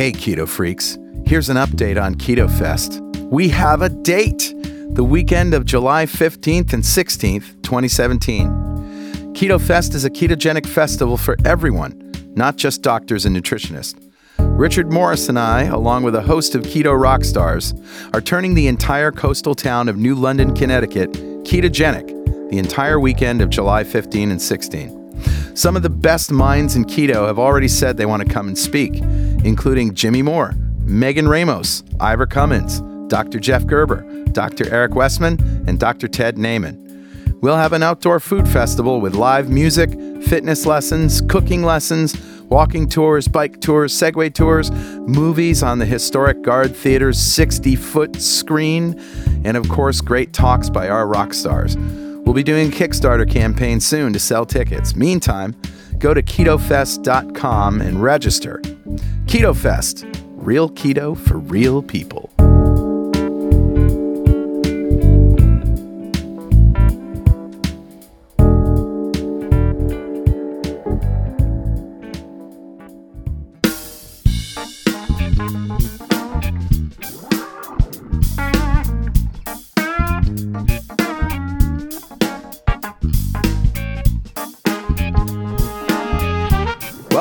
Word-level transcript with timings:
Hey, 0.00 0.12
Keto 0.12 0.48
Freaks. 0.48 0.96
Here's 1.26 1.50
an 1.50 1.58
update 1.58 2.02
on 2.02 2.14
Keto 2.14 2.50
Fest. 2.58 3.02
We 3.30 3.50
have 3.50 3.82
a 3.82 3.90
date 3.90 4.54
the 4.94 5.04
weekend 5.04 5.52
of 5.52 5.66
July 5.66 6.06
15th 6.06 6.72
and 6.72 6.82
16th, 6.82 7.62
2017. 7.62 8.48
Keto 9.34 9.60
Fest 9.60 9.92
is 9.92 10.06
a 10.06 10.10
ketogenic 10.10 10.64
festival 10.64 11.18
for 11.18 11.36
everyone, 11.44 12.12
not 12.34 12.56
just 12.56 12.80
doctors 12.80 13.26
and 13.26 13.36
nutritionists. 13.36 13.94
Richard 14.38 14.90
Morris 14.90 15.28
and 15.28 15.38
I, 15.38 15.64
along 15.64 16.04
with 16.04 16.14
a 16.14 16.22
host 16.22 16.54
of 16.54 16.62
keto 16.62 16.98
rock 16.98 17.22
stars, 17.22 17.74
are 18.14 18.22
turning 18.22 18.54
the 18.54 18.68
entire 18.68 19.12
coastal 19.12 19.54
town 19.54 19.86
of 19.86 19.98
New 19.98 20.14
London, 20.14 20.56
Connecticut 20.56 21.12
ketogenic 21.44 22.08
the 22.48 22.56
entire 22.56 22.98
weekend 22.98 23.42
of 23.42 23.50
July 23.50 23.84
15 23.84 24.30
and 24.30 24.40
16. 24.40 25.54
Some 25.54 25.76
of 25.76 25.82
the 25.82 25.90
best 25.90 26.30
minds 26.30 26.74
in 26.74 26.86
keto 26.86 27.26
have 27.26 27.38
already 27.38 27.68
said 27.68 27.98
they 27.98 28.06
want 28.06 28.26
to 28.26 28.32
come 28.32 28.48
and 28.48 28.56
speak, 28.56 29.02
including 29.44 29.94
Jimmy 29.94 30.22
Moore, 30.22 30.54
Megan 30.80 31.28
Ramos, 31.28 31.82
Ivor 32.00 32.26
Cummins, 32.26 32.80
Dr. 33.08 33.38
Jeff 33.38 33.66
Gerber, 33.66 34.02
Dr. 34.32 34.72
Eric 34.72 34.94
Westman, 34.94 35.64
and 35.66 35.78
Dr. 35.78 36.08
Ted 36.08 36.36
Naiman. 36.36 36.86
We'll 37.40 37.56
have 37.56 37.72
an 37.72 37.82
outdoor 37.82 38.20
food 38.20 38.48
festival 38.48 39.00
with 39.00 39.14
live 39.14 39.48
music, 39.48 39.90
fitness 40.24 40.66
lessons, 40.66 41.22
cooking 41.22 41.62
lessons, 41.62 42.14
walking 42.50 42.88
tours, 42.88 43.28
bike 43.28 43.60
tours, 43.60 43.94
Segway 43.94 44.32
tours, 44.32 44.70
movies 44.70 45.62
on 45.62 45.78
the 45.78 45.86
historic 45.86 46.42
Garde 46.42 46.76
Theater's 46.76 47.18
60 47.18 47.76
foot 47.76 48.16
screen, 48.16 49.00
and 49.44 49.56
of 49.56 49.68
course, 49.68 50.00
great 50.00 50.32
talks 50.32 50.68
by 50.68 50.88
our 50.88 51.06
rock 51.06 51.32
stars. 51.32 51.76
We'll 51.78 52.34
be 52.34 52.42
doing 52.42 52.68
a 52.68 52.70
Kickstarter 52.70 53.28
campaign 53.28 53.80
soon 53.80 54.12
to 54.12 54.18
sell 54.18 54.44
tickets. 54.44 54.94
Meantime, 54.94 55.56
go 56.00 56.12
to 56.12 56.22
ketofest.com 56.22 57.80
and 57.80 58.02
register. 58.02 58.60
Keto 59.26 59.54
Fest, 59.54 60.06
real 60.36 60.68
keto 60.70 61.16
for 61.16 61.38
real 61.38 61.82
people. 61.82 62.32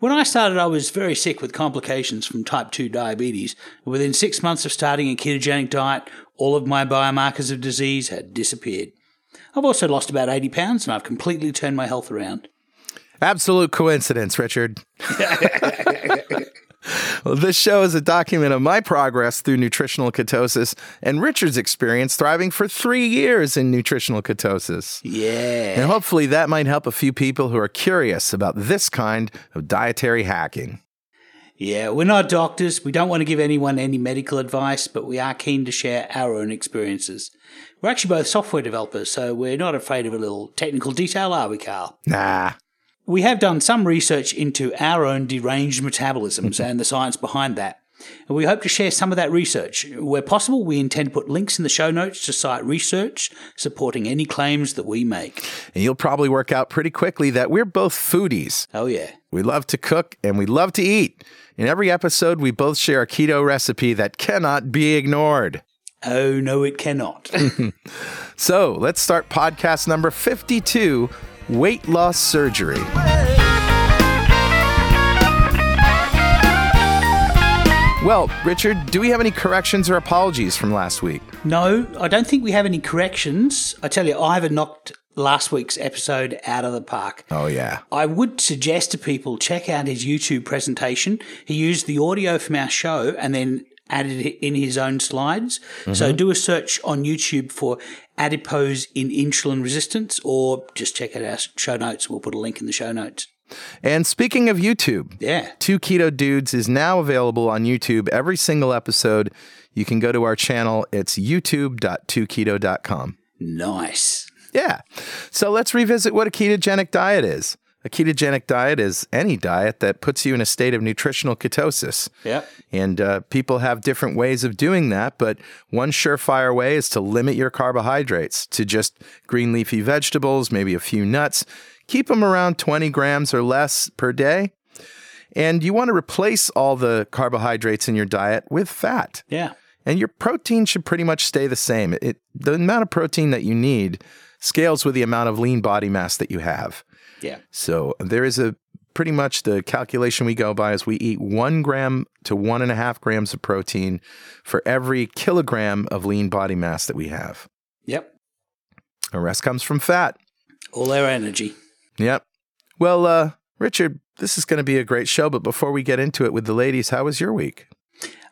When 0.00 0.12
I 0.12 0.22
started, 0.22 0.56
I 0.56 0.64
was 0.64 0.88
very 0.88 1.14
sick 1.14 1.42
with 1.42 1.52
complications 1.52 2.26
from 2.26 2.42
type 2.42 2.70
2 2.70 2.88
diabetes. 2.88 3.54
Within 3.84 4.14
six 4.14 4.42
months 4.42 4.64
of 4.64 4.72
starting 4.72 5.10
a 5.10 5.14
ketogenic 5.14 5.68
diet, 5.68 6.04
all 6.38 6.56
of 6.56 6.66
my 6.66 6.86
biomarkers 6.86 7.52
of 7.52 7.60
disease 7.60 8.08
had 8.08 8.32
disappeared. 8.32 8.92
I've 9.54 9.66
also 9.66 9.86
lost 9.86 10.08
about 10.08 10.30
80 10.30 10.48
pounds 10.48 10.86
and 10.86 10.94
I've 10.94 11.02
completely 11.02 11.52
turned 11.52 11.76
my 11.76 11.86
health 11.86 12.10
around. 12.10 12.48
Absolute 13.20 13.72
coincidence, 13.72 14.38
Richard. 14.38 14.80
well, 17.24 17.36
this 17.36 17.56
show 17.56 17.82
is 17.82 17.94
a 17.94 18.00
document 18.00 18.52
of 18.52 18.62
my 18.62 18.80
progress 18.80 19.40
through 19.40 19.56
nutritional 19.56 20.10
ketosis 20.12 20.74
and 21.02 21.20
Richard's 21.20 21.56
experience 21.56 22.16
thriving 22.16 22.50
for 22.50 22.68
three 22.68 23.06
years 23.06 23.56
in 23.56 23.70
nutritional 23.70 24.22
ketosis. 24.22 25.00
Yeah. 25.04 25.80
And 25.80 25.90
hopefully 25.90 26.26
that 26.26 26.48
might 26.48 26.66
help 26.66 26.86
a 26.86 26.92
few 26.92 27.12
people 27.12 27.48
who 27.48 27.58
are 27.58 27.68
curious 27.68 28.32
about 28.32 28.54
this 28.56 28.88
kind 28.88 29.30
of 29.54 29.68
dietary 29.68 30.24
hacking. 30.24 30.80
Yeah, 31.60 31.90
we're 31.90 32.04
not 32.04 32.30
doctors. 32.30 32.86
We 32.86 32.90
don't 32.90 33.10
want 33.10 33.20
to 33.20 33.26
give 33.26 33.38
anyone 33.38 33.78
any 33.78 33.98
medical 33.98 34.38
advice, 34.38 34.88
but 34.88 35.06
we 35.06 35.18
are 35.18 35.34
keen 35.34 35.66
to 35.66 35.70
share 35.70 36.08
our 36.14 36.34
own 36.34 36.50
experiences. 36.50 37.30
We're 37.82 37.90
actually 37.90 38.16
both 38.16 38.28
software 38.28 38.62
developers, 38.62 39.10
so 39.10 39.34
we're 39.34 39.58
not 39.58 39.74
afraid 39.74 40.06
of 40.06 40.14
a 40.14 40.18
little 40.18 40.48
technical 40.48 40.92
detail, 40.92 41.34
are 41.34 41.50
we, 41.50 41.58
Carl? 41.58 41.98
Nah. 42.06 42.52
We 43.10 43.22
have 43.22 43.40
done 43.40 43.60
some 43.60 43.88
research 43.88 44.32
into 44.32 44.72
our 44.80 45.04
own 45.04 45.26
deranged 45.26 45.82
metabolisms 45.82 46.44
mm-hmm. 46.44 46.62
and 46.62 46.78
the 46.78 46.84
science 46.84 47.16
behind 47.16 47.56
that. 47.56 47.80
And 48.28 48.36
we 48.36 48.44
hope 48.44 48.62
to 48.62 48.68
share 48.68 48.92
some 48.92 49.10
of 49.10 49.16
that 49.16 49.32
research. 49.32 49.84
Where 49.98 50.22
possible, 50.22 50.64
we 50.64 50.78
intend 50.78 51.08
to 51.08 51.14
put 51.14 51.28
links 51.28 51.58
in 51.58 51.64
the 51.64 51.68
show 51.68 51.90
notes 51.90 52.24
to 52.26 52.32
cite 52.32 52.64
research 52.64 53.32
supporting 53.56 54.06
any 54.06 54.26
claims 54.26 54.74
that 54.74 54.86
we 54.86 55.02
make. 55.02 55.44
And 55.74 55.82
you'll 55.82 55.96
probably 55.96 56.28
work 56.28 56.52
out 56.52 56.70
pretty 56.70 56.90
quickly 56.90 57.30
that 57.30 57.50
we're 57.50 57.64
both 57.64 57.94
foodies. 57.94 58.68
Oh, 58.72 58.86
yeah. 58.86 59.10
We 59.32 59.42
love 59.42 59.66
to 59.66 59.76
cook 59.76 60.16
and 60.22 60.38
we 60.38 60.46
love 60.46 60.72
to 60.74 60.82
eat. 60.82 61.24
In 61.56 61.66
every 61.66 61.90
episode, 61.90 62.38
we 62.38 62.52
both 62.52 62.78
share 62.78 63.02
a 63.02 63.08
keto 63.08 63.44
recipe 63.44 63.92
that 63.92 64.18
cannot 64.18 64.70
be 64.70 64.94
ignored. 64.94 65.64
Oh, 66.06 66.38
no, 66.40 66.62
it 66.62 66.78
cannot. 66.78 67.28
So 68.40 68.72
let's 68.72 69.02
start 69.02 69.28
podcast 69.28 69.86
number 69.86 70.10
52 70.10 71.10
Weight 71.50 71.88
Loss 71.88 72.16
Surgery. 72.16 72.78
Well, 78.04 78.30
Richard, 78.44 78.86
do 78.86 79.00
we 79.00 79.08
have 79.10 79.20
any 79.20 79.32
corrections 79.32 79.90
or 79.90 79.96
apologies 79.96 80.56
from 80.56 80.72
last 80.72 81.02
week? 81.02 81.22
no, 81.44 81.86
I 81.98 82.06
don't 82.06 82.26
think 82.26 82.44
we 82.44 82.52
have 82.52 82.66
any 82.66 82.78
corrections. 82.78 83.74
I 83.82 83.88
tell 83.88 84.06
you, 84.06 84.18
Ivor 84.18 84.48
knocked 84.48 84.92
last 85.16 85.50
week's 85.50 85.76
episode 85.78 86.38
out 86.46 86.64
of 86.64 86.72
the 86.72 86.80
park. 86.80 87.24
Oh, 87.32 87.46
yeah. 87.46 87.80
I 87.90 88.06
would 88.06 88.40
suggest 88.40 88.92
to 88.92 88.98
people 88.98 89.36
check 89.36 89.68
out 89.68 89.88
his 89.88 90.06
YouTube 90.06 90.44
presentation. 90.44 91.18
He 91.44 91.54
used 91.54 91.86
the 91.86 91.98
audio 91.98 92.38
from 92.38 92.56
our 92.56 92.70
show 92.70 93.14
and 93.18 93.34
then 93.34 93.66
added 93.90 94.24
it 94.24 94.38
in 94.44 94.54
his 94.54 94.78
own 94.78 95.00
slides. 95.00 95.60
So 95.84 95.92
mm-hmm. 95.92 96.16
do 96.16 96.30
a 96.30 96.34
search 96.34 96.80
on 96.84 97.04
YouTube 97.04 97.52
for 97.52 97.78
adipose 98.20 98.86
in 98.94 99.08
insulin 99.08 99.62
resistance 99.62 100.20
or 100.24 100.64
just 100.74 100.94
check 100.94 101.16
out 101.16 101.22
our 101.24 101.38
show 101.56 101.76
notes. 101.76 102.08
We'll 102.10 102.20
put 102.20 102.34
a 102.34 102.38
link 102.38 102.60
in 102.60 102.66
the 102.66 102.72
show 102.72 102.92
notes. 102.92 103.26
And 103.82 104.06
speaking 104.06 104.48
of 104.48 104.58
YouTube, 104.58 105.16
Yeah. 105.18 105.50
Two 105.58 105.80
Keto 105.80 106.16
Dudes 106.16 106.54
is 106.54 106.68
now 106.68 107.00
available 107.00 107.48
on 107.48 107.64
YouTube 107.64 108.08
every 108.10 108.36
single 108.36 108.72
episode. 108.72 109.32
You 109.74 109.84
can 109.84 109.98
go 109.98 110.12
to 110.12 110.22
our 110.22 110.36
channel. 110.36 110.86
It's 110.92 111.18
youtube.2keto.com. 111.18 113.16
Nice. 113.40 114.30
Yeah. 114.52 114.80
So 115.30 115.50
let's 115.50 115.74
revisit 115.74 116.14
what 116.14 116.26
a 116.26 116.30
ketogenic 116.30 116.90
diet 116.90 117.24
is. 117.24 117.56
A 117.82 117.88
ketogenic 117.88 118.46
diet 118.46 118.78
is 118.78 119.06
any 119.10 119.38
diet 119.38 119.80
that 119.80 120.02
puts 120.02 120.26
you 120.26 120.34
in 120.34 120.42
a 120.42 120.46
state 120.46 120.74
of 120.74 120.82
nutritional 120.82 121.34
ketosis. 121.34 122.10
Yep. 122.24 122.48
And 122.72 123.00
uh, 123.00 123.20
people 123.30 123.58
have 123.58 123.80
different 123.80 124.16
ways 124.16 124.44
of 124.44 124.56
doing 124.56 124.90
that, 124.90 125.16
but 125.16 125.38
one 125.70 125.90
surefire 125.90 126.54
way 126.54 126.76
is 126.76 126.90
to 126.90 127.00
limit 127.00 127.36
your 127.36 127.48
carbohydrates 127.48 128.46
to 128.48 128.66
just 128.66 128.98
green 129.26 129.52
leafy 129.52 129.80
vegetables, 129.80 130.52
maybe 130.52 130.74
a 130.74 130.80
few 130.80 131.06
nuts. 131.06 131.46
Keep 131.86 132.08
them 132.08 132.22
around 132.22 132.58
20 132.58 132.90
grams 132.90 133.32
or 133.32 133.42
less 133.42 133.88
per 133.96 134.12
day. 134.12 134.52
And 135.34 135.64
you 135.64 135.72
want 135.72 135.88
to 135.88 135.94
replace 135.94 136.50
all 136.50 136.76
the 136.76 137.06
carbohydrates 137.10 137.88
in 137.88 137.94
your 137.94 138.04
diet 138.04 138.44
with 138.50 138.68
fat. 138.68 139.22
Yeah. 139.28 139.52
And 139.86 139.98
your 139.98 140.08
protein 140.08 140.66
should 140.66 140.84
pretty 140.84 141.04
much 141.04 141.24
stay 141.24 141.46
the 141.46 141.56
same. 141.56 141.96
It, 142.02 142.20
the 142.34 142.54
amount 142.54 142.82
of 142.82 142.90
protein 142.90 143.30
that 143.30 143.42
you 143.42 143.54
need 143.54 144.04
scales 144.38 144.84
with 144.84 144.94
the 144.94 145.02
amount 145.02 145.28
of 145.28 145.38
lean 145.38 145.60
body 145.60 145.88
mass 145.88 146.16
that 146.18 146.30
you 146.30 146.40
have. 146.40 146.84
Yeah. 147.22 147.38
So 147.50 147.94
there 148.00 148.24
is 148.24 148.38
a 148.38 148.56
pretty 148.94 149.12
much 149.12 149.44
the 149.44 149.62
calculation 149.62 150.26
we 150.26 150.34
go 150.34 150.52
by 150.52 150.72
is 150.72 150.86
we 150.86 150.96
eat 150.96 151.20
one 151.20 151.62
gram 151.62 152.06
to 152.24 152.34
one 152.34 152.62
and 152.62 152.72
a 152.72 152.74
half 152.74 153.00
grams 153.00 153.32
of 153.32 153.40
protein 153.40 154.00
for 154.44 154.62
every 154.66 155.06
kilogram 155.06 155.86
of 155.90 156.04
lean 156.04 156.28
body 156.28 156.54
mass 156.54 156.86
that 156.86 156.96
we 156.96 157.08
have. 157.08 157.48
Yep. 157.86 158.12
The 159.12 159.20
rest 159.20 159.42
comes 159.42 159.62
from 159.62 159.78
fat. 159.78 160.16
All 160.72 160.92
our 160.92 161.06
energy. 161.06 161.54
Yep. 161.98 162.24
Well, 162.78 163.06
uh, 163.06 163.30
Richard, 163.58 164.00
this 164.18 164.38
is 164.38 164.44
going 164.44 164.58
to 164.58 164.64
be 164.64 164.78
a 164.78 164.84
great 164.84 165.08
show, 165.08 165.28
but 165.30 165.42
before 165.42 165.72
we 165.72 165.82
get 165.82 165.98
into 165.98 166.24
it 166.24 166.32
with 166.32 166.46
the 166.46 166.54
ladies, 166.54 166.90
how 166.90 167.04
was 167.04 167.20
your 167.20 167.32
week? 167.32 167.66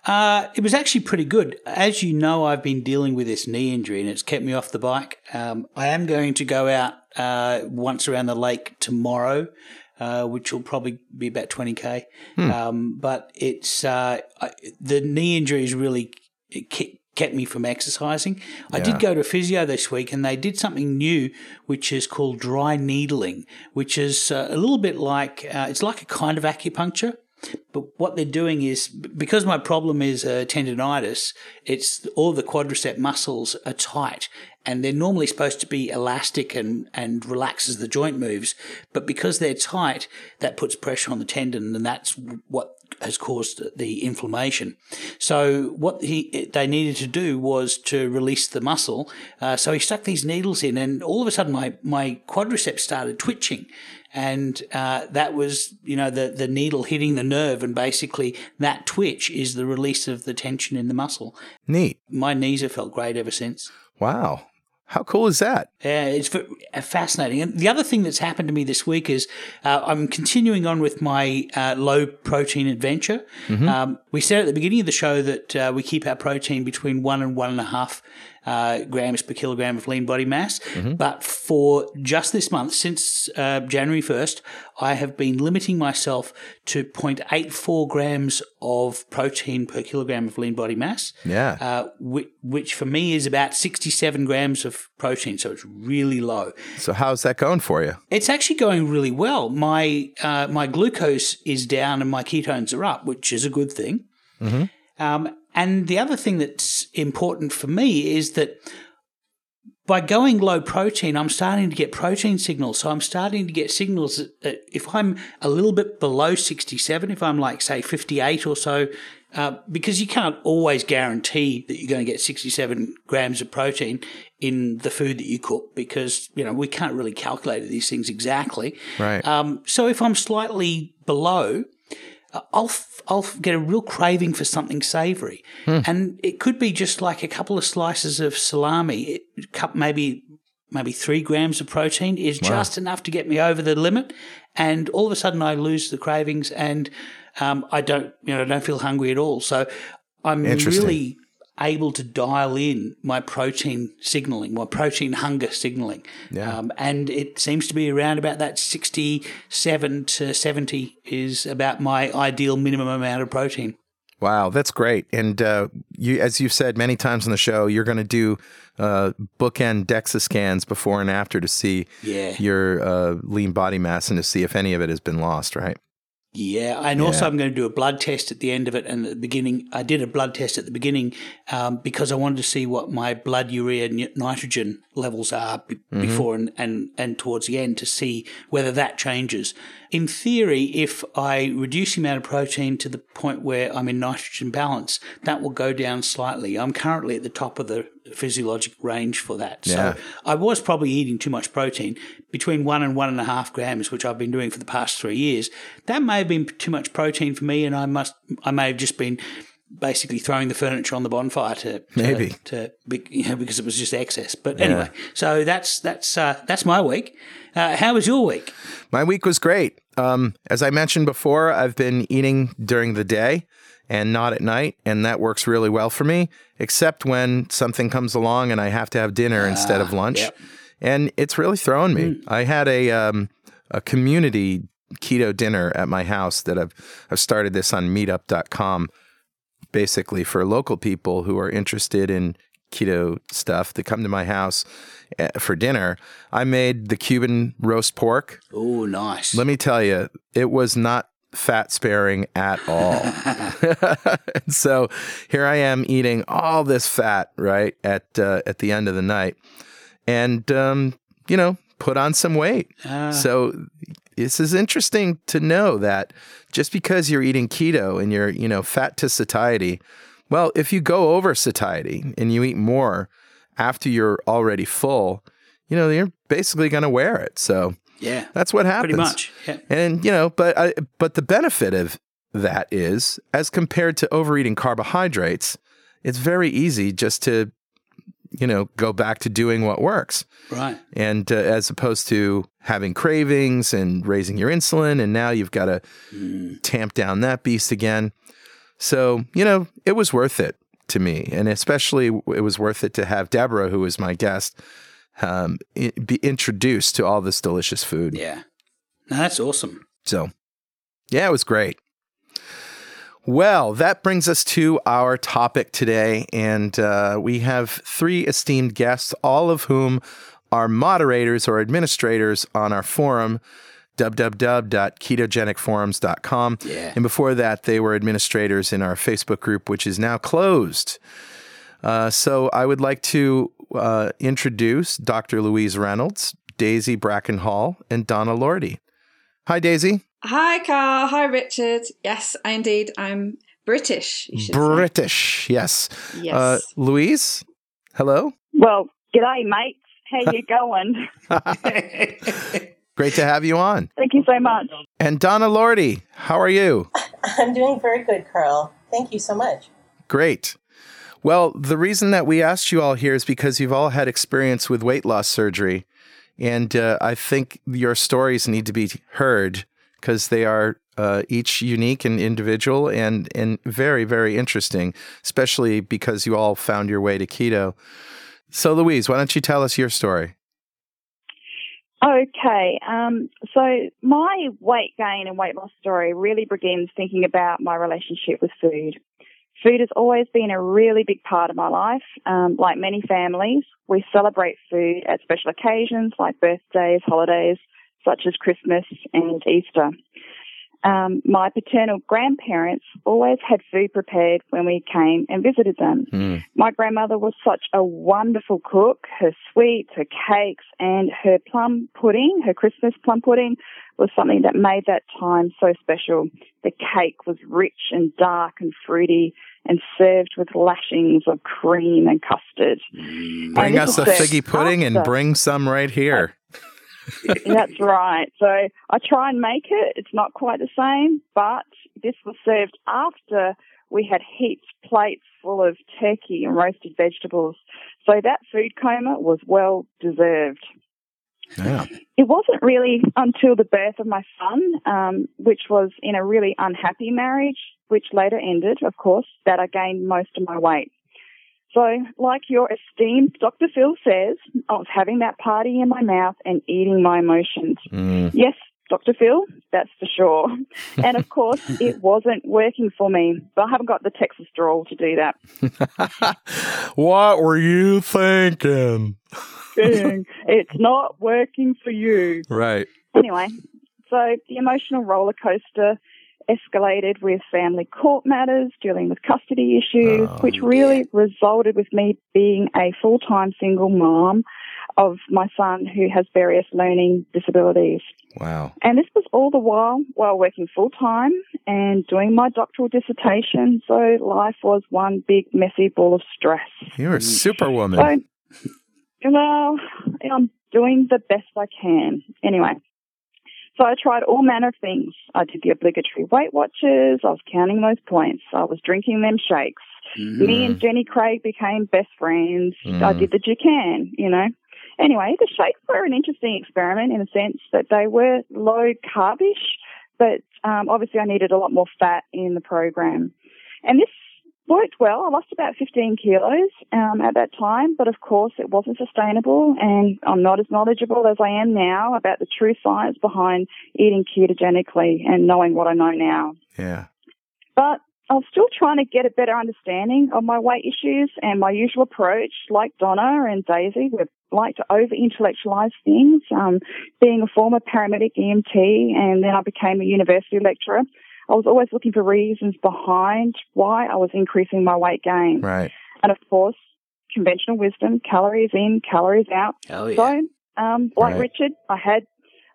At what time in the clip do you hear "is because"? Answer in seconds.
28.62-29.46, 363.14-363.60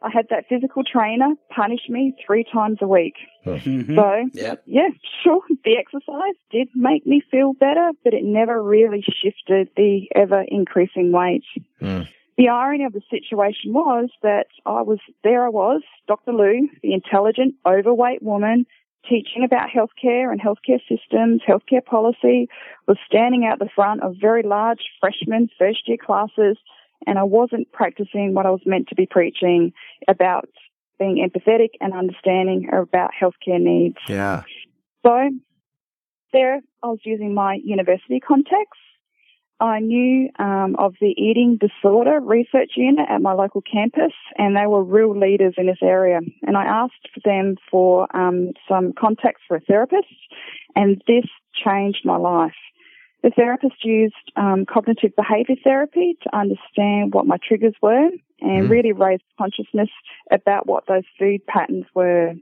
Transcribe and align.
I 0.02 0.10
had 0.10 0.26
that 0.32 0.44
physical 0.50 0.84
trainer 0.84 1.30
punish 1.50 1.88
me 1.88 2.14
three 2.28 2.44
times 2.44 2.80
a 2.82 2.88
week. 2.88 3.16
Mhm. 3.46 3.96
So 3.96 4.30
Yep. 4.34 4.64
yeah, 4.66 4.90
sure. 5.24 5.42
The 5.64 5.78
exercise 5.78 6.36
did 6.52 6.68
make 6.76 7.06
me 7.08 7.22
feel 7.32 7.54
better, 7.54 7.92
but 8.04 8.14
it 8.14 8.24
never 8.26 8.62
really 8.62 9.02
shifted 9.02 9.70
the 9.78 10.10
ever 10.14 10.44
increasing 10.50 11.14
weight. 11.14 11.46
Mm. 11.82 12.08
The 12.38 12.50
irony 12.50 12.86
of 12.86 12.94
the 12.94 13.02
situation 13.10 13.74
was 13.74 14.10
that 14.24 14.48
I 14.66 14.82
was 14.82 15.00
there 15.24 15.46
I 15.46 15.50
was, 15.50 15.82
Dr. 16.08 16.34
Lou, 16.34 16.68
the 16.82 16.94
intelligent, 16.94 17.56
overweight 17.66 18.24
woman, 18.24 18.66
teaching 19.08 19.44
about 19.44 19.70
healthcare 19.70 20.32
and 20.32 20.42
healthcare 20.42 20.80
systems, 20.90 21.42
healthcare 21.48 21.86
policy, 21.86 22.48
was 22.88 22.98
standing 23.06 23.46
out 23.46 23.60
the 23.60 23.70
front 23.76 24.02
of 24.02 24.16
very 24.20 24.44
large 24.44 24.80
freshman 25.00 25.50
first 25.60 25.88
year 25.88 25.98
classes, 26.04 26.58
and 27.06 27.20
I 27.20 27.24
wasn't 27.24 27.72
practicing 27.72 28.34
what 28.34 28.46
I 28.46 28.50
was 28.50 28.62
meant 28.66 28.88
to 28.88 28.96
be 28.96 29.06
preaching 29.06 29.74
about 30.08 30.50
being 30.98 31.28
empathetic 31.28 31.72
and 31.82 31.94
understanding 31.94 32.70
about 32.74 33.12
healthcare 33.20 33.60
needs. 33.60 33.98
Yeah. 34.08 34.44
So 35.06 35.30
there 36.32 36.62
I 36.82 36.88
was 36.88 37.00
using 37.04 37.34
my 37.34 37.60
university 37.64 38.20
contacts. 38.20 38.80
I 39.64 39.80
knew 39.80 40.30
um, 40.40 40.76
of 40.78 40.96
the 41.00 41.16
eating 41.18 41.58
disorder 41.58 42.20
research 42.20 42.72
unit 42.76 43.08
at 43.10 43.22
my 43.22 43.32
local 43.32 43.62
campus, 43.62 44.12
and 44.38 44.58
they 44.58 44.68
were 44.68 44.84
real 44.84 45.18
leaders 45.18 45.54
in 45.58 45.68
this 45.68 45.78
area. 45.82 46.20
And 46.42 46.58
I 46.58 46.66
asked 46.66 47.08
them 47.24 47.56
for 47.72 48.14
um, 48.16 48.52
some 48.68 48.92
contacts 48.92 49.42
for 49.48 49.56
a 49.56 49.62
therapist, 49.62 50.08
and 50.76 51.02
this 51.08 51.24
changed 51.66 52.02
my 52.04 52.18
life. 52.18 52.52
The 53.24 53.30
therapist 53.30 53.86
used 53.86 54.16
um, 54.36 54.66
cognitive 54.66 55.16
behavior 55.16 55.56
therapy 55.64 56.18
to 56.24 56.36
understand 56.36 57.14
what 57.14 57.26
my 57.26 57.38
triggers 57.38 57.76
were 57.82 58.10
and 58.42 58.68
mm. 58.68 58.70
really 58.70 58.92
raise 58.92 59.22
consciousness 59.38 59.90
about 60.30 60.68
what 60.68 60.88
those 60.90 61.06
food 61.18 61.46
patterns 61.48 61.86
were. 61.96 62.34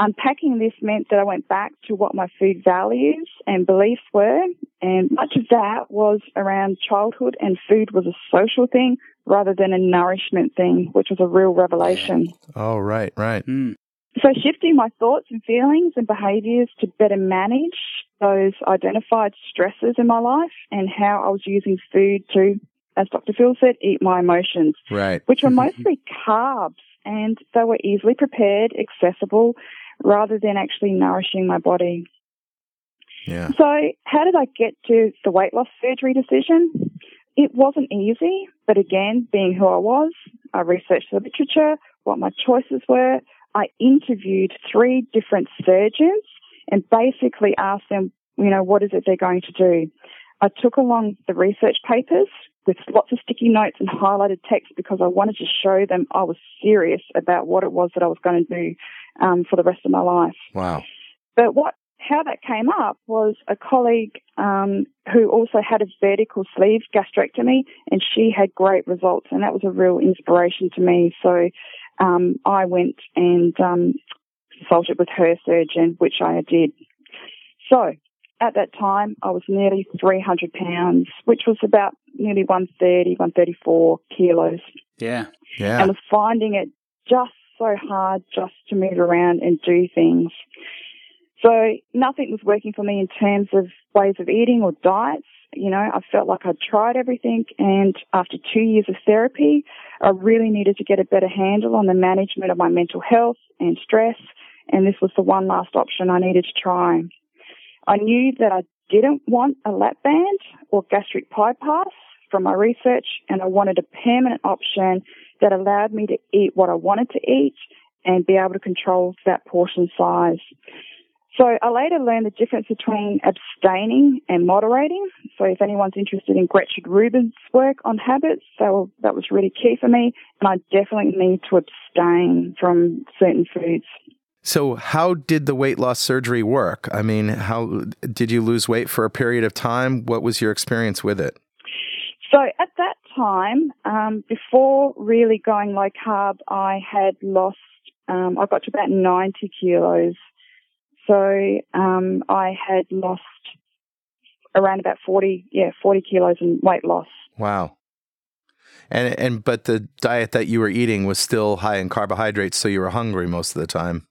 Unpacking 0.00 0.58
this 0.58 0.72
meant 0.80 1.08
that 1.10 1.18
I 1.18 1.24
went 1.24 1.48
back 1.48 1.72
to 1.88 1.94
what 1.94 2.14
my 2.14 2.28
food 2.38 2.62
values 2.64 3.28
and 3.46 3.66
beliefs 3.66 4.02
were, 4.12 4.44
and 4.80 5.10
much 5.10 5.34
of 5.34 5.48
that 5.50 5.90
was 5.90 6.20
around 6.36 6.78
childhood, 6.78 7.36
and 7.40 7.58
food 7.68 7.90
was 7.90 8.06
a 8.06 8.14
social 8.30 8.68
thing 8.68 8.98
rather 9.26 9.54
than 9.56 9.72
a 9.72 9.78
nourishment 9.78 10.54
thing, 10.56 10.90
which 10.92 11.08
was 11.10 11.18
a 11.20 11.26
real 11.26 11.50
revelation. 11.50 12.32
Oh, 12.54 12.78
right, 12.78 13.12
right. 13.16 13.44
Mm. 13.46 13.74
So 14.22 14.28
shifting 14.40 14.76
my 14.76 14.88
thoughts 15.00 15.26
and 15.30 15.42
feelings 15.44 15.94
and 15.96 16.06
behaviors 16.06 16.70
to 16.80 16.86
better 16.98 17.16
manage 17.16 17.78
those 18.20 18.52
identified 18.66 19.34
stresses 19.50 19.96
in 19.98 20.06
my 20.06 20.18
life 20.18 20.50
and 20.70 20.88
how 20.88 21.24
I 21.24 21.28
was 21.28 21.42
using 21.44 21.76
food 21.92 22.22
to 22.34 22.60
as 22.98 23.06
Dr. 23.10 23.32
Phil 23.32 23.54
said, 23.60 23.76
eat 23.80 24.02
my 24.02 24.18
emotions. 24.18 24.74
Right. 24.90 25.22
Which 25.26 25.42
were 25.42 25.50
mostly 25.64 26.00
carbs 26.26 26.82
and 27.08 27.38
they 27.54 27.64
were 27.64 27.78
easily 27.82 28.14
prepared, 28.14 28.74
accessible, 28.78 29.54
rather 30.04 30.38
than 30.38 30.56
actually 30.58 30.92
nourishing 30.92 31.46
my 31.46 31.56
body. 31.56 32.04
Yeah. 33.26 33.48
So, 33.56 33.64
how 34.04 34.24
did 34.24 34.36
I 34.36 34.44
get 34.56 34.74
to 34.86 35.10
the 35.24 35.30
weight 35.30 35.54
loss 35.54 35.68
surgery 35.82 36.12
decision? 36.12 36.70
It 37.36 37.54
wasn't 37.54 37.90
easy, 37.90 38.48
but 38.66 38.76
again, 38.76 39.26
being 39.32 39.54
who 39.54 39.66
I 39.66 39.78
was, 39.78 40.12
I 40.52 40.60
researched 40.60 41.08
the 41.10 41.20
literature, 41.20 41.76
what 42.04 42.18
my 42.18 42.30
choices 42.44 42.82
were. 42.88 43.20
I 43.54 43.68
interviewed 43.80 44.52
three 44.70 45.06
different 45.12 45.48
surgeons 45.64 46.24
and 46.70 46.84
basically 46.90 47.54
asked 47.56 47.88
them, 47.88 48.12
you 48.36 48.50
know, 48.50 48.62
what 48.62 48.82
is 48.82 48.90
it 48.92 49.04
they're 49.06 49.16
going 49.16 49.42
to 49.42 49.52
do? 49.52 49.90
I 50.40 50.48
took 50.60 50.76
along 50.76 51.16
the 51.26 51.34
research 51.34 51.78
papers 51.88 52.28
with 52.68 52.76
lots 52.94 53.10
of 53.10 53.18
sticky 53.22 53.48
notes 53.48 53.78
and 53.80 53.88
highlighted 53.88 54.40
text 54.48 54.74
because 54.76 54.98
I 55.02 55.06
wanted 55.06 55.36
to 55.38 55.46
show 55.46 55.86
them 55.88 56.06
I 56.12 56.22
was 56.22 56.36
serious 56.62 57.00
about 57.16 57.46
what 57.46 57.64
it 57.64 57.72
was 57.72 57.90
that 57.94 58.04
I 58.04 58.06
was 58.06 58.18
going 58.22 58.44
to 58.46 58.54
do 58.54 58.74
um, 59.24 59.44
for 59.48 59.56
the 59.56 59.62
rest 59.62 59.80
of 59.86 59.90
my 59.90 60.02
life. 60.02 60.36
Wow. 60.54 60.84
But 61.34 61.54
what 61.54 61.74
how 61.98 62.22
that 62.22 62.42
came 62.42 62.68
up 62.68 62.96
was 63.06 63.34
a 63.48 63.56
colleague 63.56 64.20
um, 64.36 64.84
who 65.12 65.30
also 65.30 65.58
had 65.68 65.82
a 65.82 65.86
vertical 66.00 66.44
sleeve 66.56 66.82
gastrectomy, 66.94 67.62
and 67.90 68.02
she 68.14 68.32
had 68.34 68.54
great 68.54 68.86
results, 68.86 69.26
and 69.30 69.42
that 69.42 69.52
was 69.52 69.62
a 69.64 69.70
real 69.70 69.98
inspiration 69.98 70.70
to 70.76 70.80
me. 70.80 71.14
So 71.22 71.48
um, 71.98 72.36
I 72.44 72.66
went 72.66 72.96
and 73.16 73.58
um, 73.58 73.94
consulted 74.56 74.98
with 74.98 75.08
her 75.16 75.34
surgeon, 75.44 75.96
which 75.98 76.16
I 76.22 76.42
did. 76.48 76.70
So 77.68 77.94
at 78.40 78.54
that 78.54 78.72
time, 78.78 79.16
I 79.22 79.30
was 79.30 79.42
nearly 79.48 79.86
300 80.00 80.52
pounds, 80.52 81.08
which 81.24 81.42
was 81.46 81.58
about 81.62 81.94
nearly 82.14 82.44
130, 82.44 83.16
134 83.16 83.98
kilos. 84.16 84.60
Yeah. 84.98 85.26
Yeah. 85.58 85.80
And 85.80 85.88
was 85.88 85.96
finding 86.10 86.54
it 86.54 86.68
just 87.08 87.32
so 87.58 87.76
hard 87.76 88.22
just 88.34 88.54
to 88.68 88.76
move 88.76 88.98
around 88.98 89.42
and 89.42 89.60
do 89.64 89.88
things. 89.94 90.30
So 91.42 91.74
nothing 91.94 92.30
was 92.30 92.40
working 92.44 92.72
for 92.72 92.82
me 92.82 93.00
in 93.00 93.08
terms 93.08 93.48
of 93.52 93.66
ways 93.94 94.14
of 94.18 94.28
eating 94.28 94.62
or 94.62 94.72
diets. 94.82 95.26
You 95.54 95.70
know, 95.70 95.78
I 95.78 96.00
felt 96.12 96.28
like 96.28 96.44
I'd 96.44 96.60
tried 96.60 96.96
everything 96.96 97.44
and 97.58 97.96
after 98.12 98.36
two 98.52 98.60
years 98.60 98.84
of 98.88 98.96
therapy, 99.06 99.64
I 100.00 100.10
really 100.10 100.50
needed 100.50 100.76
to 100.76 100.84
get 100.84 101.00
a 101.00 101.04
better 101.04 101.28
handle 101.28 101.74
on 101.74 101.86
the 101.86 101.94
management 101.94 102.50
of 102.50 102.58
my 102.58 102.68
mental 102.68 103.00
health 103.00 103.38
and 103.58 103.78
stress. 103.82 104.16
And 104.70 104.86
this 104.86 104.96
was 105.00 105.10
the 105.16 105.22
one 105.22 105.46
last 105.46 105.74
option 105.74 106.10
I 106.10 106.18
needed 106.18 106.44
to 106.44 106.60
try. 106.60 107.02
I 107.88 107.96
knew 107.96 108.32
that 108.38 108.52
I 108.52 108.62
didn't 108.90 109.22
want 109.26 109.56
a 109.64 109.70
lap 109.70 109.96
band 110.04 110.38
or 110.70 110.84
gastric 110.90 111.30
bypass 111.34 111.88
from 112.30 112.42
my 112.42 112.52
research 112.52 113.06
and 113.30 113.40
I 113.40 113.46
wanted 113.46 113.78
a 113.78 114.04
permanent 114.04 114.42
option 114.44 115.02
that 115.40 115.52
allowed 115.52 115.94
me 115.94 116.06
to 116.06 116.18
eat 116.32 116.52
what 116.54 116.68
I 116.68 116.74
wanted 116.74 117.08
to 117.10 117.20
eat 117.20 117.54
and 118.04 118.26
be 118.26 118.36
able 118.36 118.52
to 118.52 118.58
control 118.58 119.14
that 119.24 119.46
portion 119.46 119.88
size. 119.96 120.38
So 121.38 121.56
I 121.62 121.70
later 121.70 121.98
learned 121.98 122.26
the 122.26 122.30
difference 122.30 122.66
between 122.68 123.20
abstaining 123.24 124.20
and 124.28 124.46
moderating. 124.46 125.08
So 125.38 125.44
if 125.44 125.62
anyone's 125.62 125.94
interested 125.96 126.36
in 126.36 126.46
Gretchen 126.46 126.84
Rubin's 126.84 127.32
work 127.54 127.76
on 127.86 127.96
habits, 127.96 128.44
that, 128.58 128.70
will, 128.70 128.90
that 129.02 129.14
was 129.14 129.26
really 129.30 129.50
key 129.50 129.78
for 129.80 129.88
me. 129.88 130.12
And 130.40 130.48
I 130.48 130.56
definitely 130.76 131.12
need 131.16 131.40
to 131.48 131.56
abstain 131.56 132.54
from 132.60 133.04
certain 133.18 133.46
foods. 133.54 133.84
So, 134.48 134.76
how 134.76 135.12
did 135.12 135.44
the 135.44 135.54
weight 135.54 135.78
loss 135.78 135.98
surgery 135.98 136.42
work? 136.42 136.88
I 136.90 137.02
mean, 137.02 137.28
how 137.28 137.82
did 138.10 138.30
you 138.30 138.40
lose 138.40 138.66
weight 138.66 138.88
for 138.88 139.04
a 139.04 139.10
period 139.10 139.44
of 139.44 139.52
time? 139.52 140.06
What 140.06 140.22
was 140.22 140.40
your 140.40 140.50
experience 140.50 141.04
with 141.04 141.20
it? 141.20 141.38
So, 142.32 142.38
at 142.58 142.70
that 142.78 142.94
time, 143.14 143.74
um, 143.84 144.24
before 144.26 144.94
really 144.96 145.36
going 145.44 145.74
low 145.74 145.90
carb, 146.02 146.38
I 146.48 146.80
had 146.90 147.14
lost, 147.20 147.58
um, 148.08 148.38
I 148.38 148.46
got 148.46 148.62
to 148.62 148.70
about 148.70 148.88
90 148.88 149.50
kilos. 149.60 150.14
So, 151.06 151.58
um, 151.74 152.24
I 152.30 152.56
had 152.66 152.86
lost 152.90 153.20
around 154.54 154.80
about 154.80 154.96
40, 155.04 155.44
yeah, 155.52 155.72
40 155.82 156.00
kilos 156.10 156.36
in 156.40 156.58
weight 156.62 156.86
loss. 156.86 157.08
Wow. 157.36 157.76
And, 158.90 159.14
and, 159.18 159.44
but 159.44 159.64
the 159.64 159.88
diet 160.00 160.32
that 160.32 160.46
you 160.46 160.60
were 160.60 160.70
eating 160.70 161.04
was 161.04 161.18
still 161.18 161.58
high 161.58 161.76
in 161.76 161.90
carbohydrates, 161.90 162.56
so 162.56 162.66
you 162.66 162.80
were 162.80 162.88
hungry 162.88 163.26
most 163.26 163.54
of 163.54 163.60
the 163.60 163.66
time 163.66 164.06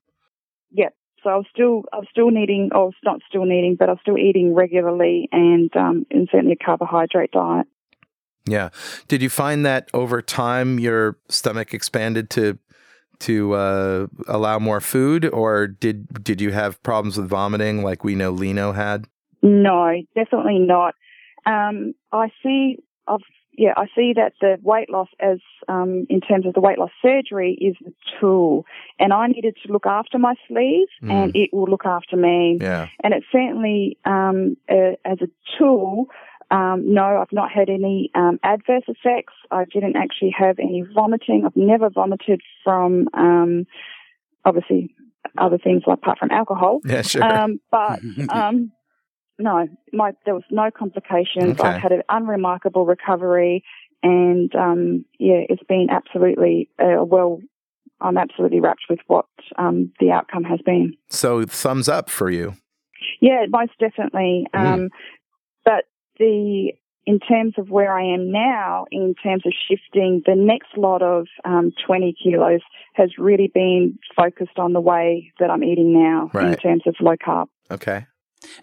yeah, 0.72 0.90
so 1.24 1.30
I 1.30 1.36
was 1.36 1.46
still 1.52 1.84
I 1.94 1.98
was 1.98 2.08
still 2.12 2.30
needing, 2.30 2.70
or 2.74 2.92
not 3.04 3.22
still 3.28 3.46
needing, 3.46 3.76
but 3.76 3.90
I 3.90 3.94
was 3.94 4.02
still 4.02 4.18
eating 4.18 4.54
regularly 4.54 5.28
and 5.32 5.76
um, 5.76 6.06
and 6.12 6.28
certainly 6.32 6.58
a 6.60 6.64
carbohydrate 6.64 7.32
diet. 7.32 7.68
Yeah. 8.46 8.70
Did 9.08 9.22
you 9.22 9.30
find 9.30 9.66
that 9.66 9.90
over 9.94 10.22
time 10.22 10.80
your 10.80 11.18
stomach 11.28 11.74
expanded 11.74 12.30
to 12.32 12.58
to 13.20 13.54
uh, 13.54 14.08
allow 14.28 14.60
more 14.60 14.80
food, 14.80 15.26
or 15.26 15.68
did 15.68 16.24
did 16.24 16.40
you 16.40 16.52
have 16.52 16.82
problems 16.84 17.18
with 17.18 17.28
vomiting 17.28 17.84
like 17.84 18.04
we 18.04 18.16
know 18.16 18.32
Lino 18.32 18.72
had? 18.72 19.06
No, 19.42 19.92
definitely 20.16 20.60
not. 20.60 20.94
Um, 21.46 21.94
I 22.12 22.30
see. 22.44 22.78
I've 23.08 23.20
yeah, 23.58 23.74
I 23.76 23.88
see 23.96 24.14
that 24.16 24.34
the 24.40 24.58
weight 24.62 24.90
loss 24.90 25.08
as, 25.20 25.40
um, 25.68 26.06
in 26.10 26.22
terms 26.22 26.46
of 26.46 26.54
the 26.54 26.62
weight 26.62 26.78
loss 26.78 26.92
surgery, 27.02 27.58
is 27.60 27.76
the 27.84 27.92
tool. 28.20 28.66
And 29.00 29.12
I 29.12 29.28
needed 29.28 29.58
to 29.66 29.74
look 29.74 29.88
after 29.88 30.20
my 30.20 30.36
sleeve, 30.48 30.88
mm. 31.04 31.12
and 31.12 31.36
it 31.36 31.50
will 31.52 31.66
look 31.66 31.86
after 31.86 32.16
me. 32.16 32.60
Yeah. 32.62 32.88
And 33.04 33.16
it's 33.16 33.26
certainly 33.32 33.98
um, 34.06 34.58
as 34.70 35.18
a 35.22 35.28
tool. 35.58 36.06
Um, 36.52 36.94
no, 36.94 37.04
I've 37.04 37.34
not 37.34 37.52
had 37.52 37.68
any 37.68 38.12
um, 38.14 38.40
adverse 38.44 38.84
effects. 38.88 39.34
I 39.50 39.66
didn't 39.66 39.96
actually 39.96 40.34
have 40.38 40.60
any 40.60 40.86
vomiting. 40.94 41.44
I've 41.44 41.58
never 41.58 41.90
vomited 41.90 42.42
from, 42.64 43.10
um, 43.16 43.66
obviously, 44.46 44.94
other 45.38 45.58
things 45.58 45.82
apart 45.88 46.20
from 46.20 46.30
alcohol. 46.32 46.80
Yeah, 46.86 47.02
sure. 47.02 47.24
Um, 47.24 47.60
but 47.72 48.00
um, 48.30 48.72
no, 49.40 49.68
my 49.94 50.14
there 50.26 50.34
was 50.34 50.44
no 50.50 50.70
complications. 50.72 51.60
Okay. 51.60 51.68
I've 51.68 51.82
had 51.82 51.92
an 51.92 52.04
unremarkable 52.10 52.86
recovery, 52.86 53.64
and 54.04 54.54
um, 54.56 55.06
yeah, 55.20 55.42
it's 55.50 55.64
been 55.64 55.88
absolutely 55.90 56.70
uh, 56.80 57.04
well. 57.04 57.40
I'm 58.00 58.18
absolutely 58.18 58.60
wrapped 58.60 58.84
with 58.90 59.00
what 59.08 59.26
um, 59.58 59.92
the 60.00 60.12
outcome 60.12 60.44
has 60.44 60.60
been. 60.64 60.96
So 61.10 61.46
thumbs 61.46 61.90
up 61.90 62.10
for 62.10 62.30
you. 62.30 62.54
Yeah, 63.22 63.46
most 63.50 63.72
definitely. 63.80 64.46
Mm. 64.54 64.66
Um, 64.66 64.90
but 65.66 65.86
the 66.20 66.74
in 67.08 67.20
terms 67.20 67.54
of 67.58 67.70
where 67.70 67.98
I 67.98 68.04
am 68.14 68.32
now, 68.32 68.86
in 68.92 69.16
terms 69.24 69.44
of 69.46 69.54
shifting, 69.68 70.22
the 70.26 70.36
next 70.36 70.78
lot 70.78 71.02
of 71.02 71.28
um, 71.46 71.72
20 71.88 72.14
kilos 72.22 72.60
has 72.96 73.12
really 73.18 73.50
been 73.52 73.98
focused 74.14 74.60
on 74.60 74.74
the 74.74 74.82
way 74.82 75.32
that 75.40 75.50
I'm 75.50 75.64
eating 75.64 75.94
now 75.94 76.30
right. 76.34 76.48
in 76.48 76.58
terms 76.58 76.84
of 76.86 76.96
low 77.00 77.16
carb. 77.16 77.48
Okay. 77.72 78.06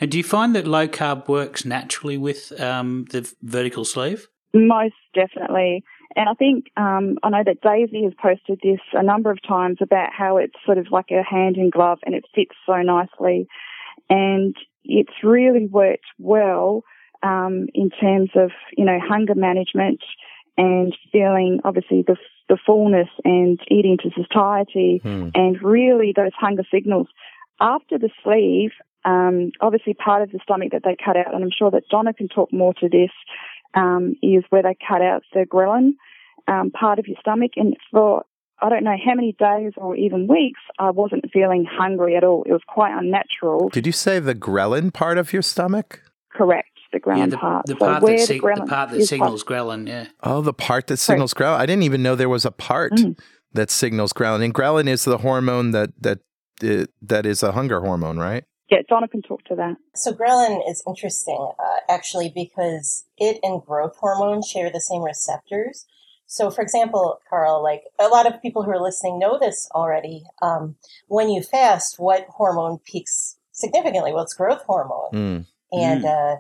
And 0.01 0.11
do 0.11 0.19
you 0.19 0.25
find 0.25 0.55
that 0.55 0.67
low 0.67 0.89
carb 0.89 1.29
works 1.29 1.65
naturally 1.65 2.17
with 2.17 2.59
um, 2.61 3.07
the 3.11 3.31
vertical 3.43 3.85
sleeve? 3.85 4.29
Most 4.53 4.95
definitely. 5.15 5.85
And 6.17 6.29
I 6.29 6.35
think 6.35 6.67
um, 6.77 7.19
I 7.23 7.31
know 7.31 7.43
that 7.45 7.61
Daisy 7.61 8.05
has 8.05 8.13
posted 8.21 8.61
this 8.63 8.81
a 8.93 9.03
number 9.03 9.31
of 9.31 9.39
times 9.47 9.79
about 9.81 10.11
how 10.17 10.37
it's 10.37 10.55
sort 10.65 10.79
of 10.79 10.87
like 10.91 11.11
a 11.11 11.23
hand 11.23 11.57
in 11.57 11.71
glove 11.71 11.99
and 12.07 12.15
it 12.15 12.25
fits 12.35 12.55
so 12.65 12.77
nicely. 12.83 13.49
And 14.09 14.55
it's 14.85 15.25
really 15.25 15.67
worked 15.67 16.05
well 16.19 16.85
um, 17.23 17.67
in 17.75 17.91
terms 17.91 18.31
of, 18.37 18.51
you 18.77 18.85
know, 18.85 18.99
hunger 19.03 19.35
management 19.35 20.01
and 20.57 20.97
feeling 21.11 21.61
obviously 21.65 22.05
the, 22.07 22.17
the 22.49 22.59
fullness 22.65 23.09
and 23.25 23.59
eating 23.69 23.97
to 24.03 24.11
satiety 24.11 25.01
hmm. 25.03 25.31
and 25.35 25.61
really 25.63 26.13
those 26.15 26.33
hunger 26.39 26.65
signals. 26.73 27.09
After 27.61 27.99
the 27.99 28.11
sleeve, 28.23 28.71
Um, 29.05 29.51
obviously, 29.61 29.95
part 29.95 30.23
of 30.23 30.31
the 30.33 30.39
stomach 30.43 30.71
that 30.73 30.83
they 30.85 30.97
cut 31.03 31.17
out, 31.17 31.35
and 31.35 31.45
I'm 31.45 31.51
sure 31.57 31.71
that 31.71 31.89
Donna 31.91 32.15
can 32.15 32.29
talk 32.29 32.53
more 32.53 32.73
to 32.75 32.89
this, 32.89 33.11
um, 33.75 34.15
is 34.23 34.45
where 34.51 34.63
they 34.63 34.77
cut 34.87 35.03
out 35.03 35.23
the 35.33 35.41
ghrelin 35.41 35.91
um, 36.49 36.71
part 36.71 36.99
of 36.99 37.07
your 37.07 37.17
stomach. 37.21 37.53
And 37.57 37.77
for 37.91 38.25
I 38.61 38.69
don't 38.69 38.85
know 38.85 38.97
how 39.05 39.15
many 39.15 39.33
days 39.39 39.73
or 39.77 39.97
even 39.97 40.27
weeks, 40.29 40.61
I 40.79 40.91
wasn't 40.91 41.31
feeling 41.33 41.67
hungry 41.71 42.17
at 42.17 42.25
all. 42.25 42.45
It 42.47 42.53
was 42.53 42.63
quite 42.67 42.97
unnatural. 42.97 43.69
Did 43.71 43.85
you 43.87 43.93
say 43.93 44.21
the 44.21 44.35
ghrelin 44.35 44.93
part 44.93 45.19
of 45.19 45.33
your 45.33 45.43
stomach? 45.43 46.01
Correct, 46.33 46.69
the 46.93 47.01
ghrelin 47.01 47.19
Yeah, 47.19 47.27
the, 47.27 47.37
part. 47.37 47.67
the 47.67 47.73
So 47.75 47.79
part 47.79 48.03
where 48.03 48.13
that, 48.13 48.19
the 48.21 48.27
sig- 48.27 48.41
the 48.41 48.47
ghrelin 48.47 48.69
part 48.69 48.91
that 48.91 49.01
is 49.01 49.09
signals 49.09 49.45
ghrelin, 49.45 49.89
yeah. 49.89 50.07
Oh, 50.23 50.41
the 50.41 50.55
part 50.55 50.87
that 50.87 50.97
signals 50.99 51.35
ghrelin. 51.35 51.59
I 51.59 51.67
didn't 51.67 51.83
even 51.83 52.03
know 52.03 52.15
there 52.15 52.29
was 52.29 52.45
a 52.45 52.51
part 52.51 52.93
Mhm. 52.93 53.19
that 53.53 53.71
signals 53.71 54.13
ghrelin. 54.13 54.43
And 54.45 54.55
ghrelin 54.55 54.89
is 54.89 55.05
the 55.05 55.19
hormone 55.19 55.73
that 55.73 55.91
that 56.01 56.21
uh, 56.63 56.87
that 57.03 57.27
is 57.27 57.43
a 57.43 57.53
hunger 57.53 57.81
hormone, 57.81 58.19
right? 58.19 58.45
Yeah, 58.71 58.79
Donna 58.89 59.09
can 59.09 59.23
talk 59.23 59.45
to 59.45 59.55
that. 59.57 59.77
So 59.95 60.13
ghrelin 60.13 60.69
is 60.69 60.83
interesting, 60.87 61.51
uh, 61.59 61.93
actually, 61.93 62.33
because 62.35 63.05
it 63.19 63.39
and 63.43 63.63
growth 63.63 63.97
hormone 63.97 64.43
share 64.43 64.71
the 64.71 64.81
same 64.81 65.03
receptors. 65.03 65.87
So, 66.27 66.51
for 66.51 66.63
example, 66.63 67.21
Carl, 67.29 67.63
like 67.63 67.83
a 68.01 68.09
lot 68.09 68.27
of 68.27 68.41
people 68.41 68.63
who 68.63 68.71
are 68.71 68.81
listening 68.81 69.19
know 69.19 69.39
this 69.39 69.69
already. 69.75 70.23
Um, 70.41 70.77
when 71.09 71.29
you 71.29 71.43
fast, 71.43 71.99
what 71.99 72.27
hormone 72.29 72.79
peaks 72.79 73.37
significantly? 73.53 74.13
Well, 74.13 74.25
it's 74.25 74.35
growth 74.35 74.63
hormone, 74.63 75.13
Mm. 75.13 75.47
and 75.73 76.05
uh, 76.05 76.37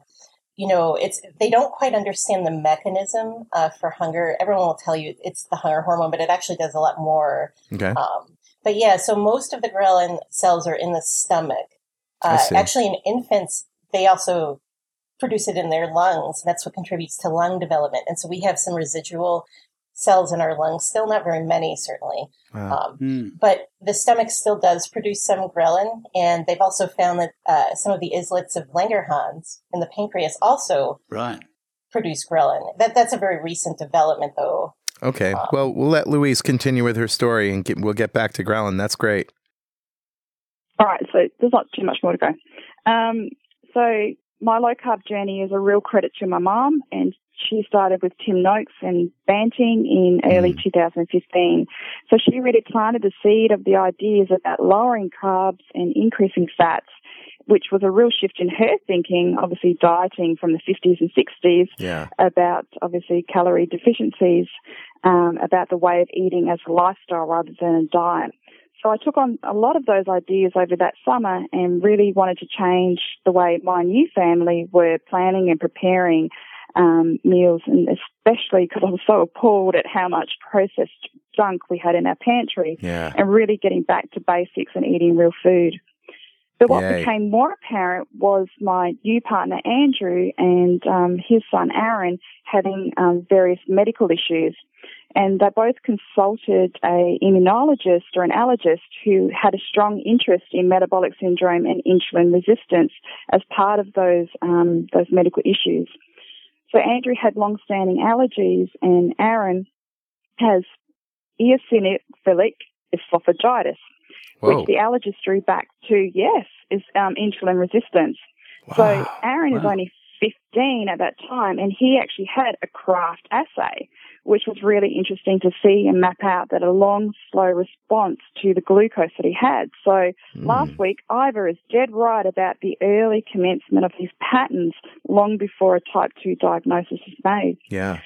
you 0.57 0.67
know, 0.67 0.95
it's 0.95 1.21
they 1.39 1.51
don't 1.51 1.73
quite 1.73 1.95
understand 1.95 2.47
the 2.47 2.51
mechanism 2.51 3.45
uh, 3.53 3.69
for 3.79 3.91
hunger. 3.91 4.37
Everyone 4.41 4.67
will 4.67 4.81
tell 4.83 4.97
you 4.97 5.15
it's 5.23 5.45
the 5.51 5.57
hunger 5.57 5.83
hormone, 5.83 6.11
but 6.11 6.21
it 6.21 6.31
actually 6.31 6.57
does 6.57 6.75
a 6.75 6.81
lot 6.81 6.99
more. 6.99 7.53
Okay. 7.73 7.89
Um, 7.91 8.39
but 8.63 8.77
yeah, 8.77 8.97
so 8.97 9.15
most 9.15 9.53
of 9.53 9.61
the 9.61 9.69
ghrelin 9.69 10.19
cells 10.31 10.67
are 10.67 10.75
in 10.75 10.93
the 10.93 11.03
stomach. 11.03 11.69
I 12.25 12.35
Uh, 12.37 12.59
actually, 12.59 12.87
in 12.87 12.95
infants, 13.05 13.67
they 13.93 14.07
also 14.07 14.61
produce 15.21 15.47
it 15.49 15.57
in 15.57 15.71
their 15.71 15.93
lungs. 15.93 16.43
And 16.43 16.51
that's 16.51 16.67
what 16.67 16.75
contributes 16.75 17.17
to 17.19 17.29
lung 17.29 17.59
development. 17.59 18.05
And 18.09 18.19
so 18.19 18.29
we 18.29 18.41
have 18.41 18.59
some 18.59 18.75
residual 18.75 19.45
cells 19.93 20.33
in 20.33 20.41
our 20.41 20.59
lungs, 20.59 20.85
still 20.85 21.07
not 21.07 21.23
very 21.23 21.45
many, 21.45 21.77
certainly. 21.77 22.25
Wow. 22.53 22.79
Um, 22.79 22.99
Mm. 23.01 23.31
but 23.41 23.69
the 23.81 23.95
stomach 23.95 24.29
still 24.31 24.59
does 24.59 24.89
produce 24.89 25.23
some 25.23 25.49
ghrelin. 25.49 26.03
And 26.17 26.47
they've 26.47 26.61
also 26.61 26.89
found 26.89 27.21
that 27.21 27.31
uh, 27.47 27.75
some 27.77 27.93
of 27.93 28.01
the 28.01 28.17
islets 28.17 28.57
of 28.57 28.65
Langerhans 28.75 29.61
in 29.73 29.79
the 29.79 29.87
pancreas 29.87 30.37
also 30.43 31.01
Right. 31.09 31.41
produce 31.93 32.27
ghrelin. 32.29 32.77
That, 32.79 32.95
that's 32.97 33.13
a 33.13 33.19
very 33.19 33.41
recent 33.41 33.79
development, 33.79 34.33
though. 34.37 34.75
Okay. 35.01 35.33
um, 35.33 35.47
Well, 35.53 35.73
we'll 35.73 35.89
let 35.89 36.09
Louise 36.09 36.43
continue 36.43 36.83
with 36.83 36.97
her 36.97 37.07
story, 37.09 37.53
and 37.53 37.65
get, 37.65 37.81
we'll 37.81 37.95
get 37.95 38.13
back 38.13 38.33
to 38.35 38.45
ghrelin. 38.45 38.77
That's 38.79 38.97
great. 38.97 39.31
All 40.79 40.87
right, 40.87 41.03
so 41.13 41.29
there's 41.41 41.53
not 41.53 41.67
too 41.75 41.85
much 41.85 41.99
more 42.03 42.13
to 42.13 42.19
go. 42.19 42.91
Um, 42.91 43.31
so 43.73 44.15
my 44.41 44.59
low 44.59 44.75
carb 44.75 45.07
journey 45.07 45.41
is 45.43 45.53
a 45.53 45.59
real 45.59 45.81
credit 45.81 46.13
to 46.19 46.27
my 46.27 46.39
mom, 46.39 46.83
and 46.91 47.15
she 47.49 47.65
started 47.67 48.03
with 48.03 48.13
Tim 48.25 48.43
Noakes 48.43 48.73
and 48.83 49.11
Banting 49.27 49.87
in 49.87 50.31
early 50.31 50.55
2015. 50.63 51.67
So 52.11 52.17
she 52.19 52.41
really 52.41 52.63
planted 52.67 53.03
the 53.03 53.13
seed 53.23 53.51
of 53.51 53.65
the 53.65 53.77
ideas 53.77 54.29
about 54.35 54.63
lowering 54.63 55.11
carbs 55.11 55.63
and 55.75 55.93
increasing 55.97 56.47
fats, 56.57 56.87
which 57.47 57.67
was 57.73 57.83
a 57.83 57.91
real 57.91 58.11
shift 58.11 58.39
in 58.39 58.49
her 58.49 58.79
thinking, 58.87 59.37
obviously 59.41 59.77
dieting 59.81 60.37
from 60.41 60.53
the 60.53 60.61
50s 60.61 61.01
and 61.01 61.11
60s 61.15 61.69
Yeah. 61.79 62.09
about 62.19 62.67
obviously 62.83 63.23
calorie 63.23 63.67
deficiencies, 63.67 64.47
um, 65.03 65.39
about 65.39 65.69
the 65.69 65.77
way 65.77 66.01
of 66.01 66.09
eating 66.15 66.49
as 66.49 66.61
a 66.67 66.73
lifestyle 66.73 67.27
rather 67.27 67.53
than 67.61 67.75
a 67.75 67.85
diet. 67.85 68.35
So 68.85 68.91
I 68.91 68.99
took 68.99 69.17
on 69.17 69.39
a 69.43 69.55
lot 69.55 69.77
of 69.77 69.87
those 69.87 70.05
ideas 70.09 70.53
over 70.55 70.77
that 70.77 70.93
summer 71.07 71.41
and 71.53 71.83
really 71.83 72.13
wanted 72.15 72.39
to 72.39 72.47
change 72.47 73.01
the 73.25 73.33
way 73.33 73.59
my 73.63 73.83
new 73.83 74.07
family 74.15 74.69
were 74.71 74.99
planning 75.09 75.49
and 75.49 75.59
preparing 75.59 76.29
um, 76.77 77.19
meals, 77.25 77.63
and 77.67 77.89
especially 77.89 78.67
because 78.67 78.83
I 78.87 78.91
was 78.91 79.01
so 79.07 79.23
appalled 79.23 79.75
at 79.75 79.87
how 79.87 80.09
much 80.09 80.33
processed 80.51 81.09
junk 81.35 81.71
we 81.71 81.79
had 81.79 81.95
in 81.95 82.07
our 82.07 82.17
pantry 82.17 82.77
Yeah. 82.81 83.13
and 83.17 83.31
really 83.31 83.57
getting 83.57 83.83
back 83.85 84.11
to 84.13 84.21
basics 84.21 84.73
and 84.75 84.85
eating 84.85 85.17
real 85.17 85.33
food. 85.43 85.81
But 86.59 86.69
what 86.69 86.83
Yay. 86.83 86.99
became 87.01 87.31
more 87.31 87.53
apparent 87.53 88.09
was 88.19 88.49
my 88.61 88.95
new 89.03 89.21
partner 89.23 89.61
Andrew 89.65 90.31
and 90.37 90.87
um, 90.87 91.17
his 91.27 91.43
son 91.51 91.71
Aaron 91.73 92.19
having 92.45 92.93
um, 92.97 93.27
various 93.29 93.61
medical 93.67 94.09
issues, 94.11 94.57
and 95.15 95.41
they 95.41 95.49
both 95.55 95.77
consulted 95.83 96.77
a 96.85 97.19
immunologist 97.23 98.17
or 98.17 98.25
an 98.25 98.31
allergist 98.31 98.81
who 99.05 99.31
had 99.31 99.55
a 99.55 99.59
strong 99.69 100.01
interest 100.01 100.47
in 100.53 100.69
metabolic 100.69 101.13
syndrome 101.21 101.67
and 101.67 101.83
insulin 101.85 102.33
resistance 102.33 102.93
as 103.33 103.41
part 103.55 103.79
of 103.79 103.93
those 103.95 104.29
um, 104.43 104.87
those 104.93 105.07
medical 105.11 105.43
issues. 105.45 105.89
So 106.71 106.79
Andrew 106.79 107.15
had 107.21 107.37
long-standing 107.37 107.99
allergies, 107.99 108.69
and 108.83 109.15
Aaron 109.21 109.67
has 110.39 110.65
eosinophilic 111.41 112.57
esophagitis 112.95 113.77
Whoa. 114.41 114.59
which 114.59 114.67
the 114.67 114.75
allergist 114.75 115.17
drew 115.25 115.41
back 115.41 115.69
to, 115.89 116.11
yes, 116.13 116.47
is 116.71 116.83
um, 116.97 117.15
insulin 117.15 117.59
resistance. 117.59 118.19
So 118.77 118.83
Wow. 118.83 119.19
Aaron 119.23 119.57
is 119.57 119.65
only 119.65 119.93
15 120.53 120.89
at 120.91 120.99
that 120.99 121.15
time, 121.29 121.59
and 121.59 121.73
he 121.77 121.99
actually 122.01 122.29
had 122.33 122.57
a 122.63 122.67
Kraft 122.67 123.27
assay, 123.31 123.89
which 124.25 124.45
was 124.47 124.63
really 124.63 124.95
interesting 124.97 125.39
to 125.41 125.51
see 125.63 125.87
and 125.89 126.01
map 126.01 126.23
out 126.23 126.51
that 126.51 126.63
a 126.63 126.73
long, 126.73 127.13
slow 127.31 127.45
response 127.45 128.19
to 128.43 128.55
the 128.55 128.61
glucose 128.61 129.11
that 129.17 129.27
he 129.27 129.37
had. 129.39 129.71
So 129.85 130.13
Mm. 130.37 130.47
last 130.47 130.73
week, 130.79 130.99
Ivor 131.11 131.49
is 131.49 131.59
dead 131.71 131.93
right 131.93 132.27
about 132.27 132.57
the 132.61 132.77
early 132.81 133.25
commencement 133.31 133.85
of 133.85 133.93
these 133.99 134.11
patterns 134.21 134.75
long 135.09 135.37
before 135.37 135.77
a 135.77 135.81
type 135.93 136.13
2 136.23 136.37
diagnosis 136.37 137.01
is 137.07 137.19
made. 137.25 137.59
Yeah. 137.69 137.99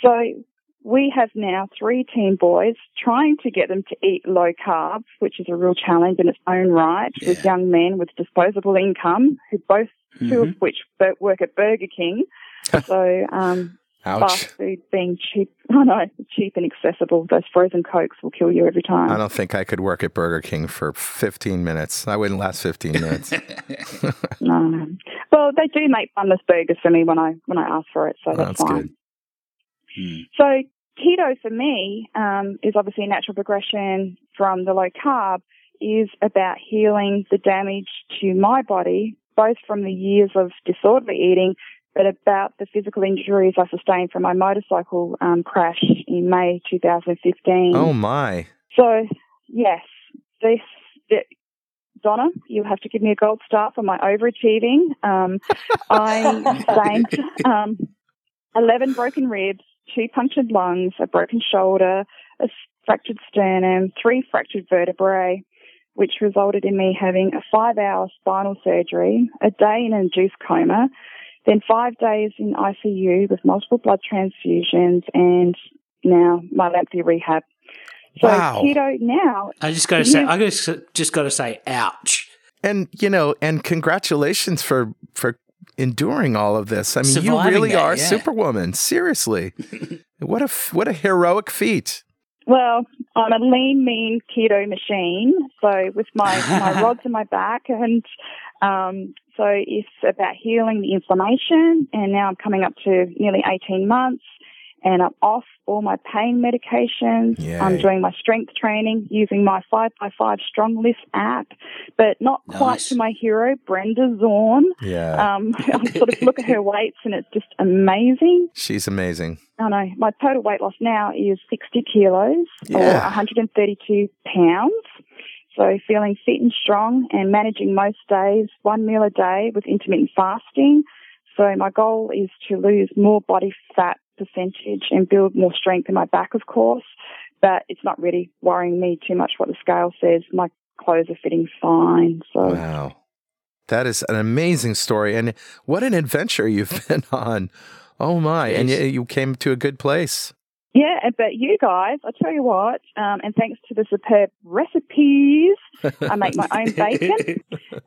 So 0.00 0.44
we 0.84 1.12
have 1.14 1.30
now 1.34 1.68
three 1.78 2.04
teen 2.14 2.36
boys 2.36 2.76
trying 2.96 3.36
to 3.42 3.50
get 3.50 3.68
them 3.68 3.82
to 3.88 3.96
eat 4.02 4.26
low 4.26 4.52
carbs, 4.64 5.04
which 5.18 5.40
is 5.40 5.46
a 5.48 5.56
real 5.56 5.74
challenge 5.74 6.18
in 6.18 6.28
its 6.28 6.38
own 6.46 6.68
right, 6.68 7.12
with 7.26 7.44
young 7.44 7.70
men 7.70 7.98
with 7.98 8.08
disposable 8.16 8.76
income, 8.76 9.38
who 9.50 9.58
both 9.68 9.88
two 10.18 10.24
Mhm. 10.24 10.48
of 10.50 10.54
which 10.60 10.78
work 11.20 11.40
at 11.42 11.54
Burger 11.54 11.86
King. 11.94 12.24
so 12.86 13.26
um, 13.32 13.78
Ouch. 14.04 14.20
fast 14.20 14.46
food 14.56 14.78
being 14.90 15.16
cheap, 15.32 15.50
I 15.70 15.84
know 15.84 16.06
cheap 16.30 16.56
and 16.56 16.64
accessible. 16.70 17.26
Those 17.30 17.42
frozen 17.52 17.82
cokes 17.82 18.16
will 18.22 18.30
kill 18.30 18.50
you 18.52 18.66
every 18.66 18.82
time. 18.82 19.10
I 19.10 19.16
don't 19.16 19.32
think 19.32 19.54
I 19.54 19.64
could 19.64 19.80
work 19.80 20.02
at 20.02 20.14
Burger 20.14 20.40
King 20.40 20.66
for 20.66 20.92
15 20.92 21.62
minutes. 21.64 22.06
I 22.08 22.16
wouldn't 22.16 22.38
last 22.40 22.62
15 22.62 22.92
minutes. 22.92 23.32
No, 24.40 24.60
no. 24.60 24.86
Well, 25.32 25.50
they 25.56 25.66
do 25.66 25.86
make 25.88 26.14
bunless 26.16 26.38
burgers 26.46 26.78
for 26.80 26.90
me 26.90 27.04
when 27.04 27.18
I 27.18 27.34
when 27.46 27.58
I 27.58 27.68
ask 27.68 27.86
for 27.92 28.08
it, 28.08 28.16
so 28.24 28.32
that's, 28.34 28.48
That's 28.58 28.62
fine. 28.62 28.82
good. 28.82 28.90
Mm. 30.00 30.20
So 30.36 30.44
keto 31.02 31.38
for 31.42 31.50
me 31.50 32.08
um, 32.14 32.58
is 32.62 32.74
obviously 32.76 33.04
a 33.04 33.08
natural 33.08 33.34
progression 33.34 34.16
from 34.36 34.64
the 34.64 34.72
low 34.74 34.88
carb. 35.04 35.40
Is 35.80 36.08
about 36.22 36.56
healing 36.58 37.24
the 37.30 37.38
damage 37.38 37.86
to 38.20 38.34
my 38.34 38.62
body, 38.62 39.16
both 39.38 39.56
from 39.68 39.84
the 39.84 39.92
years 39.92 40.32
of 40.34 40.50
disorderly 40.66 41.16
eating, 41.16 41.54
but 41.94 42.06
about 42.06 42.54
the 42.58 42.66
physical 42.74 43.04
injuries 43.04 43.54
I 43.56 43.68
sustained 43.68 44.10
from 44.10 44.22
my 44.22 44.32
motorcycle 44.32 45.16
um, 45.20 45.44
crash 45.44 45.80
in 46.08 46.28
May 46.28 46.60
2015. 46.68 47.72
Oh, 47.76 47.92
my. 47.92 48.48
So 48.74 49.06
yes, 49.46 49.82
this. 50.42 50.60
th- 51.08 51.22
Donna, 52.00 52.28
you 52.48 52.62
have 52.62 52.78
to 52.78 52.88
give 52.88 53.02
me 53.02 53.10
a 53.10 53.16
gold 53.16 53.40
star 53.44 53.72
for 53.74 53.82
my 53.82 53.98
overachieving. 53.98 54.90
Um, 55.02 55.38
I 55.90 56.44
sustained 56.60 57.08
um, 57.44 57.76
11 58.54 58.92
broken 58.92 59.28
ribs, 59.28 59.64
two 59.94 60.06
punctured 60.14 60.52
lungs, 60.52 60.92
a 61.00 61.08
broken 61.08 61.40
shoulder, 61.40 62.04
a 62.40 62.48
fractured 62.86 63.18
sternum, 63.28 63.92
three 64.00 64.22
fractured 64.30 64.66
vertebrae, 64.70 65.42
which 65.98 66.20
resulted 66.20 66.64
in 66.64 66.76
me 66.76 66.96
having 66.98 67.32
a 67.34 67.42
five 67.50 67.76
hour 67.76 68.06
spinal 68.20 68.54
surgery, 68.62 69.28
a 69.42 69.50
day 69.50 69.82
in 69.84 69.92
an 69.92 70.02
induced 70.02 70.36
coma, 70.46 70.88
then 71.44 71.60
five 71.66 71.98
days 71.98 72.30
in 72.38 72.54
ICU 72.54 73.28
with 73.28 73.44
multiple 73.44 73.78
blood 73.78 73.98
transfusions, 74.08 75.02
and 75.12 75.56
now 76.04 76.40
my 76.52 76.68
lengthy 76.68 77.02
rehab. 77.02 77.42
So 78.20 78.28
Wow. 78.28 78.62
keto 78.62 79.00
now 79.00 79.50
I 79.60 79.72
just 79.72 79.88
got 79.88 79.98
to 79.98 80.04
say, 80.04 80.22
I 80.22 80.38
just 80.38 80.68
just 80.94 81.12
got 81.12 81.24
to 81.24 81.32
say, 81.32 81.60
ouch. 81.66 82.30
And, 82.62 82.86
you 83.00 83.10
know, 83.10 83.34
and 83.42 83.64
congratulations 83.64 84.62
for, 84.62 84.92
for 85.14 85.36
enduring 85.76 86.36
all 86.36 86.56
of 86.56 86.68
this. 86.68 86.96
I 86.96 87.02
mean, 87.02 87.24
you 87.24 87.42
really 87.42 87.72
that, 87.72 87.80
are 87.80 87.96
yeah. 87.96 88.04
Superwoman. 88.04 88.72
Seriously. 88.74 89.52
what 90.20 90.42
a, 90.42 90.44
f- 90.44 90.72
what 90.72 90.86
a 90.86 90.92
heroic 90.92 91.50
feat. 91.50 92.04
Well, 92.48 92.86
I'm 93.14 93.32
a 93.32 93.44
lean, 93.44 93.84
mean 93.84 94.20
keto 94.34 94.66
machine. 94.66 95.34
So 95.60 95.90
with 95.94 96.06
my, 96.14 96.34
my 96.48 96.80
rods 96.82 97.00
in 97.04 97.12
my 97.12 97.24
back 97.24 97.64
and, 97.68 98.02
um, 98.62 99.14
so 99.36 99.44
it's 99.46 99.86
about 100.02 100.34
healing 100.34 100.80
the 100.80 100.94
inflammation 100.94 101.88
and 101.92 102.10
now 102.10 102.26
I'm 102.26 102.36
coming 102.36 102.64
up 102.64 102.72
to 102.84 103.06
nearly 103.18 103.44
18 103.46 103.86
months 103.86 104.24
and 104.82 105.02
I'm 105.02 105.14
off 105.22 105.44
all 105.66 105.82
my 105.82 105.96
pain 106.12 106.42
medications. 106.42 107.38
Yay. 107.38 107.58
I'm 107.58 107.78
doing 107.78 108.00
my 108.00 108.12
strength 108.12 108.54
training 108.54 109.08
using 109.10 109.44
my 109.44 109.62
5x5 109.72 110.38
StrongLifts 110.56 110.94
app, 111.14 111.48
but 111.96 112.16
not 112.20 112.42
quite 112.48 112.80
to 112.80 112.96
my 112.96 113.12
hero, 113.18 113.56
Brenda 113.66 114.16
Zorn. 114.20 114.64
Yeah. 114.80 115.34
Um, 115.36 115.54
I 115.58 115.90
sort 115.90 116.12
of 116.12 116.22
look 116.22 116.38
at 116.38 116.44
her 116.46 116.62
weights 116.62 116.98
and 117.04 117.14
it's 117.14 117.28
just 117.32 117.46
amazing. 117.58 118.48
She's 118.54 118.86
amazing. 118.86 119.38
I 119.58 119.68
know 119.68 119.90
my 119.96 120.10
total 120.22 120.42
weight 120.42 120.60
loss 120.60 120.74
now 120.80 121.10
is 121.10 121.38
60 121.50 121.84
kilos 121.92 122.46
or 122.72 122.80
132 122.80 124.08
pounds. 124.24 124.72
So 125.56 125.76
feeling 125.88 126.16
fit 126.24 126.40
and 126.40 126.54
strong 126.62 127.08
and 127.10 127.32
managing 127.32 127.74
most 127.74 127.98
days, 128.08 128.46
one 128.62 128.86
meal 128.86 129.02
a 129.02 129.10
day 129.10 129.50
with 129.52 129.66
intermittent 129.66 130.10
fasting. 130.14 130.84
So 131.36 131.54
my 131.56 131.70
goal 131.70 132.10
is 132.14 132.30
to 132.48 132.56
lose 132.56 132.90
more 132.96 133.20
body 133.20 133.52
fat 133.74 133.98
percentage 134.18 134.88
and 134.90 135.08
build 135.08 135.34
more 135.34 135.54
strength 135.54 135.88
in 135.88 135.94
my 135.94 136.06
back, 136.06 136.34
of 136.34 136.46
course. 136.46 136.84
But 137.40 137.62
it's 137.68 137.84
not 137.84 138.00
really 138.00 138.30
worrying 138.42 138.80
me 138.80 138.98
too 139.06 139.14
much 139.14 139.32
what 139.38 139.48
the 139.48 139.54
scale 139.60 139.92
says. 140.00 140.22
My 140.32 140.48
clothes 140.80 141.06
are 141.08 141.18
fitting 141.22 141.48
fine. 141.62 142.22
So 142.32 142.52
Wow. 142.52 142.96
That 143.68 143.86
is 143.86 144.04
an 144.08 144.16
amazing 144.16 144.74
story. 144.74 145.14
And 145.14 145.34
what 145.66 145.82
an 145.82 145.94
adventure 145.94 146.48
you've 146.54 146.86
been 146.88 147.04
on. 147.12 147.50
Oh 148.00 148.20
my. 148.20 148.48
And 148.48 148.68
you, 148.68 148.76
you 148.78 149.04
came 149.04 149.34
to 149.36 149.52
a 149.52 149.56
good 149.56 149.78
place. 149.78 150.32
Yeah, 150.74 151.10
but 151.16 151.34
you 151.34 151.56
guys, 151.60 151.98
I 152.04 152.10
tell 152.22 152.32
you 152.32 152.42
what, 152.42 152.82
um, 152.96 153.20
and 153.24 153.34
thanks 153.34 153.58
to 153.68 153.74
the 153.74 153.84
superb 153.88 154.30
recipes, 154.44 155.56
I 156.02 156.16
make 156.16 156.34
my 156.36 156.46
own 156.52 156.72
bacon 156.72 157.42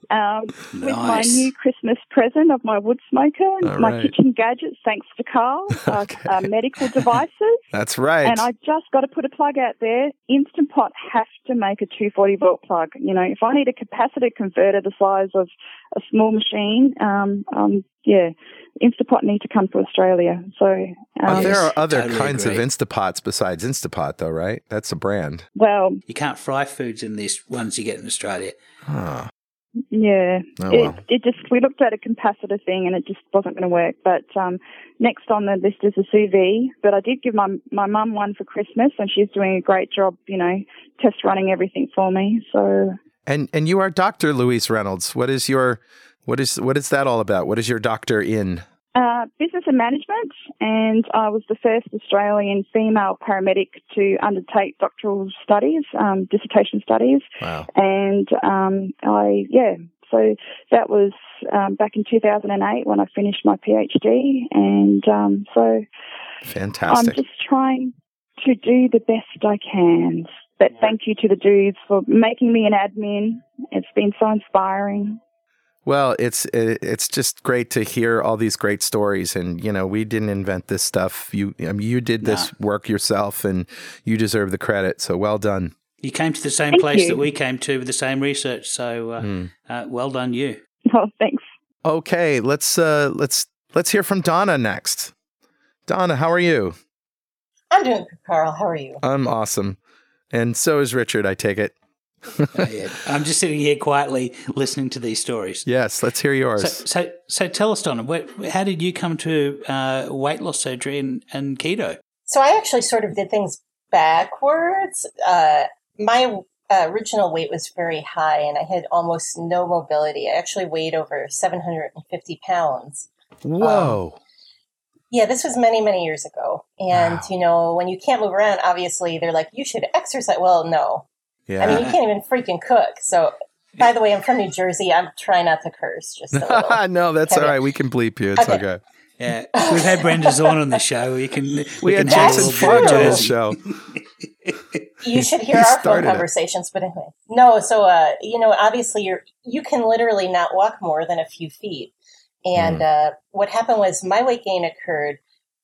um, 0.09 0.43
with 0.73 0.95
my 0.95 1.21
new 1.21 1.51
Christmas 1.53 1.97
present 2.09 2.51
of 2.51 2.63
my 2.63 2.77
wood 2.79 2.99
smoker, 3.09 3.43
All 3.43 3.79
my 3.79 3.91
right. 3.91 4.01
kitchen 4.01 4.31
gadgets, 4.35 4.77
thanks 4.83 5.07
to 5.17 5.23
Carl, 5.23 5.67
uh, 5.87 6.01
Okay. 6.01 6.17
uh, 6.29 6.41
medical 6.41 6.87
devices. 6.87 7.31
That's 7.71 7.97
right. 7.97 8.25
And 8.27 8.39
I 8.39 8.51
just 8.65 8.85
got 8.91 9.01
to 9.01 9.07
put 9.07 9.25
a 9.25 9.29
plug 9.29 9.57
out 9.57 9.75
there. 9.79 10.11
Instant 10.29 10.69
Pot 10.69 10.91
have 11.11 11.27
to 11.47 11.55
make 11.55 11.81
a 11.81 11.85
240 11.85 12.35
volt 12.37 12.61
plug. 12.63 12.89
You 12.95 13.13
know, 13.13 13.21
if 13.23 13.39
I 13.43 13.53
need 13.53 13.67
a 13.67 13.73
capacitor 13.73 14.29
converter 14.35 14.81
the 14.81 14.91
size 14.99 15.29
of 15.35 15.47
a 15.95 16.01
small 16.09 16.31
machine, 16.31 16.93
um, 17.01 17.43
um, 17.55 17.83
yeah, 18.03 18.29
Instant 18.81 19.09
Pot 19.09 19.23
need 19.23 19.41
to 19.41 19.47
come 19.47 19.67
to 19.69 19.79
Australia. 19.79 20.41
So, 20.57 20.65
Oh, 21.23 21.27
um, 21.37 21.43
there 21.43 21.59
are 21.59 21.73
other 21.77 22.01
totally 22.01 22.17
kinds 22.17 22.45
of 22.45 22.53
agree. 22.53 22.65
Instapots 22.65 23.23
besides 23.23 23.63
Instapot, 23.63 24.17
though, 24.17 24.29
right? 24.29 24.63
That's 24.69 24.91
a 24.91 24.95
brand. 24.95 25.43
well, 25.55 25.91
You 26.07 26.15
can't 26.15 26.39
fry 26.39 26.65
foods 26.65 27.03
in 27.03 27.15
these 27.15 27.47
ones 27.47 27.77
you 27.81 27.85
get 27.91 27.99
in 27.99 28.05
Australia. 28.05 28.51
Huh. 28.81 29.27
Yeah, 29.89 30.39
Oh, 30.61 30.69
it, 30.69 30.81
well. 30.81 30.95
it 31.07 31.23
just 31.23 31.37
we 31.49 31.61
looked 31.61 31.81
at 31.81 31.93
a 31.93 31.97
capacitor 31.97 32.61
thing 32.65 32.87
and 32.87 32.95
it 32.95 33.07
just 33.07 33.21
wasn't 33.33 33.55
going 33.55 33.61
to 33.63 33.69
work. 33.69 33.95
But 34.03 34.25
um, 34.35 34.57
next 34.99 35.29
on 35.29 35.45
the 35.45 35.55
list 35.61 35.77
is 35.83 35.93
a 35.97 36.03
sous 36.11 36.29
vide. 36.29 36.69
But 36.83 36.93
I 36.93 36.99
did 36.99 37.21
give 37.23 37.33
my 37.33 37.47
my 37.71 37.87
mum 37.87 38.13
one 38.13 38.33
for 38.33 38.43
Christmas, 38.43 38.91
and 38.99 39.09
she's 39.09 39.29
doing 39.33 39.55
a 39.55 39.61
great 39.61 39.89
job. 39.89 40.17
You 40.27 40.37
know, 40.37 40.59
test 40.99 41.23
running 41.23 41.51
everything 41.51 41.87
for 41.95 42.11
me. 42.11 42.45
So 42.51 42.93
And 43.25 43.47
and 43.53 43.69
you 43.69 43.79
are 43.79 43.89
Dr. 43.89 44.33
Louise 44.33 44.69
Reynolds. 44.69 45.15
What 45.15 45.29
is 45.29 45.47
your 45.47 45.79
what 46.25 46.41
is 46.41 46.59
what 46.59 46.75
is 46.77 46.89
that 46.89 47.07
all 47.07 47.21
about? 47.21 47.47
What 47.47 47.57
is 47.57 47.69
your 47.69 47.79
doctor 47.79 48.21
in? 48.21 48.63
uh, 48.93 49.25
business 49.39 49.63
and 49.67 49.77
management, 49.77 50.33
and 50.61 51.03
I 51.13 51.29
was 51.29 51.41
the 51.49 51.55
first 51.55 51.87
Australian 51.93 52.63
female 52.71 53.17
paramedic 53.19 53.69
to 53.95 54.17
undertake 54.21 54.77
doctoral 54.77 55.29
studies, 55.43 55.83
um, 55.99 56.25
dissertation 56.25 56.81
studies. 56.81 57.21
Wow. 57.41 57.65
and 57.75 58.29
um, 58.43 58.93
I 59.03 59.45
yeah. 59.49 59.75
So 60.11 60.35
that 60.71 60.89
was 60.89 61.13
um, 61.51 61.75
back 61.75 61.95
in 61.95 62.03
2008 62.09 62.85
when 62.85 62.99
I 62.99 63.05
finished 63.15 63.43
my 63.43 63.55
PhD, 63.55 64.41
and 64.51 65.05
um, 65.07 65.45
so 65.53 65.83
Fantastic. 66.43 67.17
I'm 67.17 67.23
just 67.23 67.41
trying 67.41 67.93
to 68.45 68.55
do 68.55 68.89
the 68.91 68.99
best 68.99 69.43
I 69.43 69.57
can. 69.57 70.25
But 70.59 70.73
thank 70.79 71.01
you 71.07 71.15
to 71.15 71.27
the 71.27 71.35
dudes 71.35 71.77
for 71.87 72.01
making 72.05 72.53
me 72.53 72.67
an 72.67 72.73
admin. 72.73 73.39
It's 73.71 73.87
been 73.95 74.11
so 74.19 74.29
inspiring. 74.29 75.19
Well, 75.83 76.15
it's 76.19 76.45
it's 76.53 77.07
just 77.07 77.41
great 77.41 77.71
to 77.71 77.83
hear 77.83 78.21
all 78.21 78.37
these 78.37 78.55
great 78.55 78.83
stories, 78.83 79.35
and 79.35 79.63
you 79.63 79.71
know 79.71 79.87
we 79.87 80.05
didn't 80.05 80.29
invent 80.29 80.67
this 80.67 80.83
stuff. 80.83 81.29
You 81.33 81.55
I 81.59 81.71
mean, 81.71 81.87
you 81.87 82.01
did 82.01 82.25
this 82.25 82.53
work 82.59 82.87
yourself, 82.87 83.43
and 83.43 83.65
you 84.03 84.15
deserve 84.15 84.51
the 84.51 84.59
credit. 84.59 85.01
So 85.01 85.17
well 85.17 85.39
done. 85.39 85.73
You 85.97 86.11
came 86.11 86.33
to 86.33 86.41
the 86.41 86.49
same 86.51 86.71
Thank 86.71 86.81
place 86.81 87.01
you. 87.01 87.07
that 87.09 87.17
we 87.17 87.31
came 87.31 87.57
to 87.59 87.77
with 87.79 87.87
the 87.87 87.93
same 87.93 88.19
research. 88.21 88.69
So 88.69 89.11
uh, 89.11 89.21
Hmm. 89.21 89.45
uh, 89.69 89.85
well 89.87 90.09
done, 90.11 90.33
you. 90.33 90.61
Oh, 90.93 91.07
thanks. 91.19 91.43
Okay, 91.83 92.39
let's 92.39 92.77
uh 92.77 93.11
let's 93.15 93.47
let's 93.73 93.89
hear 93.91 94.03
from 94.03 94.21
Donna 94.21 94.57
next. 94.59 95.13
Donna, 95.87 96.15
how 96.15 96.29
are 96.31 96.39
you? 96.39 96.75
I'm 97.71 97.83
doing 97.83 97.97
good, 98.03 98.17
Carl. 98.27 98.51
How 98.51 98.65
are 98.67 98.75
you? 98.75 98.97
I'm 99.01 99.27
awesome, 99.27 99.77
and 100.31 100.55
so 100.55 100.79
is 100.79 100.93
Richard. 100.93 101.25
I 101.25 101.33
take 101.33 101.57
it. 101.57 101.73
Yeah. 102.69 102.89
I'm 103.07 103.23
just 103.23 103.39
sitting 103.39 103.59
here 103.59 103.75
quietly 103.75 104.33
listening 104.55 104.89
to 104.91 104.99
these 104.99 105.19
stories. 105.19 105.63
Yes, 105.65 106.03
let's 106.03 106.21
hear 106.21 106.33
yours. 106.33 106.61
So, 106.61 106.85
so, 106.85 107.11
so 107.27 107.47
tell 107.47 107.71
us, 107.71 107.81
Donna, 107.81 108.03
where, 108.03 108.25
how 108.49 108.63
did 108.63 108.81
you 108.81 108.93
come 108.93 109.17
to 109.17 109.61
uh, 109.67 110.07
weight 110.09 110.41
loss 110.41 110.59
surgery 110.59 110.99
and, 110.99 111.23
and 111.33 111.57
keto? 111.57 111.97
So 112.25 112.39
I 112.41 112.55
actually 112.57 112.81
sort 112.83 113.03
of 113.03 113.15
did 113.15 113.29
things 113.29 113.61
backwards. 113.91 115.07
Uh, 115.27 115.63
my 115.99 116.37
uh, 116.69 116.87
original 116.89 117.33
weight 117.33 117.49
was 117.51 117.71
very 117.75 118.01
high, 118.01 118.39
and 118.39 118.57
I 118.57 118.63
had 118.63 118.85
almost 118.91 119.37
no 119.37 119.67
mobility. 119.67 120.29
I 120.29 120.37
actually 120.37 120.65
weighed 120.65 120.95
over 120.95 121.25
750 121.29 122.39
pounds. 122.45 123.09
Whoa. 123.43 124.17
Yeah, 125.11 125.25
this 125.25 125.43
was 125.43 125.57
many, 125.57 125.81
many 125.81 126.05
years 126.05 126.25
ago. 126.25 126.63
And, 126.79 127.15
Wow. 127.15 127.21
you 127.29 127.37
know, 127.39 127.75
when 127.75 127.89
you 127.89 127.99
can't 127.99 128.21
move 128.21 128.31
around, 128.31 128.59
obviously 128.63 129.17
they're 129.19 129.33
like, 129.33 129.49
you 129.51 129.65
should 129.65 129.85
exercise. 129.93 130.37
Well, 130.39 130.63
no. 130.65 131.07
Yeah. 131.51 131.63
I 131.63 131.67
mean, 131.67 131.85
you 131.85 131.91
can't 131.91 132.03
even 132.03 132.21
freaking 132.21 132.59
cook. 132.61 132.95
So, 133.01 133.31
by 133.77 133.91
the 133.93 134.01
way, 134.01 134.13
I'm 134.13 134.21
from 134.21 134.37
New 134.37 134.49
Jersey. 134.51 134.91
I'm 134.91 135.09
trying 135.17 135.45
not 135.45 135.61
to 135.63 135.71
curse. 135.71 136.13
Just 136.19 136.33
a 136.35 136.39
little. 136.39 136.87
no, 136.89 137.13
that's 137.13 137.33
all 137.33 137.39
Okay. 137.43 137.49
right. 137.51 137.61
We 137.61 137.71
can 137.71 137.89
bleep 137.89 138.19
you. 138.19 138.33
It's 138.33 138.41
Okay. 138.47 138.53
okay. 138.55 138.79
Yeah, 139.19 139.45
we've 139.71 139.83
had 139.83 140.01
Brenda 140.01 140.31
Zorn 140.31 140.57
on 140.57 140.69
the 140.69 140.79
show. 140.79 141.13
We 141.13 141.27
can 141.27 141.43
we, 141.43 141.65
We 141.83 141.93
can 141.93 142.07
had 142.07 142.15
talk 142.15 142.31
a 142.31 142.35
Jason 142.37 142.69
little 142.69 142.97
on 142.97 143.03
the 143.11 143.15
show. 143.15 143.55
you 145.05 145.21
should 145.23 145.41
hear 145.41 145.57
He 145.57 145.59
our 145.59 145.63
phone 145.63 145.79
started 145.81 146.07
it. 146.07 146.11
conversations 146.11 146.71
but 146.71 146.81
anyway 146.83 147.07
no 147.29 147.59
so 147.59 147.83
uh 147.83 148.11
you 148.21 148.39
know 148.39 148.51
obviously 148.59 149.03
you're 149.03 149.23
you 149.43 149.61
can 149.61 149.87
literally 149.87 150.27
not 150.27 150.55
walk 150.55 150.77
more 150.81 151.05
than 151.05 151.19
a 151.19 151.25
few 151.25 151.49
feet 151.49 151.93
and 152.45 152.77
Hmm. 152.77 152.81
uh 152.81 153.09
what 153.31 153.49
happened 153.49 153.77
was 153.77 154.03
my 154.03 154.23
weight 154.23 154.43
gain 154.43 154.65
occurred 154.65 155.19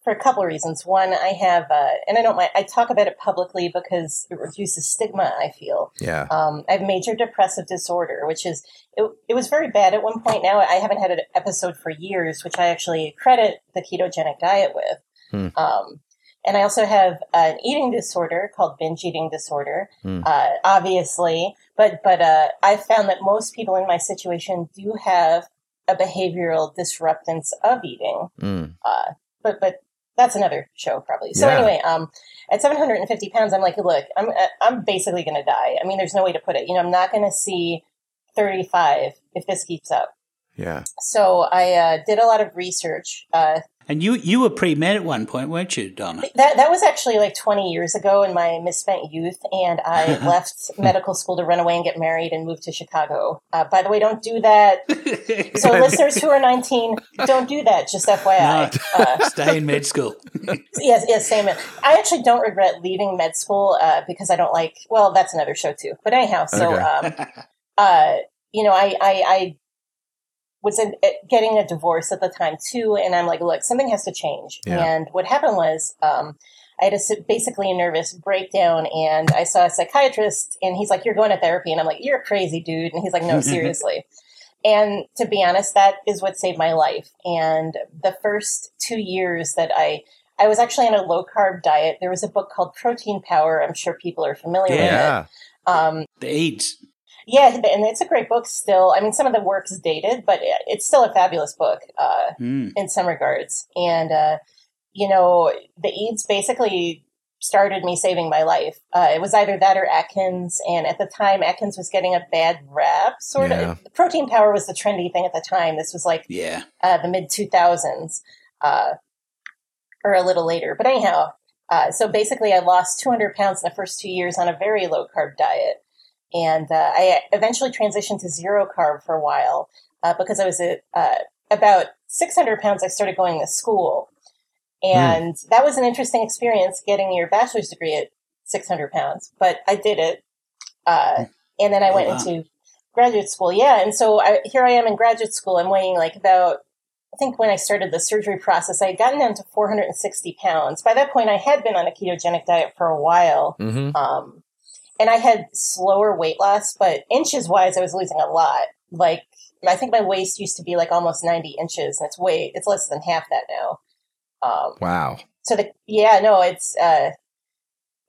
for 0.08 0.14
a 0.14 0.24
couple 0.24 0.42
of 0.42 0.48
reasons 0.48 0.86
one 0.86 1.12
i 1.14 1.34
have 1.48 1.66
uh 1.70 1.90
and 2.08 2.18
i 2.18 2.22
don't 2.22 2.38
mind 2.38 2.50
i 2.56 2.64
talk 2.64 2.90
about 2.90 3.08
it 3.08 3.18
publicly 3.18 3.70
because 3.74 4.26
it 4.32 4.40
reduces 4.40 4.90
stigma 4.90 5.34
i 5.38 5.52
feel 5.60 5.92
Yeah. 6.00 6.28
um, 6.32 6.64
I 6.70 6.74
have 6.78 6.82
major 6.82 7.14
depressive 7.14 7.68
disorder, 7.68 8.20
which 8.26 8.46
is 8.46 8.64
it, 8.96 9.04
it 9.28 9.34
was 9.34 9.48
very 9.50 9.70
bad 9.70 9.94
at 9.94 10.02
one 10.04 10.22
point. 10.22 10.44
Now 10.44 10.60
I 10.60 10.76
haven't 10.76 11.00
had 11.02 11.12
an 11.12 11.20
episode 11.36 11.76
for 11.76 11.90
years, 11.92 12.44
which 12.46 12.58
I 12.58 12.68
actually 12.68 13.16
credit 13.22 13.60
the 13.76 13.82
ketogenic 13.82 14.40
diet 14.40 14.72
with. 14.74 14.98
Hmm. 15.32 15.48
Um, 15.64 16.00
and 16.46 16.56
I 16.56 16.62
also 16.62 16.86
have 16.86 17.16
an 17.34 17.58
eating 17.66 17.92
disorder 17.92 18.50
called 18.56 18.78
binge 18.80 19.04
eating 19.04 19.30
disorder, 19.30 19.90
Hmm. 20.04 20.22
uh, 20.26 20.52
obviously. 20.64 21.54
But 21.76 22.02
but 22.04 22.22
uh, 22.22 22.48
I 22.64 22.78
found 22.78 23.10
that 23.10 23.18
most 23.22 23.54
people 23.54 23.76
in 23.76 23.86
my 23.88 23.98
situation 23.98 24.70
do 24.76 24.94
have 25.04 25.48
a 25.88 25.96
behavioral 25.96 26.74
disruptance 26.76 27.54
of 27.64 27.80
eating 27.84 28.30
Mm. 28.42 28.76
uh, 28.86 29.10
but 29.44 29.60
but 29.62 29.76
that's 30.18 30.36
another 30.36 30.70
show 30.76 31.00
probably. 31.00 31.34
So 31.34 31.48
Yeah. 31.48 31.58
anyway, 31.58 31.82
um, 31.86 32.10
at 32.52 32.62
750 32.62 33.30
pounds, 33.30 33.54
I'm 33.54 33.62
like, 33.62 33.78
look, 33.78 34.06
I'm 34.18 34.30
uh, 34.30 34.48
I'm 34.62 34.84
basically 34.84 35.24
going 35.24 35.36
to 35.36 35.44
die. 35.44 35.78
I 35.82 35.86
mean, 35.86 35.98
there's 35.98 36.14
no 36.14 36.24
way 36.24 36.34
to 36.34 36.40
put 36.40 36.56
it. 36.56 36.68
You 36.68 36.74
know, 36.74 36.82
I'm 36.82 36.92
not 36.92 37.12
going 37.12 37.24
to 37.24 37.32
see 37.32 37.84
35 38.36 39.14
if 39.34 39.46
this 39.46 39.64
keeps 39.64 39.92
up. 39.92 40.14
Yeah. 40.56 40.84
So 41.02 41.48
I 41.52 41.74
uh, 41.74 41.98
did 42.06 42.20
a 42.20 42.26
lot 42.26 42.42
of 42.42 42.56
research. 42.56 43.28
Uh, 43.32 43.62
And 43.90 44.04
you 44.04 44.16
you 44.16 44.42
were 44.42 44.50
pre 44.50 44.76
med 44.76 44.96
at 44.98 45.04
one 45.06 45.26
point, 45.26 45.50
weren't 45.50 45.78
you, 45.78 45.90
Donna? 45.90 46.24
that 46.36 46.58
that 46.58 46.70
was 46.70 46.84
actually 46.84 47.18
like 47.20 47.34
20 47.36 47.72
years 47.72 47.96
ago 47.96 48.22
in 48.24 48.34
my 48.34 48.60
misspent 48.62 49.12
youth, 49.14 49.40
and 49.52 49.80
I 49.86 50.18
left 50.28 50.72
medical 50.78 51.14
school 51.14 51.38
to 51.38 51.44
run 51.44 51.60
away 51.60 51.76
and 51.76 51.86
get 51.86 51.98
married 51.98 52.32
and 52.34 52.46
move 52.46 52.60
to 52.62 52.72
Chicago. 52.72 53.42
Uh, 53.54 53.64
by 53.72 53.82
the 53.84 53.90
way, 53.90 54.00
don't 54.00 54.22
do 54.22 54.42
that. 54.42 54.80
So 55.58 55.72
listeners 55.72 56.16
who 56.22 56.30
are 56.30 56.40
19, 56.40 56.98
don't 57.26 57.48
do 57.50 57.64
that. 57.64 57.88
Just 57.90 58.08
FYI. 58.08 58.78
No. 58.98 59.04
Uh, 59.04 59.30
Stay 59.30 59.58
in 59.58 59.66
med 59.66 59.86
school. 59.86 60.16
yes, 60.78 61.06
yes, 61.08 61.28
same. 61.28 61.48
I 61.48 61.94
actually 61.98 62.24
don't 62.24 62.42
regret 62.42 62.82
leaving 62.84 63.18
med 63.18 63.36
school 63.36 63.78
uh, 63.82 64.02
because 64.08 64.30
I 64.30 64.36
don't 64.36 64.54
like. 64.54 64.76
Well, 64.90 65.14
that's 65.14 65.34
another 65.34 65.56
show 65.56 65.74
too. 65.74 65.94
But 66.04 66.14
anyhow, 66.14 66.46
so 66.46 66.74
Okay. 66.74 66.84
um, 66.84 67.28
uh, 67.78 68.16
you 68.52 68.64
know, 68.64 68.72
I 68.72 68.96
I, 69.02 69.14
I 69.28 69.56
was 70.68 70.78
in, 70.80 70.96
getting 71.30 71.58
a 71.58 71.66
divorce 71.68 72.12
at 72.12 72.20
the 72.20 72.30
time 72.30 72.56
too, 72.72 72.98
and 73.04 73.16
I'm 73.16 73.26
like, 73.26 73.42
look, 73.42 73.64
something 73.64 73.90
has 73.90 74.04
to 74.04 74.12
change. 74.14 74.60
Yeah. 74.66 74.84
And 74.84 75.08
what 75.12 75.26
happened 75.26 75.56
was. 75.56 75.96
Um, 76.02 76.38
I 76.80 76.86
had 76.86 76.94
a, 76.94 77.00
basically 77.28 77.72
a 77.72 77.74
nervous 77.74 78.14
breakdown, 78.14 78.86
and 78.86 79.32
I 79.32 79.46
saw 79.46 79.66
a 79.66 79.70
psychiatrist, 79.72 80.60
and 80.62 80.78
he's 80.78 80.92
like, 80.92 81.06
"You're 81.06 81.16
going 81.16 81.32
to 81.32 81.40
therapy," 81.40 81.72
and 81.72 81.82
I'm 81.82 81.88
like, 81.88 82.02
"You're 82.02 82.22
crazy, 82.22 82.60
dude." 82.62 82.94
And 82.94 83.02
he's 83.02 83.14
like, 83.14 83.24
"No, 83.24 83.42
seriously." 83.56 84.06
And 84.64 85.06
to 85.18 85.26
be 85.26 85.44
honest, 85.44 85.74
that 85.74 85.96
is 86.06 86.22
what 86.22 86.38
saved 86.38 86.60
my 86.60 86.74
life. 86.74 87.10
And 87.26 87.74
the 88.04 88.16
first 88.22 88.70
two 88.78 89.00
years 89.00 89.54
that 89.58 89.72
I 89.76 90.04
I 90.40 90.48
was 90.48 90.60
actually 90.60 90.86
on 90.88 90.94
a 90.94 91.02
low 91.02 91.26
carb 91.26 91.64
diet. 91.64 91.98
There 92.00 92.12
was 92.12 92.22
a 92.24 92.28
book 92.28 92.52
called 92.56 92.76
Protein 92.76 93.24
Power. 93.24 93.64
I'm 93.64 93.74
sure 93.74 93.96
people 93.96 94.24
are 94.24 94.36
familiar 94.36 94.76
Yeah. 94.76 95.20
with 95.22 95.30
it. 95.68 95.72
Um, 95.72 96.06
The 96.20 96.28
Eades. 96.28 96.76
Yeah, 97.30 97.54
and 97.54 97.86
it's 97.86 98.00
a 98.00 98.08
great 98.08 98.30
book 98.30 98.46
still. 98.48 98.94
I 98.96 99.02
mean, 99.02 99.12
some 99.12 99.28
of 99.28 99.34
the 99.34 99.42
work's 99.42 99.78
dated, 99.80 100.26
but 100.26 100.40
it's 100.66 100.88
still 100.88 101.04
a 101.04 101.14
fabulous 101.14 101.54
book 101.54 101.82
uh, 101.98 102.32
Mm. 102.40 102.72
in 102.78 102.88
some 102.88 103.06
regards. 103.06 103.68
And, 103.76 104.12
uh, 104.14 104.38
you 104.94 105.10
know, 105.10 105.52
the 105.78 105.90
Eades 105.90 106.26
basically 106.26 107.04
started 107.40 107.84
me 107.84 107.96
saving 107.98 108.30
my 108.30 108.44
life. 108.44 108.80
Uh, 108.94 109.10
it 109.14 109.20
was 109.22 109.34
either 109.34 109.58
that 109.60 109.76
or 109.78 109.86
Atkins. 109.86 110.60
And 110.70 110.88
at 110.88 110.98
the 110.98 111.06
time, 111.06 111.44
Atkins 111.44 111.78
was 111.78 111.90
getting 111.90 112.16
a 112.16 112.26
bad 112.32 112.60
rap, 112.70 113.16
sort 113.20 113.52
Yeah. 113.52 113.72
of. 113.74 113.94
Protein 113.94 114.28
Power 114.30 114.54
was 114.54 114.66
the 114.66 114.74
trendy 114.74 115.12
thing 115.12 115.26
at 115.26 115.34
the 115.34 115.44
time. 115.48 115.76
This 115.76 115.92
was 115.94 116.06
like 116.06 116.26
Yeah. 116.30 116.64
uh, 116.82 116.98
the 116.98 117.10
mid 117.10 117.30
2000s 117.30 118.24
uh, 118.62 118.92
or 120.04 120.14
a 120.14 120.24
little 120.24 120.46
later. 120.46 120.76
But 120.76 120.88
anyhow, 120.88 121.34
uh, 121.70 121.92
so 121.92 122.08
basically, 122.08 122.54
I 122.54 122.60
lost 122.60 123.02
200 123.02 123.36
pounds 123.36 123.62
in 123.62 123.70
the 123.70 123.76
first 123.76 124.00
two 124.00 124.10
years 124.10 124.38
on 124.38 124.48
a 124.48 124.58
very 124.58 124.88
low 124.88 125.06
carb 125.14 125.36
diet. 125.38 125.84
And 126.34 126.72
uh, 126.72 126.92
I 126.94 127.22
eventually 127.32 127.72
transitioned 127.72 128.22
to 128.22 128.30
zero 128.30 128.68
carb 128.68 129.04
for 129.04 129.16
a 129.16 129.22
while 129.22 129.70
uh, 130.04 130.14
because 130.18 130.40
I 130.40 130.46
was 130.46 130.60
at 130.60 130.82
uh, 130.94 131.16
about 131.50 131.88
600 132.08 132.60
pounds. 132.60 132.84
I 132.84 132.88
started 132.88 133.16
going 133.16 133.40
to 133.40 133.48
school. 133.48 134.10
And 134.84 135.36
that 135.50 135.64
was 135.64 135.78
an 135.78 135.86
interesting 135.86 136.24
experience 136.24 136.84
getting 136.86 137.14
your 137.14 137.28
bachelor's 137.28 137.70
degree 137.70 137.96
at 137.96 138.10
600 138.46 138.92
pounds, 138.92 139.32
but 139.40 139.60
I 139.68 139.76
did 139.76 139.98
it. 139.98 140.24
Uh, 140.86 141.26
and 141.60 141.74
then 141.74 141.84
I 141.84 141.90
Oh, 141.90 141.96
went 141.96 142.08
wow. 142.08 142.18
into 142.18 142.46
graduate 142.94 143.30
school. 143.30 143.52
Yeah. 143.52 143.82
And 143.82 143.94
so 143.94 144.22
I, 144.22 144.40
here 144.46 144.64
I 144.64 144.72
am 144.72 144.86
in 144.88 144.96
graduate 144.96 145.34
school. 145.34 145.58
I'm 145.58 145.70
weighing 145.70 145.96
like 145.96 146.16
about, 146.16 146.60
I 147.14 147.18
think 147.18 147.40
when 147.40 147.50
I 147.50 147.56
started 147.56 147.92
the 147.92 148.00
surgery 148.00 148.38
process, 148.38 148.82
I 148.82 148.88
had 148.88 148.98
gotten 148.98 149.20
down 149.20 149.34
to 149.36 149.44
460 149.54 150.38
pounds. 150.42 150.82
By 150.84 150.94
that 150.94 151.12
point, 151.12 151.30
I 151.30 151.38
had 151.38 151.64
been 151.64 151.76
on 151.76 151.88
a 151.88 151.92
ketogenic 151.92 152.46
diet 152.46 152.74
for 152.78 152.88
a 152.88 153.02
while. 153.02 153.56
Mm-hmm. 153.60 153.96
Um, 153.96 154.44
and 155.00 155.10
I 155.10 155.16
had 155.16 155.46
slower 155.54 156.16
weight 156.16 156.40
loss, 156.40 156.76
but 156.78 157.04
inches 157.12 157.48
wise, 157.48 157.78
I 157.78 157.82
was 157.82 157.94
losing 157.94 158.20
a 158.20 158.28
lot. 158.32 158.62
Like, 158.92 159.24
I 159.68 159.76
think 159.76 159.92
my 159.92 160.02
waist 160.02 160.40
used 160.40 160.58
to 160.58 160.64
be 160.64 160.76
like 160.76 160.92
almost 160.92 161.24
90 161.24 161.56
inches, 161.60 162.00
and 162.00 162.08
it's 162.08 162.20
way, 162.20 162.52
it's 162.54 162.68
less 162.68 162.88
than 162.88 163.02
half 163.02 163.26
that 163.30 163.44
now. 163.50 163.80
Um, 164.42 164.74
Wow. 164.80 165.18
so 165.44 165.56
the, 165.56 165.72
yeah, 165.88 166.20
no, 166.22 166.42
it's, 166.42 166.76
uh, 166.78 167.12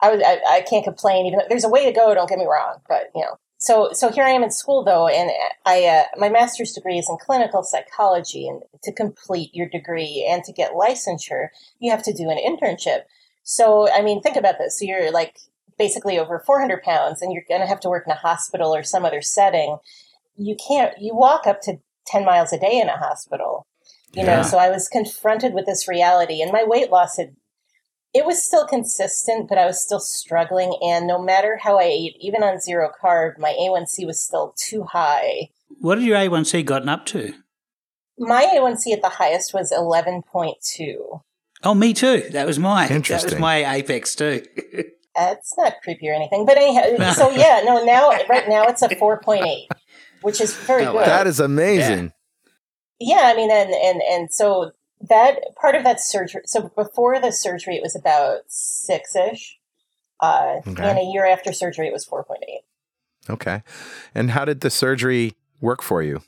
I 0.00 0.14
was, 0.14 0.22
I, 0.24 0.40
I 0.48 0.60
can't 0.62 0.84
complain, 0.84 1.26
even 1.26 1.38
though 1.38 1.46
there's 1.48 1.64
a 1.64 1.68
way 1.68 1.84
to 1.84 1.92
go, 1.92 2.14
don't 2.14 2.28
get 2.28 2.38
me 2.38 2.46
wrong, 2.46 2.80
but 2.88 3.10
you 3.14 3.22
know. 3.22 3.38
So, 3.60 3.90
so 3.92 4.12
here 4.12 4.22
I 4.22 4.30
am 4.30 4.44
in 4.44 4.52
school 4.52 4.84
though, 4.84 5.08
and 5.08 5.30
I, 5.66 5.84
uh, 5.84 6.04
my 6.16 6.28
master's 6.28 6.72
degree 6.72 6.98
is 6.98 7.08
in 7.10 7.16
clinical 7.20 7.64
psychology, 7.64 8.46
and 8.46 8.62
to 8.84 8.92
complete 8.92 9.50
your 9.52 9.68
degree 9.68 10.24
and 10.30 10.44
to 10.44 10.52
get 10.52 10.74
licensure, 10.74 11.48
you 11.80 11.90
have 11.90 12.04
to 12.04 12.12
do 12.12 12.30
an 12.30 12.38
internship. 12.38 13.00
So, 13.42 13.90
I 13.90 14.02
mean, 14.02 14.20
think 14.22 14.36
about 14.36 14.58
this. 14.58 14.78
So 14.78 14.84
you're 14.84 15.10
like 15.10 15.38
basically 15.78 16.18
over 16.18 16.42
400 16.44 16.82
pounds 16.82 17.22
and 17.22 17.32
you're 17.32 17.44
going 17.48 17.60
to 17.60 17.66
have 17.66 17.80
to 17.80 17.88
work 17.88 18.04
in 18.06 18.12
a 18.12 18.16
hospital 18.16 18.74
or 18.74 18.82
some 18.82 19.04
other 19.04 19.22
setting. 19.22 19.78
You 20.36 20.56
can't, 20.56 20.92
you 21.00 21.14
walk 21.14 21.46
up 21.46 21.60
to 21.62 21.78
10 22.06 22.24
miles 22.24 22.52
a 22.52 22.58
day 22.58 22.78
in 22.80 22.88
a 22.88 22.96
hospital, 22.96 23.66
you 24.12 24.24
Yeah. 24.24 24.36
know? 24.36 24.42
So 24.42 24.58
I 24.58 24.70
was 24.70 24.88
confronted 24.88 25.54
with 25.54 25.66
this 25.66 25.86
reality 25.88 26.42
and 26.42 26.50
my 26.52 26.64
weight 26.64 26.90
loss 26.90 27.16
had, 27.16 27.36
it 28.14 28.24
was 28.24 28.42
still 28.44 28.66
consistent, 28.66 29.48
but 29.48 29.58
I 29.58 29.66
was 29.66 29.82
still 29.82 30.00
struggling. 30.00 30.76
And 30.82 31.06
no 31.06 31.20
matter 31.22 31.58
how 31.62 31.78
I 31.78 31.84
ate, 31.84 32.16
even 32.20 32.42
on 32.42 32.58
zero 32.58 32.90
carb, 33.02 33.38
my 33.38 33.54
A1C 33.60 34.06
was 34.06 34.20
still 34.24 34.54
too 34.58 34.84
high. 34.84 35.50
What 35.80 35.98
had 35.98 36.06
your 36.06 36.16
A1C 36.16 36.64
gotten 36.64 36.88
up 36.88 37.04
to? 37.06 37.34
My 38.18 38.44
A1C 38.46 38.92
at 38.94 39.02
the 39.02 39.10
highest 39.10 39.52
was 39.54 39.70
11.2. 39.70 41.20
Oh, 41.64 41.74
me 41.74 41.92
too. 41.92 42.24
That 42.30 42.46
was 42.46 42.58
my 42.58 42.88
Interesting. 42.88 43.28
that 43.30 43.34
was 43.36 43.40
my 43.40 43.74
apex 43.74 44.14
too. 44.14 44.42
It's 45.20 45.56
not 45.56 45.74
creepy 45.82 46.08
or 46.08 46.14
anything, 46.14 46.46
but 46.46 46.56
anyhow, 46.56 47.12
so 47.12 47.30
yeah, 47.30 47.62
no, 47.64 47.84
now 47.84 48.10
right 48.28 48.48
now 48.48 48.64
it's 48.64 48.82
a 48.82 48.94
four 48.96 49.20
point 49.20 49.44
eight, 49.46 49.68
which 50.22 50.40
is 50.40 50.54
very 50.54 50.86
Oh, 50.86 50.92
good. 50.92 51.06
That 51.06 51.26
is 51.26 51.40
amazing. 51.40 52.12
yeah, 52.98 53.22
I 53.24 53.34
mean, 53.36 53.50
and 53.50 53.70
and 53.70 54.02
and 54.02 54.32
so 54.32 54.72
that 55.08 55.40
part 55.60 55.74
of 55.74 55.84
that 55.84 56.00
surgery. 56.00 56.42
So 56.46 56.70
before 56.76 57.20
the 57.20 57.32
surgery, 57.32 57.76
it 57.76 57.82
was 57.82 57.94
about 57.96 58.40
six 58.48 59.14
ish, 59.16 59.58
uh, 60.20 60.56
Okay. 60.66 60.88
and 60.88 60.98
a 60.98 61.02
year 61.04 61.26
after 61.26 61.52
surgery, 61.52 61.86
it 61.88 61.92
was 61.92 62.04
four 62.04 62.24
point 62.24 62.44
eight. 62.48 62.62
Okay. 63.30 63.62
And 64.14 64.30
how 64.30 64.44
did 64.44 64.60
the 64.62 64.70
surgery 64.70 65.34
work 65.60 65.82
for 65.82 66.02
you? 66.02 66.22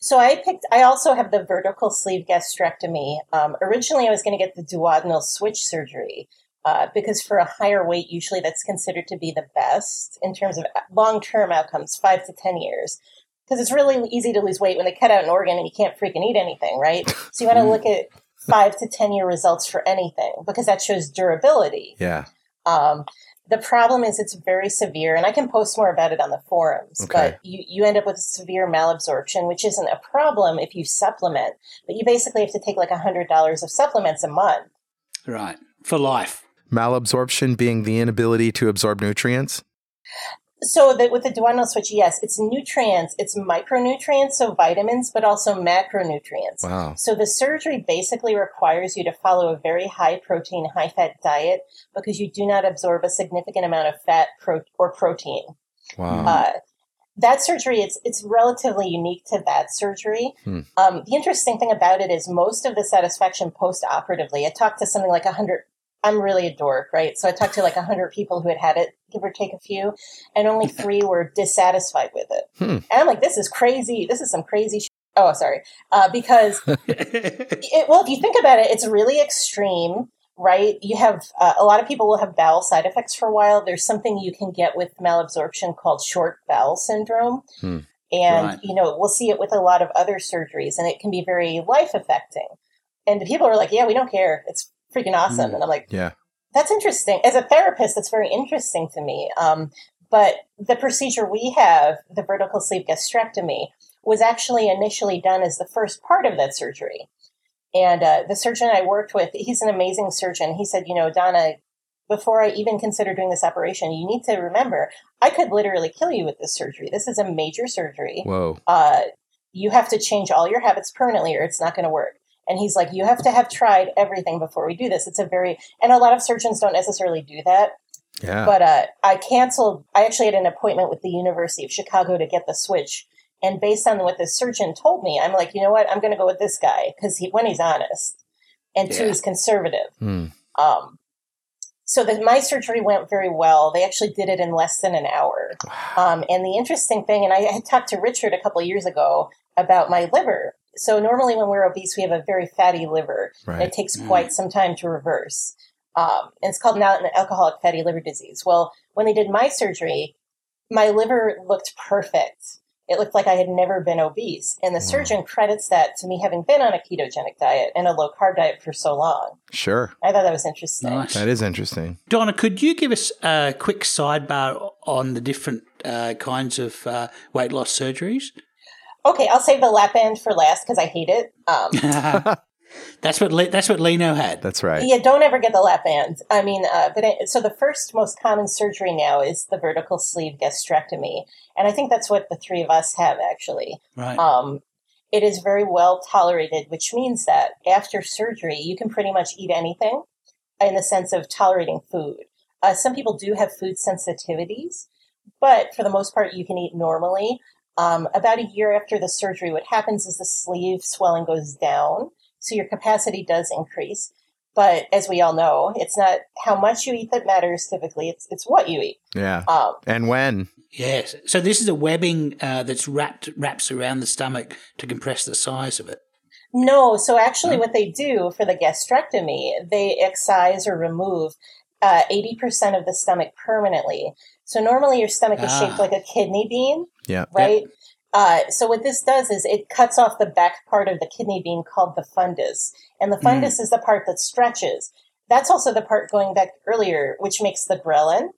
So 0.00 0.18
I 0.18 0.36
picked. 0.44 0.66
I 0.72 0.82
also 0.82 1.14
have 1.14 1.30
the 1.30 1.44
vertical 1.44 1.90
sleeve 1.90 2.26
gastrectomy. 2.28 3.18
Um, 3.32 3.56
originally, 3.62 4.08
I 4.08 4.10
was 4.10 4.22
going 4.22 4.36
to 4.36 4.44
get 4.44 4.54
the 4.56 4.62
duodenal 4.62 5.22
switch 5.22 5.64
surgery 5.64 6.28
uh, 6.64 6.88
because 6.94 7.22
for 7.22 7.38
a 7.38 7.44
higher 7.44 7.86
weight, 7.86 8.08
usually 8.10 8.40
that's 8.40 8.62
considered 8.62 9.06
to 9.08 9.16
be 9.16 9.32
the 9.34 9.46
best 9.54 10.18
in 10.22 10.34
terms 10.34 10.58
of 10.58 10.64
long 10.92 11.20
term 11.20 11.52
outcomes, 11.52 11.96
five 11.96 12.24
to 12.26 12.32
ten 12.32 12.56
years. 12.56 13.00
Because 13.44 13.60
it's 13.60 13.72
really 13.72 14.06
easy 14.10 14.32
to 14.34 14.40
lose 14.40 14.60
weight 14.60 14.76
when 14.76 14.84
they 14.84 14.96
cut 14.98 15.10
out 15.10 15.24
an 15.24 15.30
organ 15.30 15.56
and 15.56 15.66
you 15.66 15.72
can't 15.74 15.98
freaking 15.98 16.22
eat 16.22 16.36
anything, 16.36 16.78
right? 16.78 17.08
So 17.32 17.44
you 17.44 17.46
want 17.46 17.58
to 17.58 17.64
look 17.64 17.86
at 17.86 18.08
five 18.46 18.76
to 18.78 18.88
ten 18.88 19.12
year 19.12 19.26
results 19.26 19.66
for 19.66 19.86
anything 19.88 20.32
because 20.46 20.66
that 20.66 20.82
shows 20.82 21.08
durability. 21.08 21.96
Yeah. 21.98 22.26
Um, 22.66 23.04
the 23.48 23.58
problem 23.58 24.04
is 24.04 24.18
it's 24.18 24.34
very 24.34 24.68
severe, 24.68 25.16
and 25.16 25.24
I 25.24 25.32
can 25.32 25.48
post 25.48 25.78
more 25.78 25.90
about 25.90 26.12
it 26.12 26.20
on 26.20 26.30
the 26.30 26.42
forums. 26.48 27.00
Okay. 27.02 27.30
But 27.30 27.40
you, 27.42 27.64
you 27.66 27.84
end 27.84 27.96
up 27.96 28.04
with 28.04 28.18
severe 28.18 28.70
malabsorption, 28.70 29.48
which 29.48 29.64
isn't 29.64 29.88
a 29.88 30.00
problem 30.10 30.58
if 30.58 30.74
you 30.74 30.84
supplement, 30.84 31.54
but 31.86 31.96
you 31.96 32.02
basically 32.04 32.42
have 32.42 32.52
to 32.52 32.60
take 32.64 32.76
like 32.76 32.90
hundred 32.90 33.28
dollars 33.28 33.62
of 33.62 33.70
supplements 33.70 34.22
a 34.22 34.28
month. 34.28 34.68
right. 35.26 35.56
For 35.84 35.96
life. 35.96 36.42
Malabsorption 36.70 37.56
being 37.56 37.84
the 37.84 37.98
inability 37.98 38.52
to 38.52 38.68
absorb 38.68 39.00
nutrients. 39.00 39.64
So 40.60 40.96
that 40.96 41.12
with 41.12 41.22
the 41.22 41.30
duodenal 41.30 41.66
switch, 41.66 41.92
yes, 41.92 42.18
it's 42.20 42.38
nutrients, 42.38 43.14
it's 43.16 43.38
micronutrients, 43.38 44.32
so 44.32 44.54
vitamins, 44.54 45.10
but 45.12 45.22
also 45.22 45.54
macronutrients. 45.54 46.64
Wow. 46.64 46.94
So 46.96 47.14
the 47.14 47.26
surgery 47.26 47.84
basically 47.86 48.34
requires 48.34 48.96
you 48.96 49.04
to 49.04 49.12
follow 49.12 49.52
a 49.52 49.58
very 49.58 49.86
high 49.86 50.18
protein, 50.18 50.68
high 50.74 50.88
fat 50.88 51.12
diet 51.22 51.60
because 51.94 52.18
you 52.18 52.28
do 52.30 52.44
not 52.44 52.64
absorb 52.64 53.04
a 53.04 53.10
significant 53.10 53.64
amount 53.64 53.88
of 53.88 54.02
fat 54.04 54.28
pro- 54.40 54.62
or 54.78 54.92
protein. 54.92 55.44
Wow. 55.96 56.26
Uh, 56.26 56.52
that 57.18 57.42
surgery, 57.42 57.80
it's 57.80 57.98
it's 58.04 58.24
relatively 58.24 58.88
unique 58.88 59.24
to 59.26 59.42
that 59.44 59.74
surgery. 59.74 60.32
Hmm. 60.44 60.60
Um, 60.76 61.02
the 61.06 61.14
interesting 61.14 61.58
thing 61.58 61.72
about 61.72 62.00
it 62.00 62.10
is 62.10 62.28
most 62.28 62.64
of 62.64 62.74
the 62.74 62.84
satisfaction 62.84 63.50
post 63.50 63.84
operatively. 63.88 64.46
I 64.46 64.50
talked 64.50 64.78
to 64.80 64.86
something 64.86 65.10
like 65.10 65.24
a 65.24 65.32
hundred. 65.32 65.64
I'm 66.04 66.20
really 66.20 66.46
a 66.46 66.54
dork, 66.54 66.88
right? 66.92 67.18
So 67.18 67.28
I 67.28 67.32
talked 67.32 67.54
to 67.54 67.62
like 67.62 67.76
a 67.76 67.82
hundred 67.82 68.12
people 68.12 68.40
who 68.40 68.48
had 68.48 68.58
had 68.58 68.76
it, 68.76 68.90
give 69.12 69.22
or 69.22 69.32
take 69.32 69.52
a 69.52 69.58
few, 69.58 69.94
and 70.36 70.46
only 70.46 70.68
three 70.80 71.02
were 71.02 71.32
dissatisfied 71.34 72.10
with 72.14 72.26
it. 72.30 72.44
Hmm. 72.58 72.64
And 72.70 72.84
I'm 72.92 73.06
like, 73.06 73.20
this 73.20 73.36
is 73.36 73.48
crazy. 73.48 74.06
This 74.08 74.20
is 74.20 74.30
some 74.30 74.42
crazy. 74.42 74.80
Sh-. 74.80 74.88
Oh, 75.16 75.32
sorry. 75.32 75.62
Uh, 75.90 76.08
because 76.12 76.60
it, 76.86 77.88
well, 77.88 78.02
if 78.02 78.08
you 78.08 78.20
think 78.20 78.36
about 78.38 78.60
it, 78.60 78.70
it's 78.70 78.86
really 78.86 79.20
extreme, 79.20 80.04
right? 80.36 80.76
You 80.82 80.96
have 80.96 81.22
uh, 81.40 81.54
a 81.58 81.64
lot 81.64 81.80
of 81.82 81.88
people 81.88 82.06
will 82.06 82.18
have 82.18 82.36
bowel 82.36 82.62
side 82.62 82.86
effects 82.86 83.14
for 83.16 83.26
a 83.28 83.32
while. 83.32 83.64
There's 83.64 83.84
something 83.84 84.18
you 84.18 84.32
can 84.32 84.52
get 84.52 84.76
with 84.76 84.92
malabsorption 85.00 85.76
called 85.76 86.02
short 86.02 86.38
bowel 86.48 86.76
syndrome. 86.76 87.42
Hmm. 87.60 87.78
And, 88.10 88.46
Right. 88.46 88.58
you 88.62 88.74
know, 88.74 88.96
we'll 88.98 89.10
see 89.10 89.28
it 89.28 89.38
with 89.38 89.52
a 89.52 89.60
lot 89.60 89.82
of 89.82 89.90
other 89.94 90.14
surgeries, 90.14 90.78
and 90.78 90.86
it 90.86 90.98
can 90.98 91.10
be 91.10 91.22
very 91.26 91.62
life 91.68 91.90
affecting. 91.92 92.46
And 93.06 93.20
the 93.20 93.26
people 93.26 93.46
are 93.46 93.56
like, 93.56 93.70
yeah, 93.70 93.86
we 93.86 93.92
don't 93.92 94.10
care. 94.10 94.44
It's 94.46 94.72
freaking 94.94 95.14
awesome. 95.14 95.50
Hmm. 95.50 95.54
And 95.56 95.62
I'm 95.62 95.68
like, 95.68 95.86
Yeah. 95.90 96.12
that's 96.54 96.70
interesting. 96.70 97.20
As 97.24 97.34
a 97.34 97.42
therapist, 97.42 97.94
that's 97.94 98.10
very 98.10 98.30
interesting 98.30 98.88
to 98.94 99.02
me. 99.02 99.30
Um, 99.40 99.70
but 100.10 100.36
the 100.58 100.76
procedure 100.76 101.30
we 101.30 101.54
have, 101.56 101.98
the 102.14 102.22
vertical 102.22 102.60
sleeve 102.60 102.86
gastrectomy, 102.88 103.68
was 104.02 104.20
actually 104.20 104.70
initially 104.70 105.20
done 105.20 105.42
as 105.42 105.58
the 105.58 105.68
first 105.72 106.02
part 106.02 106.24
of 106.24 106.36
that 106.38 106.56
surgery. 106.56 107.08
And 107.74 108.02
uh, 108.02 108.22
the 108.26 108.36
surgeon 108.36 108.70
I 108.72 108.82
worked 108.82 109.12
with, 109.12 109.30
he's 109.34 109.60
an 109.60 109.68
amazing 109.68 110.10
surgeon. 110.10 110.54
He 110.54 110.64
said, 110.64 110.84
you 110.86 110.94
know, 110.94 111.10
Donna, 111.10 111.54
before 112.08 112.42
I 112.42 112.50
even 112.50 112.78
consider 112.78 113.14
doing 113.14 113.28
this 113.28 113.44
operation, 113.44 113.92
you 113.92 114.06
need 114.06 114.22
to 114.24 114.36
remember, 114.36 114.90
I 115.20 115.28
could 115.28 115.50
literally 115.50 115.92
kill 115.96 116.10
you 116.10 116.24
with 116.24 116.38
this 116.38 116.54
surgery. 116.54 116.88
This 116.90 117.06
is 117.06 117.18
a 117.18 117.30
major 117.30 117.66
surgery 117.66 118.22
Whoa. 118.24 118.58
uh, 118.66 119.02
you 119.52 119.70
have 119.70 119.88
to 119.90 119.98
change 119.98 120.30
all 120.30 120.48
your 120.48 120.60
habits 120.60 120.90
permanently 120.90 121.36
or 121.36 121.42
it's 121.42 121.60
not 121.60 121.74
going 121.74 121.84
to 121.84 121.90
work. 121.90 122.17
And 122.48 122.58
he's 122.58 122.74
like, 122.74 122.88
you 122.92 123.04
have 123.04 123.22
to 123.24 123.30
have 123.30 123.50
tried 123.50 123.88
everything 123.96 124.38
before 124.38 124.66
we 124.66 124.74
do 124.74 124.88
this. 124.88 125.06
It's 125.06 125.18
a 125.18 125.26
very, 125.26 125.58
and 125.82 125.92
a 125.92 125.98
lot 125.98 126.14
of 126.14 126.22
surgeons 126.22 126.60
don't 126.60 126.72
necessarily 126.72 127.20
do 127.22 127.42
that. 127.44 127.72
Yeah. 128.22 128.44
But 128.46 128.62
uh, 128.62 128.86
I 129.02 129.16
canceled, 129.16 129.84
I 129.94 130.04
actually 130.04 130.26
had 130.26 130.34
an 130.34 130.46
appointment 130.46 130.90
with 130.90 131.02
the 131.02 131.10
University 131.10 131.64
of 131.64 131.70
Chicago 131.70 132.18
to 132.18 132.26
get 132.26 132.46
the 132.46 132.54
switch. 132.54 133.06
And 133.42 133.60
based 133.60 133.86
on 133.86 133.98
what 133.98 134.18
the 134.18 134.26
surgeon 134.26 134.74
told 134.74 135.04
me, 135.04 135.20
I'm 135.22 135.32
like, 135.32 135.54
you 135.54 135.62
know 135.62 135.70
what? 135.70 135.88
I'm 135.88 136.00
going 136.00 136.10
to 136.10 136.16
go 136.16 136.26
with 136.26 136.38
this 136.40 136.58
guy 136.60 136.92
because 136.96 137.18
he, 137.18 137.28
when 137.28 137.46
he's 137.46 137.60
honest 137.60 138.24
and 138.74 138.90
two, 138.90 139.02
Yeah. 139.02 139.08
he's 139.08 139.20
conservative. 139.20 139.90
Hmm. 140.00 140.26
Um, 140.58 140.98
so 141.84 142.04
that 142.04 142.22
my 142.22 142.40
surgery 142.40 142.80
went 142.80 143.08
very 143.08 143.30
well. 143.30 143.70
They 143.72 143.84
actually 143.84 144.10
did 144.10 144.28
it 144.28 144.40
in 144.40 144.52
less 144.52 144.80
than 144.80 144.94
an 144.94 145.06
hour. 145.06 145.52
Um, 145.96 146.22
and 146.28 146.44
the 146.44 146.56
interesting 146.56 147.04
thing, 147.04 147.24
and 147.24 147.32
I 147.32 147.38
had 147.40 147.64
talked 147.64 147.88
to 147.88 147.96
Richard 147.98 148.32
a 148.32 148.40
couple 148.40 148.60
of 148.60 148.66
years 148.68 148.86
ago 148.86 149.30
about 149.56 149.90
my 149.90 150.08
liver. 150.12 150.54
So 150.78 150.98
normally 150.98 151.36
when 151.36 151.48
we're 151.48 151.64
obese, 151.64 151.96
we 151.96 152.02
have 152.02 152.12
a 152.12 152.22
very 152.26 152.46
fatty 152.46 152.86
liver. 152.86 153.32
Right. 153.46 153.62
It 153.62 153.72
takes 153.72 153.96
quite 153.96 154.32
some 154.32 154.48
time 154.48 154.76
to 154.76 154.88
reverse. 154.88 155.54
Um, 155.96 156.30
and 156.42 156.50
it's 156.50 156.58
called 156.58 156.78
now 156.78 156.96
an 156.96 157.10
alcoholic 157.16 157.60
fatty 157.60 157.82
liver 157.82 158.00
disease. 158.00 158.44
Well, 158.46 158.72
when 158.94 159.06
they 159.06 159.12
did 159.12 159.30
my 159.30 159.48
surgery, 159.48 160.14
my 160.70 160.90
liver 160.90 161.38
looked 161.46 161.74
perfect. 161.76 162.58
It 162.88 162.98
looked 162.98 163.14
like 163.14 163.26
I 163.26 163.34
had 163.34 163.48
never 163.48 163.82
been 163.82 164.00
obese. 164.00 164.58
And 164.62 164.74
the 164.74 164.80
surgeon 164.80 165.22
credits 165.22 165.68
that 165.68 165.90
to 165.98 166.06
me 166.06 166.20
having 166.22 166.42
been 166.42 166.62
on 166.62 166.72
a 166.72 166.78
ketogenic 166.78 167.36
diet 167.38 167.70
and 167.74 167.86
a 167.86 167.92
low 167.92 168.10
carb 168.18 168.36
diet 168.36 168.62
for 168.62 168.72
so 168.72 168.96
long. 168.96 169.38
Sure. 169.52 169.92
I 170.02 170.10
thought 170.10 170.22
that 170.22 170.32
was 170.32 170.46
interesting. 170.46 170.90
Nice. 170.90 171.12
That 171.12 171.28
is 171.28 171.42
interesting. 171.42 171.98
Donna, 172.08 172.32
could 172.32 172.62
you 172.62 172.74
give 172.74 172.90
us 172.90 173.12
a 173.22 173.54
quick 173.58 173.80
sidebar 173.80 174.70
on 174.86 175.12
the 175.12 175.20
different 175.20 175.64
uh, 175.84 176.14
kinds 176.14 176.58
of 176.58 176.86
uh, 176.86 177.08
weight 177.34 177.52
loss 177.52 177.78
surgeries? 177.78 178.30
Okay, 179.04 179.28
I'll 179.28 179.40
save 179.40 179.60
the 179.60 179.70
lap 179.70 179.94
band 179.94 180.20
for 180.20 180.32
last 180.32 180.64
because 180.64 180.78
I 180.78 180.86
hate 180.86 181.08
it. 181.08 181.32
Um, 181.46 182.34
That's 183.00 183.20
what 183.20 183.32
Le- 183.32 183.48
that's 183.50 183.68
what 183.68 183.80
Lino 183.80 184.14
had. 184.14 184.42
That's 184.42 184.62
right. 184.62 184.82
Yeah, 184.84 184.98
don't 184.98 185.22
ever 185.22 185.38
get 185.38 185.52
the 185.52 185.60
lap 185.60 185.84
band. 185.84 186.18
I 186.30 186.42
mean, 186.42 186.64
uh, 186.72 186.90
but 186.94 187.04
it, 187.04 187.28
so 187.28 187.40
the 187.40 187.50
first 187.50 187.94
most 187.94 188.20
common 188.20 188.48
surgery 188.48 188.92
now 188.92 189.20
is 189.20 189.46
the 189.46 189.58
vertical 189.58 189.98
sleeve 189.98 190.38
gastrectomy, 190.40 191.24
and 191.56 191.66
I 191.68 191.72
think 191.72 191.90
that's 191.90 192.10
what 192.10 192.26
the 192.30 192.36
three 192.36 192.62
of 192.62 192.70
us 192.70 192.94
have 192.96 193.18
actually. 193.32 193.78
Right. 193.96 194.18
Um, 194.18 194.60
it 195.12 195.22
is 195.22 195.38
very 195.38 195.64
well 195.64 196.00
tolerated, 196.00 196.66
which 196.68 196.92
means 196.92 197.24
that 197.24 197.52
after 197.66 198.02
surgery, 198.02 198.58
you 198.58 198.76
can 198.76 198.90
pretty 198.90 199.12
much 199.12 199.30
eat 199.38 199.50
anything 199.50 200.02
in 200.60 200.74
the 200.74 200.82
sense 200.82 201.12
of 201.12 201.28
tolerating 201.28 201.80
food. 201.90 202.24
Uh, 202.62 202.74
some 202.74 202.94
people 202.94 203.16
do 203.16 203.34
have 203.34 203.56
food 203.56 203.76
sensitivities, 203.76 204.88
but 205.40 205.74
for 205.74 205.82
the 205.82 205.90
most 205.90 206.12
part, 206.12 206.34
you 206.34 206.44
can 206.44 206.58
eat 206.58 206.74
normally. 206.74 207.40
Um, 207.78 208.08
about 208.12 208.38
a 208.40 208.46
year 208.52 208.72
after 208.72 208.98
the 208.98 209.08
surgery, 209.08 209.52
what 209.52 209.62
happens 209.70 210.04
is 210.04 210.18
the 210.18 210.24
sleeve 210.26 210.80
swelling 210.82 211.24
goes 211.24 211.54
down, 211.54 212.10
so 212.40 212.54
your 212.54 212.66
capacity 212.68 213.24
does 213.26 213.50
increase. 213.56 214.12
But 214.56 214.86
as 214.92 215.08
we 215.08 215.20
all 215.20 215.32
know, 215.34 215.72
it's 215.76 215.96
not 215.96 216.18
how 216.44 216.58
much 216.58 216.86
you 216.86 216.92
eat 216.94 217.10
that 217.12 217.24
matters 217.24 217.68
typically, 217.70 218.08
it's, 218.08 218.26
it's 218.30 218.44
what 218.48 218.68
you 218.68 218.80
eat. 218.80 218.96
Yeah. 219.14 219.44
Um, 219.46 219.74
And 219.86 220.08
when? 220.08 220.48
yes. 220.72 221.14
So 221.26 221.40
this 221.40 221.60
is 221.60 221.68
a 221.68 221.74
webbing 221.74 222.34
uh, 222.40 222.64
that's 222.64 222.88
wrapped 222.88 223.28
wraps 223.36 223.70
around 223.70 224.00
the 224.00 224.06
stomach 224.06 224.56
to 224.78 224.86
compress 224.88 225.24
the 225.24 225.36
size 225.36 225.78
of 225.78 225.88
it. 225.88 226.00
No, 226.52 226.96
so 226.96 227.16
actually, 227.18 227.58
what 227.58 227.72
they 227.74 227.90
do 227.90 228.32
for 228.36 228.44
the 228.44 228.56
gastrectomy, 228.56 229.52
they 229.70 229.96
excise 230.02 230.66
or 230.66 230.76
remove 230.76 231.34
uh, 231.80 232.02
80% 232.10 232.76
of 232.76 232.84
the 232.86 232.94
stomach 232.94 233.28
permanently. 233.46 234.12
So 234.44 234.58
normally 234.60 234.98
your 234.98 235.08
stomach 235.08 235.38
is 235.40 235.50
Ah. 235.52 235.60
shaped 235.60 235.78
like 235.78 235.92
a 235.92 236.00
kidney 236.00 236.46
bean, 236.48 236.86
Yeah. 237.08 237.24
right? 237.34 237.64
Uh, 238.14 238.40
so 238.48 238.66
what 238.66 238.82
this 238.82 239.02
does 239.02 239.30
is 239.30 239.44
it 239.44 239.68
cuts 239.68 239.98
off 239.98 240.18
the 240.18 240.26
back 240.26 240.64
part 240.66 240.88
of 240.88 240.98
the 241.00 241.10
kidney 241.14 241.42
bean 241.42 241.62
called 241.62 241.94
the 241.96 242.04
fundus, 242.16 242.70
and 243.00 243.12
the 243.12 243.18
fundus 243.18 243.60
is 243.60 243.70
the 243.70 243.78
part 243.84 244.04
that 244.06 244.18
stretches. 244.18 244.92
That's 245.28 245.50
also 245.50 245.74
the 245.74 245.82
part 245.82 246.10
going 246.10 246.32
back 246.32 246.48
earlier, 246.66 247.16
which 247.18 247.42
makes 247.42 247.64
the 247.64 247.76
ghrelin. 247.76 248.28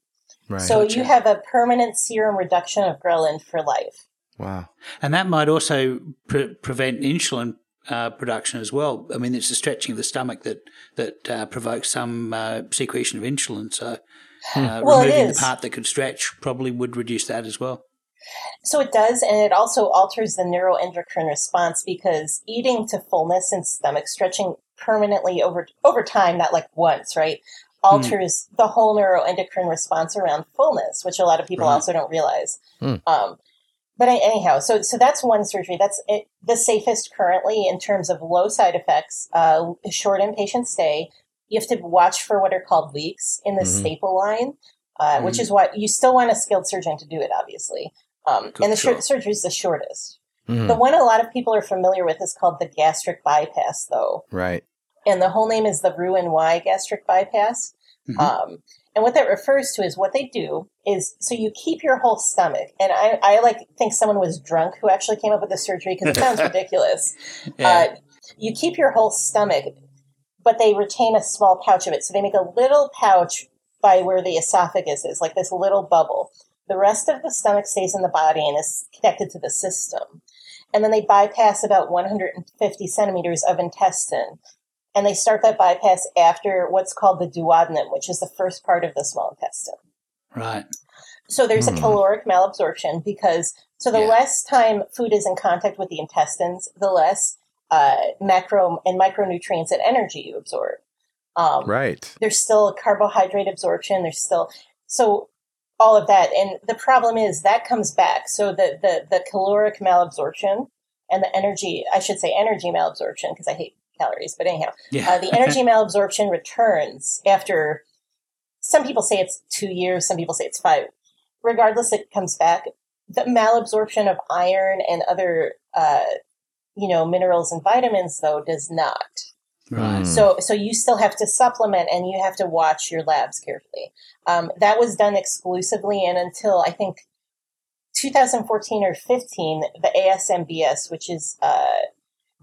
Right. 0.49 0.61
So 0.61 0.83
Gotcha. 0.83 0.99
you 0.99 1.05
have 1.05 1.27
a 1.27 1.41
permanent 1.51 1.97
serum 1.97 2.37
reduction 2.37 2.83
of 2.83 2.99
ghrelin 3.01 3.41
for 3.41 3.63
life. 3.63 4.07
wow. 4.39 4.69
And 5.01 5.15
that 5.15 5.29
might 5.29 5.49
also 5.49 6.01
pre- 6.27 6.55
prevent 6.55 7.01
insulin 7.03 7.55
uh, 7.89 8.11
production 8.11 8.61
as 8.61 8.73
well. 8.73 9.07
I 9.15 9.19
mean, 9.19 9.35
it's 9.35 9.49
the 9.49 9.55
stretching 9.55 9.93
of 9.93 9.97
the 9.97 10.05
stomach 10.05 10.43
that 10.43 10.63
that 10.97 11.31
uh, 11.31 11.47
provokes 11.47 11.89
some 11.91 12.33
uh, 12.33 12.63
secretion 12.73 13.19
of 13.19 13.25
insulin. 13.25 13.73
So, 13.73 13.99
uh, 14.57 14.81
Well, 14.85 15.03
it 15.03 15.07
removing 15.07 15.29
the 15.29 15.35
part 15.41 15.63
that 15.63 15.71
could 15.71 15.87
stretch 15.87 16.33
probably 16.41 16.71
would 16.73 16.97
reduce 16.97 17.27
that 17.27 17.47
as 17.47 17.61
well. 17.61 17.85
So 18.63 18.81
it 18.81 18.93
does, 18.93 19.23
and 19.23 19.37
it 19.37 19.53
also 19.53 19.87
alters 19.89 20.37
the 20.37 20.43
neuroendocrine 20.45 21.29
response 21.29 21.83
because 21.85 22.43
eating 22.47 22.87
to 22.89 22.99
fullness 23.01 23.53
and 23.53 23.67
stomach 23.67 24.09
stretching 24.09 24.55
permanently 24.77 25.43
over 25.43 25.67
over 25.85 26.03
time, 26.03 26.39
not 26.39 26.53
like 26.53 26.67
once, 26.75 27.17
right? 27.17 27.41
Alters 27.83 28.49
the 28.57 28.69
whole 28.69 28.95
neuroendocrine 28.97 29.69
response 29.69 30.17
around 30.17 30.45
fullness, 30.55 31.03
which 31.05 31.19
a 31.19 31.25
lot 31.25 31.41
of 31.41 31.47
people 31.47 31.67
Right. 31.67 31.73
also 31.75 31.93
don't 31.93 32.11
realize. 32.11 32.59
Hmm. 32.79 32.97
Um, 33.07 33.39
but 33.97 34.09
anyhow, 34.09 34.59
so 34.61 34.83
so 34.83 34.97
that's 34.99 35.23
one 35.25 35.45
surgery. 35.45 35.77
That's 35.79 36.03
it, 36.09 36.29
the 36.43 36.57
safest 36.57 37.11
currently 37.17 37.67
in 37.67 37.79
terms 37.79 38.11
of 38.11 38.21
low 38.23 38.49
side 38.49 38.75
effects, 38.75 39.29
uh, 39.33 39.73
short 39.91 40.21
inpatient 40.21 40.67
stay. 40.67 41.09
You 41.49 41.59
have 41.61 41.69
to 41.69 41.77
watch 41.85 42.23
for 42.23 42.41
what 42.41 42.53
are 42.55 42.61
called 42.67 42.95
leaks 42.95 43.41
in 43.45 43.57
the 43.57 43.63
Mhm. 43.65 43.81
staple 43.81 44.15
line, 44.17 44.55
uh, 45.01 45.21
which 45.23 45.37
Mhm. 45.37 45.41
is 45.41 45.51
what 45.51 45.77
you 45.77 45.89
still 45.89 46.15
want 46.15 46.31
a 46.31 46.35
skilled 46.37 46.69
surgeon 46.69 46.97
to 46.99 47.07
do 47.07 47.21
it, 47.21 47.31
obviously. 47.39 47.93
Um, 48.31 48.53
Cool, 48.53 48.65
and 48.65 48.73
the 48.73 48.77
sure. 48.77 49.01
surgery 49.01 49.33
is 49.33 49.43
the 49.43 49.51
shortest. 49.51 50.19
Mhm. 50.49 50.69
The 50.69 50.75
one 50.75 50.95
a 50.95 51.05
lot 51.05 51.25
of 51.25 51.33
people 51.33 51.55
are 51.55 51.63
familiar 51.63 52.05
with 52.05 52.21
is 52.21 52.37
called 52.39 52.57
the 52.61 52.67
gastric 52.69 53.23
bypass, 53.25 53.87
though. 53.91 54.25
Right. 54.33 54.65
And 55.07 55.21
the 55.23 55.31
whole 55.31 55.49
name 55.49 55.65
is 55.67 55.81
the 55.81 55.95
Roux-en-Y 55.97 56.59
gastric 56.61 57.07
bypass. 57.07 57.73
Mhm. 58.09 58.19
Um, 58.19 58.63
and 58.95 59.03
what 59.05 59.15
that 59.15 59.29
refers 59.29 59.73
to 59.77 59.83
is 59.85 59.97
what 59.97 60.13
they 60.13 60.25
do 60.33 60.69
is 60.87 61.15
so 61.21 61.35
you 61.35 61.53
keep 61.65 61.83
your 61.83 61.99
whole 61.99 62.17
stomach. 62.19 62.69
And 62.81 62.91
I, 62.93 63.19
I 63.23 63.41
like 63.41 63.59
think 63.79 63.93
someone 63.93 64.19
was 64.19 64.41
drunk 64.41 64.75
who 64.81 64.91
actually 64.91 65.17
came 65.19 65.33
up 65.33 65.41
with 65.41 65.51
the 65.51 65.59
surgery 65.59 65.95
because 65.99 66.17
it 66.17 66.21
sounds 66.21 66.41
ridiculous. 66.43 67.15
Yeah. 67.59 67.69
Uh, 67.93 67.97
you 68.37 68.53
keep 68.53 68.77
your 68.77 68.91
whole 68.93 69.11
stomach, 69.11 69.65
but 70.43 70.59
they 70.59 70.75
retain 70.75 71.15
a 71.15 71.23
small 71.23 71.63
pouch 71.65 71.87
of 71.87 71.93
it. 71.93 72.03
So 72.03 72.13
they 72.13 72.23
make 72.23 72.35
a 72.35 72.51
little 72.57 72.91
pouch 72.99 73.47
by 73.83 74.03
where 74.03 74.23
the 74.23 74.35
esophagus 74.37 75.05
is, 75.05 75.21
like 75.21 75.35
this 75.35 75.53
little 75.53 75.83
bubble. 75.83 76.31
The 76.71 76.79
rest 76.79 77.09
of 77.09 77.21
the 77.23 77.33
stomach 77.33 77.67
stays 77.67 77.97
in 77.97 78.03
the 78.03 78.09
body 78.09 78.47
and 78.47 78.57
is 78.57 78.87
connected 78.95 79.29
to 79.31 79.41
the 79.41 79.51
system. 79.51 80.23
And 80.73 80.85
then 80.85 80.93
they 80.93 81.01
bypass 81.01 81.65
about 81.65 81.91
150 81.91 82.87
centimeters 82.87 83.43
of 83.43 83.59
intestine. 83.59 84.39
And 84.95 85.05
they 85.05 85.15
start 85.15 85.43
that 85.43 85.59
bypass 85.59 86.07
after 86.17 86.69
what's 86.71 86.93
called 86.95 87.19
the 87.19 87.27
duodenum, 87.27 87.93
which 87.93 88.09
is 88.09 88.21
the 88.21 88.31
first 88.39 88.63
part 88.65 88.85
of 88.85 88.95
the 88.95 89.05
small 89.05 89.31
intestine. 89.31 89.75
right. 90.37 90.65
So 91.29 91.49
there's 91.49 91.69
Hmm. 91.69 91.77
a 91.77 91.81
caloric 91.81 92.25
malabsorption 92.25 93.05
because 93.05 93.53
so 93.79 93.91
the 93.91 94.01
Yeah. 94.01 94.07
less 94.07 94.45
time 94.45 94.85
food 94.97 95.13
is 95.13 95.27
in 95.27 95.35
contact 95.35 95.77
with 95.77 95.89
the 95.89 95.99
intestines, 95.99 96.69
the 96.77 96.91
less 96.91 97.37
uh, 97.73 97.97
macro 98.21 98.81
and 98.85 98.99
micronutrients 99.01 99.71
and 99.73 99.81
energy 99.85 100.21
you 100.21 100.37
absorb. 100.37 100.79
Um, 101.37 101.65
Right. 101.69 102.15
There's 102.21 102.39
still 102.39 102.73
carbohydrate 102.81 103.47
absorption. 103.49 104.03
There's 104.03 104.21
still 104.25 104.51
so 104.87 105.29
all 105.81 105.97
of 105.97 106.07
that, 106.07 106.31
and 106.35 106.59
the 106.69 106.75
problem 106.75 107.17
is 107.17 107.43
that 107.43 107.67
comes 107.67 107.91
back. 107.91 108.29
So 108.29 108.53
the 108.53 108.79
the 108.81 109.07
the 109.11 109.25
caloric 109.29 109.81
malabsorption 109.81 110.69
and 111.11 111.23
the 111.25 111.35
energy, 111.35 111.85
I 111.93 111.99
should 111.99 112.21
say 112.21 112.33
energy 112.39 112.71
malabsorption 112.71 113.33
because 113.33 113.49
I 113.49 113.55
hate 113.55 113.75
calories, 113.99 114.35
but 114.39 114.47
anyhow, 114.47 114.71
Yeah. 114.93 115.11
uh, 115.11 115.19
the 115.19 115.35
energy 115.35 115.63
malabsorption 115.71 116.31
returns 116.31 117.21
after 117.27 117.83
some 118.61 118.85
people 118.85 119.03
say 119.03 119.17
it's 119.17 119.43
two 119.51 119.69
years, 119.73 120.07
some 120.07 120.17
people 120.17 120.35
say 120.35 120.45
it's 120.45 120.61
five. 120.61 120.85
Regardless, 121.43 121.93
it 121.93 122.11
comes 122.13 122.37
back. 122.37 122.65
The 123.09 123.23
malabsorption 123.23 124.11
of 124.11 124.19
iron 124.31 124.81
and 124.89 125.03
other, 125.09 125.55
uh, 125.75 126.05
you 126.77 126.87
know, 126.87 127.07
minerals 127.07 127.51
and 127.51 127.63
vitamins, 127.63 128.21
though, 128.21 128.43
does 128.47 128.71
not. 128.71 129.30
Right. 129.71 130.07
So, 130.07 130.37
so 130.41 130.53
you 130.53 130.75
still 130.75 130.99
have 130.99 131.17
to 131.17 131.27
supplement, 131.27 131.89
and 131.93 132.07
you 132.07 132.21
have 132.23 132.37
to 132.37 132.47
watch 132.47 132.91
your 132.91 133.03
labs 133.03 133.39
carefully. 133.39 133.93
Um, 134.27 134.51
that 134.61 134.79
was 134.79 134.97
done 134.97 135.17
exclusively, 135.17 136.05
and 136.05 136.19
until 136.19 136.63
I 136.67 136.71
think 136.71 136.99
2014 137.97 138.85
or 138.85 138.95
15, 138.95 139.63
the 139.83 139.91
ASMBS, 139.97 140.91
which 140.91 141.11
is 141.11 141.37
uh, 141.43 141.67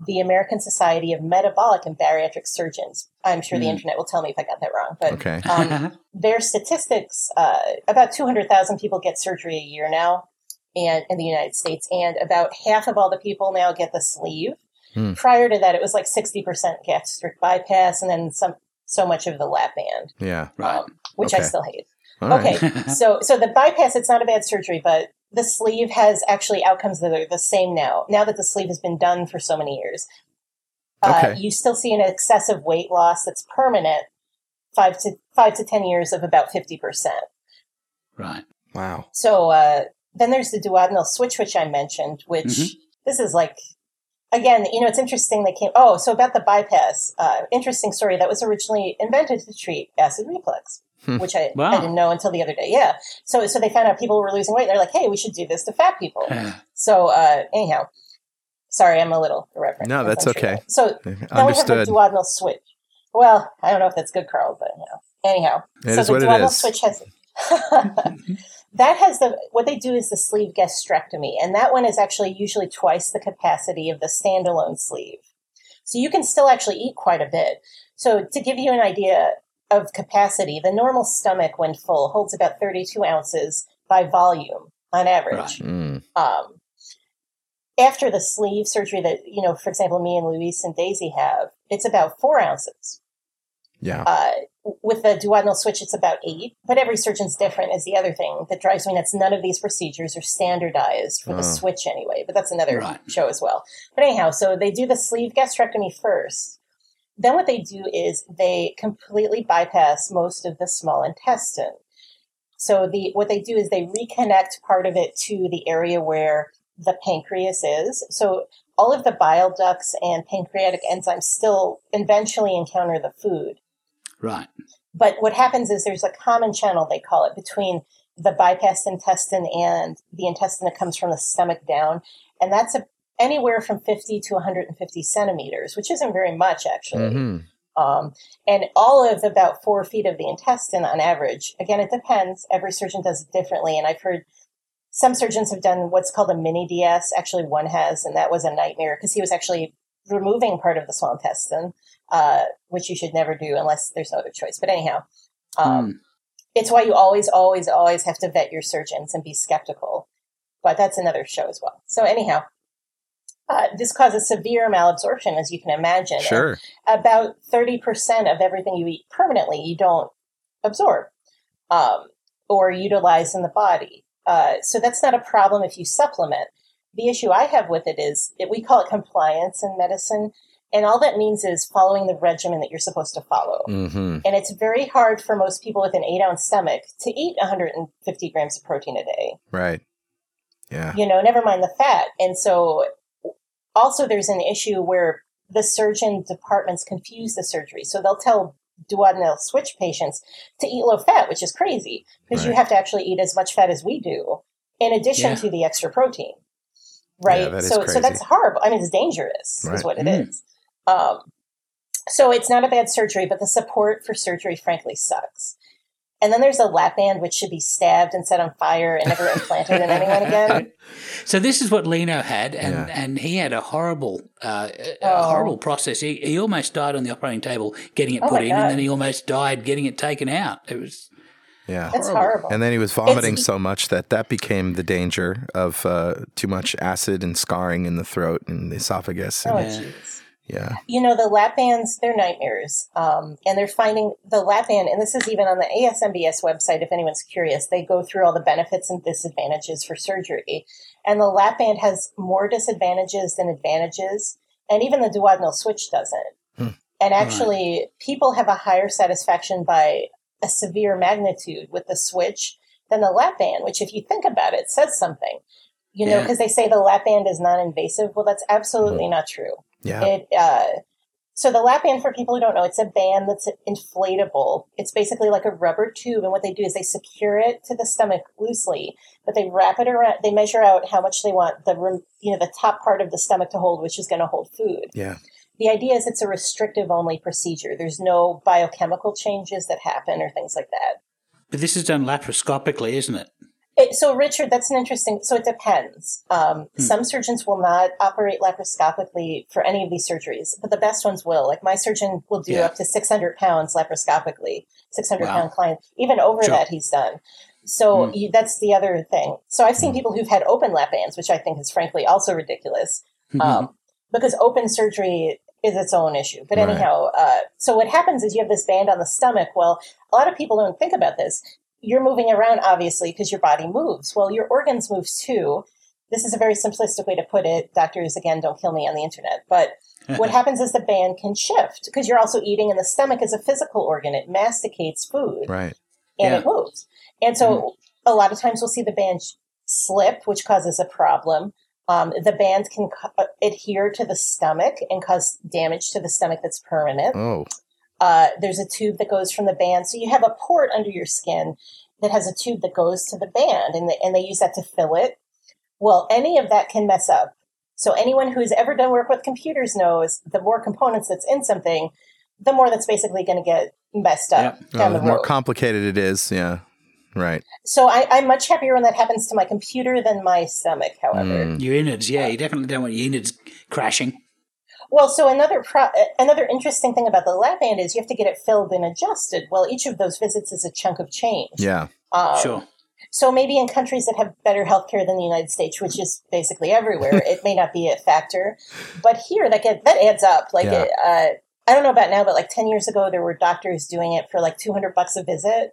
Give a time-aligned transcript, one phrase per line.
[0.06, 3.10] the American Society of Metabolic and Bariatric Surgeons.
[3.24, 3.72] I'm sure the Hmm.
[3.72, 5.42] internet will tell me if I got that wrong, but Okay.
[5.50, 10.30] um, their statistics uh, about 200,000 people get surgery a year now
[10.76, 14.02] and in the United States, and about half of all the people now get the
[14.02, 14.54] sleeve.
[14.98, 15.14] Hmm.
[15.14, 16.44] Prior to that, it was like 60%
[16.86, 20.50] gastric bypass and then some so much of the lap band, Yeah.
[20.58, 20.78] right.
[20.80, 20.86] um,
[21.16, 21.86] which I still hate.
[22.22, 22.56] All right.
[22.64, 26.64] Okay, so so the bypass, it's not a bad surgery, but the sleeve has actually
[26.64, 28.06] outcomes that are the same now.
[28.10, 30.08] Now that the sleeve has been done for so many years,
[31.04, 34.04] uh, you still see an excessive weight loss that's permanent,
[34.76, 37.26] five to five to ten years of about fifty percent.
[38.18, 38.46] right.
[38.74, 39.10] Wow.
[39.12, 39.84] So uh,
[40.16, 42.70] then there's the duodenal switch, which I mentioned, which Mhm.
[43.06, 43.58] this is like,
[44.32, 48.18] again, you know, it's interesting they came, oh, so about the bypass, uh, interesting story.
[48.18, 51.18] That was originally invented to treat acid reflux, Hmm.
[51.20, 51.72] which I, Wow.
[51.72, 52.68] I didn't know until the other day.
[52.70, 52.94] Yeah.
[53.26, 54.68] So, so they found out people were losing weight.
[54.68, 56.24] They're like, hey, we should do this to fat people.
[56.74, 57.88] So, uh, anyhow,
[58.70, 59.88] Sorry, I'm a little irreverent.
[59.90, 60.60] No, that's okay.
[60.68, 61.88] So then we have the Understood.
[61.88, 62.62] duodenal switch.
[63.14, 65.32] Well, I don't know if that's good, Carl, but you know.
[65.32, 66.58] Anyhow, It so is the what duodenal is.
[66.58, 67.02] switch has
[68.78, 72.36] that has the what they do is the sleeve gastrectomy, and that one is actually
[72.38, 75.20] usually twice the capacity of the standalone sleeve.
[75.84, 77.62] So you can still actually eat quite a bit.
[77.96, 79.32] So to give you an idea
[79.72, 85.62] of capacity, the normal stomach, when full, holds about 32 ounces by volume on average.
[85.62, 85.70] Right.
[85.70, 86.04] Mm.
[86.16, 86.60] Um,
[87.80, 91.50] after the sleeve surgery that, you know, for example, me and Luis and Daisy have,
[91.70, 93.02] it's about four ounces.
[93.80, 94.04] Yeah.
[94.04, 94.32] Uh,
[94.82, 98.46] with the duodenal switch, it's about eight, but every surgeon's different is the other thing
[98.50, 99.14] that drives me nuts.
[99.14, 101.38] None of these procedures are standardized for Oh.
[101.38, 103.00] the switch anyway, but that's another Right.
[103.08, 103.64] show as well.
[103.96, 106.60] But anyhow, so they do the sleeve gastrectomy first.
[107.18, 111.74] Then what they do is they completely bypass most of the small intestine.
[112.58, 116.52] So the what they do is they reconnect part of it to the area where
[116.78, 118.06] the pancreas is.
[118.10, 118.48] So
[118.78, 123.60] all of the bile ducts and pancreatic enzymes still eventually encounter the food.
[124.22, 124.48] Right.
[124.94, 127.82] But what happens is there's a common channel, they call it, between
[128.18, 132.02] the bypassed intestine and the intestine that comes from the stomach down.
[132.42, 132.86] And that's a,
[133.20, 137.14] anywhere from 50 to 150 centimeters, which isn't very much actually.
[137.14, 137.44] Mhm.
[137.76, 138.14] Um,
[138.48, 141.54] and all of about four feet of the intestine on average.
[141.60, 142.48] Again, it depends.
[142.52, 143.78] Every surgeon does it differently.
[143.78, 144.26] And I've heard
[144.90, 147.14] some surgeons have done what's called a mini DS.
[147.16, 149.76] Actually, one has, and that was a nightmare because he was actually
[150.10, 151.74] removing part of the small intestine,
[152.12, 154.60] uh, which you should never do unless there's no other choice.
[154.60, 155.04] But anyhow,
[155.58, 155.94] um, Mm.
[156.56, 160.08] it's why you always, always, always have to vet your surgeons and be skeptical.
[160.64, 161.82] But that's another show as well.
[161.86, 162.44] So anyhow,
[163.50, 166.18] uh, this causes severe malabsorption, as you can imagine.
[166.18, 166.58] And Sure.
[166.86, 170.12] about 30% of everything you eat permanently you don't
[170.64, 171.06] absorb
[171.70, 172.08] um,
[172.50, 174.04] or utilize in the body.
[174.26, 176.50] Uh, so that's not a problem if you supplement.
[176.94, 180.32] The issue I have with it is that we call it compliance in medicine.
[180.74, 183.62] And all that means is following the regimen that you're supposed to follow.
[183.68, 187.36] hmm And it's very hard for most people with an eight ounce stomach to eat
[187.40, 189.82] 150 grams of protein a day Right.
[190.70, 190.94] Yeah.
[190.98, 192.08] you know, never mind the fat.
[192.20, 192.86] And so
[193.76, 197.84] also there's an issue where the surgeon departments confuse the surgery.
[197.86, 198.56] So they'll tell
[198.92, 200.22] duodenal switch patients
[200.60, 203.54] to eat low fat, which is crazy because you have to actually eat as much
[203.56, 204.40] fat as we do
[204.80, 205.36] in addition Yeah.
[205.38, 206.34] to the extra protein.
[207.24, 207.42] Right.
[207.44, 208.62] Yeah, that is so so that's horrible.
[208.64, 209.76] I mean it's dangerous Right.
[209.76, 210.28] is what it Mm.
[210.28, 210.44] is.
[210.88, 211.20] Um
[212.10, 215.58] so it's not a bad surgery, but the support for surgery frankly sucks.
[216.22, 219.08] And then there's a lap band which should be stabbed and set on fire and
[219.10, 220.72] never implanted in anyone again.
[221.26, 223.04] So this is what Lino had, and, Yeah.
[223.04, 225.24] and he had a horrible, uh, a Oh.
[225.30, 226.00] horrible process.
[226.00, 228.70] He, he almost died on the operating table getting it Oh put my in, and
[228.72, 230.60] then he almost died getting it taken out.
[230.70, 231.10] It was
[231.68, 231.92] Yeah.
[231.94, 232.50] That's horrible.
[232.50, 236.14] And then he was vomiting It's- so much that that became the danger of uh,
[236.36, 239.46] too much acid and scarring in the throat and the esophagus.
[239.46, 239.92] Oh, And, Yeah.
[240.48, 240.78] Yeah.
[240.88, 242.90] You know, the lap bands, they're nightmares.
[242.96, 246.82] Um, and they're finding the lap band, and this is even on the ASMBS website
[246.82, 247.68] if anyone's curious.
[247.68, 250.66] They go through all the benefits and disadvantages for surgery.
[251.06, 254.38] And the lap band has more disadvantages than advantages.
[254.70, 256.26] And even the duodenal switch doesn't.
[256.58, 256.68] Hmm.
[257.00, 260.06] And actually, people have a higher satisfaction by
[260.44, 262.58] a severe magnitude with the switch
[262.90, 265.40] than the lap band, which, if you think about it, says something.
[265.94, 266.22] You know, Yeah.
[266.22, 268.12] because they say the lap band is non invasive.
[268.16, 269.54] Well, that's absolutely not true.
[269.88, 270.06] Yeah.
[270.06, 270.68] It uh,
[271.38, 274.64] so the lap band for people who don't know, it's a band that's inflatable.
[274.76, 277.76] It's basically like a rubber tube, and what they do is they secure it to
[277.76, 280.16] the stomach loosely, but they wrap it around.
[280.24, 283.12] They measure out how much they want the rem- you know the top part of
[283.12, 284.88] the stomach to hold, which is going to hold food.
[284.94, 285.18] yeah.
[285.60, 287.76] The idea is it's a restrictive only procedure.
[287.76, 291.02] There's no biochemical changes that happen or things like that.
[291.50, 293.30] But this is done laparoscopically, isn't it?
[293.80, 295.20] It, so, Richard, that's an interesting.
[295.22, 296.24] So, it depends.
[296.32, 296.82] Um, Hmm.
[296.82, 301.24] Some surgeons will not operate laparoscopically for any of these surgeries, but the best ones
[301.24, 301.48] will.
[301.48, 302.66] Like my surgeon will do Yeah.
[302.66, 305.34] up to 600 pounds laparoscopically, 600 Wow.
[305.34, 305.80] pound client.
[305.98, 306.56] Even over Sure.
[306.56, 307.20] that, he's done.
[307.66, 308.12] So Hmm.
[308.14, 309.38] you, that's the other thing.
[309.48, 312.34] So I've seen people who've had open lap bands, which I think is frankly also
[312.34, 313.04] ridiculous,
[313.34, 313.42] Mm-hmm.
[313.42, 313.76] um,
[314.12, 316.46] because open surgery is its own issue.
[316.48, 316.70] But Right.
[316.70, 319.50] anyhow, uh, so what happens is you have this band on the stomach.
[319.56, 319.80] Well,
[320.14, 321.44] a lot of people don't think about this.
[321.88, 324.14] You're moving around, obviously, because your body moves.
[324.16, 325.64] Well, your organs move too.
[326.12, 327.74] This is a very simplistic way to put it.
[327.74, 329.46] Doctors, again, don't kill me on the internet.
[329.50, 329.70] But
[330.18, 333.32] what happens is the band can shift because you're also eating, and the stomach is
[333.34, 334.14] a physical organ.
[334.16, 335.74] It masticates food Right.
[336.20, 336.40] and Yeah.
[336.40, 336.88] it moves.
[337.22, 337.76] And so
[338.06, 339.22] a lot of times we'll see the band
[339.66, 341.54] slip, which causes a problem.
[341.90, 346.40] Um, the band can co- adhere to the stomach and cause damage to the stomach
[346.44, 347.16] that's permanent.
[347.16, 347.46] Oh.
[348.00, 349.88] Uh, there's a tube that goes from the band.
[349.88, 351.56] So you have a port under your skin
[352.02, 354.54] that has a tube that goes to the band, and, the, and they use that
[354.54, 355.18] to fill it.
[355.80, 357.34] Well, any of that can mess up
[357.76, 361.90] So anyone who's ever done work with computers knows the more components that's in something,
[362.40, 364.72] the more that's basically going to get messed up Yep.
[364.72, 365.24] down Uh, the the more road.
[365.26, 366.60] complicated it is, yeah.
[367.16, 367.44] Right.
[367.66, 371.46] so I, I'm much happier when that happens to my computer than my stomach, however.
[371.46, 371.62] Mm.
[371.62, 373.34] Your innards, yeah, you definitely don't want your innards
[373.72, 374.22] crashing.
[374.90, 378.16] Well, so another pro- another interesting thing about the lap band is you have to
[378.16, 379.48] get it filled and adjusted.
[379.52, 381.52] Well, each of those visits is a chunk of change.
[381.58, 381.88] Yeah.
[382.12, 382.64] Um, Sure.
[383.10, 386.72] So maybe in countries that have better healthcare than the United States, which is basically
[386.72, 388.58] everywhere, it may not be a factor.
[389.02, 390.50] But here, that get, that adds up.
[390.54, 390.84] Like, Yeah.
[390.84, 391.28] it, uh,
[391.70, 394.30] I don't know about now, but like ten years ago, there were doctors doing it
[394.32, 395.72] for like two hundred bucks a visit,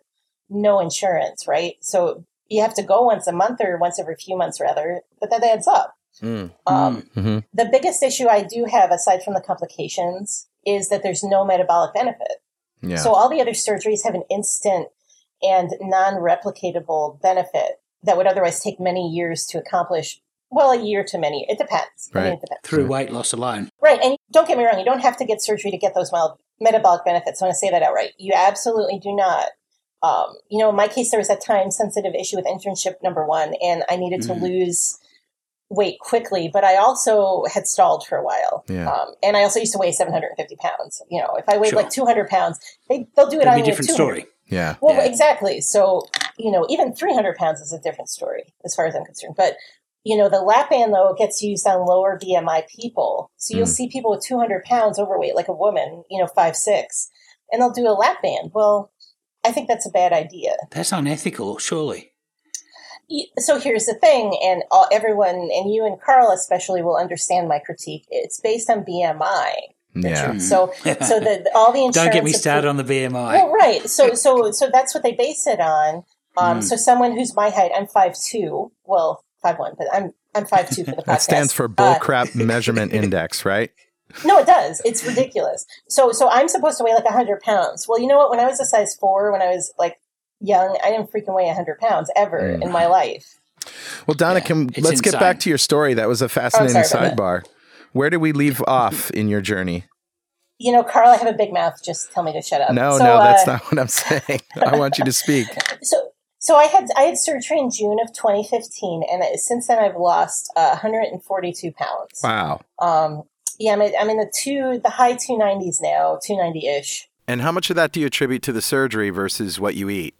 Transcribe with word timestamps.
no 0.50 0.80
insurance, 0.80 1.46
right? 1.46 1.74
So 1.80 2.24
you 2.48 2.62
have 2.62 2.74
to 2.74 2.82
go 2.82 3.02
once 3.02 3.26
a 3.28 3.32
month 3.32 3.60
or 3.60 3.78
once 3.78 4.00
every 4.00 4.16
few 4.16 4.36
months, 4.36 4.60
rather. 4.60 5.02
But 5.20 5.30
that 5.30 5.44
adds 5.44 5.68
up. 5.68 5.93
Mm. 6.22 6.52
Um, 6.66 7.02
hmm 7.14 7.38
the 7.52 7.68
biggest 7.70 8.02
issue 8.02 8.28
I 8.28 8.42
do 8.42 8.66
have, 8.70 8.90
aside 8.90 9.22
from 9.22 9.34
the 9.34 9.40
complications, 9.40 10.48
is 10.66 10.88
that 10.88 11.02
there's 11.02 11.22
no 11.24 11.44
metabolic 11.44 11.94
benefit. 11.94 12.42
Yeah. 12.82 12.96
So 12.96 13.12
all 13.14 13.28
the 13.28 13.40
other 13.40 13.52
surgeries 13.52 14.04
have 14.04 14.14
an 14.14 14.24
instant 14.30 14.88
and 15.42 15.72
non-replicatable 15.80 17.20
benefit 17.20 17.80
that 18.02 18.16
would 18.16 18.26
otherwise 18.26 18.60
take 18.60 18.78
many 18.80 19.08
years 19.08 19.46
to 19.46 19.58
accomplish. 19.58 20.20
Well, 20.50 20.70
a 20.70 20.80
year 20.80 21.02
to 21.04 21.18
many. 21.18 21.46
It 21.48 21.58
depends. 21.58 22.10
I 22.14 22.18
mean, 22.18 22.24
Right. 22.24 22.32
it 22.34 22.40
depends. 22.40 22.60
Through 22.68 22.86
weight 22.86 23.10
loss 23.10 23.32
alone. 23.32 23.70
Right. 23.82 23.98
And 24.02 24.16
don't 24.30 24.46
get 24.46 24.56
me 24.58 24.64
wrong, 24.64 24.78
you 24.78 24.84
don't 24.84 25.00
have 25.00 25.16
to 25.16 25.24
get 25.24 25.42
surgery 25.42 25.70
to 25.70 25.78
get 25.78 25.94
those 25.94 26.12
mild 26.12 26.38
metabolic 26.60 27.04
benefits. 27.04 27.42
I 27.42 27.46
want 27.46 27.54
to 27.54 27.58
say 27.58 27.70
that 27.70 27.82
outright. 27.82 28.12
You 28.18 28.32
absolutely 28.36 28.98
do 28.98 29.14
not. 29.14 29.46
Um, 30.02 30.36
you 30.50 30.58
know, 30.58 30.68
in 30.70 30.76
my 30.76 30.86
case, 30.86 31.10
there 31.10 31.18
was 31.18 31.30
a 31.30 31.36
time 31.36 31.70
sensitive 31.70 32.14
issue 32.14 32.36
with 32.36 32.44
internship 32.44 32.96
number 33.02 33.24
one, 33.26 33.54
and 33.62 33.84
I 33.88 33.96
needed 33.96 34.22
to 34.22 34.34
Mhm. 34.34 34.42
lose 34.42 34.98
weight 35.74 35.98
quickly, 36.00 36.48
but 36.52 36.64
I 36.64 36.76
also 36.76 37.44
had 37.52 37.66
stalled 37.66 38.06
for 38.06 38.16
a 38.18 38.24
while. 38.24 38.64
Yeah. 38.68 38.90
Um, 38.90 39.14
and 39.22 39.36
I 39.36 39.42
also 39.42 39.60
used 39.60 39.72
to 39.72 39.78
weigh 39.78 39.92
750 39.92 40.56
pounds. 40.56 41.02
You 41.10 41.20
know, 41.20 41.34
if 41.36 41.48
I 41.48 41.58
weighed 41.58 41.70
Sure. 41.70 41.82
like 41.82 41.90
200 41.90 42.28
pounds, 42.28 42.58
they, 42.88 43.06
they'll 43.16 43.28
do 43.28 43.40
it 43.40 43.44
That'd 43.44 43.48
on 43.48 43.56
be 43.56 43.62
a 43.62 43.64
you 43.66 43.72
at 43.72 43.76
different 43.78 43.90
story. 43.90 44.26
yeah. 44.46 44.76
Well, 44.80 44.96
Yeah. 44.96 45.04
exactly. 45.04 45.60
So, 45.60 46.06
you 46.38 46.50
know, 46.50 46.66
even 46.68 46.94
300 46.94 47.36
pounds 47.36 47.60
is 47.60 47.72
a 47.72 47.78
different 47.80 48.08
story 48.10 48.54
as 48.64 48.74
far 48.74 48.86
as 48.86 48.94
I'm 48.94 49.04
concerned. 49.04 49.34
But, 49.36 49.56
you 50.04 50.16
know, 50.16 50.28
the 50.28 50.40
lap 50.42 50.70
band, 50.70 50.92
though, 50.92 51.14
gets 51.18 51.42
used 51.42 51.66
on 51.66 51.86
lower 51.86 52.18
BMI 52.22 52.64
people. 52.68 53.30
So 53.36 53.56
you'll 53.56 53.66
Mm. 53.66 53.70
see 53.76 53.88
people 53.88 54.10
with 54.10 54.22
200 54.24 54.64
pounds 54.64 54.98
overweight, 54.98 55.34
like 55.34 55.48
a 55.48 55.52
woman, 55.52 56.04
you 56.10 56.20
know, 56.20 56.26
five, 56.28 56.56
six, 56.56 57.08
and 57.50 57.60
they'll 57.62 57.70
do 57.70 57.88
a 57.88 57.92
lap 57.92 58.22
band. 58.22 58.50
Well, 58.54 58.90
I 59.46 59.52
think 59.52 59.68
that's 59.68 59.86
a 59.86 59.90
bad 59.90 60.12
idea. 60.12 60.56
That's 60.70 60.92
unethical, 60.92 61.58
surely. 61.58 62.12
Y- 63.10 63.26
So 63.38 63.58
here's 63.58 63.86
the 63.86 63.94
thing, 63.94 64.38
and 64.42 64.62
all, 64.70 64.88
everyone, 64.92 65.34
and 65.34 65.72
you 65.72 65.84
and 65.86 66.00
Carl 66.00 66.30
especially, 66.32 66.82
will 66.82 66.96
understand 66.96 67.48
my 67.48 67.58
critique. 67.58 68.06
It's 68.10 68.40
based 68.40 68.70
on 68.70 68.84
BMI. 68.84 69.52
Yeah. 69.94 70.38
So, 70.38 70.72
so 70.84 71.20
the 71.20 71.50
all 71.54 71.72
the 71.72 71.84
insurance. 71.84 71.94
Don't 71.96 72.12
get 72.12 72.24
me 72.24 72.32
started 72.32 72.68
on 72.68 72.76
the 72.76 72.84
BMI. 72.84 73.12
Well, 73.12 73.52
right. 73.52 73.88
So, 73.88 74.14
so, 74.24 74.50
so 74.52 74.68
that's 74.72 74.94
what 74.94 75.02
they 75.02 75.12
base 75.12 75.46
it 75.46 75.60
on. 75.60 76.04
Um, 76.36 76.58
Mm. 76.58 76.64
So, 76.64 76.74
someone 76.76 77.12
who's 77.12 77.34
my 77.36 77.50
height, 77.50 77.70
I'm 77.76 77.86
five 77.86 78.14
two. 78.18 78.72
Well, 78.84 79.24
five 79.42 79.58
one, 79.58 79.74
but 79.78 79.86
I'm 79.92 80.12
I'm 80.34 80.46
five 80.46 80.68
two 80.70 80.84
for 80.84 80.90
the 80.92 81.02
podcast. 81.02 81.04
That 81.06 81.22
stands 81.22 81.52
for 81.52 81.66
Uh, 81.66 81.68
bullcrap 81.68 82.34
measurement 82.34 82.92
index, 82.92 83.44
right? 83.44 83.70
no, 84.24 84.38
it 84.38 84.46
does. 84.46 84.80
It's 84.84 85.04
ridiculous. 85.06 85.64
So, 85.88 86.12
so 86.12 86.28
I'm 86.28 86.46
supposed 86.48 86.78
to 86.78 86.84
weigh 86.84 86.94
like 86.94 87.06
hundred 87.06 87.40
pounds. 87.42 87.86
Well, 87.88 88.00
you 88.00 88.06
know 88.08 88.18
what? 88.18 88.30
When 88.30 88.40
I 88.40 88.46
was 88.46 88.58
a 88.60 88.64
size 88.64 88.94
four, 88.96 89.30
when 89.32 89.42
I 89.42 89.46
was 89.48 89.72
like 89.78 89.96
young, 90.44 90.78
I 90.84 90.90
didn't 90.90 91.10
freaking 91.12 91.34
weigh 91.34 91.48
hundred 91.52 91.78
pounds 91.78 92.10
ever 92.16 92.40
Mm. 92.40 92.62
in 92.62 92.72
my 92.72 92.86
life. 92.86 93.38
Well, 94.06 94.14
Donna, 94.14 94.40
Yeah, 94.40 94.44
can 94.46 94.66
let's 94.78 95.00
get 95.00 95.14
back 95.18 95.40
to 95.40 95.48
your 95.48 95.58
story. 95.58 95.94
That 95.94 96.08
was 96.08 96.20
a 96.22 96.28
fascinating 96.28 96.84
sorry 96.84 97.08
about 97.08 97.16
sidebar. 97.16 97.46
Where 97.92 98.10
do 98.10 98.18
we 98.20 98.32
leave 98.32 98.62
off 98.66 99.10
in 99.12 99.28
your 99.28 99.40
journey? 99.40 99.84
You 100.58 100.72
know, 100.72 100.82
Carl, 100.84 101.08
I 101.10 101.16
have 101.16 101.26
a 101.26 101.32
big 101.36 101.52
mouth. 101.52 101.74
Just 101.84 102.12
tell 102.12 102.22
me 102.22 102.32
to 102.32 102.42
shut 102.42 102.60
up. 102.60 102.72
No, 102.72 102.98
So, 102.98 103.04
no, 103.04 103.18
that's 103.18 103.46
uh, 103.48 103.52
not 103.52 103.62
what 103.64 103.78
I'm 103.78 103.88
saying. 103.88 104.40
I 104.66 104.76
want 104.78 104.98
you 104.98 105.04
to 105.04 105.12
speak. 105.12 105.46
So, 105.82 106.10
so 106.38 106.56
I 106.56 106.64
had 106.64 106.88
I 106.96 107.02
had 107.02 107.18
surgery 107.18 107.58
in 107.58 107.70
June 107.70 107.98
of 108.02 108.12
2015, 108.12 109.02
and 109.10 109.22
since 109.40 109.66
then 109.66 109.78
I've 109.78 109.96
lost 109.96 110.52
uh, 110.56 110.70
142 110.70 111.72
pounds. 111.72 112.20
Wow. 112.22 112.60
Um, 112.80 113.22
yeah, 113.58 113.72
I'm, 113.72 113.82
I'm 113.82 114.10
in 114.10 114.18
the 114.18 114.30
two, 114.36 114.80
the 114.82 114.90
high 114.90 115.14
290s 115.14 115.76
now, 115.80 116.18
290 116.24 116.66
ish. 116.68 117.08
And 117.26 117.40
how 117.40 117.52
much 117.52 117.70
of 117.70 117.76
that 117.76 117.92
do 117.92 118.00
you 118.00 118.06
attribute 118.06 118.42
to 118.42 118.52
the 118.52 118.60
surgery 118.60 119.10
versus 119.10 119.58
what 119.58 119.74
you 119.74 119.88
eat? 119.88 120.14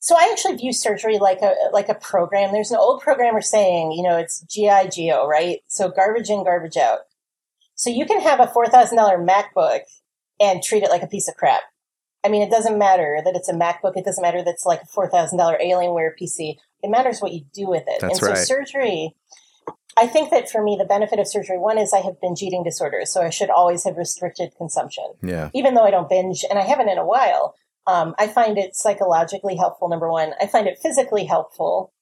So 0.00 0.16
I 0.16 0.28
actually 0.30 0.56
view 0.56 0.72
surgery 0.72 1.18
like 1.18 1.40
a 1.42 1.54
like 1.72 1.88
a 1.88 1.94
program. 1.94 2.52
There's 2.52 2.70
an 2.70 2.78
old 2.78 3.00
programmer 3.00 3.40
saying, 3.40 3.92
you 3.92 4.02
know, 4.02 4.16
it's 4.16 4.44
GIGO, 4.44 5.26
right? 5.26 5.58
So 5.66 5.90
garbage 5.90 6.30
in, 6.30 6.44
garbage 6.44 6.76
out. 6.76 7.00
So 7.74 7.90
you 7.90 8.06
can 8.06 8.20
have 8.20 8.40
a 8.40 8.46
four 8.46 8.66
thousand 8.66 8.96
dollar 8.96 9.18
MacBook 9.18 9.80
and 10.40 10.62
treat 10.62 10.82
it 10.82 10.90
like 10.90 11.02
a 11.02 11.08
piece 11.08 11.28
of 11.28 11.36
crap. 11.36 11.62
I 12.24 12.28
mean, 12.28 12.42
it 12.42 12.50
doesn't 12.50 12.78
matter 12.78 13.20
that 13.24 13.34
it's 13.36 13.48
a 13.48 13.54
MacBook. 13.54 13.96
It 13.96 14.04
doesn't 14.04 14.22
matter 14.22 14.42
that 14.42 14.50
it's 14.50 14.66
like 14.66 14.82
a 14.82 14.86
four 14.86 15.08
thousand 15.10 15.38
dollar 15.38 15.58
Alienware 15.62 16.10
PC. 16.20 16.56
It 16.82 16.90
matters 16.90 17.20
what 17.20 17.32
you 17.32 17.44
do 17.52 17.68
with 17.68 17.84
it. 17.86 18.00
That's 18.00 18.20
and 18.20 18.20
so 18.20 18.26
right. 18.28 18.38
surgery. 18.38 19.14
I 19.96 20.06
think 20.06 20.30
that 20.30 20.48
for 20.48 20.62
me, 20.62 20.76
the 20.78 20.84
benefit 20.84 21.18
of 21.18 21.26
surgery 21.26 21.58
one 21.58 21.76
is 21.76 21.92
I 21.92 22.00
have 22.00 22.20
binge 22.20 22.40
eating 22.40 22.62
disorders, 22.62 23.12
so 23.12 23.20
I 23.20 23.30
should 23.30 23.50
always 23.50 23.82
have 23.84 23.96
restricted 23.96 24.52
consumption 24.56 25.04
Yeah. 25.22 25.50
even 25.54 25.74
though 25.74 25.82
I 25.82 25.90
don't 25.90 26.08
binge 26.08 26.44
and 26.48 26.56
I 26.56 26.62
haven't 26.62 26.88
in 26.88 26.98
a 26.98 27.04
while, 27.04 27.56
um, 27.86 28.14
I 28.18 28.26
find 28.28 28.58
it 28.58 28.74
psychologically 28.76 29.56
helpful. 29.56 29.88
Number 29.88 30.10
one, 30.10 30.32
I 30.40 30.46
find 30.46 30.66
it 30.66 30.78
physically 30.82 31.24
helpful 31.24 31.92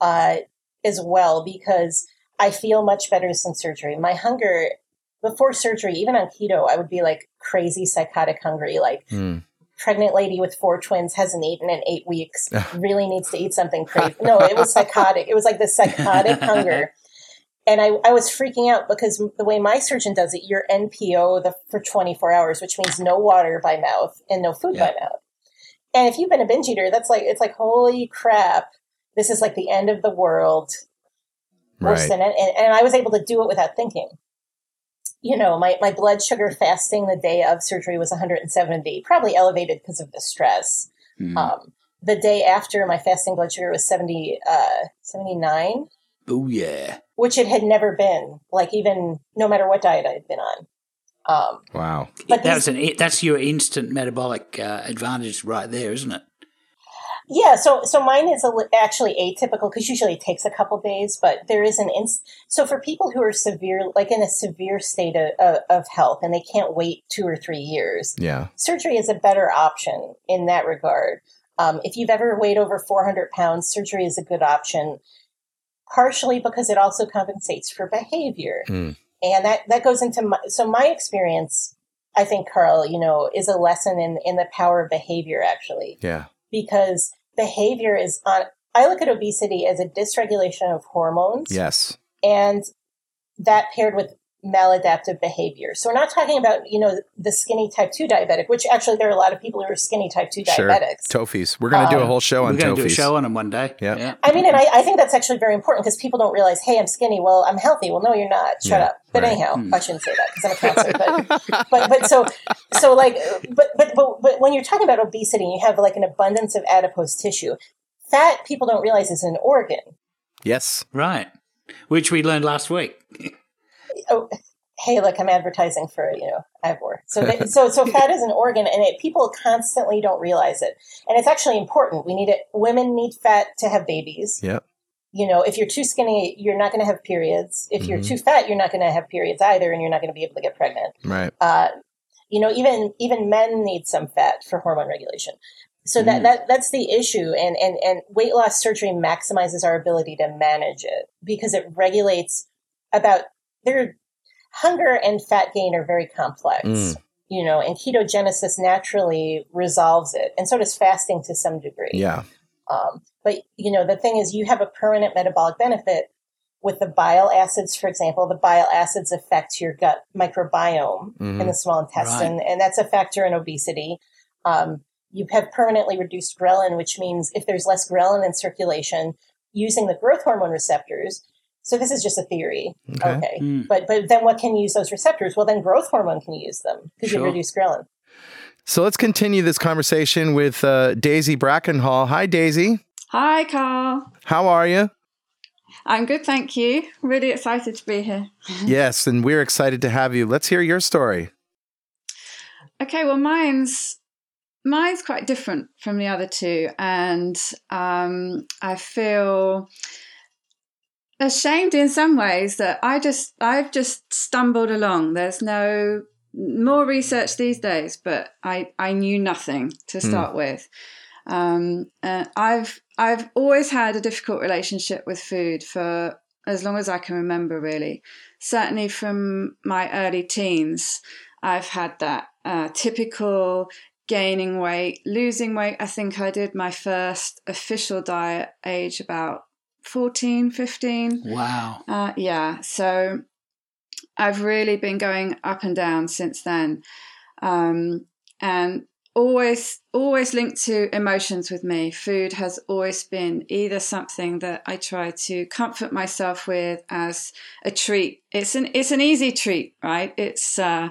uh, 0.00 0.36
as 0.84 1.00
well 1.02 1.44
because 1.44 2.06
I 2.38 2.50
feel 2.50 2.82
much 2.84 3.10
better 3.10 3.32
since 3.32 3.60
surgery. 3.60 3.96
My 3.96 4.14
hunger 4.14 4.68
before 5.22 5.52
surgery, 5.52 5.94
even 5.94 6.16
on 6.16 6.28
keto, 6.28 6.68
I 6.68 6.76
would 6.76 6.88
be 6.88 7.02
like 7.02 7.28
crazy 7.38 7.86
psychotic 7.86 8.40
hungry, 8.42 8.78
like 8.80 9.06
Mm. 9.08 9.44
pregnant 9.78 10.14
lady 10.14 10.40
with 10.40 10.56
four 10.56 10.80
twins 10.80 11.14
hasn't 11.14 11.44
eaten 11.44 11.70
in 11.70 11.80
eight 11.88 12.04
weeks, 12.06 12.48
really 12.74 13.06
needs 13.08 13.30
to 13.30 13.38
eat 13.38 13.54
something 13.54 13.84
crazy. 13.84 14.14
No, 14.20 14.38
it 14.40 14.56
was 14.56 14.72
psychotic. 14.72 15.28
It 15.28 15.34
was 15.34 15.44
like 15.44 15.58
this 15.58 15.76
psychotic 15.76 16.40
hunger. 16.40 16.92
And 17.64 17.80
I, 17.80 17.90
I 18.04 18.12
was 18.12 18.28
freaking 18.28 18.72
out 18.72 18.88
because 18.88 19.22
the 19.38 19.44
way 19.44 19.60
my 19.60 19.78
surgeon 19.78 20.14
does 20.14 20.34
it, 20.34 20.42
you're 20.44 20.64
NPO 20.68 21.44
the, 21.44 21.54
for 21.70 21.78
24 21.80 22.32
hours, 22.32 22.60
which 22.60 22.76
means 22.76 22.98
no 22.98 23.16
water 23.16 23.60
by 23.62 23.76
mouth 23.76 24.20
and 24.28 24.42
no 24.42 24.52
food 24.52 24.74
Yeah. 24.74 24.86
by 24.90 24.94
mouth. 25.00 25.20
And 25.94 26.08
if 26.08 26.18
you've 26.18 26.30
been 26.30 26.40
a 26.40 26.46
binge 26.46 26.68
eater, 26.68 26.90
that's 26.90 27.10
like, 27.10 27.22
it's 27.24 27.40
like, 27.40 27.54
holy 27.54 28.06
crap, 28.06 28.70
this 29.16 29.30
is 29.30 29.40
like 29.40 29.54
the 29.54 29.70
end 29.70 29.90
of 29.90 30.02
the 30.02 30.10
world. 30.10 30.72
Worse 31.80 32.02
Right. 32.02 32.08
than 32.10 32.20
it. 32.20 32.34
And, 32.38 32.56
and 32.56 32.74
I 32.74 32.82
was 32.82 32.94
able 32.94 33.10
to 33.12 33.24
do 33.24 33.42
it 33.42 33.48
without 33.48 33.76
thinking. 33.76 34.08
You 35.20 35.36
know, 35.36 35.58
my, 35.58 35.76
my 35.80 35.92
blood 35.92 36.22
sugar 36.22 36.50
fasting 36.50 37.06
the 37.06 37.16
day 37.20 37.42
of 37.42 37.62
surgery 37.62 37.98
was 37.98 38.10
170, 38.10 39.02
probably 39.04 39.36
elevated 39.36 39.80
because 39.80 40.00
of 40.00 40.10
the 40.12 40.20
stress. 40.20 40.90
Mm. 41.20 41.36
Um, 41.36 41.72
the 42.02 42.16
day 42.16 42.42
after, 42.42 42.84
my 42.86 42.98
fasting 42.98 43.36
blood 43.36 43.52
sugar 43.52 43.70
was 43.70 43.86
70, 43.86 44.40
uh, 44.48 44.86
79 45.02 45.86
oh, 46.28 46.46
yeah. 46.48 46.98
which 47.14 47.38
it 47.38 47.46
had 47.46 47.62
never 47.62 47.94
been, 47.96 48.40
like 48.50 48.72
even 48.72 49.20
no 49.36 49.48
matter 49.48 49.68
what 49.68 49.82
diet 49.82 50.06
I 50.06 50.12
had 50.12 50.26
been 50.26 50.40
on. 50.40 50.66
Um, 51.26 51.60
Wow. 51.72 52.08
But 52.28 52.42
that 52.42 52.54
was 52.54 52.68
an, 52.68 52.90
that's 52.98 53.22
your 53.22 53.38
instant 53.38 53.90
metabolic 53.90 54.58
uh, 54.58 54.82
advantage 54.84 55.44
right 55.44 55.70
there, 55.70 55.92
isn't 55.92 56.12
it? 56.12 56.22
yeah, 57.28 57.56
so 57.56 57.80
so 57.84 58.02
mine 58.02 58.28
is 58.28 58.44
a, 58.44 58.50
actually 58.76 59.14
atypical 59.14 59.70
because 59.70 59.88
usually 59.88 60.14
it 60.14 60.20
takes 60.20 60.44
a 60.44 60.50
couple 60.50 60.78
days, 60.80 61.18
but 61.20 61.38
there 61.48 61.62
is 61.62 61.78
an 61.78 61.88
inst. 61.96 62.28
So 62.48 62.66
for 62.66 62.80
people 62.80 63.10
who 63.12 63.22
are 63.22 63.32
severe, 63.32 63.80
like 63.94 64.10
in 64.10 64.22
a 64.22 64.28
severe 64.28 64.80
state 64.80 65.16
of, 65.16 65.30
of, 65.38 65.58
of 65.70 65.84
health, 65.94 66.18
and 66.22 66.34
they 66.34 66.42
can't 66.52 66.74
wait 66.74 67.04
two 67.08 67.24
or 67.26 67.36
three 67.36 67.58
years, 67.60 68.14
Yeah. 68.18 68.48
surgery 68.56 68.96
is 68.96 69.08
a 69.08 69.14
better 69.14 69.50
option 69.50 70.14
in 70.28 70.46
that 70.46 70.66
regard. 70.66 71.20
Um, 71.58 71.80
if 71.84 71.96
you've 71.96 72.10
ever 72.10 72.36
weighed 72.38 72.58
over 72.58 72.78
400 72.78 73.30
pounds, 73.30 73.68
surgery 73.70 74.04
is 74.04 74.18
a 74.18 74.24
good 74.24 74.42
option, 74.42 74.98
partially 75.94 76.40
because 76.40 76.68
it 76.70 76.78
also 76.78 77.06
compensates 77.06 77.70
for 77.70 77.86
behavior. 77.86 78.64
Mm. 78.68 78.96
And 79.22 79.44
that, 79.44 79.60
that 79.68 79.84
goes 79.84 80.02
into 80.02 80.22
my, 80.22 80.38
so 80.46 80.66
my 80.66 80.86
experience, 80.86 81.76
I 82.16 82.24
think, 82.24 82.48
Carl, 82.52 82.86
you 82.86 82.98
know, 82.98 83.30
is 83.34 83.48
a 83.48 83.56
lesson 83.56 83.98
in, 83.98 84.18
in 84.24 84.36
the 84.36 84.48
power 84.52 84.82
of 84.82 84.90
behavior, 84.90 85.42
actually, 85.42 85.98
Yeah. 86.02 86.24
because 86.50 87.12
behavior 87.36 87.96
is 87.96 88.20
on, 88.26 88.42
I 88.74 88.86
look 88.88 89.00
at 89.02 89.08
obesity 89.08 89.66
as 89.66 89.78
a 89.80 89.86
dysregulation 89.86 90.74
of 90.74 90.84
hormones 90.84 91.48
Yes. 91.50 91.96
and 92.22 92.62
that 93.38 93.66
paired 93.74 93.94
with 93.94 94.14
maladaptive 94.44 95.20
behavior. 95.20 95.70
So 95.74 95.88
we're 95.88 95.94
not 95.94 96.10
talking 96.10 96.36
about, 96.38 96.60
you 96.68 96.78
know, 96.80 97.00
the 97.16 97.30
skinny 97.30 97.70
type 97.74 97.92
2 97.92 98.06
diabetic, 98.08 98.48
which 98.48 98.64
actually 98.72 98.96
there 98.96 99.06
are 99.08 99.12
a 99.12 99.16
lot 99.16 99.32
of 99.32 99.40
people 99.40 99.62
who 99.62 99.70
are 99.72 99.76
skinny 99.76 100.10
type 100.12 100.30
2 100.30 100.44
Sure. 100.44 100.68
diabetics. 100.68 101.06
Tofis. 101.08 101.60
We're 101.60 101.70
going 101.70 101.86
to 101.86 101.90
do 101.94 101.98
a 101.98 102.02
Um, 102.02 102.06
whole 102.08 102.20
show 102.20 102.44
on 102.46 102.54
We're 102.56 102.62
going 102.62 102.74
to 102.76 102.82
do 102.82 102.86
a 102.86 102.90
show 102.90 103.16
on 103.16 103.22
them 103.22 103.34
one 103.34 103.50
day. 103.50 103.74
Yeah. 103.80 104.16
I 104.22 104.32
mean, 104.32 104.44
and 104.46 104.56
I, 104.56 104.66
I 104.72 104.82
think 104.82 104.98
that's 104.98 105.14
actually 105.14 105.38
very 105.38 105.54
important 105.54 105.84
because 105.84 105.96
people 105.96 106.18
don't 106.18 106.32
realize, 106.32 106.60
hey, 106.62 106.78
I'm 106.78 106.86
skinny. 106.88 107.20
Well, 107.20 107.44
I'm 107.48 107.56
healthy. 107.58 107.90
Well, 107.90 108.02
no, 108.02 108.14
you're 108.14 108.28
not. 108.28 108.62
Shut 108.62 108.80
Yeah, 108.80 108.86
up. 108.86 108.96
But 109.12 109.22
right. 109.22 109.32
anyhow, 109.32 109.56
I 109.72 109.78
shouldn't 109.78 110.02
say 110.02 110.12
that 110.16 110.28
because 110.34 110.44
I'm 110.44 110.52
a 110.52 110.74
counselor. 110.74 111.24
But, 111.48 111.66
but, 111.70 111.88
but 111.88 112.06
so, 112.06 112.26
so 112.80 112.94
like, 112.94 113.16
but, 113.50 113.68
but, 113.76 113.92
but, 113.94 114.20
but 114.22 114.40
when 114.40 114.52
you're 114.54 114.64
talking 114.64 114.84
about 114.84 114.98
obesity, 114.98 115.44
and 115.44 115.52
you 115.52 115.60
have 115.64 115.78
like 115.78 115.96
an 115.96 116.04
abundance 116.04 116.54
of 116.56 116.64
adipose 116.70 117.14
tissue. 117.16 117.54
Fat 118.10 118.44
people 118.46 118.66
don't 118.66 118.82
realize 118.82 119.10
is 119.10 119.22
an 119.22 119.38
organ. 119.42 119.78
Yes. 120.44 120.84
Right. 120.92 121.28
Which 121.88 122.10
we 122.12 122.22
learned 122.22 122.44
last 122.44 122.68
week. 122.70 122.98
oh, 124.10 124.28
hey, 124.84 125.00
look, 125.00 125.20
I'm 125.20 125.28
advertising 125.28 125.86
for 125.88 126.12
you 126.14 126.26
know 126.26 126.44
Ivor. 126.62 127.02
So, 127.06 127.24
so, 127.46 127.68
so 127.68 127.86
fat 127.86 128.10
is 128.10 128.22
an 128.22 128.30
organ, 128.30 128.66
and 128.66 128.82
it, 128.84 128.98
people 129.00 129.32
constantly 129.42 130.00
don't 130.00 130.20
realize 130.20 130.62
it, 130.62 130.76
and 131.08 131.18
it's 131.18 131.28
actually 131.28 131.58
important. 131.58 132.06
We 132.06 132.14
need 132.14 132.28
it. 132.28 132.40
Women 132.52 132.94
need 132.94 133.12
fat 133.14 133.48
to 133.58 133.68
have 133.68 133.86
babies. 133.86 134.40
Yep. 134.42 134.64
You 135.14 135.28
know, 135.28 135.42
if 135.42 135.58
you're 135.58 135.66
too 135.68 135.84
skinny, 135.84 136.34
you're 136.38 136.56
not 136.56 136.72
going 136.72 136.80
to 136.80 136.86
have 136.90 137.02
periods. 137.04 137.68
If 137.70 137.84
you're 137.84 137.98
Mhm. 137.98 138.08
too 138.08 138.16
fat, 138.18 138.48
you're 138.48 138.56
not 138.56 138.70
going 138.72 138.80
to 138.80 138.90
have 138.90 139.08
periods 139.10 139.42
either, 139.42 139.70
and 139.70 139.82
you're 139.82 139.90
not 139.90 140.00
going 140.00 140.08
to 140.08 140.14
be 140.14 140.24
able 140.24 140.36
to 140.36 140.40
get 140.40 140.56
pregnant. 140.56 140.94
Right. 141.04 141.30
Uh, 141.40 141.68
you 142.30 142.40
know, 142.40 142.50
even 142.50 142.94
even 142.98 143.28
men 143.28 143.62
need 143.62 143.86
some 143.86 144.08
fat 144.08 144.42
for 144.42 144.60
hormone 144.60 144.88
regulation. 144.88 145.34
So 145.84 146.02
that, 146.04 146.20
Mm. 146.20 146.22
that 146.22 146.48
that's 146.48 146.70
the 146.70 146.90
issue, 146.92 147.32
and, 147.34 147.56
and 147.58 147.76
and 147.84 148.00
weight 148.08 148.34
loss 148.34 148.58
surgery 148.58 148.88
maximizes 148.90 149.64
our 149.64 149.74
ability 149.78 150.16
to 150.16 150.28
manage 150.28 150.84
it 150.84 151.10
because 151.22 151.52
it 151.52 151.66
regulates 151.74 152.46
about 152.92 153.24
their 153.64 153.96
hunger 154.52 154.98
and 155.02 155.24
fat 155.26 155.48
gain 155.54 155.74
are 155.74 155.84
very 155.84 156.06
complex. 156.06 156.64
Mm. 156.64 156.96
You 157.28 157.44
know, 157.44 157.60
and 157.60 157.76
ketogenesis 157.76 158.54
naturally 158.58 159.46
resolves 159.52 160.14
it, 160.14 160.32
and 160.36 160.46
so 160.46 160.58
does 160.58 160.76
fasting 160.76 161.22
to 161.26 161.34
some 161.34 161.60
degree. 161.60 161.92
Yeah. 161.94 162.24
Um, 162.70 163.02
but 163.24 163.36
you 163.56 163.72
know, 163.72 163.86
the 163.86 163.96
thing 163.96 164.18
is, 164.18 164.34
you 164.34 164.44
have 164.46 164.60
a 164.60 164.66
permanent 164.66 165.14
metabolic 165.14 165.56
benefit 165.58 166.10
with 166.62 166.78
the 166.78 166.86
bile 166.86 167.30
acids. 167.30 167.74
For 167.74 167.88
example, 167.88 168.28
the 168.28 168.34
bile 168.34 168.68
acids 168.72 169.12
affect 169.12 169.60
your 169.60 169.72
gut 169.72 170.04
microbiome 170.14 171.16
Mhm. 171.18 171.40
in 171.40 171.46
the 171.46 171.54
small 171.54 171.80
intestine, 171.80 172.40
and 172.40 172.60
that's 172.60 172.78
a 172.78 172.84
factor 172.84 173.24
in 173.24 173.32
obesity. 173.32 173.98
Um, 174.44 174.84
you 175.10 175.26
have 175.30 175.50
permanently 175.52 175.98
reduced 175.98 176.38
ghrelin, 176.38 176.76
which 176.76 176.98
means 176.98 177.30
if 177.34 177.46
there's 177.46 177.66
less 177.66 177.90
ghrelin 177.90 178.24
in 178.24 178.34
circulation, 178.34 179.14
using 179.52 179.86
the 179.86 179.94
growth 179.94 180.24
hormone 180.24 180.50
receptors. 180.50 181.24
So 181.62 181.78
this 181.78 181.90
is 181.90 182.02
just 182.02 182.18
a 182.18 182.22
theory, 182.24 182.74
Okay. 182.96 183.10
okay? 183.16 183.38
Mm. 183.40 183.68
But 183.68 183.86
but 183.86 184.08
then 184.08 184.24
what 184.24 184.38
can 184.38 184.56
use 184.56 184.72
those 184.74 184.90
receptors? 184.90 185.36
Well, 185.36 185.46
then 185.46 185.62
growth 185.62 185.88
hormone 185.88 186.20
can 186.20 186.34
use 186.34 186.60
them 186.60 186.90
because 186.96 187.10
Sure. 187.10 187.20
you 187.20 187.26
reduce 187.26 187.52
ghrelin. 187.54 187.84
So 188.66 188.82
let's 188.82 188.96
continue 188.96 189.42
this 189.42 189.58
conversation 189.58 190.34
with 190.34 190.62
uh, 190.64 190.94
Daisy 190.94 191.36
Brackenhall. 191.36 192.08
Hi, 192.08 192.26
Daisy. 192.26 192.78
Hi, 193.10 193.44
Carl. 193.44 194.10
How 194.24 194.46
are 194.48 194.66
you? 194.66 194.90
I'm 195.86 196.06
good, 196.06 196.24
thank 196.24 196.56
you. 196.56 196.84
Really 197.02 197.30
excited 197.30 197.74
to 197.76 197.86
be 197.86 198.02
here. 198.02 198.28
yes, 198.64 199.06
and 199.06 199.24
we're 199.24 199.42
excited 199.42 199.80
to 199.82 199.88
have 199.90 200.14
you. 200.14 200.26
Let's 200.26 200.48
hear 200.48 200.60
your 200.60 200.80
story. 200.80 201.30
Okay, 202.80 203.04
well, 203.04 203.16
mine's 203.16 203.98
mine's 204.64 205.02
quite 205.02 205.26
different 205.26 205.68
from 205.80 205.98
the 205.98 206.06
other 206.06 206.26
two, 206.28 206.68
and 206.78 207.36
um, 207.70 208.46
I 208.60 208.76
feel 208.76 209.68
ashamed 211.22 211.74
in 211.74 211.88
some 211.88 212.16
ways 212.16 212.56
that 212.56 212.78
I 212.82 212.98
just 212.98 213.34
I've 213.40 213.70
just 213.70 214.12
stumbled 214.12 214.70
along. 214.70 215.14
There's 215.14 215.40
no 215.40 216.02
more 216.34 216.84
research 216.84 217.36
these 217.36 217.60
days, 217.60 217.96
but 217.96 218.30
I 218.42 218.72
I 218.78 218.92
knew 218.92 219.18
nothing 219.18 219.72
to 219.88 220.00
Hmm. 220.00 220.08
start 220.08 220.34
with. 220.34 220.68
Um, 221.26 221.90
uh, 222.02 222.24
I've 222.36 222.80
I've 222.98 223.30
always 223.34 223.70
had 223.70 223.96
a 223.96 224.00
difficult 224.00 224.40
relationship 224.42 225.04
with 225.06 225.20
food 225.20 225.62
for 225.62 226.18
as 226.46 226.64
long 226.64 226.76
as 226.76 226.88
I 226.88 226.98
can 226.98 227.16
remember, 227.16 227.60
really. 227.60 228.02
Certainly 228.40 228.88
from 228.88 229.56
my 229.64 229.90
early 229.92 230.24
teens, 230.24 231.00
I've 231.42 231.68
had 231.68 231.98
that 232.00 232.28
uh, 232.44 232.68
typical 232.74 233.68
gaining 234.08 234.58
weight, 234.58 234.98
losing 235.06 235.54
weight. 235.54 235.76
I 235.78 235.86
think 235.86 236.20
I 236.20 236.32
did 236.32 236.54
my 236.54 236.72
first 236.72 237.40
official 237.46 238.02
diet 238.02 238.48
age 238.66 238.98
about 238.98 239.44
14, 239.84 240.50
15. 240.50 241.22
Wow. 241.24 241.84
Uh, 241.88 242.12
yeah, 242.16 242.60
so 242.60 243.22
I've 244.16 244.42
really 244.42 244.76
been 244.76 244.98
going 244.98 245.36
up 245.42 245.62
and 245.62 245.74
down 245.74 246.08
since 246.08 246.42
then, 246.42 246.82
um, 247.40 248.06
and 248.40 248.84
always, 249.14 249.80
always 249.92 250.32
linked 250.32 250.62
to 250.64 250.94
emotions 250.94 251.50
with 251.50 251.64
me. 251.64 251.90
Food 251.90 252.34
has 252.34 252.58
always 252.68 253.04
been 253.04 253.44
either 253.48 253.80
something 253.80 254.38
that 254.40 254.62
I 254.66 254.76
try 254.76 255.10
to 255.10 255.46
comfort 255.46 255.92
myself 255.92 256.46
with 256.46 256.82
as 256.88 257.32
a 257.64 257.70
treat. 257.70 258.22
It's 258.32 258.54
an, 258.54 258.70
it's 258.74 258.90
an 258.90 259.00
easy 259.00 259.32
treat, 259.32 259.74
right? 259.82 260.14
It's, 260.16 260.58
uh, 260.58 260.90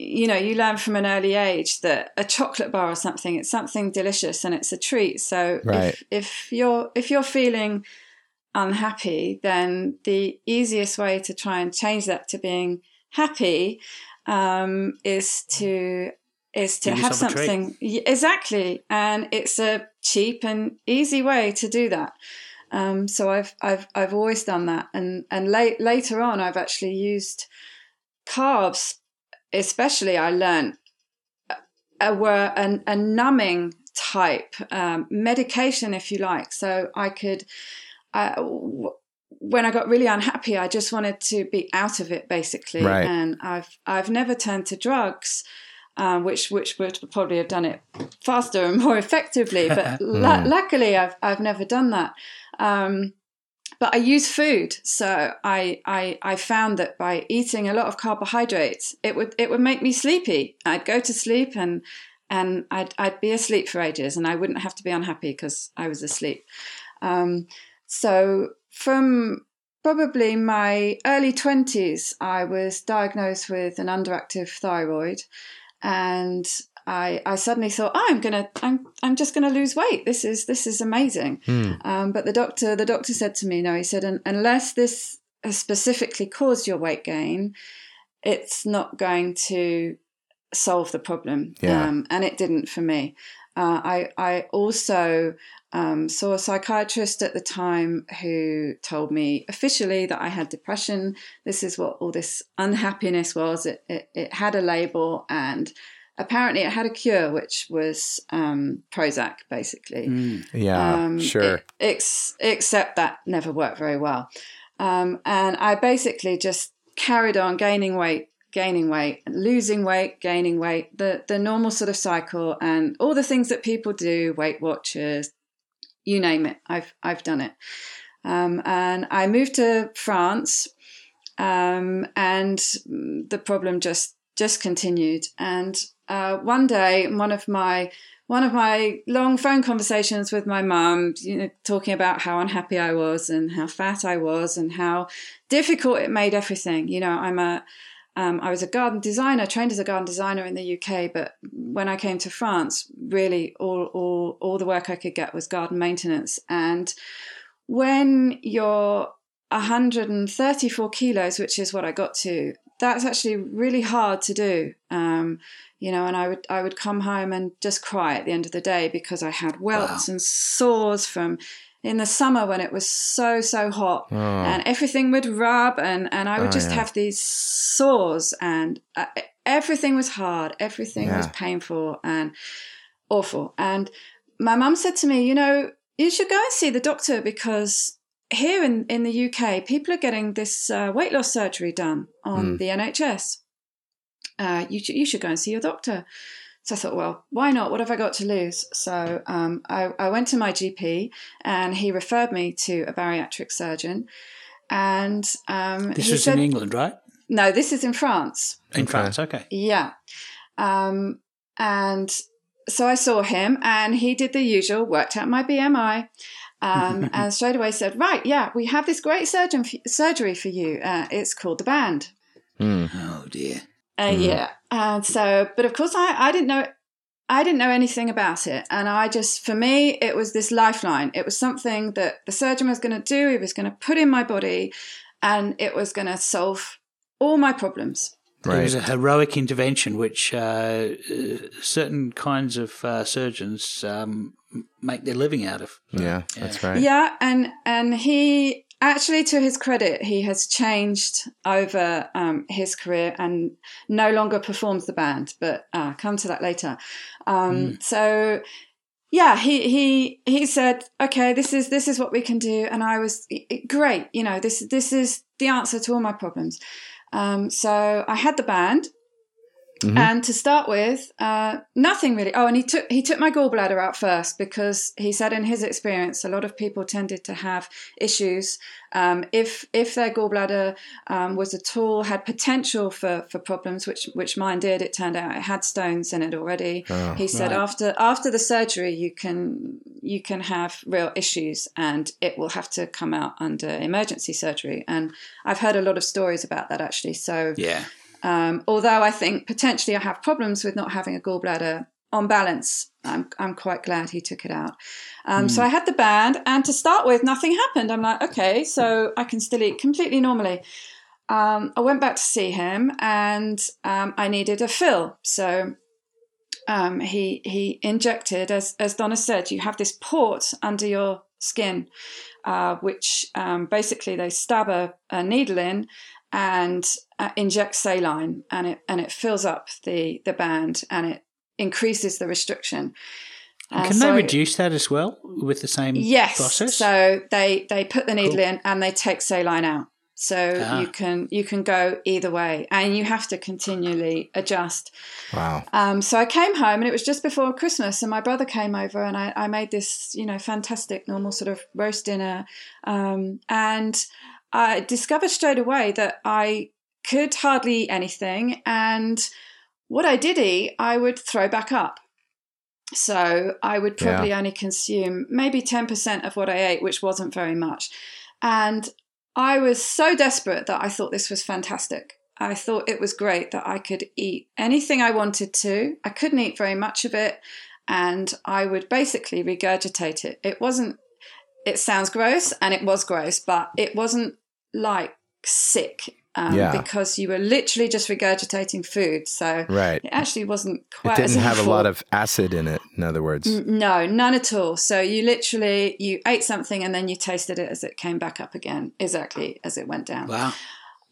you 0.00 0.26
know, 0.26 0.36
you 0.36 0.54
learn 0.54 0.76
from 0.78 0.96
an 0.96 1.06
early 1.06 1.34
age 1.34 1.80
that 1.80 2.12
a 2.16 2.24
chocolate 2.24 2.72
bar 2.72 2.90
or 2.90 2.94
something, 2.94 3.34
it's 3.36 3.50
something 3.50 3.90
delicious 3.92 4.44
and 4.44 4.54
it's 4.54 4.72
a 4.72 4.78
treat. 4.78 5.20
So 5.20 5.60
Right. 5.64 5.94
if, 5.94 6.04
if 6.10 6.52
you're, 6.52 6.90
if 6.94 7.10
you're 7.10 7.22
feeling 7.22 7.84
unhappy, 8.54 9.40
then 9.42 9.98
the 10.04 10.40
easiest 10.46 10.98
way 10.98 11.18
to 11.20 11.34
try 11.34 11.60
and 11.60 11.74
change 11.74 12.06
that 12.06 12.28
to 12.28 12.38
being 12.38 12.80
happy 13.10 13.80
um, 14.26 14.94
is 15.04 15.44
to 15.50 16.10
is 16.52 16.80
to 16.80 16.90
Give 16.90 16.98
have 16.98 17.12
yourself 17.12 17.30
a 17.30 17.34
treat. 17.34 17.46
something 17.46 17.76
exactly, 17.80 18.82
and 18.90 19.28
it's 19.30 19.58
a 19.58 19.86
cheap 20.02 20.44
and 20.44 20.76
easy 20.86 21.22
way 21.22 21.52
to 21.52 21.68
do 21.68 21.88
that. 21.90 22.12
Um, 22.72 23.06
so 23.08 23.30
I've 23.30 23.54
I've 23.62 23.86
I've 23.94 24.14
always 24.14 24.44
done 24.44 24.66
that, 24.66 24.88
and 24.92 25.24
and 25.30 25.50
late, 25.50 25.80
later 25.80 26.20
on, 26.20 26.40
I've 26.40 26.56
actually 26.56 26.94
used 26.94 27.46
carbs. 28.26 28.96
Especially, 29.52 30.16
I 30.16 30.30
learned 30.30 30.78
uh, 32.00 32.14
were 32.18 32.52
an, 32.56 32.82
a 32.86 32.96
numbing 32.96 33.74
type 33.94 34.54
um, 34.70 35.06
medication, 35.10 35.92
if 35.94 36.10
you 36.10 36.18
like. 36.18 36.52
So 36.52 36.88
I 36.94 37.08
could, 37.10 37.44
uh, 38.14 38.34
w- 38.36 38.92
when 39.28 39.64
I 39.66 39.70
got 39.70 39.88
really 39.88 40.06
unhappy, 40.06 40.56
I 40.56 40.68
just 40.68 40.92
wanted 40.92 41.20
to 41.22 41.44
be 41.44 41.68
out 41.72 42.00
of 42.00 42.10
it, 42.12 42.28
basically. 42.28 42.84
Right. 42.84 43.04
And 43.06 43.36
I've 43.42 43.78
I've 43.86 44.10
never 44.10 44.34
turned 44.34 44.66
to 44.66 44.76
drugs. 44.76 45.44
Um, 45.96 46.24
which 46.24 46.50
which 46.50 46.78
would 46.78 46.98
probably 47.10 47.36
have 47.38 47.48
done 47.48 47.64
it 47.66 47.82
faster 48.24 48.64
and 48.64 48.78
more 48.78 48.96
effectively, 49.04 49.68
but 49.68 49.84
Mm. 50.00 50.46
luckily 50.46 50.96
I've 50.96 51.16
I've 51.22 51.40
never 51.40 51.64
done 51.64 51.90
that. 51.90 52.14
Um, 52.58 53.12
but 53.80 53.94
I 53.94 53.98
use 53.98 54.28
food, 54.30 54.76
so 54.84 55.32
I, 55.42 55.80
I 55.86 56.18
I 56.20 56.36
found 56.36 56.78
that 56.78 56.98
by 56.98 57.24
eating 57.30 57.66
a 57.66 57.72
lot 57.72 57.86
of 57.86 57.96
carbohydrates, 57.96 58.94
it 59.02 59.16
would 59.16 59.34
it 59.38 59.48
would 59.48 59.60
make 59.60 59.80
me 59.80 59.90
sleepy. 59.90 60.56
I'd 60.66 60.84
go 60.84 61.00
to 61.00 61.14
sleep 61.14 61.56
and 61.56 61.82
and 62.28 62.66
I'd 62.70 62.94
I'd 62.98 63.20
be 63.22 63.32
asleep 63.32 63.70
for 63.70 63.80
ages, 63.80 64.18
and 64.18 64.26
I 64.26 64.36
wouldn't 64.36 64.60
have 64.60 64.74
to 64.76 64.84
be 64.84 64.90
unhappy 64.90 65.30
because 65.30 65.70
I 65.78 65.88
was 65.88 66.02
asleep. 66.02 66.44
Um, 67.00 67.46
so 67.86 68.50
from 68.70 69.46
probably 69.82 70.36
my 70.36 70.98
early 71.06 71.32
twenties, 71.32 72.14
I 72.20 72.44
was 72.44 72.82
diagnosed 72.82 73.48
with 73.48 73.78
an 73.78 73.86
underactive 73.86 74.50
thyroid, 74.50 75.22
and 75.82 76.46
I, 76.90 77.22
I 77.24 77.36
suddenly 77.36 77.70
thought, 77.70 77.92
oh, 77.94 78.06
I'm 78.10 78.20
gonna, 78.20 78.50
I'm, 78.64 78.84
I'm 79.00 79.14
just 79.14 79.32
gonna 79.32 79.48
lose 79.48 79.76
weight. 79.76 80.04
This 80.04 80.24
is, 80.24 80.46
this 80.46 80.66
is 80.66 80.80
amazing. 80.80 81.40
Hmm. 81.46 81.72
Um, 81.84 82.12
but 82.12 82.24
the 82.24 82.32
doctor, 82.32 82.74
the 82.74 82.84
doctor 82.84 83.14
said 83.14 83.36
to 83.36 83.46
me, 83.46 83.62
no, 83.62 83.76
he 83.76 83.84
said, 83.84 84.20
unless 84.26 84.72
this 84.72 85.18
has 85.44 85.56
specifically 85.56 86.26
caused 86.26 86.66
your 86.66 86.78
weight 86.78 87.04
gain, 87.04 87.54
it's 88.24 88.66
not 88.66 88.98
going 88.98 89.34
to 89.34 89.98
solve 90.52 90.90
the 90.90 90.98
problem. 90.98 91.54
Yeah. 91.60 91.86
Um, 91.86 92.06
and 92.10 92.24
it 92.24 92.36
didn't 92.36 92.68
for 92.68 92.80
me. 92.80 93.14
Uh, 93.56 93.80
I, 93.84 94.08
I 94.18 94.46
also 94.52 95.34
um, 95.72 96.08
saw 96.08 96.32
a 96.32 96.40
psychiatrist 96.40 97.22
at 97.22 97.34
the 97.34 97.40
time 97.40 98.04
who 98.20 98.74
told 98.82 99.12
me 99.12 99.44
officially 99.48 100.06
that 100.06 100.20
I 100.20 100.26
had 100.26 100.48
depression. 100.48 101.14
This 101.44 101.62
is 101.62 101.78
what 101.78 101.98
all 102.00 102.10
this 102.10 102.42
unhappiness 102.58 103.36
was. 103.36 103.64
It, 103.64 103.84
it, 103.88 104.08
it 104.12 104.34
had 104.34 104.56
a 104.56 104.60
label 104.60 105.24
and 105.30 105.72
apparently 106.20 106.62
it 106.62 106.72
had 106.72 106.86
a 106.86 106.90
cure, 106.90 107.32
which 107.32 107.66
was 107.70 108.20
um, 108.30 108.82
Prozac, 108.92 109.36
basically. 109.48 110.06
Mm. 110.08 110.46
Yeah, 110.52 110.94
Um, 110.94 111.18
sure. 111.18 111.62
Ex- 111.80 112.36
except 112.40 112.96
that 112.96 113.18
never 113.26 113.50
worked 113.52 113.78
very 113.78 113.96
well. 113.96 114.28
Um, 114.78 115.20
and 115.24 115.56
I 115.56 115.74
basically 115.74 116.38
just 116.38 116.72
carried 116.96 117.36
on 117.36 117.56
gaining 117.56 117.96
weight, 117.96 118.28
gaining 118.52 118.88
weight, 118.88 119.22
losing 119.28 119.84
weight, 119.84 120.20
gaining 120.20 120.58
weight, 120.58 120.96
the, 120.96 121.24
the 121.28 121.38
normal 121.38 121.70
sort 121.70 121.88
of 121.88 121.96
cycle 121.96 122.56
and 122.60 122.96
all 123.00 123.14
the 123.14 123.22
things 123.22 123.48
that 123.48 123.62
people 123.62 123.92
do, 123.92 124.34
Weight 124.36 124.60
Watchers, 124.60 125.30
you 126.04 126.20
name 126.20 126.46
it. 126.46 126.56
I've, 126.66 126.94
I've 127.02 127.22
done 127.22 127.40
it. 127.40 127.52
Um, 128.24 128.60
and 128.64 129.06
I 129.10 129.26
moved 129.26 129.54
to 129.54 129.90
France 129.94 130.68
um, 131.38 132.06
and 132.16 132.58
the 132.86 133.40
problem 133.42 133.80
just 133.80 134.16
just 134.36 134.62
continued. 134.62 135.24
And 135.38 135.76
uh, 136.10 136.38
one 136.38 136.66
day, 136.66 137.06
one 137.06 137.32
of 137.32 137.46
my 137.48 137.90
one 138.26 138.44
of 138.44 138.52
my 138.52 139.00
long 139.08 139.36
phone 139.36 139.62
conversations 139.62 140.30
with 140.30 140.46
my 140.46 140.62
mum, 140.62 141.14
you 141.18 141.36
know, 141.36 141.50
talking 141.64 141.94
about 141.94 142.20
how 142.20 142.38
unhappy 142.38 142.78
I 142.78 142.92
was 142.92 143.30
and 143.30 143.52
how 143.52 143.66
fat 143.66 144.04
I 144.04 144.16
was 144.18 144.56
and 144.56 144.72
how 144.72 145.08
difficult 145.48 145.98
it 145.98 146.10
made 146.10 146.34
everything. 146.34 146.88
You 146.88 147.00
know, 147.00 147.10
I'm 147.10 147.38
a 147.38 147.64
um, 148.16 148.40
I 148.42 148.50
was 148.50 148.62
a 148.62 148.66
garden 148.66 149.00
designer, 149.00 149.46
trained 149.46 149.70
as 149.70 149.78
a 149.78 149.84
garden 149.84 150.04
designer 150.04 150.44
in 150.44 150.54
the 150.54 150.76
UK, 150.76 151.12
but 151.14 151.36
when 151.52 151.88
I 151.88 151.96
came 151.96 152.18
to 152.18 152.30
France, 152.30 152.90
really 153.00 153.54
all, 153.60 153.84
all, 153.94 154.36
all 154.40 154.58
the 154.58 154.66
work 154.66 154.90
I 154.90 154.96
could 154.96 155.14
get 155.14 155.32
was 155.32 155.46
garden 155.46 155.78
maintenance. 155.78 156.40
And 156.48 156.92
when 157.66 158.40
you're 158.42 159.08
134 159.50 160.90
kilos, 160.90 161.38
which 161.38 161.58
is 161.58 161.72
what 161.72 161.84
I 161.84 161.92
got 161.92 162.14
to, 162.14 162.54
that's 162.80 163.04
actually 163.04 163.36
really 163.36 163.82
hard 163.82 164.22
to 164.22 164.34
do. 164.34 164.74
Um, 164.90 165.38
you 165.78 165.92
know, 165.92 166.06
and 166.06 166.16
I 166.16 166.28
would 166.28 166.46
I 166.50 166.62
would 166.62 166.76
come 166.76 167.00
home 167.00 167.32
and 167.32 167.52
just 167.60 167.82
cry 167.82 168.14
at 168.14 168.24
the 168.24 168.32
end 168.32 168.46
of 168.46 168.52
the 168.52 168.60
day 168.60 168.88
because 168.88 169.22
I 169.22 169.30
had 169.30 169.60
welts 169.60 170.08
wow. 170.08 170.12
and 170.12 170.22
sores 170.22 171.06
from 171.06 171.38
in 171.82 171.96
the 171.96 172.06
summer 172.06 172.44
when 172.46 172.60
it 172.60 172.72
was 172.72 172.88
so 172.88 173.40
so 173.40 173.70
hot 173.70 174.08
oh. 174.10 174.16
and 174.16 174.62
everything 174.66 175.10
would 175.10 175.26
rub 175.26 175.78
and 175.78 176.12
and 176.12 176.28
I 176.28 176.38
would 176.38 176.48
oh, 176.48 176.52
just 176.52 176.70
yeah. 176.70 176.76
have 176.76 176.92
these 176.92 177.18
sores 177.18 178.34
and 178.40 178.80
uh, 178.96 179.06
everything 179.46 179.96
was 179.96 180.10
hard 180.10 180.54
everything 180.60 181.08
yeah. 181.08 181.16
was 181.16 181.26
painful 181.28 181.98
and 182.04 182.32
awful 183.08 183.54
and 183.56 183.90
my 184.38 184.56
mum 184.56 184.76
said 184.76 184.96
to 184.96 185.06
me 185.06 185.26
you 185.26 185.34
know 185.34 185.70
you 185.96 186.10
should 186.10 186.28
go 186.28 186.36
and 186.36 186.52
see 186.52 186.68
the 186.68 186.80
doctor 186.80 187.22
because 187.22 187.96
here 188.32 188.62
in 188.62 188.86
in 188.86 189.02
the 189.02 189.26
UK 189.26 189.66
people 189.66 189.92
are 189.94 189.98
getting 189.98 190.34
this 190.34 190.70
uh, 190.70 190.92
weight 190.94 191.12
loss 191.12 191.32
surgery 191.32 191.72
done 191.72 192.08
on 192.24 192.56
mm. 192.56 192.58
the 192.58 192.66
NHS 192.66 193.38
uh, 194.38 194.66
you, 194.68 194.80
you 194.86 195.04
should 195.04 195.20
go 195.20 195.28
and 195.28 195.38
see 195.38 195.50
your 195.50 195.60
doctor 195.60 196.04
so 196.62 196.74
I 196.74 196.78
thought, 196.78 196.96
well, 196.96 197.24
why 197.30 197.50
not? 197.50 197.70
What 197.70 197.80
have 197.80 197.90
I 197.90 197.96
got 197.96 198.12
to 198.14 198.26
lose? 198.26 198.66
So 198.72 199.22
um, 199.26 199.62
I, 199.68 199.92
I, 199.98 200.08
went 200.10 200.28
to 200.28 200.36
my 200.36 200.52
GP 200.52 201.10
and 201.42 201.74
he 201.74 201.90
referred 201.90 202.32
me 202.32 202.52
to 202.52 202.82
a 202.82 202.92
bariatric 202.92 203.50
surgeon. 203.50 204.06
And 204.68 205.28
um, 205.48 205.92
this 205.92 206.10
was 206.10 206.24
said, 206.24 206.34
in 206.34 206.44
England, 206.44 206.74
right? 206.74 206.94
No, 207.28 207.50
this 207.50 207.72
is 207.72 207.82
in 207.82 207.92
France. 207.92 208.60
In 208.74 208.82
okay. 208.82 208.90
France, 208.90 209.18
okay. 209.18 209.46
Yeah. 209.50 209.92
Um, 210.58 211.20
and 211.58 212.10
so 212.68 212.86
I 212.86 212.94
saw 212.94 213.22
him 213.22 213.58
and 213.62 213.96
he 213.96 214.14
did 214.14 214.32
the 214.32 214.42
usual, 214.42 214.84
worked 214.84 215.16
out 215.16 215.28
my 215.28 215.42
BMI. 215.42 216.08
Um, 216.62 217.08
and 217.12 217.32
straight 217.32 217.56
away 217.56 217.70
said, 217.70 217.98
"Right, 217.98 218.24
yeah, 218.26 218.50
we 218.54 218.66
have 218.66 218.86
this 218.86 219.00
great 219.00 219.28
surgeon 219.28 219.64
f- 219.64 219.80
surgery 219.86 220.34
for 220.34 220.48
you. 220.48 220.80
Uh, 220.82 221.06
it's 221.10 221.34
called 221.34 221.58
the 221.58 221.64
band." 221.64 222.10
Mm. 222.58 222.90
Oh 222.94 223.26
dear. 223.30 223.62
Uh, 223.96 224.10
mm. 224.10 224.24
Yeah. 224.26 224.50
And 224.70 225.04
so, 225.04 225.48
but 225.56 225.64
of 225.64 225.72
course, 225.72 225.94
I, 225.94 226.14
I 226.18 226.32
didn't 226.32 226.48
know. 226.48 226.66
I 227.30 227.44
didn't 227.44 227.58
know 227.58 227.70
anything 227.70 228.10
about 228.10 228.48
it. 228.48 228.66
And 228.70 228.88
I 228.88 229.06
just, 229.06 229.46
for 229.46 229.54
me, 229.54 229.90
it 230.02 230.16
was 230.16 230.32
this 230.32 230.50
lifeline. 230.50 231.12
It 231.14 231.24
was 231.24 231.38
something 231.38 231.92
that 231.92 232.26
the 232.26 232.32
surgeon 232.32 232.68
was 232.68 232.80
going 232.80 233.00
to 233.00 233.14
do. 233.14 233.30
He 233.30 233.38
was 233.38 233.52
going 233.52 233.70
to 233.70 233.76
put 233.76 233.98
in 233.98 234.10
my 234.10 234.24
body 234.24 234.72
and 235.22 235.54
it 235.58 235.76
was 235.76 235.92
going 235.92 236.08
to 236.08 236.16
solve 236.16 236.78
all 237.20 237.36
my 237.36 237.52
problems. 237.52 238.16
Right. 238.44 238.60
It 238.60 238.62
was 238.62 238.74
a 238.74 238.82
heroic 238.82 239.36
intervention, 239.36 239.98
which 239.98 240.32
uh, 240.32 240.38
uh, 240.38 241.36
certain 241.60 242.12
kinds 242.12 242.56
of 242.56 242.82
uh, 242.84 243.04
surgeons 243.04 243.84
um, 243.84 244.34
make 244.80 245.04
their 245.04 245.14
living 245.14 245.44
out 245.44 245.60
of. 245.60 245.78
Yeah, 245.90 246.00
yeah, 246.00 246.22
that's 246.36 246.62
right. 246.62 246.80
Yeah, 246.80 247.16
and 247.20 247.48
and 247.66 247.94
he 247.94 248.64
Actually, 248.82 249.24
to 249.24 249.40
his 249.40 249.58
credit, 249.58 250.02
he 250.02 250.22
has 250.22 250.46
changed 250.46 251.28
over 251.44 252.08
um, 252.14 252.46
his 252.48 252.74
career 252.74 253.14
and 253.18 253.50
no 253.90 254.10
longer 254.10 254.38
performs 254.38 254.86
the 254.86 254.94
band. 254.94 255.34
But 255.38 255.66
uh, 255.74 255.92
come 255.94 256.16
to 256.16 256.28
that 256.28 256.40
later. 256.40 256.78
Um, 257.26 257.56
mm. 257.56 257.82
So, 257.82 258.40
yeah, 259.10 259.36
he 259.36 259.68
he 259.68 260.22
he 260.24 260.46
said, 260.46 260.84
"Okay, 260.98 261.34
this 261.34 261.52
is 261.52 261.68
this 261.68 261.88
is 261.88 261.98
what 261.98 262.10
we 262.10 262.22
can 262.22 262.38
do," 262.38 262.68
and 262.70 262.82
I 262.82 262.98
was 263.00 263.26
great. 263.68 264.08
You 264.14 264.22
know, 264.22 264.40
this 264.40 264.66
this 264.70 264.94
is 264.94 265.24
the 265.38 265.48
answer 265.48 265.78
to 265.80 265.92
all 265.92 266.00
my 266.00 266.12
problems. 266.12 266.58
Um, 267.12 267.50
so 267.50 268.04
I 268.06 268.14
had 268.16 268.36
the 268.36 268.42
band. 268.42 268.88
Mm-hmm. 269.80 269.96
And 269.96 270.24
to 270.24 270.32
start 270.32 270.68
with, 270.68 271.10
uh, 271.18 271.58
nothing 271.74 272.14
really. 272.14 272.34
Oh, 272.34 272.46
and 272.46 272.56
he 272.56 272.62
took 272.62 272.90
he 272.90 273.02
took 273.02 273.18
my 273.18 273.30
gallbladder 273.30 273.78
out 273.78 273.96
first 273.96 274.36
because 274.36 274.92
he 274.96 275.10
said 275.12 275.32
in 275.32 275.44
his 275.44 275.62
experience, 275.62 276.24
a 276.24 276.28
lot 276.28 276.44
of 276.44 276.56
people 276.56 276.84
tended 276.84 277.24
to 277.24 277.34
have 277.34 277.68
issues 277.96 278.58
um, 278.92 279.24
if 279.32 279.66
if 279.72 279.94
their 279.94 280.10
gallbladder 280.10 280.76
um, 281.06 281.36
was 281.36 281.54
at 281.54 281.76
all 281.76 282.04
had 282.04 282.24
potential 282.24 282.90
for 282.90 283.26
for 283.30 283.38
problems, 283.38 283.86
which 283.86 284.08
which 284.14 284.36
mine 284.36 284.58
did. 284.58 284.82
It 284.82 284.92
turned 284.92 285.16
out 285.16 285.36
it 285.36 285.42
had 285.42 285.64
stones 285.64 286.12
in 286.12 286.22
it 286.22 286.34
already. 286.34 286.84
Oh, 286.90 287.14
he 287.14 287.28
said 287.28 287.52
right. 287.52 287.60
after 287.60 287.94
after 287.98 288.30
the 288.30 288.38
surgery, 288.38 288.92
you 288.92 289.12
can 289.12 289.78
you 290.02 290.20
can 290.20 290.40
have 290.40 290.82
real 290.86 291.12
issues, 291.14 291.68
and 291.76 292.10
it 292.20 292.36
will 292.36 292.50
have 292.50 292.68
to 292.70 292.86
come 292.86 293.14
out 293.14 293.34
under 293.38 293.68
emergency 293.68 294.32
surgery. 294.32 294.84
And 294.88 295.12
I've 295.44 295.58
heard 295.58 295.76
a 295.76 295.82
lot 295.82 295.96
of 295.96 296.04
stories 296.04 296.44
about 296.44 296.68
that 296.70 296.80
actually. 296.80 297.14
So 297.14 297.54
yeah. 297.56 297.84
Um, 298.22 298.62
although 298.66 299.02
I 299.02 299.10
think 299.10 299.46
potentially 299.46 299.96
I 299.96 300.00
have 300.00 300.22
problems 300.22 300.64
with 300.64 300.76
not 300.76 300.92
having 300.92 301.16
a 301.16 301.20
gallbladder, 301.20 301.86
on 302.12 302.26
balance, 302.26 302.90
I'm, 303.04 303.28
I'm 303.38 303.54
quite 303.54 303.82
glad 303.82 304.10
he 304.10 304.20
took 304.20 304.44
it 304.44 304.50
out. 304.50 304.74
Um, 305.24 305.46
mm. 305.46 305.50
So 305.50 305.62
hmm. 305.62 305.66
I 305.66 305.68
had 305.68 305.86
the 305.86 305.92
band, 305.92 306.38
and 306.46 306.64
to 306.64 306.72
start 306.72 307.06
with, 307.06 307.22
nothing 307.22 307.52
happened. 307.52 307.92
I'm 307.92 308.02
like, 308.02 308.22
okay, 308.22 308.64
so 308.64 309.12
I 309.16 309.24
can 309.24 309.40
still 309.40 309.62
eat 309.62 309.78
completely 309.78 310.20
normally. 310.20 310.62
Um, 311.28 311.72
I 311.76 311.80
went 311.80 312.00
back 312.00 312.16
to 312.16 312.22
see 312.22 312.50
him, 312.50 312.92
and 312.98 313.60
um, 313.84 314.14
I 314.16 314.28
needed 314.28 314.60
a 314.60 314.68
fill. 314.68 315.18
So 315.22 315.74
um, 316.66 317.00
he 317.00 317.42
he 317.44 317.78
injected, 317.82 318.50
as 318.50 318.74
as 318.80 318.94
Donna 318.94 319.16
said, 319.16 319.50
you 319.50 319.60
have 319.60 319.76
this 319.76 319.96
port 320.00 320.52
under 320.62 320.86
your 320.86 321.22
skin, 321.38 321.86
uh, 322.44 322.76
which 322.76 323.26
um, 323.36 323.66
basically 323.66 324.16
they 324.16 324.30
stab 324.30 324.68
a, 324.68 324.94
a 325.10 325.22
needle 325.22 325.58
in, 325.58 325.86
and 326.32 326.84
uh, 327.20 327.30
inject 327.36 327.74
saline 327.74 328.44
and 328.50 328.66
it 328.66 328.80
and 328.88 329.00
it 329.00 329.12
fills 329.12 329.44
up 329.44 329.68
the 329.84 330.22
the 330.24 330.32
band 330.32 330.82
and 330.90 331.06
it 331.06 331.24
increases 331.58 332.18
the 332.18 332.26
restriction. 332.26 332.94
Uh, 333.70 333.84
Can 333.84 333.92
so, 333.92 334.06
they 334.06 334.12
reduce 334.22 334.56
that 334.56 334.72
as 334.72 334.90
well 334.90 335.18
with 335.22 335.60
the 335.60 335.68
same 335.68 335.94
yes, 335.94 336.38
process? 336.38 336.74
So 336.76 337.20
they 337.30 337.66
they 337.68 337.84
put 337.84 338.06
the 338.06 338.14
needle 338.14 338.36
cool. 338.36 338.40
in 338.40 338.60
and 338.64 338.82
they 338.82 338.90
take 338.90 339.20
saline 339.20 339.64
out. 339.64 339.86
So 340.14 340.62
ah. 340.64 340.80
you 340.80 340.88
can 340.88 341.28
you 341.30 341.44
can 341.44 341.62
go 341.62 342.00
either 342.04 342.30
way, 342.30 342.66
and 342.70 342.96
you 342.96 343.04
have 343.04 343.28
to 343.28 343.38
continually 343.38 344.30
adjust. 344.34 344.90
Wow. 345.32 345.64
Um, 345.72 346.02
so 346.02 346.18
I 346.18 346.26
came 346.26 346.56
home, 346.56 346.80
and 346.80 346.86
it 346.86 346.92
was 346.92 347.02
just 347.02 347.22
before 347.22 347.54
Christmas, 347.54 348.02
and 348.02 348.10
my 348.10 348.20
brother 348.20 348.44
came 348.44 348.74
over, 348.74 349.02
and 349.02 349.16
I, 349.16 349.32
I 349.36 349.46
made 349.46 349.70
this 349.70 350.14
you 350.14 350.26
know 350.26 350.38
fantastic 350.38 351.06
normal 351.06 351.32
sort 351.32 351.48
of 351.48 351.60
roast 351.74 352.06
dinner, 352.06 352.46
um, 352.84 353.40
and 353.48 354.04
I 354.52 354.80
discovered 354.80 355.30
straight 355.30 355.58
away 355.58 355.92
that 355.92 356.20
I 356.24 356.70
could 357.10 357.34
hardly 357.34 357.82
eat 357.82 357.88
anything. 357.88 358.62
And 358.64 359.28
what 359.88 360.04
I 360.04 360.16
did 360.16 360.38
eat, 360.38 360.76
I 360.78 360.96
would 360.96 361.18
throw 361.18 361.48
back 361.48 361.72
up. 361.72 361.98
So 362.94 363.54
I 363.62 363.78
would 363.78 363.96
probably 363.96 364.30
yeah. 364.30 364.38
only 364.38 364.52
consume 364.52 365.26
maybe 365.28 365.62
10% 365.62 366.24
of 366.24 366.36
what 366.36 366.48
I 366.48 366.66
ate, 366.66 366.82
which 366.82 367.02
wasn't 367.02 367.34
very 367.34 367.54
much. 367.54 367.90
And 368.42 368.88
I 369.36 369.58
was 369.58 369.84
so 369.84 370.14
desperate 370.14 370.66
that 370.66 370.82
I 370.82 370.88
thought 370.88 371.10
this 371.10 371.30
was 371.30 371.42
fantastic. 371.42 372.14
I 372.38 372.54
thought 372.54 372.88
it 372.88 373.00
was 373.00 373.12
great 373.12 373.50
that 373.50 373.66
I 373.66 373.78
could 373.78 374.04
eat 374.16 374.48
anything 374.56 375.02
I 375.02 375.10
wanted 375.10 375.52
to. 375.54 375.96
I 376.04 376.08
couldn't 376.08 376.38
eat 376.38 376.56
very 376.56 376.74
much 376.74 377.04
of 377.04 377.14
it, 377.14 377.38
and 377.86 378.32
I 378.46 378.64
would 378.64 378.88
basically 378.88 379.44
regurgitate 379.44 380.24
it. 380.24 380.40
It 380.42 380.58
wasn't, 380.58 380.98
it 381.66 381.78
sounds 381.78 382.08
gross, 382.08 382.54
and 382.62 382.72
it 382.72 382.82
was 382.82 383.04
gross, 383.04 383.40
but 383.40 383.70
it 383.76 383.94
wasn't 383.94 384.36
like 384.72 385.16
sick 385.44 386.19
um, 386.34 386.54
yeah. 386.54 386.72
because 386.72 387.18
you 387.18 387.28
were 387.28 387.38
literally 387.38 387.88
just 387.88 388.08
regurgitating 388.08 388.86
food. 388.86 389.26
So 389.26 389.66
right. 389.68 390.02
it 390.04 390.08
actually 390.12 390.44
wasn't 390.44 390.84
quite. 390.90 391.18
It 391.18 391.28
didn't 391.28 391.42
have 391.42 391.58
a 391.58 391.68
lot 391.68 391.86
of 391.86 392.02
acid 392.12 392.54
in 392.54 392.68
it. 392.68 392.80
In 392.96 393.02
other 393.02 393.22
words, 393.22 393.46
N- 393.46 393.78
no, 393.78 394.06
none 394.06 394.34
at 394.34 394.52
all. 394.52 394.76
So 394.76 395.00
you 395.00 395.24
literally 395.24 395.96
you 395.98 396.20
ate 396.26 396.44
something 396.44 396.84
and 396.84 396.94
then 396.94 397.08
you 397.08 397.16
tasted 397.16 397.58
it 397.58 397.68
as 397.68 397.82
it 397.82 397.96
came 397.96 398.18
back 398.18 398.40
up 398.40 398.54
again, 398.54 398.92
exactly 398.98 399.60
as 399.64 399.76
it 399.76 399.88
went 399.88 400.06
down. 400.06 400.28
Wow. 400.28 400.52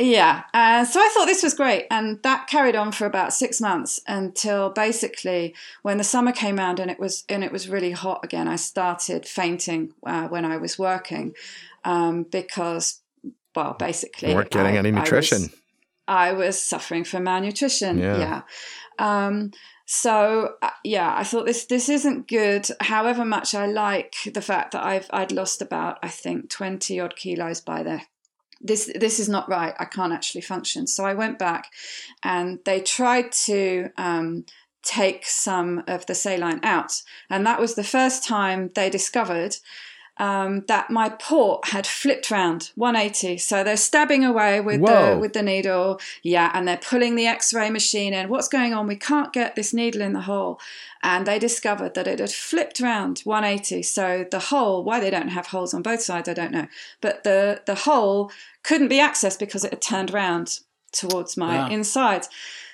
Yeah, 0.00 0.44
uh, 0.54 0.84
so 0.84 1.00
I 1.00 1.10
thought 1.12 1.26
this 1.26 1.42
was 1.42 1.54
great, 1.54 1.86
and 1.90 2.22
that 2.22 2.46
carried 2.46 2.76
on 2.76 2.92
for 2.92 3.04
about 3.04 3.32
six 3.32 3.60
months 3.60 4.00
until 4.06 4.70
basically 4.70 5.56
when 5.82 5.98
the 5.98 6.04
summer 6.04 6.30
came 6.30 6.60
around 6.60 6.78
and 6.78 6.88
it 6.88 7.00
was 7.00 7.24
and 7.28 7.42
it 7.42 7.50
was 7.50 7.68
really 7.68 7.90
hot 7.90 8.20
again. 8.22 8.46
I 8.46 8.54
started 8.54 9.26
fainting 9.26 9.94
uh, 10.06 10.28
when 10.28 10.44
I 10.44 10.56
was 10.56 10.78
working 10.78 11.34
um, 11.84 12.22
because 12.22 13.00
well, 13.54 13.74
basically, 13.78 14.30
you 14.30 14.34
weren't 14.34 14.50
getting 14.50 14.76
I, 14.76 14.78
any 14.78 14.90
nutrition. 14.90 15.50
I 16.06 16.32
was, 16.32 16.42
I 16.42 16.46
was, 16.46 16.62
suffering 16.62 17.04
from 17.04 17.24
malnutrition. 17.24 17.98
Yeah. 17.98 18.18
yeah. 18.18 18.42
Um, 18.98 19.52
so 19.90 20.56
uh, 20.60 20.70
yeah, 20.84 21.14
I 21.16 21.24
thought 21.24 21.46
this 21.46 21.64
this 21.64 21.88
isn't 21.88 22.28
good. 22.28 22.68
However 22.80 23.24
much 23.24 23.54
I 23.54 23.64
like 23.66 24.16
the 24.34 24.42
fact 24.42 24.72
that 24.72 24.84
I've 24.84 25.06
I'd 25.10 25.32
lost 25.32 25.62
about 25.62 25.98
I 26.02 26.08
think 26.08 26.50
twenty 26.50 27.00
odd 27.00 27.16
kilos 27.16 27.62
by 27.62 27.82
the 27.82 28.02
this 28.60 28.90
this 28.94 29.18
is 29.18 29.30
not 29.30 29.48
right. 29.48 29.74
I 29.78 29.86
can't 29.86 30.12
actually 30.12 30.42
function. 30.42 30.86
So 30.86 31.06
I 31.06 31.14
went 31.14 31.38
back, 31.38 31.70
and 32.22 32.58
they 32.66 32.80
tried 32.80 33.32
to 33.46 33.88
um, 33.96 34.44
take 34.82 35.24
some 35.24 35.84
of 35.86 36.04
the 36.04 36.14
saline 36.14 36.60
out, 36.62 37.02
and 37.30 37.46
that 37.46 37.60
was 37.60 37.74
the 37.74 37.84
first 37.84 38.24
time 38.24 38.70
they 38.74 38.90
discovered 38.90 39.56
um, 40.18 40.64
that 40.66 40.90
my 40.90 41.08
port 41.08 41.68
had 41.68 41.86
flipped 41.86 42.30
round 42.30 42.70
180. 42.74 43.38
So 43.38 43.62
they're 43.62 43.76
stabbing 43.76 44.24
away 44.24 44.60
with 44.60 44.80
Whoa. 44.80 45.14
the 45.14 45.20
with 45.20 45.32
the 45.32 45.42
needle, 45.42 46.00
yeah, 46.22 46.50
and 46.54 46.66
they're 46.66 46.76
pulling 46.76 47.14
the 47.14 47.26
X-ray 47.26 47.70
machine 47.70 48.14
in. 48.14 48.28
What's 48.28 48.48
going 48.48 48.74
on? 48.74 48.86
We 48.86 48.96
can't 48.96 49.32
get 49.32 49.54
this 49.54 49.72
needle 49.72 50.02
in 50.02 50.12
the 50.12 50.22
hole, 50.22 50.60
and 51.02 51.26
they 51.26 51.38
discovered 51.38 51.94
that 51.94 52.06
it 52.06 52.18
had 52.18 52.30
flipped 52.32 52.80
round 52.80 53.20
180. 53.20 53.82
So 53.82 54.26
the 54.30 54.38
hole, 54.38 54.82
why 54.84 55.00
they 55.00 55.10
don't 55.10 55.28
have 55.28 55.48
holes 55.48 55.72
on 55.74 55.82
both 55.82 56.02
sides, 56.02 56.28
I 56.28 56.34
don't 56.34 56.52
know, 56.52 56.66
but 57.00 57.24
the 57.24 57.62
the 57.66 57.74
hole 57.74 58.30
couldn't 58.62 58.88
be 58.88 58.98
accessed 58.98 59.38
because 59.38 59.64
it 59.64 59.72
had 59.72 59.82
turned 59.82 60.12
round 60.12 60.60
towards 60.92 61.36
my 61.36 61.58
Wow. 61.58 61.68
insides. 61.68 62.28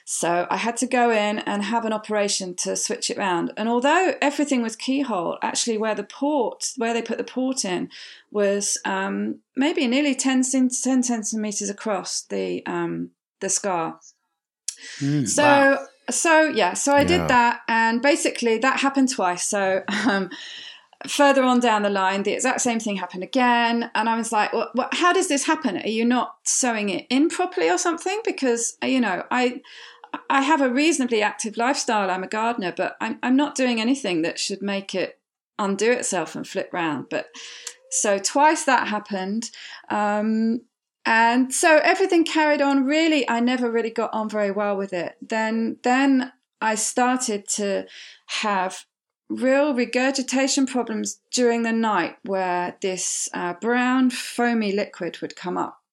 So 0.06 0.46
I 0.50 0.58
had 0.58 0.76
to 0.78 0.86
go 0.86 1.10
in 1.10 1.38
and 1.40 1.62
have 1.62 1.86
an 1.86 1.92
operation 1.92 2.54
to 2.56 2.76
switch 2.76 3.08
it 3.08 3.16
round. 3.16 3.52
And 3.56 3.70
although 3.70 4.14
everything 4.20 4.60
was 4.62 4.76
keyhole, 4.76 5.38
actually 5.40 5.78
where 5.78 5.94
the 5.94 6.04
port, 6.04 6.72
where 6.76 6.92
they 6.92 7.00
put 7.00 7.16
the 7.16 7.24
port 7.24 7.64
in, 7.64 7.88
was 8.30 8.76
um, 8.84 9.40
maybe 9.56 9.86
nearly 9.86 10.14
10, 10.14 10.42
10 10.42 10.70
centimeters 10.70 11.70
across 11.70 12.22
the 12.22 12.64
um, 12.66 13.10
the 13.40 13.48
scar. 13.48 13.98
Mm, 15.00 15.26
So 15.26 15.42
wow. 15.42 15.86
so 16.10 16.42
yeah, 16.42 16.74
so 16.74 16.94
I 16.94 17.00
Yeah. 17.00 17.08
did 17.08 17.28
that, 17.28 17.60
and 17.66 18.02
basically 18.02 18.58
that 18.58 18.80
happened 18.80 19.08
twice. 19.10 19.44
So 19.44 19.82
um, 20.06 20.28
further 21.08 21.42
on 21.42 21.60
down 21.60 21.82
the 21.82 21.90
line, 21.90 22.24
the 22.24 22.32
exact 22.32 22.60
same 22.60 22.78
thing 22.78 22.96
happened 22.96 23.22
again, 23.22 23.90
and 23.94 24.08
I 24.08 24.16
was 24.16 24.32
like, 24.32 24.52
well, 24.52 24.70
well, 24.74 24.88
"How 24.92 25.14
does 25.14 25.28
this 25.28 25.46
happen? 25.46 25.78
Are 25.78 25.88
you 25.88 26.04
not 26.04 26.36
sewing 26.44 26.90
it 26.90 27.06
in 27.08 27.30
properly 27.30 27.70
or 27.70 27.78
something?" 27.78 28.20
Because 28.24 28.76
you 28.82 29.00
know, 29.00 29.24
I 29.30 29.62
I 30.30 30.42
have 30.42 30.60
a 30.60 30.70
reasonably 30.70 31.22
active 31.22 31.56
lifestyle. 31.56 32.10
I'm 32.10 32.24
a 32.24 32.28
gardener, 32.28 32.72
but 32.76 32.96
I'm 33.00 33.18
I'm 33.22 33.36
not 33.36 33.54
doing 33.54 33.80
anything 33.80 34.22
that 34.22 34.38
should 34.38 34.62
make 34.62 34.94
it 34.94 35.18
undo 35.58 35.92
itself 35.92 36.34
and 36.34 36.46
flip 36.46 36.70
round. 36.72 37.06
But 37.10 37.26
so 37.90 38.18
twice 38.18 38.64
that 38.64 38.88
happened. 38.88 39.50
Um, 39.90 40.62
and 41.06 41.52
so 41.52 41.80
everything 41.84 42.24
carried 42.24 42.62
on 42.62 42.86
really 42.86 43.28
i 43.28 43.38
never 43.38 43.70
really 43.70 43.90
got 43.90 44.08
on 44.14 44.26
very 44.26 44.50
well 44.50 44.74
with 44.74 44.94
it 44.94 45.16
then 45.20 45.76
then 45.82 46.32
i 46.62 46.74
started 46.74 47.46
to 47.46 47.84
have 48.40 48.86
real 49.28 49.74
regurgitation 49.74 50.64
problems 50.64 51.20
during 51.30 51.62
the 51.62 51.72
night 51.72 52.16
where 52.22 52.78
this 52.80 53.28
uh, 53.34 53.52
brown 53.60 54.08
foamy 54.08 54.72
liquid 54.72 55.20
would 55.20 55.36
come 55.36 55.58
up 55.58 55.84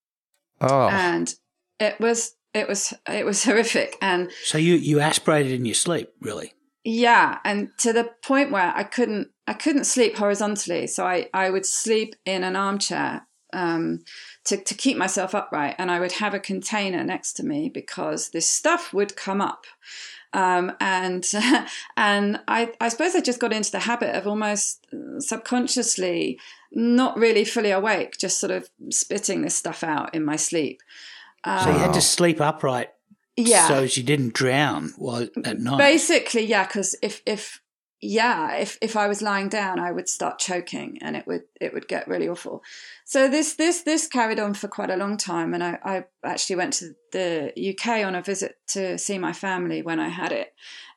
Oh, 0.61 0.87
and 0.89 1.33
it 1.79 1.99
was 1.99 2.35
it 2.53 2.67
was 2.67 2.93
it 3.07 3.25
was 3.25 3.43
horrific 3.45 3.95
and 4.01 4.31
so 4.43 4.57
you 4.57 4.75
you 4.75 4.99
aspirated 4.99 5.51
in 5.51 5.65
your 5.65 5.75
sleep, 5.75 6.09
really? 6.21 6.53
yeah 6.83 7.37
and 7.43 7.69
to 7.77 7.93
the 7.93 8.09
point 8.23 8.51
where 8.51 8.73
i 8.75 8.83
couldn't 8.83 9.29
i 9.47 9.53
couldn't 9.53 9.83
sleep 9.83 10.17
horizontally 10.17 10.87
so 10.87 11.05
i 11.05 11.29
i 11.33 11.49
would 11.49 11.65
sleep 11.65 12.15
in 12.25 12.43
an 12.43 12.55
armchair 12.55 13.27
um 13.53 13.99
to, 14.43 14.57
to 14.57 14.73
keep 14.73 14.97
myself 14.97 15.35
upright 15.35 15.75
and 15.77 15.91
i 15.91 15.99
would 15.99 16.13
have 16.13 16.33
a 16.33 16.39
container 16.39 17.03
next 17.03 17.33
to 17.33 17.43
me 17.43 17.69
because 17.69 18.29
this 18.29 18.49
stuff 18.49 18.93
would 18.93 19.15
come 19.15 19.41
up 19.41 19.65
um, 20.33 20.71
and 20.79 21.29
and 21.97 22.39
I, 22.47 22.71
I 22.79 22.89
suppose 22.89 23.15
I 23.15 23.21
just 23.21 23.41
got 23.41 23.51
into 23.51 23.71
the 23.71 23.79
habit 23.79 24.15
of 24.15 24.27
almost 24.27 24.87
uh, 24.93 25.19
subconsciously 25.19 26.39
not 26.71 27.17
really 27.17 27.43
fully 27.43 27.71
awake, 27.71 28.17
just 28.17 28.39
sort 28.39 28.51
of 28.51 28.69
spitting 28.91 29.41
this 29.41 29.55
stuff 29.55 29.83
out 29.83 30.15
in 30.15 30.23
my 30.23 30.37
sleep. 30.37 30.81
So 31.45 31.69
you 31.69 31.75
Um, 31.75 31.79
had 31.79 31.93
to 31.93 32.01
sleep 32.01 32.39
upright, 32.39 32.89
yeah, 33.35 33.67
so 33.67 33.81
you 33.81 34.03
didn't 34.03 34.33
drown 34.33 34.93
while 34.97 35.27
at 35.43 35.59
night. 35.59 35.77
Basically, 35.77 36.45
yeah, 36.45 36.65
because 36.67 36.95
if 37.01 37.21
if 37.25 37.61
yeah, 37.99 38.55
if 38.55 38.77
if 38.81 38.95
I 38.95 39.07
was 39.07 39.21
lying 39.21 39.47
down, 39.49 39.79
I 39.79 39.91
would 39.91 40.09
start 40.09 40.39
choking, 40.39 40.97
and 41.01 41.15
it 41.15 41.25
would 41.27 41.43
it 41.59 41.73
would 41.73 41.87
get 41.87 42.07
really 42.07 42.27
awful. 42.27 42.63
So 43.05 43.27
this 43.27 43.55
this 43.55 43.81
this 43.83 44.07
carried 44.07 44.39
on 44.39 44.53
for 44.53 44.67
quite 44.67 44.89
a 44.89 44.97
long 44.97 45.17
time, 45.17 45.53
and 45.53 45.63
I, 45.63 45.79
I 45.83 46.03
actually 46.23 46.55
went 46.57 46.73
to 46.73 46.93
the 47.11 47.53
UK 47.55 48.05
on 48.05 48.15
a 48.15 48.21
visit 48.21 48.55
to 48.69 48.97
see 48.97 49.17
my 49.17 49.33
family 49.33 49.81
when 49.81 49.99
I 49.99 50.09
had 50.09 50.31
it, 50.31 50.53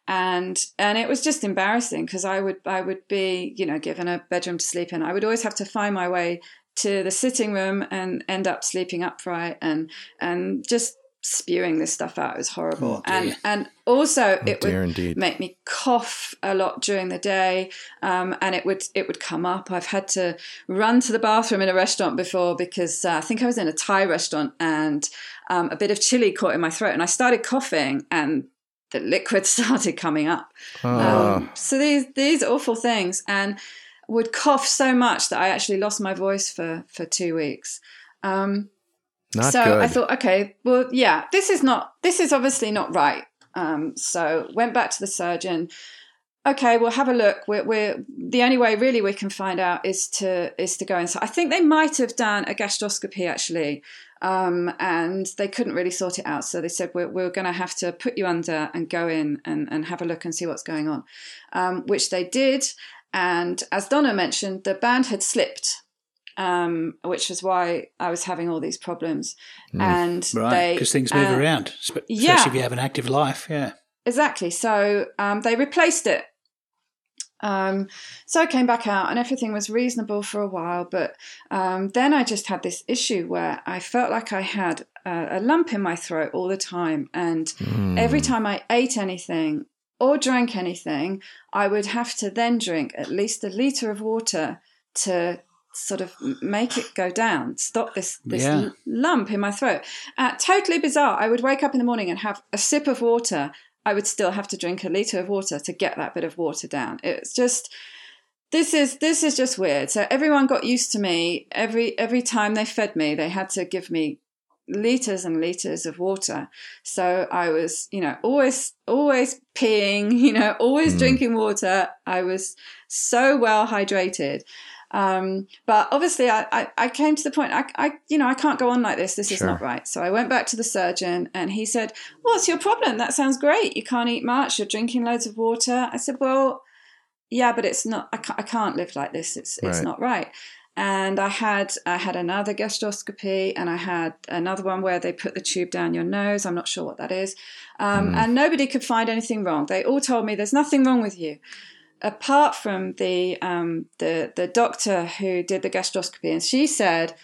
and 0.09 0.59
and 0.79 0.97
it 0.97 1.09
was 1.09 1.23
just 1.23 1.45
embarrassing 1.45 2.07
because 2.07 2.25
I 2.25 2.41
would 2.41 2.57
I 2.67 2.81
would 2.81 3.07
be 3.09 3.55
you 3.57 3.67
know 3.67 3.79
given 3.79 4.09
a 4.09 4.25
bedroom 4.31 4.59
to 4.59 4.67
sleep 4.67 4.93
in. 4.93 5.03
I 5.03 5.13
would 5.13 5.25
always 5.25 5.43
have 5.43 5.55
to 5.57 5.65
find 5.65 5.95
my 5.95 6.09
way 6.09 6.41
to 6.77 7.03
the 7.03 7.11
sitting 7.11 7.53
room 7.53 7.85
and 7.91 8.25
end 8.29 8.47
up 8.47 8.65
sleeping 8.65 9.03
upright 9.03 9.59
and 9.63 9.91
and 10.21 10.67
just 10.69 10.97
spewing 11.27 11.79
this 11.79 11.91
stuff 11.91 12.19
out. 12.19 12.35
It 12.35 12.39
was 12.39 12.51
horrible, 12.51 12.97
Oh, 12.97 13.03
and 13.07 13.35
and 13.45 13.69
also 13.87 14.39
oh 14.41 14.43
it 14.47 14.63
would 14.63 14.75
indeed. 14.75 15.17
make 15.17 15.41
me 15.41 15.57
cough 15.65 16.35
a 16.43 16.55
lot 16.55 16.83
during 16.83 17.09
the 17.09 17.19
day 17.19 17.71
um, 18.03 18.37
and 18.43 18.55
it 18.55 18.67
would 18.67 18.85
it 18.95 19.07
would 19.07 19.21
come 19.21 19.47
up. 19.47 19.71
I've 19.71 19.87
had 19.87 20.07
to 20.09 20.37
run 20.69 21.01
to 21.01 21.13
the 21.13 21.19
bathroom 21.19 21.63
in 21.63 21.69
a 21.71 21.75
restaurant 21.75 22.17
before 22.19 22.57
because 22.57 23.05
uh, 23.07 23.13
i 23.17 23.21
think 23.23 23.43
i 23.43 23.47
was 23.47 23.57
in 23.59 23.69
a 23.69 23.73
thai 23.73 24.05
restaurant 24.05 24.53
and 24.61 25.09
um, 25.51 25.71
a 25.71 25.77
bit 25.77 25.91
of 25.91 26.01
chili 26.01 26.31
caught 26.33 26.55
in 26.55 26.61
my 26.61 26.71
throat 26.71 26.93
and 26.93 27.03
i 27.03 27.07
started 27.07 27.43
coughing 27.43 28.05
and 28.11 28.45
the 28.91 29.01
liquid 29.01 29.45
started 29.57 29.97
coming 29.97 30.29
up. 30.29 30.53
Oh, 30.85 31.35
um, 31.37 31.51
so 31.55 31.79
these 31.79 32.05
these 32.15 32.43
awful 32.43 32.75
things. 32.77 33.23
And 33.27 33.59
would 34.09 34.33
cough 34.33 34.67
so 34.67 34.95
much 34.95 35.29
that 35.29 35.41
i 35.41 35.49
actually 35.49 35.79
lost 35.79 36.01
my 36.01 36.15
voice 36.15 36.51
for 36.51 36.85
for 36.89 37.05
two 37.05 37.35
weeks 37.35 37.81
um, 38.23 38.71
not 39.35 39.53
so 39.53 39.65
good. 39.65 39.83
I 39.83 39.89
thought, 39.89 40.13
okay, 40.13 40.57
well, 40.65 40.89
yeah, 40.93 41.25
this 41.33 41.51
is 41.51 41.63
not, 41.63 41.95
this 42.03 42.21
is 42.21 42.33
obviously 42.33 42.71
not 42.71 42.95
right. 42.95 43.25
Um, 43.55 43.97
so 43.97 44.49
went 44.55 44.75
back 44.75 44.91
to 44.91 45.01
the 45.01 45.07
surgeon. 45.07 45.69
Okay, 46.47 46.77
we'll 46.77 46.91
have 46.91 47.09
a 47.09 47.15
look. 47.15 47.39
We're, 47.47 47.65
we're 47.65 48.05
the 48.19 48.43
only 48.43 48.59
way 48.59 48.75
really 48.75 49.01
we 49.01 49.13
can 49.13 49.31
find 49.31 49.59
out 49.59 49.87
is 49.87 50.09
to 50.09 50.53
is 50.61 50.77
to 50.77 50.85
go 50.85 50.99
inside. 50.99 51.23
I 51.23 51.27
think 51.27 51.51
they 51.51 51.63
might 51.63 51.97
have 51.97 52.17
done 52.17 52.45
a 52.45 52.55
gastroscopy 52.55 53.27
actually, 53.27 53.83
um, 54.21 54.71
and 54.79 55.27
they 55.39 55.49
couldn't 55.49 55.75
really 55.75 55.91
sort 55.91 56.19
it 56.19 56.27
out. 56.27 56.45
So 56.45 56.61
they 56.61 56.69
said 56.69 56.91
we're, 56.93 57.09
we're 57.09 57.31
going 57.31 57.47
to 57.47 57.53
have 57.53 57.75
to 57.77 57.93
put 57.93 58.19
you 58.19 58.27
under 58.27 58.71
and 58.75 58.91
go 58.91 59.09
in 59.09 59.41
and, 59.47 59.69
and 59.71 59.87
have 59.87 60.03
a 60.03 60.05
look 60.05 60.27
and 60.27 60.35
see 60.35 60.45
what's 60.45 60.63
going 60.63 60.87
on, 60.87 61.05
um, 61.55 61.87
which 61.87 62.11
they 62.11 62.25
did. 62.25 62.65
And 63.15 63.63
as 63.73 63.89
Donna 63.89 64.13
mentioned, 64.13 64.65
the 64.65 64.75
band 64.75 65.07
had 65.07 65.23
slipped 65.23 65.75
um, 66.37 66.95
which 67.03 67.29
was 67.29 67.43
why 67.43 67.89
I 68.01 68.11
was 68.11 68.25
having 68.25 68.49
all 68.49 68.61
these 68.61 68.79
problems. 68.79 69.37
And 69.73 70.29
right, 70.35 70.75
because 70.75 70.93
things 70.93 71.13
move 71.13 71.29
uh, 71.29 71.39
around, 71.39 71.73
especially 71.81 72.07
yeah. 72.09 72.47
if 72.47 72.55
you 72.55 72.63
have 72.63 72.73
an 72.73 72.79
active 72.79 73.09
life. 73.09 73.47
Yeah. 73.49 73.73
Exactly. 74.07 74.51
So 74.51 75.07
um, 75.19 75.43
they 75.43 75.57
replaced 75.57 76.07
it. 76.07 76.25
Um, 77.41 77.89
so 78.27 78.41
I 78.41 78.47
came 78.47 78.67
back 78.67 78.87
out 78.87 79.11
and 79.11 79.19
everything 79.19 79.53
was 79.53 79.69
reasonable 79.69 80.23
for 80.23 80.41
a 80.41 80.49
while, 80.49 80.87
but 80.91 81.15
um, 81.51 81.91
then 81.91 82.15
I 82.15 82.25
just 82.25 82.47
had 82.47 82.63
this 82.63 82.83
issue 82.89 83.27
where 83.27 83.61
I 83.67 83.81
felt 83.81 84.11
like 84.11 84.33
I 84.33 84.41
had 84.41 84.87
a, 85.05 85.39
a 85.39 85.41
lump 85.41 85.73
in 85.73 85.83
my 85.83 85.95
throat 85.95 86.31
all 86.33 86.49
the 86.49 86.57
time, 86.57 87.11
and 87.13 87.51
Hmm. 87.59 87.99
every 87.99 88.21
time 88.21 88.47
I 88.47 88.63
ate 88.71 88.97
anything 88.97 89.67
or 90.05 90.19
drank 90.19 90.55
anything, 90.57 91.23
I 91.53 91.65
would 91.73 91.87
have 91.87 92.15
to 92.17 92.31
then 92.31 92.59
drink 92.59 92.89
at 93.03 93.09
least 93.21 93.45
a 93.45 93.49
liter 93.49 93.91
of 93.91 94.01
water 94.01 94.61
to 95.05 95.41
sort 95.73 96.01
of 96.01 96.11
make 96.41 96.79
it 96.79 96.95
go 96.95 97.11
down, 97.11 97.57
stop 97.59 97.95
this 97.95 98.19
this 98.25 98.45
Yeah. 98.45 98.71
lump 98.87 99.31
in 99.31 99.41
my 99.41 99.51
throat. 99.51 99.81
Uh, 100.17 100.33
totally 100.53 100.79
bizarre. 100.79 101.17
I 101.25 101.29
would 101.29 101.41
wake 101.49 101.63
up 101.65 101.75
in 101.75 101.79
the 101.79 101.91
morning 101.93 102.11
and 102.11 102.19
have 102.21 102.43
a 102.53 102.59
sip 102.59 102.87
of 102.87 103.01
water. 103.01 103.43
I 103.85 103.93
would 103.95 104.07
still 104.07 104.31
have 104.39 104.49
to 104.49 104.57
drink 104.57 104.85
a 104.85 104.89
liter 104.89 105.19
of 105.21 105.29
water 105.29 105.59
to 105.59 105.73
get 105.73 105.97
that 105.97 106.15
bit 106.15 106.25
of 106.25 106.39
water 106.39 106.69
down. 106.69 107.01
It's 107.03 107.35
just 107.35 107.75
this 108.53 108.73
is 108.73 108.99
this 108.99 109.23
is 109.25 109.37
just 109.37 109.59
weird. 109.59 109.91
So 109.91 110.07
everyone 110.11 110.47
got 110.47 110.65
used 110.65 110.93
to 110.93 110.99
me. 111.01 111.49
Every 111.51 111.99
every 111.99 112.23
time 112.23 112.55
they 112.55 112.65
fed 112.65 112.95
me, 112.95 113.15
they 113.17 113.29
had 113.29 113.49
to 113.57 113.65
give 113.65 113.91
me 113.91 114.21
liters 114.69 115.25
and 115.25 115.41
liters 115.41 115.85
of 115.87 115.99
water. 115.99 116.49
So 116.83 117.27
I 117.31 117.51
was, 117.51 117.89
you 117.91 118.01
know, 118.01 118.17
always 118.23 118.73
always 118.89 119.41
peeing, 119.55 120.13
you 120.19 120.33
know, 120.33 120.57
always 120.59 120.95
Mm. 120.95 120.99
drinking 120.99 121.35
water. 121.35 121.89
I 122.07 122.23
was 122.23 122.57
so 122.89 123.37
well 123.37 123.67
hydrated. 123.67 124.43
Um, 124.91 125.49
but 125.67 125.89
obviously, 125.91 126.31
I, 126.31 126.47
I, 126.53 126.69
I 126.79 126.89
came 126.89 127.17
to 127.17 127.23
the 127.25 127.33
point. 127.33 127.53
I, 127.53 127.65
I, 127.77 127.93
you 128.09 128.17
know, 128.17 128.29
I 128.29 128.35
can't 128.35 128.61
go 128.61 128.71
on 128.71 128.81
like 128.81 128.97
this. 128.97 129.17
This 129.17 129.33
is 129.33 129.43
not 129.43 129.61
right. 129.61 129.89
So 129.89 130.01
I 130.03 130.11
went 130.11 130.29
back 130.29 130.47
to 130.49 130.57
the 130.57 130.63
surgeon, 130.63 131.31
and 131.35 131.51
he 131.51 131.67
said, 131.67 131.93
"What's 132.23 132.47
your 132.47 132.59
problem? 132.59 132.99
That 132.99 133.13
sounds 133.13 133.37
great. 133.37 133.77
You 133.77 133.83
can't 133.83 134.09
eat 134.09 134.25
much. 134.25 134.59
You're 134.59 134.69
drinking 134.69 135.03
loads 135.05 135.27
of 135.27 135.37
water." 135.37 135.89
I 135.93 135.97
said, 135.97 136.19
"Well, 136.21 136.63
yeah, 137.29 137.53
but 137.53 137.65
it's 137.65 137.85
not. 137.85 138.09
I 138.13 138.19
can't, 138.19 138.39
I 138.39 138.43
can't 138.45 138.77
live 138.77 138.95
like 138.95 139.13
this. 139.13 139.37
It's 139.37 139.59
it's 139.65 139.79
Right. 139.79 139.85
not 139.85 140.01
right." 140.01 140.29
And 140.77 141.21
I 141.21 141.29
had 141.29 141.73
I 141.87 141.99
had 141.99 142.17
another 142.17 142.53
gastroscopy, 142.53 143.53
and 143.57 143.71
I 143.71 143.77
had 143.77 144.15
another 144.29 144.65
one 144.65 144.83
where 144.83 144.99
they 144.99 145.13
put 145.13 145.35
the 145.35 145.41
tube 145.41 145.71
down 145.71 145.95
your 145.95 146.05
nose. 146.05 146.45
I'm 146.45 146.55
not 146.55 146.67
sure 146.67 146.85
what 146.85 146.97
that 146.97 147.13
is, 147.13 147.37
um, 147.79 148.15
and 148.15 148.35
nobody 148.35 148.67
could 148.67 148.85
find 148.85 149.09
anything 149.09 149.45
wrong. 149.45 149.67
They 149.67 149.85
all 149.85 150.01
told 150.01 150.27
me 150.27 150.35
there's 150.35 150.53
nothing 150.53 150.83
wrong 150.83 151.01
with 151.01 151.17
you 151.19 151.39
apart 152.03 152.55
from 152.55 152.93
the 152.95 153.41
um, 153.41 153.87
the 153.99 154.33
the 154.37 154.47
doctor 154.47 155.07
who 155.07 155.43
did 155.43 155.63
the 155.63 155.71
gastroscopy, 155.71 156.33
and 156.33 156.43
she 156.43 156.67
said, 156.67 157.15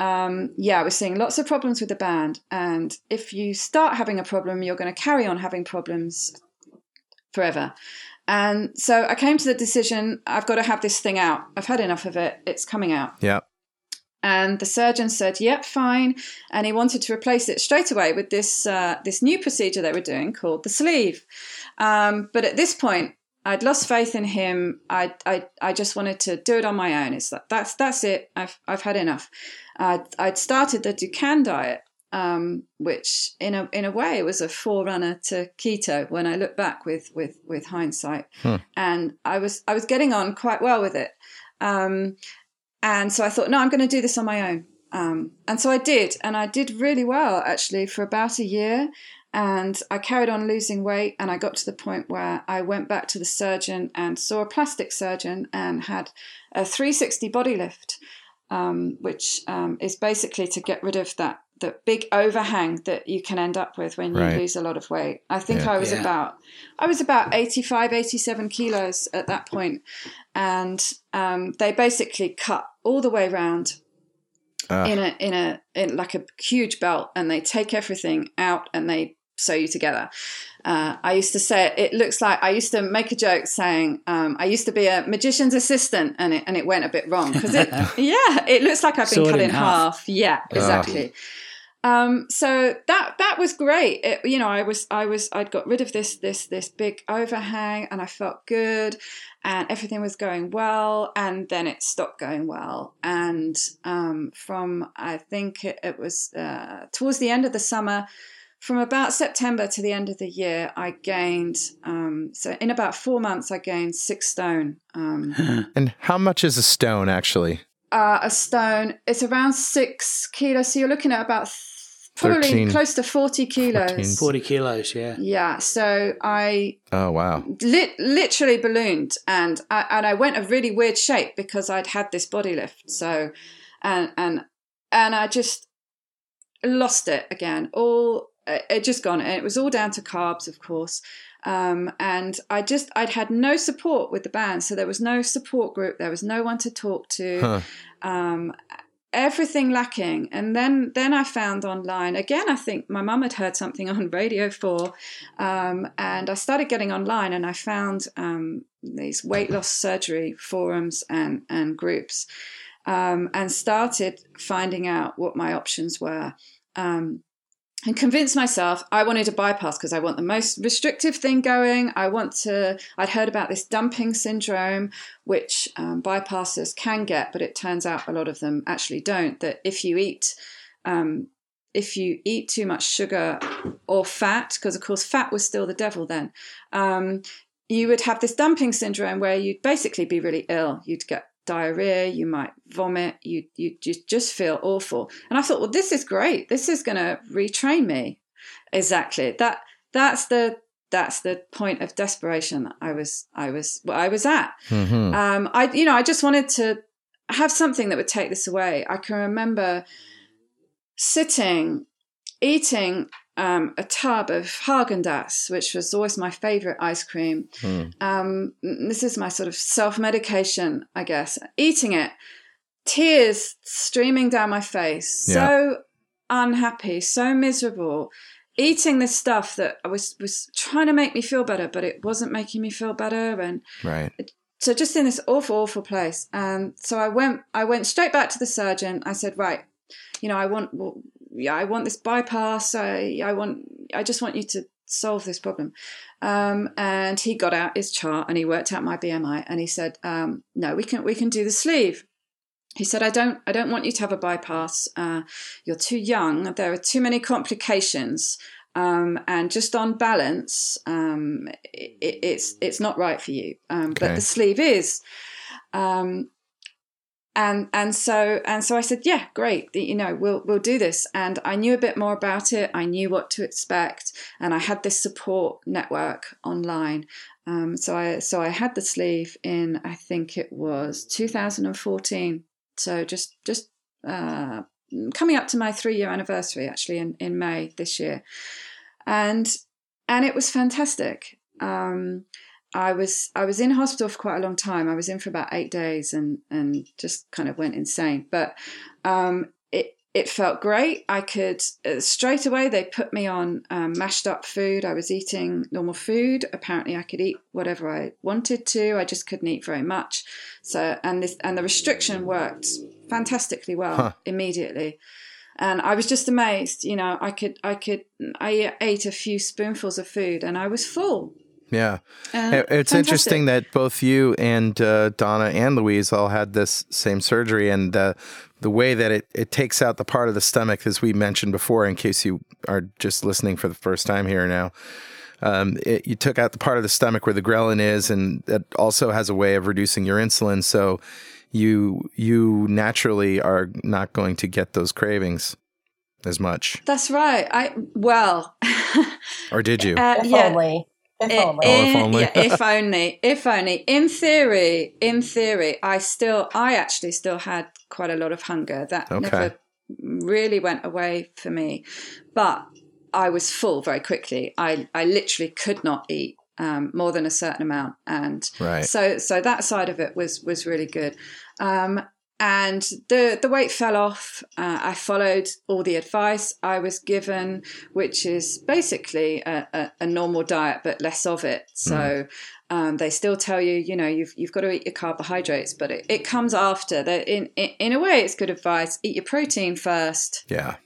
um, 0.00 0.52
yeah, 0.56 0.82
we're 0.82 0.90
seeing 0.90 1.16
lots 1.16 1.38
of 1.38 1.46
problems 1.46 1.80
with 1.80 1.88
the 1.88 1.94
band. 1.94 2.40
And 2.50 2.96
if 3.08 3.32
you 3.32 3.54
start 3.54 3.96
having 3.96 4.18
a 4.18 4.24
problem, 4.24 4.62
you're 4.62 4.76
going 4.76 4.92
to 4.92 5.00
carry 5.00 5.26
on 5.26 5.38
having 5.38 5.64
problems 5.64 6.34
forever. 7.32 7.72
And 8.28 8.76
so 8.76 9.06
I 9.06 9.14
came 9.14 9.38
to 9.38 9.44
the 9.44 9.54
decision 9.54 10.20
I've 10.26 10.46
got 10.46 10.56
to 10.56 10.62
have 10.62 10.80
this 10.80 11.00
thing 11.00 11.18
out. 11.18 11.42
I've 11.56 11.66
had 11.66 11.80
enough 11.80 12.06
of 12.06 12.16
it. 12.16 12.38
It's 12.46 12.64
coming 12.64 12.92
out. 12.92 13.14
Yeah. 13.20 13.40
And 14.22 14.58
the 14.58 14.66
surgeon 14.66 15.08
said, 15.08 15.38
"Yep, 15.38 15.64
fine," 15.64 16.16
and 16.50 16.66
he 16.66 16.72
wanted 16.72 17.02
to 17.02 17.12
replace 17.12 17.48
it 17.48 17.60
straight 17.60 17.92
away 17.92 18.12
with 18.12 18.30
this 18.30 18.66
uh, 18.66 18.96
this 19.04 19.22
new 19.22 19.38
procedure 19.38 19.82
they 19.82 19.92
were 19.92 20.00
doing 20.00 20.32
called 20.32 20.64
the 20.64 20.68
sleeve. 20.68 21.24
Um, 21.78 22.30
but 22.32 22.44
at 22.44 22.56
this 22.56 22.74
point, 22.74 23.14
I'd 23.44 23.62
lost 23.62 23.86
faith 23.86 24.16
in 24.16 24.24
him. 24.24 24.80
I, 24.90 25.14
I, 25.24 25.46
I 25.62 25.72
just 25.72 25.94
wanted 25.94 26.18
to 26.20 26.36
do 26.36 26.58
it 26.58 26.64
on 26.64 26.74
my 26.74 27.06
own. 27.06 27.14
It's 27.14 27.30
like, 27.30 27.48
that's 27.48 27.76
that's 27.76 28.02
it. 28.02 28.32
I've 28.34 28.58
I've 28.66 28.82
had 28.82 28.96
enough. 28.96 29.30
I'd, 29.76 30.06
I'd 30.18 30.38
started 30.38 30.82
the 30.82 30.92
Dukan 30.92 31.44
diet, 31.44 31.82
um, 32.16 32.62
which 32.78 33.32
in 33.38 33.54
a 33.54 33.68
in 33.74 33.84
a 33.84 33.90
way 33.90 34.22
was 34.22 34.40
a 34.40 34.48
forerunner 34.48 35.20
to 35.24 35.50
keto. 35.58 36.10
When 36.10 36.26
I 36.26 36.36
look 36.36 36.56
back 36.56 36.86
with 36.86 37.10
with 37.14 37.36
with 37.46 37.66
hindsight, 37.66 38.24
Hmm. 38.42 38.56
and 38.74 39.12
I 39.24 39.38
was 39.38 39.62
I 39.68 39.74
was 39.74 39.84
getting 39.84 40.14
on 40.14 40.34
quite 40.34 40.62
well 40.62 40.80
with 40.80 40.94
it. 40.94 41.10
Um, 41.60 42.16
and 42.82 43.12
so 43.12 43.22
I 43.22 43.28
thought, 43.28 43.50
no, 43.50 43.58
I'm 43.58 43.68
going 43.68 43.86
to 43.86 43.96
do 43.96 44.00
this 44.00 44.16
on 44.16 44.24
my 44.24 44.50
own. 44.50 44.64
Um, 44.92 45.32
and 45.46 45.60
so 45.60 45.70
I 45.70 45.76
did, 45.76 46.16
and 46.22 46.36
I 46.36 46.46
did 46.46 46.80
really 46.80 47.04
well 47.04 47.42
actually 47.44 47.86
for 47.86 48.02
about 48.02 48.38
a 48.38 48.44
year. 48.44 48.88
And 49.34 49.78
I 49.90 49.98
carried 49.98 50.30
on 50.30 50.48
losing 50.48 50.82
weight, 50.82 51.16
and 51.18 51.30
I 51.30 51.36
got 51.36 51.56
to 51.56 51.66
the 51.66 51.76
point 51.76 52.08
where 52.08 52.42
I 52.48 52.62
went 52.62 52.88
back 52.88 53.08
to 53.08 53.18
the 53.18 53.26
surgeon 53.26 53.90
and 53.94 54.18
saw 54.18 54.40
a 54.40 54.46
plastic 54.46 54.90
surgeon 54.90 55.48
and 55.52 55.84
had 55.84 56.10
a 56.52 56.64
360 56.64 57.28
body 57.28 57.56
lift, 57.56 57.98
um, 58.48 58.96
which 59.02 59.42
um, 59.46 59.76
is 59.82 59.96
basically 59.96 60.46
to 60.46 60.60
get 60.62 60.82
rid 60.82 60.96
of 60.96 61.14
that 61.16 61.40
the 61.60 61.74
big 61.86 62.06
overhang 62.12 62.76
that 62.84 63.08
you 63.08 63.22
can 63.22 63.38
end 63.38 63.56
up 63.56 63.78
with 63.78 63.96
when 63.96 64.14
you 64.14 64.20
Right. 64.20 64.36
lose 64.36 64.56
a 64.56 64.60
lot 64.60 64.76
of 64.76 64.90
weight. 64.90 65.20
I 65.30 65.38
think 65.38 65.60
Yeah. 65.64 65.72
I 65.72 65.78
was 65.78 65.92
Yeah. 65.92 66.00
about 66.00 66.36
I 66.78 66.86
was 66.86 67.00
about 67.00 67.34
85, 67.34 67.92
87 67.94 68.48
kilos 68.50 69.08
at 69.14 69.26
that 69.28 69.48
point, 69.48 69.82
and 70.34 70.82
um, 71.12 71.52
they 71.58 71.72
basically 71.72 72.28
cut 72.30 72.66
all 72.84 73.00
the 73.00 73.10
way 73.10 73.26
around 73.28 73.74
Ah. 74.68 74.84
in 74.86 74.98
a 74.98 75.14
in 75.18 75.32
a 75.32 75.60
in 75.74 75.96
like 75.96 76.14
a 76.14 76.24
huge 76.40 76.80
belt, 76.80 77.10
and 77.16 77.30
they 77.30 77.40
take 77.40 77.72
everything 77.72 78.28
out 78.36 78.68
and 78.74 78.88
they 78.90 79.14
sew 79.38 79.54
you 79.54 79.68
together. 79.68 80.08
Uh, 80.64 80.96
I 81.04 81.12
used 81.12 81.32
to 81.34 81.38
say 81.38 81.72
it 81.76 81.92
looks 81.92 82.20
like 82.20 82.42
I 82.42 82.50
used 82.50 82.72
to 82.72 82.82
make 82.82 83.12
a 83.12 83.16
joke 83.16 83.46
saying 83.46 84.00
um, 84.08 84.36
I 84.40 84.46
used 84.46 84.64
to 84.66 84.72
be 84.72 84.86
a 84.88 85.04
magician's 85.06 85.54
assistant, 85.54 86.16
and 86.18 86.34
it 86.34 86.42
and 86.46 86.56
it 86.56 86.66
went 86.66 86.84
a 86.84 86.88
bit 86.88 87.08
wrong 87.08 87.32
because 87.32 87.54
it 87.54 87.68
yeah 87.96 88.44
it 88.48 88.62
looks 88.62 88.82
like 88.82 88.98
I've 88.98 89.08
been 89.10 89.24
Saw 89.24 89.28
it 89.28 89.30
cut 89.30 89.40
in 89.40 89.50
in 89.50 89.54
half. 89.54 89.98
half. 89.98 90.08
Yeah, 90.08 90.40
exactly. 90.50 91.12
Um, 91.86 92.26
so 92.30 92.74
that 92.88 93.14
that 93.18 93.36
was 93.38 93.52
great. 93.52 94.00
It, 94.02 94.24
you 94.24 94.40
know, 94.40 94.48
I 94.48 94.62
was 94.62 94.88
I 94.90 95.06
was 95.06 95.28
I'd 95.32 95.52
got 95.52 95.68
rid 95.68 95.80
of 95.80 95.92
this 95.92 96.16
this 96.16 96.48
this 96.48 96.68
big 96.68 97.02
overhang, 97.08 97.86
and 97.92 98.02
I 98.02 98.06
felt 98.06 98.44
good, 98.46 98.96
and 99.44 99.70
everything 99.70 100.00
was 100.00 100.16
going 100.16 100.50
well. 100.50 101.12
And 101.14 101.48
then 101.48 101.68
it 101.68 101.84
stopped 101.84 102.18
going 102.18 102.48
well. 102.48 102.94
And 103.04 103.56
um, 103.84 104.32
from 104.34 104.90
I 104.96 105.18
think 105.18 105.64
it, 105.64 105.78
it 105.84 105.96
was 105.96 106.34
uh, 106.34 106.86
towards 106.92 107.18
the 107.18 107.30
end 107.30 107.44
of 107.44 107.52
the 107.52 107.60
summer, 107.60 108.08
from 108.58 108.78
about 108.78 109.12
September 109.12 109.68
to 109.68 109.80
the 109.80 109.92
end 109.92 110.08
of 110.08 110.18
the 110.18 110.28
year, 110.28 110.72
I 110.76 110.90
gained. 110.90 111.58
Um, 111.84 112.30
so 112.32 112.56
in 112.60 112.72
about 112.72 112.96
four 112.96 113.20
months, 113.20 113.52
I 113.52 113.58
gained 113.58 113.94
six 113.94 114.26
stone. 114.28 114.78
Um, 114.92 115.68
And 115.76 115.94
how 116.00 116.18
much 116.18 116.42
is 116.42 116.58
a 116.58 116.64
stone 116.64 117.08
actually? 117.08 117.60
uh, 117.92 118.18
a 118.22 118.30
stone. 118.30 118.94
It's 119.06 119.22
around 119.22 119.52
six 119.54 120.26
kilos. 120.26 120.72
So 120.72 120.80
you're 120.80 120.88
looking 120.88 121.12
at 121.12 121.24
about 121.24 121.48
probably 122.16 122.48
13, 122.48 122.70
close 122.70 122.94
to 122.94 123.02
40 123.02 123.46
kilos. 123.46 123.90
14. 123.90 124.04
40 124.16 124.40
kilos, 124.40 124.94
yeah. 124.94 125.14
Yeah. 125.18 125.58
So 125.58 126.14
I 126.22 126.78
Oh 126.92 127.10
wow. 127.12 127.44
lit, 127.60 127.92
literally 127.98 128.56
ballooned 128.56 129.12
and 129.28 129.60
I, 129.70 129.84
and 129.90 130.06
I 130.06 130.14
went 130.14 130.36
a 130.36 130.42
really 130.42 130.70
weird 130.70 130.98
shape 130.98 131.36
because 131.36 131.70
I'd 131.70 131.88
had 131.88 132.10
this 132.12 132.26
body 132.26 132.54
lift. 132.56 132.90
So, 132.90 133.30
and, 133.82 134.12
and, 134.16 134.44
and 134.90 135.14
I 135.14 135.26
just 135.28 135.68
lost 136.64 137.06
it 137.08 137.26
again. 137.30 137.70
All, 137.72 138.30
it 138.46 138.82
just 138.84 139.02
gone. 139.04 139.20
And 139.20 139.32
it 139.32 139.42
was 139.42 139.56
all 139.56 139.70
down 139.70 139.90
to 139.92 140.02
carbs, 140.02 140.48
of 140.48 140.58
course. 140.58 141.02
Um, 141.44 141.92
and 142.00 142.38
I 142.50 142.62
just, 142.62 142.90
I'd 142.96 143.10
had 143.10 143.30
no 143.30 143.56
support 143.56 144.10
with 144.10 144.22
the 144.24 144.28
band. 144.30 144.64
So 144.64 144.74
there 144.74 144.86
was 144.86 145.00
no 145.00 145.22
support 145.22 145.74
group. 145.74 145.98
There 145.98 146.10
was 146.10 146.22
no 146.22 146.42
one 146.42 146.58
to 146.58 146.70
talk 146.70 147.08
to 147.10 147.40
Huh. 147.40 147.60
um, 148.02 148.52
everything 149.12 149.70
lacking. 149.70 150.28
And 150.32 150.54
then 150.54 150.92
then 150.94 151.12
I 151.12 151.24
found 151.24 151.64
online 151.64 152.16
again. 152.16 152.48
I 152.48 152.56
think 152.56 152.88
my 152.90 153.02
mum 153.02 153.22
had 153.22 153.34
heard 153.34 153.56
something 153.56 153.88
on 153.96 154.10
Radio 154.10 154.50
Four, 154.50 154.94
um, 155.38 155.88
and 155.98 156.30
I 156.30 156.34
started 156.34 156.68
getting 156.68 156.92
online, 156.92 157.32
and 157.32 157.46
I 157.46 157.52
found 157.52 158.06
um, 158.16 158.64
these 158.82 159.24
weight 159.24 159.50
loss 159.50 159.68
surgery 159.68 160.34
forums 160.38 161.04
and 161.08 161.42
and 161.48 161.76
groups, 161.76 162.26
um, 162.86 163.30
and 163.34 163.50
started 163.50 164.20
finding 164.38 164.86
out 164.86 165.18
what 165.18 165.36
my 165.36 165.52
options 165.52 166.00
were. 166.00 166.34
And 167.86 167.96
convinced 167.96 168.34
myself 168.34 168.82
I 168.90 169.04
wanted 169.04 169.28
a 169.28 169.32
bypass 169.32 169.78
because 169.78 169.92
I 169.92 170.00
want 170.00 170.16
the 170.16 170.22
most 170.22 170.58
restrictive 170.58 171.14
thing 171.14 171.40
going. 171.40 171.92
I 171.94 172.08
want 172.08 172.32
to, 172.42 172.78
I'd 172.98 173.10
heard 173.10 173.28
about 173.28 173.48
this 173.48 173.64
dumping 173.64 174.12
syndrome, 174.12 174.90
which 175.22 175.68
um, 175.76 176.02
bypassers 176.02 176.74
can 176.74 177.04
get, 177.04 177.32
but 177.32 177.42
it 177.42 177.54
turns 177.54 177.86
out 177.86 178.08
a 178.08 178.12
lot 178.12 178.26
of 178.26 178.40
them 178.40 178.64
actually 178.66 179.00
don't. 179.00 179.38
That 179.38 179.60
if 179.64 179.84
you 179.84 179.98
eat, 179.98 180.34
um, 180.84 181.28
if 181.74 181.96
you 181.96 182.18
eat 182.24 182.48
too 182.48 182.66
much 182.66 182.84
sugar 182.84 183.38
or 183.86 184.04
fat, 184.04 184.58
because 184.58 184.74
of 184.74 184.82
course 184.82 185.04
fat 185.04 185.30
was 185.30 185.46
still 185.46 185.66
the 185.66 185.72
devil 185.72 186.06
then, 186.06 186.32
um, 186.72 187.22
you 187.68 187.86
would 187.86 188.00
have 188.00 188.18
this 188.18 188.34
dumping 188.34 188.72
syndrome 188.72 189.20
where 189.20 189.36
you'd 189.36 189.62
basically 189.62 190.04
be 190.04 190.18
really 190.18 190.44
ill. 190.48 190.82
You'd 190.84 191.06
get 191.06 191.28
diarrhea, 191.46 192.06
you 192.06 192.26
might 192.26 192.52
vomit, 192.68 193.16
you 193.22 193.44
you 193.56 193.76
just 193.80 194.08
just 194.08 194.32
feel 194.34 194.58
awful. 194.62 195.10
And 195.30 195.38
I 195.38 195.42
thought, 195.42 195.60
well, 195.60 195.70
this 195.70 195.92
is 195.92 196.04
great. 196.04 196.48
This 196.48 196.68
is 196.68 196.82
going 196.82 196.96
to 196.96 197.18
retrain 197.32 197.86
me. 197.86 198.20
Exactly. 198.72 199.34
That 199.38 199.58
that's 199.92 200.26
the 200.26 200.58
that's 200.90 201.20
the 201.20 201.42
point 201.52 201.82
of 201.82 201.94
desperation 201.94 202.72
I 202.80 202.92
was 202.92 203.26
I 203.34 203.50
was 203.50 203.80
I 203.88 204.08
was 204.08 204.26
at. 204.26 204.52
Mhm. 204.68 205.14
Um, 205.14 205.48
I 205.52 205.72
you 205.72 205.84
know 205.84 205.94
I 205.94 206.02
just 206.02 206.22
wanted 206.22 206.48
to 206.50 206.82
have 207.28 207.50
something 207.50 207.88
that 207.88 207.96
would 207.96 208.08
take 208.08 208.28
this 208.28 208.46
away. 208.46 208.84
I 208.88 208.98
can 208.98 209.16
remember 209.16 209.84
sitting 210.96 211.86
eating 212.40 213.08
um, 213.36 213.74
a 213.76 213.84
tub 213.84 214.30
of 214.30 214.44
Haagen 214.44 215.02
Dazs, 215.02 215.50
which 215.50 215.74
was 215.74 215.92
always 215.92 216.16
my 216.16 216.30
favorite 216.30 216.76
ice 216.80 217.02
cream. 217.04 217.48
Hmm. 217.60 217.82
Um, 218.00 218.52
this 218.62 219.02
is 219.02 219.18
my 219.18 219.28
sort 219.28 219.48
of 219.48 219.54
self 219.54 219.98
medication, 219.98 220.86
I 220.94 221.04
guess. 221.04 221.38
Eating 221.56 221.92
it, 221.92 222.10
tears 222.84 223.56
streaming 223.62 224.28
down 224.30 224.50
my 224.50 224.60
face, 224.60 225.08
so 225.34 225.78
unhappy, 226.30 227.00
so 227.00 227.34
miserable. 227.34 228.10
Eating 228.58 228.98
this 229.00 229.14
stuff 229.14 229.56
that 229.56 229.78
I 229.84 229.88
was 229.88 230.14
was 230.18 230.50
trying 230.56 230.86
to 230.86 230.92
make 230.94 231.14
me 231.14 231.20
feel 231.20 231.44
better, 231.44 231.68
but 231.68 231.84
it 231.84 232.02
wasn't 232.04 232.32
making 232.32 232.62
me 232.62 232.70
feel 232.70 232.94
better, 232.94 233.38
and 233.40 233.60
Right. 233.84 234.12
so 234.60 234.72
just 234.72 234.96
in 234.96 235.04
this 235.04 235.20
awful, 235.26 235.56
awful 235.56 235.82
place. 235.82 236.26
And 236.32 236.72
so 236.76 236.98
I 236.98 237.08
went, 237.08 237.42
I 237.52 237.64
went 237.64 237.86
straight 237.86 238.12
back 238.12 238.30
to 238.30 238.38
the 238.38 238.46
surgeon. 238.46 239.02
I 239.04 239.12
said, 239.12 239.36
right, 239.36 239.64
you 240.22 240.30
know, 240.30 240.38
I 240.38 240.46
want, 240.46 240.70
yeah, 241.36 241.54
I 241.54 241.64
want 241.64 241.84
this 241.84 241.96
bypass. 241.96 242.74
I, 242.74 243.20
I 243.24 243.32
want, 243.32 243.60
I 243.94 244.02
just 244.02 244.22
want 244.22 244.36
you 244.36 244.42
to 244.44 244.64
solve 244.86 245.24
this 245.24 245.38
problem. 245.38 245.72
Um, 246.22 246.70
and 246.76 247.18
he 247.18 247.36
got 247.36 247.54
out 247.54 247.76
his 247.76 247.92
chart 247.92 248.28
and 248.28 248.38
he 248.38 248.44
worked 248.44 248.72
out 248.72 248.84
my 248.84 248.96
BMI 248.96 249.44
and 249.46 249.60
he 249.60 249.66
said, 249.66 249.98
um, 250.02 250.42
no, 250.54 250.74
we 250.74 250.84
can, 250.84 251.04
we 251.04 251.14
can 251.14 251.28
do 251.28 251.44
the 251.44 251.50
sleeve. 251.50 252.04
He 252.76 252.84
said, 252.84 253.02
I 253.02 253.10
don't, 253.10 253.38
I 253.46 253.52
don't 253.52 253.70
want 253.70 253.86
you 253.86 253.92
to 253.92 254.00
have 254.00 254.12
a 254.12 254.18
bypass. 254.18 254.86
Uh, 254.96 255.22
you're 255.64 255.76
too 255.76 255.98
young. 255.98 256.42
There 256.54 256.72
are 256.72 256.76
too 256.76 257.00
many 257.00 257.20
complications. 257.20 258.38
Um, 258.76 259.18
and 259.26 259.50
just 259.50 259.74
on 259.74 259.96
balance, 259.96 260.76
um, 260.86 261.48
it, 261.72 262.18
it's 262.22 262.56
it's 262.60 262.78
not 262.78 262.98
right 262.98 263.18
for 263.18 263.30
you. 263.30 263.54
Um, 263.70 263.92
Okay. 263.92 264.08
But 264.08 264.14
the 264.16 264.20
sleeve 264.20 264.60
is, 264.60 265.00
um, 265.72 266.28
and 267.36 267.68
and 267.74 267.94
so 267.94 268.40
and 268.46 268.64
so 268.64 268.76
I 268.76 268.80
said, 268.80 269.02
yeah, 269.04 269.26
great. 269.34 269.68
You 269.74 269.94
know, 269.94 270.14
we'll 270.14 270.42
we'll 270.46 270.58
do 270.58 270.78
this. 270.78 271.06
And 271.14 271.38
I 271.44 271.54
knew 271.54 271.74
a 271.74 271.78
bit 271.78 271.96
more 271.96 272.14
about 272.14 272.52
it. 272.52 272.70
I 272.72 272.86
knew 272.86 273.10
what 273.10 273.30
to 273.32 273.44
expect, 273.44 274.12
and 274.40 274.54
I 274.54 274.58
had 274.58 274.82
this 274.82 274.98
support 274.98 275.60
network 275.66 276.36
online. 276.42 277.06
Um, 277.46 277.76
so 277.76 277.94
I 277.94 278.18
so 278.20 278.40
I 278.40 278.48
had 278.48 278.74
the 278.74 278.80
sleeve 278.80 279.36
in 279.42 279.82
I 279.84 279.94
think 279.94 280.38
it 280.38 280.50
was 280.50 281.04
2014. 281.04 282.42
So 282.78 283.04
just 283.04 283.36
just 283.44 283.68
uh, 284.08 284.62
coming 285.12 285.36
up 285.36 285.46
to 285.48 285.58
my 285.58 285.72
three 285.72 285.96
year 285.96 286.08
anniversary 286.08 286.66
actually 286.66 286.98
in, 286.98 287.16
in 287.20 287.38
May 287.38 287.74
this 287.76 288.00
year. 288.00 288.22
And 289.06 289.54
and 290.08 290.24
it 290.24 290.34
was 290.34 290.50
fantastic. 290.50 291.38
Um, 291.60 292.24
I 292.76 292.92
was 292.92 293.30
I 293.34 293.46
was 293.46 293.58
in 293.58 293.70
hospital 293.70 294.10
for 294.10 294.18
quite 294.18 294.36
a 294.36 294.42
long 294.42 294.54
time. 294.54 294.86
I 294.86 294.94
was 294.94 295.08
in 295.08 295.18
for 295.18 295.30
about 295.30 295.48
eight 295.52 295.70
days 295.70 296.12
and 296.12 296.38
and 296.50 296.86
just 296.98 297.28
kind 297.30 297.48
of 297.48 297.56
went 297.56 297.74
insane. 297.74 298.26
But 298.30 298.54
um, 299.02 299.48
it 299.72 299.96
it 300.12 300.28
felt 300.28 300.60
great. 300.60 301.06
I 301.08 301.22
could 301.22 301.62
uh, 301.86 302.00
straight 302.00 302.44
away. 302.44 302.68
They 302.68 302.84
put 302.84 303.14
me 303.14 303.26
on 303.26 303.62
um, 303.70 303.94
mashed 303.96 304.26
up 304.26 304.44
food. 304.44 304.84
I 304.84 304.92
was 304.92 305.10
eating 305.10 305.64
normal 305.70 305.94
food. 305.94 306.44
Apparently, 306.52 306.94
I 306.94 307.02
could 307.02 307.22
eat 307.22 307.38
whatever 307.52 307.88
I 307.88 308.12
wanted 308.20 308.66
to. 308.66 308.98
I 308.98 309.06
just 309.06 309.26
couldn't 309.26 309.48
eat 309.48 309.64
very 309.64 309.82
much. 309.82 310.24
So, 310.62 310.98
and 311.02 311.22
this 311.22 311.34
and 311.40 311.56
the 311.56 311.62
restriction 311.62 312.26
worked 312.26 312.66
fantastically 313.08 313.74
well 313.74 313.96
huh. 313.96 314.12
immediately. 314.26 314.98
And 315.58 315.80
I 315.80 315.94
was 315.94 316.06
just 316.06 316.28
amazed. 316.28 316.84
You 316.84 316.96
know, 316.96 317.16
I 317.22 317.30
could, 317.30 317.58
I 317.64 317.74
could, 317.74 318.04
I 318.38 318.74
ate 318.82 319.06
a 319.06 319.12
few 319.12 319.38
spoonfuls 319.38 319.96
of 319.96 320.06
food, 320.06 320.44
and 320.44 320.58
I 320.58 320.66
was 320.66 320.84
full. 320.84 321.32
Yeah. 321.70 321.98
Uh, 322.32 322.62
it's 322.68 322.92
fantastic. 322.92 322.98
interesting 322.98 323.44
that 323.46 323.72
both 323.72 324.02
you 324.02 324.34
and 324.38 324.80
uh, 324.80 325.10
Donna 325.10 325.46
and 325.46 325.76
Louise 325.76 326.12
all 326.12 326.28
had 326.28 326.52
this 326.52 326.84
same 326.90 327.20
surgery, 327.20 327.70
and 327.70 327.96
uh, 327.96 328.14
the 328.60 328.70
way 328.70 328.94
that 328.94 329.10
it, 329.10 329.28
it 329.34 329.50
takes 329.50 329.82
out 329.82 329.96
the 329.96 330.04
part 330.04 330.28
of 330.28 330.34
the 330.34 330.40
stomach, 330.40 330.86
as 330.86 331.02
we 331.02 331.12
mentioned 331.12 331.52
before, 331.52 331.86
in 331.86 331.96
case 331.96 332.24
you 332.24 332.40
are 332.68 332.82
just 332.98 333.24
listening 333.24 333.56
for 333.56 333.68
the 333.68 333.74
first 333.74 334.06
time 334.06 334.26
here 334.26 334.46
now. 334.46 334.72
Um, 335.42 335.76
it, 335.84 336.06
you 336.06 336.14
took 336.14 336.38
out 336.38 336.52
the 336.52 336.58
part 336.58 336.76
of 336.76 336.82
the 336.82 336.88
stomach 336.88 337.26
where 337.26 337.34
the 337.34 337.42
ghrelin 337.42 337.80
is, 337.80 338.10
and 338.10 338.42
that 338.46 338.62
also 338.76 339.10
has 339.10 339.28
a 339.28 339.34
way 339.34 339.54
of 339.54 339.66
reducing 339.66 340.06
your 340.06 340.18
insulin. 340.18 340.64
So 340.64 341.00
you 341.52 342.10
you 342.14 342.66
naturally 342.68 343.40
are 343.40 343.70
not 343.82 344.12
going 344.12 344.36
to 344.36 344.46
get 344.46 344.72
those 344.72 344.92
cravings 344.92 345.56
as 346.24 346.40
much. 346.40 346.82
That's 346.86 347.10
right. 347.10 347.46
I 347.50 347.74
well, 347.94 348.56
or 349.52 349.62
did 349.62 349.84
you? 349.84 349.96
Uh, 349.96 350.20
yeah. 350.24 350.46
Only. 350.46 350.86
If 351.20 351.32
only. 351.32 351.66
In, 351.66 351.72
oh, 351.72 351.88
if 351.88 351.96
only. 351.96 352.20
yeah, 352.20 352.30
if 352.34 352.62
only. 352.62 353.20
If 353.22 353.46
only. 353.46 353.74
In 353.86 354.08
theory, 354.08 354.94
in 355.00 355.22
theory, 355.22 355.76
I 355.82 355.98
still, 355.98 356.48
I 356.54 356.76
actually 356.76 357.12
still 357.12 357.38
had 357.38 357.68
quite 357.88 358.10
a 358.10 358.16
lot 358.16 358.32
of 358.32 358.42
hunger. 358.42 358.86
That 358.90 359.10
okay. 359.10 359.20
never 359.30 359.58
really 359.98 360.60
went 360.60 360.84
away 360.84 361.32
for 361.36 361.50
me, 361.50 361.84
but 362.34 362.66
I 363.14 363.30
was 363.30 363.50
full 363.50 363.82
very 363.82 364.00
quickly. 364.00 364.52
I, 364.58 364.88
I 364.94 365.04
literally 365.04 365.50
could 365.50 365.82
not 365.84 366.04
eat 366.08 366.36
um, 366.58 366.90
more 366.94 367.12
than 367.12 367.26
a 367.26 367.30
certain 367.30 367.62
amount, 367.62 367.94
and 368.06 368.48
right. 368.60 368.84
so, 368.84 369.18
so 369.18 369.40
that 369.40 369.64
side 369.64 369.88
of 369.88 370.00
it 370.00 370.16
was 370.16 370.42
was 370.42 370.66
really 370.66 370.86
good. 370.86 371.16
Um, 371.60 372.00
and 372.38 372.82
the 373.08 373.38
the 373.40 373.48
weight 373.48 373.70
fell 373.70 373.96
off. 373.96 374.42
Uh, 374.58 374.78
I 374.82 374.94
followed 374.94 375.48
all 375.68 375.82
the 375.82 375.96
advice 375.96 376.54
I 376.62 376.78
was 376.78 376.98
given, 376.98 377.62
which 377.92 378.26
is 378.26 378.58
basically 378.58 379.42
a, 379.46 379.66
a, 379.72 379.92
a 380.00 380.06
normal 380.06 380.42
diet 380.42 380.82
but 380.84 381.00
less 381.00 381.24
of 381.24 381.44
it. 381.44 381.70
So 381.72 381.96
mm. 381.96 382.28
um, 382.68 382.96
they 382.98 383.08
still 383.08 383.36
tell 383.36 383.60
you, 383.60 383.74
you 383.74 383.96
know, 383.96 384.06
you've 384.06 384.34
you've 384.36 384.52
got 384.52 384.62
to 384.62 384.70
eat 384.70 384.84
your 384.84 384.92
carbohydrates, 384.92 385.72
but 385.72 385.90
it, 385.90 386.06
it 386.08 386.24
comes 386.24 386.52
after. 386.52 387.02
That 387.02 387.26
in, 387.26 387.48
in 387.56 387.70
in 387.78 387.92
a 387.92 388.00
way, 388.00 388.20
it's 388.20 388.34
good 388.34 388.50
advice. 388.50 388.98
Eat 389.02 389.16
your 389.16 389.24
protein 389.24 389.76
first. 389.76 390.44
Yeah. 390.48 390.76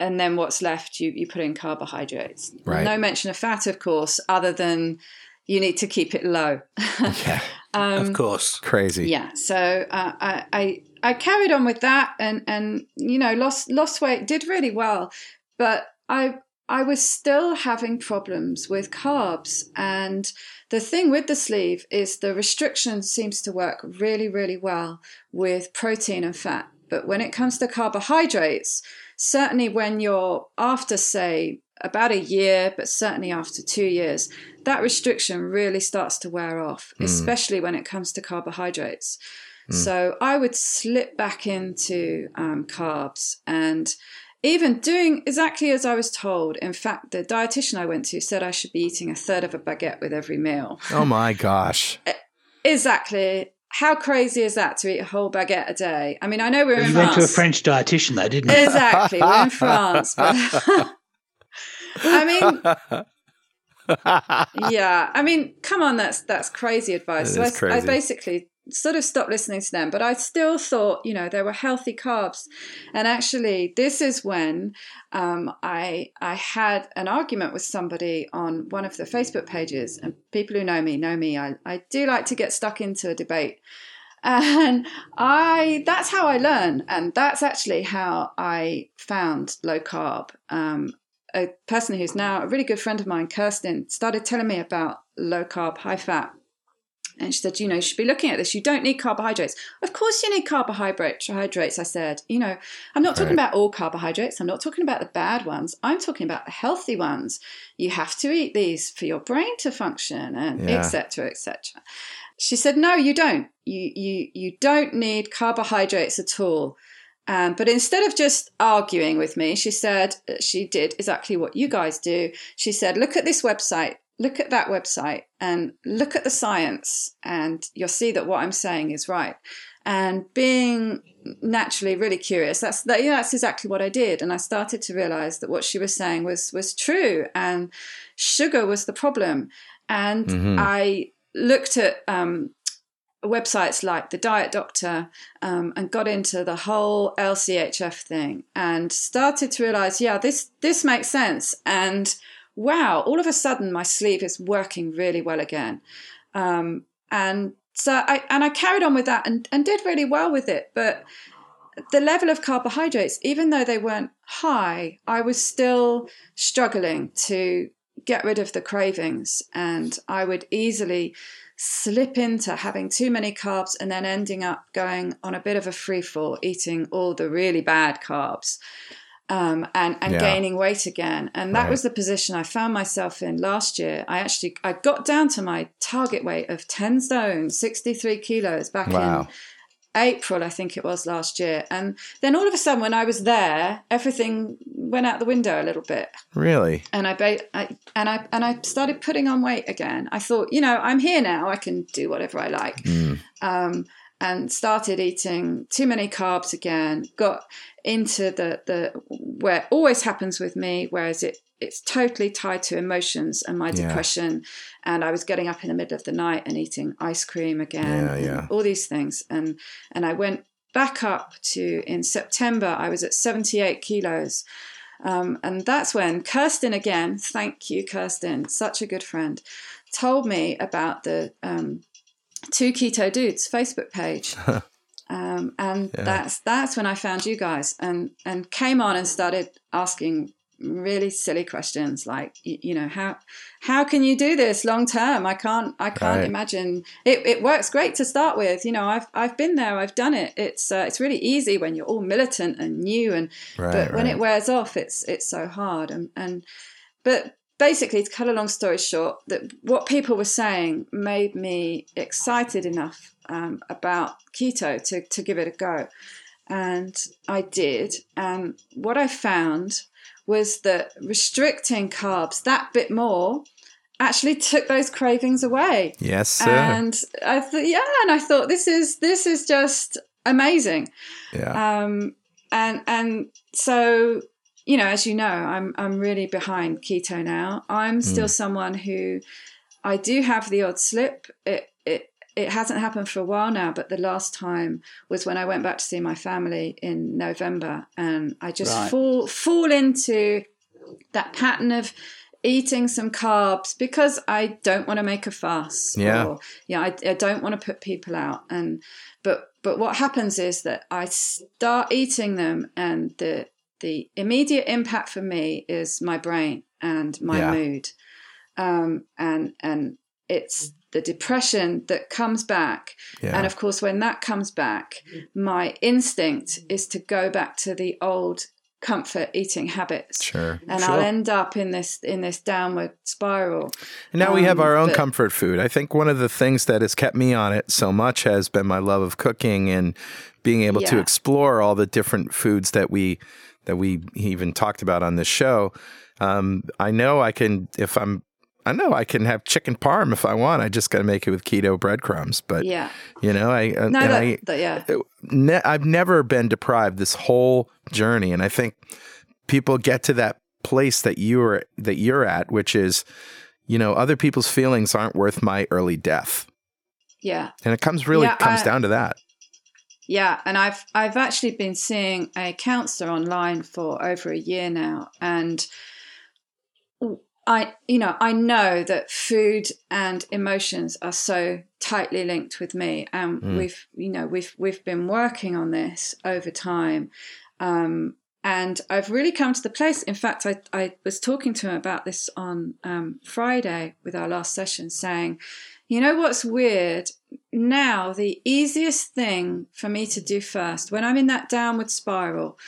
And 0.00 0.18
then 0.18 0.36
what's 0.36 0.62
left, 0.62 1.00
you 1.00 1.12
you 1.14 1.26
put 1.26 1.42
in 1.42 1.54
carbohydrates. 1.54 2.52
Right. 2.64 2.84
No 2.84 2.96
mention 2.96 3.30
of 3.30 3.36
fat, 3.36 3.66
of 3.66 3.78
course, 3.78 4.20
other 4.28 4.52
than 4.52 4.98
you 5.46 5.60
need 5.60 5.76
to 5.78 5.86
keep 5.86 6.14
it 6.14 6.24
low. 6.24 6.62
yeah. 7.26 7.40
Um, 7.74 8.06
of 8.06 8.12
course. 8.12 8.58
Crazy. 8.60 9.08
Yeah. 9.08 9.32
So 9.34 9.56
uh, 9.90 10.12
I, 10.20 10.46
I 10.52 10.82
I 11.04 11.12
carried 11.12 11.52
on 11.52 11.66
with 11.66 11.80
that 11.80 12.14
and 12.18 12.42
and 12.46 12.86
you 12.96 13.18
know 13.18 13.34
lost 13.34 13.70
lost 13.70 14.00
weight 14.00 14.26
did 14.26 14.48
really 14.48 14.70
well, 14.70 15.12
but 15.58 15.88
I 16.08 16.36
I 16.66 16.82
was 16.82 17.08
still 17.08 17.54
having 17.54 17.98
problems 17.98 18.70
with 18.70 18.90
carbs 18.90 19.64
and 19.76 20.32
the 20.70 20.80
thing 20.80 21.10
with 21.10 21.26
the 21.26 21.36
sleeve 21.36 21.84
is 21.90 22.18
the 22.18 22.34
restriction 22.34 23.02
seems 23.02 23.42
to 23.42 23.52
work 23.52 23.84
really 24.00 24.28
really 24.28 24.56
well 24.56 25.00
with 25.30 25.74
protein 25.74 26.24
and 26.24 26.34
fat, 26.34 26.70
but 26.88 27.06
when 27.06 27.20
it 27.20 27.32
comes 27.32 27.58
to 27.58 27.68
carbohydrates, 27.68 28.82
certainly 29.16 29.68
when 29.68 30.00
you're 30.00 30.46
after 30.56 30.96
say 30.96 31.60
about 31.82 32.12
a 32.12 32.18
year, 32.18 32.72
but 32.78 32.88
certainly 32.88 33.30
after 33.30 33.60
two 33.60 33.84
years, 33.84 34.30
that 34.64 34.80
restriction 34.80 35.42
really 35.42 35.80
starts 35.80 36.16
to 36.16 36.30
wear 36.30 36.60
off, 36.60 36.94
mm. 36.98 37.04
especially 37.04 37.60
when 37.60 37.74
it 37.74 37.84
comes 37.84 38.10
to 38.12 38.22
carbohydrates. 38.22 39.18
Mm. 39.70 39.74
So 39.74 40.16
I 40.20 40.36
would 40.36 40.54
slip 40.54 41.16
back 41.16 41.46
into 41.46 42.28
um, 42.36 42.66
carbs 42.66 43.36
and 43.46 43.94
even 44.42 44.78
doing 44.78 45.22
exactly 45.26 45.70
as 45.70 45.86
I 45.86 45.94
was 45.94 46.10
told. 46.10 46.56
In 46.58 46.74
fact, 46.74 47.12
the 47.12 47.24
dietitian 47.24 47.78
I 47.78 47.86
went 47.86 48.04
to 48.06 48.20
said 48.20 48.42
I 48.42 48.50
should 48.50 48.72
be 48.72 48.80
eating 48.80 49.10
a 49.10 49.14
third 49.14 49.42
of 49.42 49.54
a 49.54 49.58
baguette 49.58 50.00
with 50.00 50.12
every 50.12 50.36
meal. 50.36 50.78
Oh 50.92 51.04
my 51.06 51.32
gosh. 51.32 51.98
exactly. 52.64 53.52
How 53.68 53.94
crazy 53.94 54.42
is 54.42 54.54
that 54.54 54.76
to 54.78 54.94
eat 54.94 54.98
a 55.00 55.04
whole 55.04 55.32
baguette 55.32 55.70
a 55.70 55.74
day? 55.74 56.18
I 56.22 56.28
mean, 56.28 56.40
I 56.40 56.50
know 56.50 56.66
we're 56.66 56.76
you 56.76 56.82
in 56.82 56.92
France. 56.92 57.16
went 57.16 57.20
to 57.20 57.24
a 57.24 57.34
French 57.34 57.62
dietitian, 57.62 58.16
though, 58.16 58.28
didn't 58.28 58.50
you? 58.50 58.64
Exactly. 58.64 59.20
we're 59.20 59.44
in 59.44 59.50
France. 59.50 60.14
But 60.14 60.36
I 61.96 62.24
mean, 62.24 62.62
yeah. 64.70 65.10
I 65.12 65.22
mean, 65.22 65.54
come 65.62 65.82
on, 65.82 65.96
that's 65.96 66.20
that's 66.22 66.50
crazy 66.50 66.94
advice. 66.94 67.34
So 67.34 67.42
I, 67.42 67.50
crazy. 67.50 67.76
I 67.76 67.80
basically 67.84 68.48
sort 68.70 68.96
of 68.96 69.04
stopped 69.04 69.30
listening 69.30 69.60
to 69.60 69.70
them, 69.70 69.90
but 69.90 70.02
I 70.02 70.14
still 70.14 70.58
thought, 70.58 71.04
you 71.04 71.14
know, 71.14 71.28
there 71.28 71.44
were 71.44 71.52
healthy 71.52 71.94
carbs. 71.94 72.46
And 72.92 73.06
actually, 73.06 73.74
this 73.76 74.00
is 74.00 74.24
when 74.24 74.74
um, 75.12 75.52
I 75.62 76.12
I 76.20 76.34
had 76.34 76.88
an 76.96 77.08
argument 77.08 77.52
with 77.52 77.62
somebody 77.62 78.28
on 78.32 78.68
one 78.70 78.84
of 78.84 78.96
the 78.96 79.04
Facebook 79.04 79.46
pages, 79.46 79.98
and 79.98 80.14
people 80.32 80.56
who 80.56 80.64
know 80.64 80.80
me 80.82 80.96
know 80.96 81.16
me. 81.16 81.38
I, 81.38 81.56
I 81.66 81.82
do 81.90 82.06
like 82.06 82.26
to 82.26 82.34
get 82.34 82.52
stuck 82.52 82.80
into 82.80 83.10
a 83.10 83.14
debate. 83.14 83.60
And 84.26 84.86
I 85.18 85.82
that's 85.84 86.10
how 86.10 86.26
I 86.26 86.38
learn, 86.38 86.84
and 86.88 87.14
that's 87.14 87.42
actually 87.42 87.82
how 87.82 88.30
I 88.38 88.88
found 88.96 89.56
low 89.62 89.80
carb. 89.80 90.30
Um, 90.48 90.94
a 91.34 91.48
person 91.66 91.98
who's 91.98 92.14
now 92.14 92.42
a 92.42 92.46
really 92.46 92.64
good 92.64 92.80
friend 92.80 93.00
of 93.00 93.06
mine, 93.06 93.26
Kirsten, 93.26 93.90
started 93.90 94.24
telling 94.24 94.46
me 94.46 94.58
about 94.58 94.98
low 95.18 95.44
carb, 95.44 95.78
high 95.78 95.96
fat. 95.96 96.32
And 97.18 97.34
she 97.34 97.40
said, 97.40 97.60
you 97.60 97.68
know, 97.68 97.76
you 97.76 97.80
should 97.80 97.96
be 97.96 98.04
looking 98.04 98.30
at 98.30 98.38
this. 98.38 98.54
You 98.54 98.60
don't 98.60 98.82
need 98.82 98.94
carbohydrates. 98.94 99.54
Of 99.82 99.92
course, 99.92 100.22
you 100.22 100.30
need 100.34 100.42
carbohydrates. 100.42 101.28
I 101.78 101.82
said, 101.82 102.22
you 102.28 102.38
know, 102.38 102.56
I'm 102.94 103.02
not 103.02 103.16
talking 103.16 103.36
right. 103.36 103.44
about 103.44 103.54
all 103.54 103.70
carbohydrates. 103.70 104.40
I'm 104.40 104.46
not 104.46 104.60
talking 104.60 104.82
about 104.82 105.00
the 105.00 105.06
bad 105.06 105.46
ones. 105.46 105.76
I'm 105.82 106.00
talking 106.00 106.26
about 106.26 106.44
the 106.44 106.52
healthy 106.52 106.96
ones. 106.96 107.40
You 107.78 107.90
have 107.90 108.16
to 108.18 108.30
eat 108.32 108.54
these 108.54 108.90
for 108.90 109.04
your 109.04 109.20
brain 109.20 109.56
to 109.58 109.70
function, 109.70 110.34
and 110.34 110.68
etc. 110.68 111.26
etc. 111.26 111.82
She 112.38 112.56
said, 112.56 112.76
no, 112.76 112.94
you 112.94 113.14
don't. 113.14 113.48
You 113.64 113.92
you 113.94 114.28
you 114.34 114.56
don't 114.60 114.94
need 114.94 115.30
carbohydrates 115.30 116.18
at 116.18 116.40
all. 116.40 116.76
Um, 117.26 117.54
but 117.54 117.68
instead 117.68 118.06
of 118.06 118.16
just 118.16 118.50
arguing 118.60 119.16
with 119.16 119.36
me, 119.36 119.56
she 119.56 119.70
said 119.70 120.16
she 120.40 120.66
did 120.66 120.94
exactly 120.98 121.36
what 121.36 121.56
you 121.56 121.68
guys 121.68 121.98
do. 121.98 122.32
She 122.56 122.70
said, 122.70 122.98
look 122.98 123.16
at 123.16 123.24
this 123.24 123.42
website, 123.42 123.96
look 124.18 124.38
at 124.40 124.50
that 124.50 124.68
website, 124.68 125.22
and 125.40 125.72
look 125.84 126.14
at 126.14 126.24
the 126.24 126.30
science, 126.30 127.16
and 127.22 127.64
you'll 127.74 127.88
see 127.88 128.12
that 128.12 128.26
what 128.26 128.42
I'm 128.42 128.52
saying 128.52 128.90
is 128.90 129.08
right. 129.08 129.36
And 129.86 130.32
being 130.32 131.02
naturally 131.42 131.96
really 131.96 132.16
curious, 132.16 132.60
that's 132.60 132.82
that, 132.82 133.02
yeah, 133.02 133.16
that's 133.16 133.34
exactly 133.34 133.68
what 133.68 133.82
I 133.82 133.88
did. 133.88 134.22
And 134.22 134.32
I 134.32 134.38
started 134.38 134.80
to 134.82 134.94
realize 134.94 135.40
that 135.40 135.50
what 135.50 135.64
she 135.64 135.78
was 135.78 135.94
saying 135.94 136.24
was 136.24 136.52
was 136.52 136.74
true, 136.74 137.26
and 137.34 137.72
sugar 138.16 138.66
was 138.66 138.86
the 138.86 138.92
problem. 138.92 139.48
And 139.88 140.26
mm-hmm. 140.26 140.56
I 140.58 141.10
looked 141.34 141.76
at 141.76 142.02
um, 142.08 142.50
websites 143.24 143.82
like 143.82 144.10
the 144.10 144.18
Diet 144.18 144.52
Doctor 144.52 145.08
um, 145.42 145.72
and 145.76 145.90
got 145.90 146.06
into 146.06 146.44
the 146.44 146.56
whole 146.56 147.14
LCHF 147.16 148.02
thing 148.02 148.44
and 148.54 148.92
started 148.92 149.50
to 149.52 149.62
realize, 149.62 150.00
yeah, 150.00 150.18
this 150.18 150.50
this 150.60 150.84
makes 150.84 151.08
sense. 151.08 151.54
And 151.66 152.14
wow, 152.56 153.00
all 153.00 153.20
of 153.20 153.26
a 153.26 153.32
sudden 153.32 153.72
my 153.72 153.82
sleeve 153.82 154.22
is 154.22 154.38
working 154.38 154.92
really 154.92 155.22
well 155.22 155.40
again. 155.40 155.80
Um, 156.34 156.84
and 157.10 157.54
so 157.74 157.92
I 158.06 158.22
and 158.30 158.44
I 158.44 158.48
carried 158.48 158.82
on 158.82 158.94
with 158.94 159.06
that 159.06 159.26
and, 159.26 159.48
and 159.50 159.64
did 159.64 159.84
really 159.84 160.04
well 160.04 160.30
with 160.30 160.48
it. 160.48 160.70
But 160.74 161.04
the 161.92 162.00
level 162.00 162.30
of 162.30 162.42
carbohydrates, 162.42 163.18
even 163.22 163.50
though 163.50 163.64
they 163.64 163.78
weren't 163.78 164.10
high, 164.22 165.00
I 165.06 165.20
was 165.20 165.44
still 165.44 166.08
struggling 166.34 167.10
to 167.26 167.70
get 168.04 168.24
rid 168.24 168.38
of 168.38 168.52
the 168.52 168.60
cravings 168.60 169.42
and 169.54 169.98
I 170.08 170.24
would 170.24 170.46
easily 170.50 171.14
slip 171.56 172.18
into 172.18 172.56
having 172.56 172.88
too 172.88 173.10
many 173.10 173.32
carbs 173.32 173.76
and 173.80 173.90
then 173.90 174.04
ending 174.04 174.42
up 174.42 174.66
going 174.72 175.14
on 175.22 175.34
a 175.34 175.40
bit 175.40 175.56
of 175.56 175.66
a 175.66 175.72
free 175.72 176.02
fall, 176.02 176.38
eating 176.42 176.86
all 176.90 177.14
the 177.14 177.30
really 177.30 177.60
bad 177.60 178.00
carbs. 178.00 178.58
Um, 179.30 179.66
and 179.74 179.96
and 180.02 180.12
yeah. 180.12 180.20
gaining 180.20 180.54
weight 180.58 180.84
again, 180.84 181.30
and 181.34 181.54
that 181.54 181.62
right. 181.62 181.70
was 181.70 181.80
the 181.80 181.88
position 181.88 182.36
I 182.36 182.42
found 182.42 182.74
myself 182.74 183.22
in 183.22 183.38
last 183.38 183.78
year. 183.78 184.04
I 184.06 184.18
actually 184.18 184.54
I 184.62 184.74
got 184.74 185.06
down 185.06 185.28
to 185.30 185.40
my 185.40 185.70
target 185.80 186.24
weight 186.24 186.50
of 186.50 186.68
ten 186.68 187.00
stone, 187.00 187.48
sixty 187.48 187.94
three 187.94 188.18
kilos 188.18 188.68
back 188.68 188.88
wow. 188.88 189.20
in 189.20 189.28
April, 189.96 190.42
I 190.42 190.48
think 190.48 190.76
it 190.76 190.84
was 190.84 191.06
last 191.06 191.38
year. 191.38 191.64
And 191.70 191.96
then 192.20 192.34
all 192.34 192.46
of 192.46 192.52
a 192.52 192.58
sudden, 192.58 192.80
when 192.80 192.94
I 192.94 193.04
was 193.04 193.22
there, 193.22 193.82
everything 193.90 194.58
went 194.66 195.06
out 195.06 195.20
the 195.20 195.24
window 195.24 195.62
a 195.62 195.64
little 195.64 195.82
bit. 195.82 196.08
Really? 196.34 196.82
And 196.92 197.06
I, 197.06 197.14
ba- 197.14 197.56
I 197.56 197.76
and 197.94 198.08
I 198.08 198.26
and 198.32 198.44
I 198.44 198.58
started 198.62 199.00
putting 199.00 199.28
on 199.28 199.42
weight 199.42 199.68
again. 199.68 200.08
I 200.10 200.18
thought, 200.18 200.48
you 200.52 200.60
know, 200.60 200.76
I'm 200.76 200.98
here 200.98 201.22
now. 201.22 201.48
I 201.48 201.56
can 201.56 201.82
do 201.92 202.08
whatever 202.08 202.38
I 202.40 202.48
like. 202.48 202.82
Mm. 202.82 203.20
Um, 203.40 203.86
and 204.24 204.50
started 204.50 204.98
eating 204.98 205.66
too 205.68 205.86
many 205.86 206.08
carbs 206.08 206.52
again. 206.54 207.04
Got 207.16 207.44
into 207.84 208.24
the 208.30 208.62
the 208.66 208.92
where 209.08 209.58
it 209.58 209.66
always 209.70 210.02
happens 210.02 210.40
with 210.40 210.56
me, 210.56 210.86
whereas 210.90 211.22
it 211.22 211.36
it's 211.60 211.80
totally 211.80 212.30
tied 212.30 212.62
to 212.64 212.76
emotions 212.76 213.42
and 213.46 213.58
my 213.58 213.70
Yeah. 213.70 213.86
depression. 213.88 214.42
And 214.84 215.04
I 215.04 215.10
was 215.10 215.24
getting 215.24 215.48
up 215.48 215.62
in 215.62 215.68
the 215.68 215.74
middle 215.74 215.96
of 215.96 216.04
the 216.04 216.12
night 216.12 216.42
and 216.46 216.56
eating 216.56 216.94
ice 216.98 217.24
cream 217.24 217.60
again, 217.60 218.06
Yeah, 218.06 218.16
yeah. 218.28 218.46
all 218.50 218.62
these 218.62 218.86
things. 218.86 219.24
And 219.28 219.58
and 219.92 220.04
I 220.06 220.12
went 220.14 220.40
back 220.72 221.02
up 221.04 221.34
to 221.54 221.82
in 221.86 222.02
September. 222.02 222.70
I 222.86 222.88
was 222.88 223.04
at 223.04 223.14
seventy 223.14 223.60
eight 223.60 223.80
kilos. 223.82 224.44
Um, 225.04 225.38
and 225.42 225.66
that's 225.66 225.92
when 225.94 226.22
Kirsten 226.22 226.72
again, 226.72 227.18
thank 227.18 227.68
you, 227.68 227.84
Kirsten, 227.84 228.48
such 228.48 228.80
a 228.80 228.86
good 228.86 229.02
friend, 229.02 229.42
told 229.92 230.24
me 230.26 230.56
about 230.58 231.02
the 231.02 231.34
um, 231.42 231.82
Two 232.50 232.72
Keto 232.72 233.12
Dudes 233.12 233.48
Facebook 233.48 233.90
page. 233.92 234.36
um, 235.10 235.54
and 235.58 235.90
Yeah. 235.94 236.04
that's 236.04 236.40
that's 236.40 236.76
when 236.76 236.86
I 236.86 236.94
found 236.94 237.26
you 237.26 237.36
guys 237.36 237.74
and 237.80 238.10
and 238.24 238.50
came 238.50 238.80
on 238.80 238.96
and 238.96 239.06
started 239.06 239.50
asking 239.72 240.32
really 240.60 241.10
silly 241.10 241.44
questions 241.44 242.06
like 242.06 242.36
you, 242.44 242.56
you 242.62 242.74
know 242.74 242.86
how 242.88 243.16
how 243.62 243.82
can 243.84 244.04
you 244.04 244.16
do 244.16 244.36
this 244.36 244.64
long 244.64 244.86
term 244.86 245.26
i 245.26 245.34
can't 245.34 245.74
i 245.80 245.90
can't 245.90 246.18
Right. 246.20 246.24
imagine 246.24 246.84
it, 247.04 247.26
it 247.26 247.42
works 247.42 247.68
great 247.68 247.96
to 247.96 248.04
start 248.04 248.38
with 248.38 248.64
you 248.64 248.70
know 248.70 248.84
i've 248.86 249.06
i've 249.12 249.36
been 249.36 249.56
there 249.56 249.76
i've 249.76 249.96
done 249.96 250.14
it 250.14 250.32
it's 250.36 250.70
uh, 250.70 250.84
it's 250.86 251.00
really 251.00 251.18
easy 251.18 251.58
when 251.58 251.74
you're 251.74 251.84
all 251.86 252.00
militant 252.02 252.60
and 252.60 252.78
new 252.80 253.12
and 253.12 253.30
Right, 253.58 253.72
but 253.88 253.94
when 253.94 254.06
it 254.06 254.18
wears 254.20 254.48
off 254.48 254.76
it's 254.76 255.02
it's 255.08 255.28
so 255.28 255.48
hard 255.48 255.90
and 255.90 256.10
and 256.16 256.44
but 257.02 257.36
basically 257.64 258.02
to 258.02 258.10
cut 258.10 258.28
a 258.28 258.32
long 258.32 258.46
story 258.48 258.76
short 258.76 259.16
that 259.26 259.42
what 259.62 259.86
people 259.86 260.18
were 260.18 260.32
saying 260.42 260.86
made 260.92 261.34
me 261.34 261.86
excited 261.96 262.66
enough 262.66 263.14
um, 263.30 263.62
about 263.70 264.16
keto 264.34 264.70
to 264.82 265.00
to 265.08 265.22
give 265.22 265.38
it 265.38 265.48
a 265.48 265.50
go 265.50 265.88
and 266.48 266.94
i 267.26 267.40
did 267.40 267.94
and 268.18 268.60
what 268.74 268.98
i 268.98 269.06
found 269.06 269.82
was 270.26 270.60
that 270.60 270.92
restricting 271.00 271.88
carbs 271.88 272.42
that 272.42 272.70
bit 272.74 272.90
more 272.90 273.44
actually 273.98 274.36
took 274.36 274.68
those 274.68 274.90
cravings 274.90 275.42
away 275.42 275.94
Yes, 275.98 276.28
sir. 276.28 276.50
and 276.50 276.94
i 277.24 277.40
thought 277.40 277.66
yeah 277.66 277.88
and 278.02 278.10
i 278.12 278.18
thought 278.18 278.48
this 278.48 278.68
is 278.68 278.98
this 278.98 279.26
is 279.26 279.46
just 279.46 279.96
amazing 280.26 280.90
yeah. 281.32 281.52
um, 281.84 282.14
and 282.52 282.82
and 282.86 283.28
so 283.54 284.20
you 284.66 284.76
know, 284.76 284.86
as 284.86 285.06
you 285.06 285.14
know, 285.14 285.26
I'm 285.26 285.74
I'm 285.76 285.98
really 285.98 286.26
behind 286.26 286.82
keto 286.82 287.22
now. 287.22 287.64
I'm 287.68 287.96
hmm. 287.96 288.00
still 288.00 288.28
someone 288.28 288.74
who 288.74 289.20
I 289.82 289.96
do 289.96 290.22
have 290.22 290.48
the 290.48 290.62
odd 290.62 290.78
slip. 290.78 291.26
It 291.44 291.70
it 291.84 292.10
it 292.36 292.50
hasn't 292.50 292.80
happened 292.80 293.08
for 293.08 293.20
a 293.20 293.24
while 293.24 293.50
now, 293.50 293.72
but 293.72 293.88
the 293.88 293.98
last 293.98 294.34
time 294.34 294.82
was 295.08 295.26
when 295.26 295.36
I 295.36 295.44
went 295.44 295.62
back 295.62 295.78
to 295.78 295.84
see 295.84 296.00
my 296.00 296.14
family 296.14 296.76
in 296.82 297.16
November, 297.16 297.86
and 297.96 298.36
I 298.40 298.52
just 298.52 298.74
Right. 298.74 298.90
fall 298.90 299.26
fall 299.26 299.70
into 299.70 300.44
that 301.12 301.32
pattern 301.32 301.72
of 301.72 301.92
eating 302.42 302.88
some 302.88 303.10
carbs 303.10 303.76
because 303.76 304.20
I 304.28 304.58
don't 304.62 304.86
want 304.86 304.98
to 304.98 305.02
make 305.02 305.26
a 305.26 305.30
fuss. 305.30 305.96
Yeah. 305.96 306.26
Or, 306.26 306.38
yeah, 306.66 306.80
I, 306.80 306.94
I 307.08 307.14
don't 307.14 307.42
want 307.42 307.58
to 307.58 307.64
put 307.64 307.80
people 307.80 308.14
out. 308.14 308.44
And 308.50 308.82
but 309.22 309.50
but 309.62 309.78
what 309.78 309.96
happens 309.96 310.38
is 310.38 310.62
that 310.62 310.84
I 310.90 311.06
start 311.06 311.92
eating 311.92 312.36
them, 312.36 312.70
and 312.76 313.14
the 313.18 313.46
the 313.80 314.08
immediate 314.16 314.64
impact 314.66 315.08
for 315.08 315.22
me 315.22 315.64
is 315.68 316.00
my 316.00 316.18
brain 316.18 316.62
and 316.80 317.20
my 317.20 317.38
Yeah. 317.38 317.50
mood, 317.52 317.88
um, 318.56 319.04
and 319.18 319.52
and 319.60 319.98
it's 320.28 320.72
the 320.92 321.00
depression 321.02 321.84
that 321.88 322.08
comes 322.08 322.44
back. 322.44 322.92
Yeah. 323.20 323.36
And 323.36 323.46
of 323.46 323.56
course, 323.56 323.82
when 323.82 323.98
that 323.98 324.20
comes 324.20 324.50
back, 324.50 324.94
my 325.34 325.74
instinct 325.82 326.60
is 326.68 326.86
to 326.88 326.98
go 327.00 327.30
back 327.30 327.56
to 327.58 327.74
the 327.74 327.96
old 328.00 328.46
comfort 328.80 329.30
eating 329.32 329.66
habits. 329.68 330.22
Sure. 330.22 330.60
And 330.68 330.80
Sure. 330.80 330.90
I'll 330.92 331.00
end 331.00 331.28
up 331.28 331.56
in 331.56 331.70
this 331.72 331.98
in 332.02 332.20
this 332.20 332.38
downward 332.40 332.92
spiral. 333.02 333.72
And 334.12 334.20
now 334.20 334.34
we 334.34 334.42
have 334.44 334.58
Um, 334.60 334.66
our 334.66 334.76
own 334.76 334.88
but- 334.88 334.96
comfort 334.96 335.32
food. 335.32 335.58
I 335.58 335.68
think 335.68 335.94
one 335.94 336.06
of 336.08 336.18
the 336.18 336.28
things 336.28 336.66
that 336.66 336.80
has 336.82 336.94
kept 336.94 337.16
me 337.16 337.32
on 337.34 337.52
it 337.54 337.70
so 337.70 337.92
much 337.92 338.22
has 338.24 338.48
been 338.48 338.66
my 338.66 338.78
love 338.78 339.00
of 339.02 339.16
cooking 339.16 339.70
and 339.70 339.96
being 340.42 340.62
able 340.62 340.82
to 340.82 340.98
explore 340.98 341.62
all 341.62 341.74
the 341.74 341.86
different 341.86 342.34
foods 342.34 342.72
that 342.72 342.90
we 342.90 343.18
that 343.66 343.76
we 343.76 344.00
even 344.14 344.52
talked 344.52 344.82
about 344.82 345.02
on 345.02 345.16
this 345.16 345.28
show. 345.28 345.72
Um, 346.20 346.62
I 346.78 346.90
know 346.90 347.20
I 347.20 347.32
can 347.32 347.68
if 347.78 347.96
I'm 347.96 348.22
I 348.66 348.72
know 348.72 348.94
I 348.94 349.04
can 349.04 349.26
have 349.26 349.44
chicken 349.44 349.76
parm 349.76 350.10
if 350.12 350.24
I 350.24 350.32
want. 350.32 350.62
I 350.62 350.70
just 350.70 350.88
got 350.88 350.98
to 350.98 351.04
make 351.04 351.26
it 351.26 351.30
with 351.30 351.44
keto 351.44 351.78
breadcrumbs. 351.78 352.40
But 352.40 352.64
Yeah. 352.64 352.88
you 353.20 353.30
know, 353.32 353.50
I 353.50 353.72
uh, 353.72 353.88
No, 353.90 354.00
that, 354.00 354.10
I 354.10 354.38
that- 354.44 354.58
yeah. 354.58 354.84
ne- 355.22 355.60
I've 355.64 355.84
never 355.84 356.22
been 356.22 356.48
deprived 356.48 356.96
this 356.98 357.14
whole 357.14 357.68
journey, 357.92 358.32
and 358.32 358.42
I 358.42 358.48
think 358.48 358.74
people 359.48 359.76
get 359.76 360.02
to 360.04 360.14
that 360.14 360.38
place 360.62 361.02
that 361.02 361.18
you're 361.18 361.62
that 361.76 361.96
you're 361.96 362.24
at, 362.24 362.50
which 362.50 362.74
is, 362.74 363.04
you 363.66 363.78
know, 363.78 363.92
other 363.92 364.16
people's 364.16 364.48
feelings 364.48 364.94
aren't 364.94 365.14
worth 365.14 365.42
my 365.42 365.66
early 365.70 365.98
death, 365.98 366.46
Yeah. 367.20 367.50
and 367.66 367.74
it 367.74 367.82
comes 367.82 368.08
really 368.08 368.26
Yeah, 368.28 368.36
comes 368.36 368.62
I- 368.62 368.64
down 368.64 368.80
to 368.82 368.88
that. 368.88 369.16
Yeah, 370.06 370.40
and 370.44 370.58
I've 370.58 370.84
I've 370.94 371.16
actually 371.16 371.52
been 371.52 371.74
seeing 371.74 372.30
a 372.36 372.52
counselor 372.52 373.10
online 373.10 373.62
for 373.62 374.04
over 374.04 374.32
a 374.32 374.38
year 374.38 374.70
now, 374.70 375.10
and 375.20 375.66
I 377.46 377.74
you 377.88 377.98
know 377.98 378.16
I 378.20 378.32
know 378.32 378.84
that 378.84 379.10
food 379.10 379.68
and 379.90 380.24
emotions 380.30 380.96
are 381.02 381.12
so 381.12 381.62
tightly 381.80 382.24
linked 382.24 382.60
with 382.60 382.74
me, 382.74 383.06
and 383.12 383.42
Mm. 383.42 383.58
we've 383.58 383.86
you 383.94 384.10
know 384.10 384.26
we've 384.26 384.54
we've 384.58 384.84
been 384.84 385.06
working 385.08 385.56
on 385.56 385.70
this 385.70 386.14
over 386.24 386.50
time. 386.50 387.10
Um, 387.60 388.16
and 388.46 388.78
I've 388.90 389.10
really 389.10 389.32
come 389.32 389.54
to 389.54 389.62
the 389.62 389.70
place. 389.70 390.02
In 390.02 390.14
fact, 390.14 390.44
I, 390.44 390.60
I 390.70 390.96
was 391.02 391.18
talking 391.18 391.54
to 391.54 391.70
him 391.70 391.76
about 391.76 392.04
this 392.04 392.28
on 392.36 392.74
um, 392.84 393.18
Friday 393.24 393.94
with 394.04 394.14
our 394.14 394.28
last 394.28 394.52
session, 394.54 394.90
saying, 394.90 395.40
you 395.88 396.00
know 396.00 396.16
what's 396.16 396.44
weird? 396.44 397.10
Now, 397.52 398.12
the 398.12 398.40
easiest 398.44 399.14
thing 399.14 399.66
for 399.72 399.88
me 399.88 400.06
to 400.06 400.20
do 400.20 400.40
first, 400.40 400.90
when 400.90 401.04
I'm 401.04 401.16
in 401.16 401.26
that 401.28 401.48
downward 401.48 401.90
spiral 401.90 402.58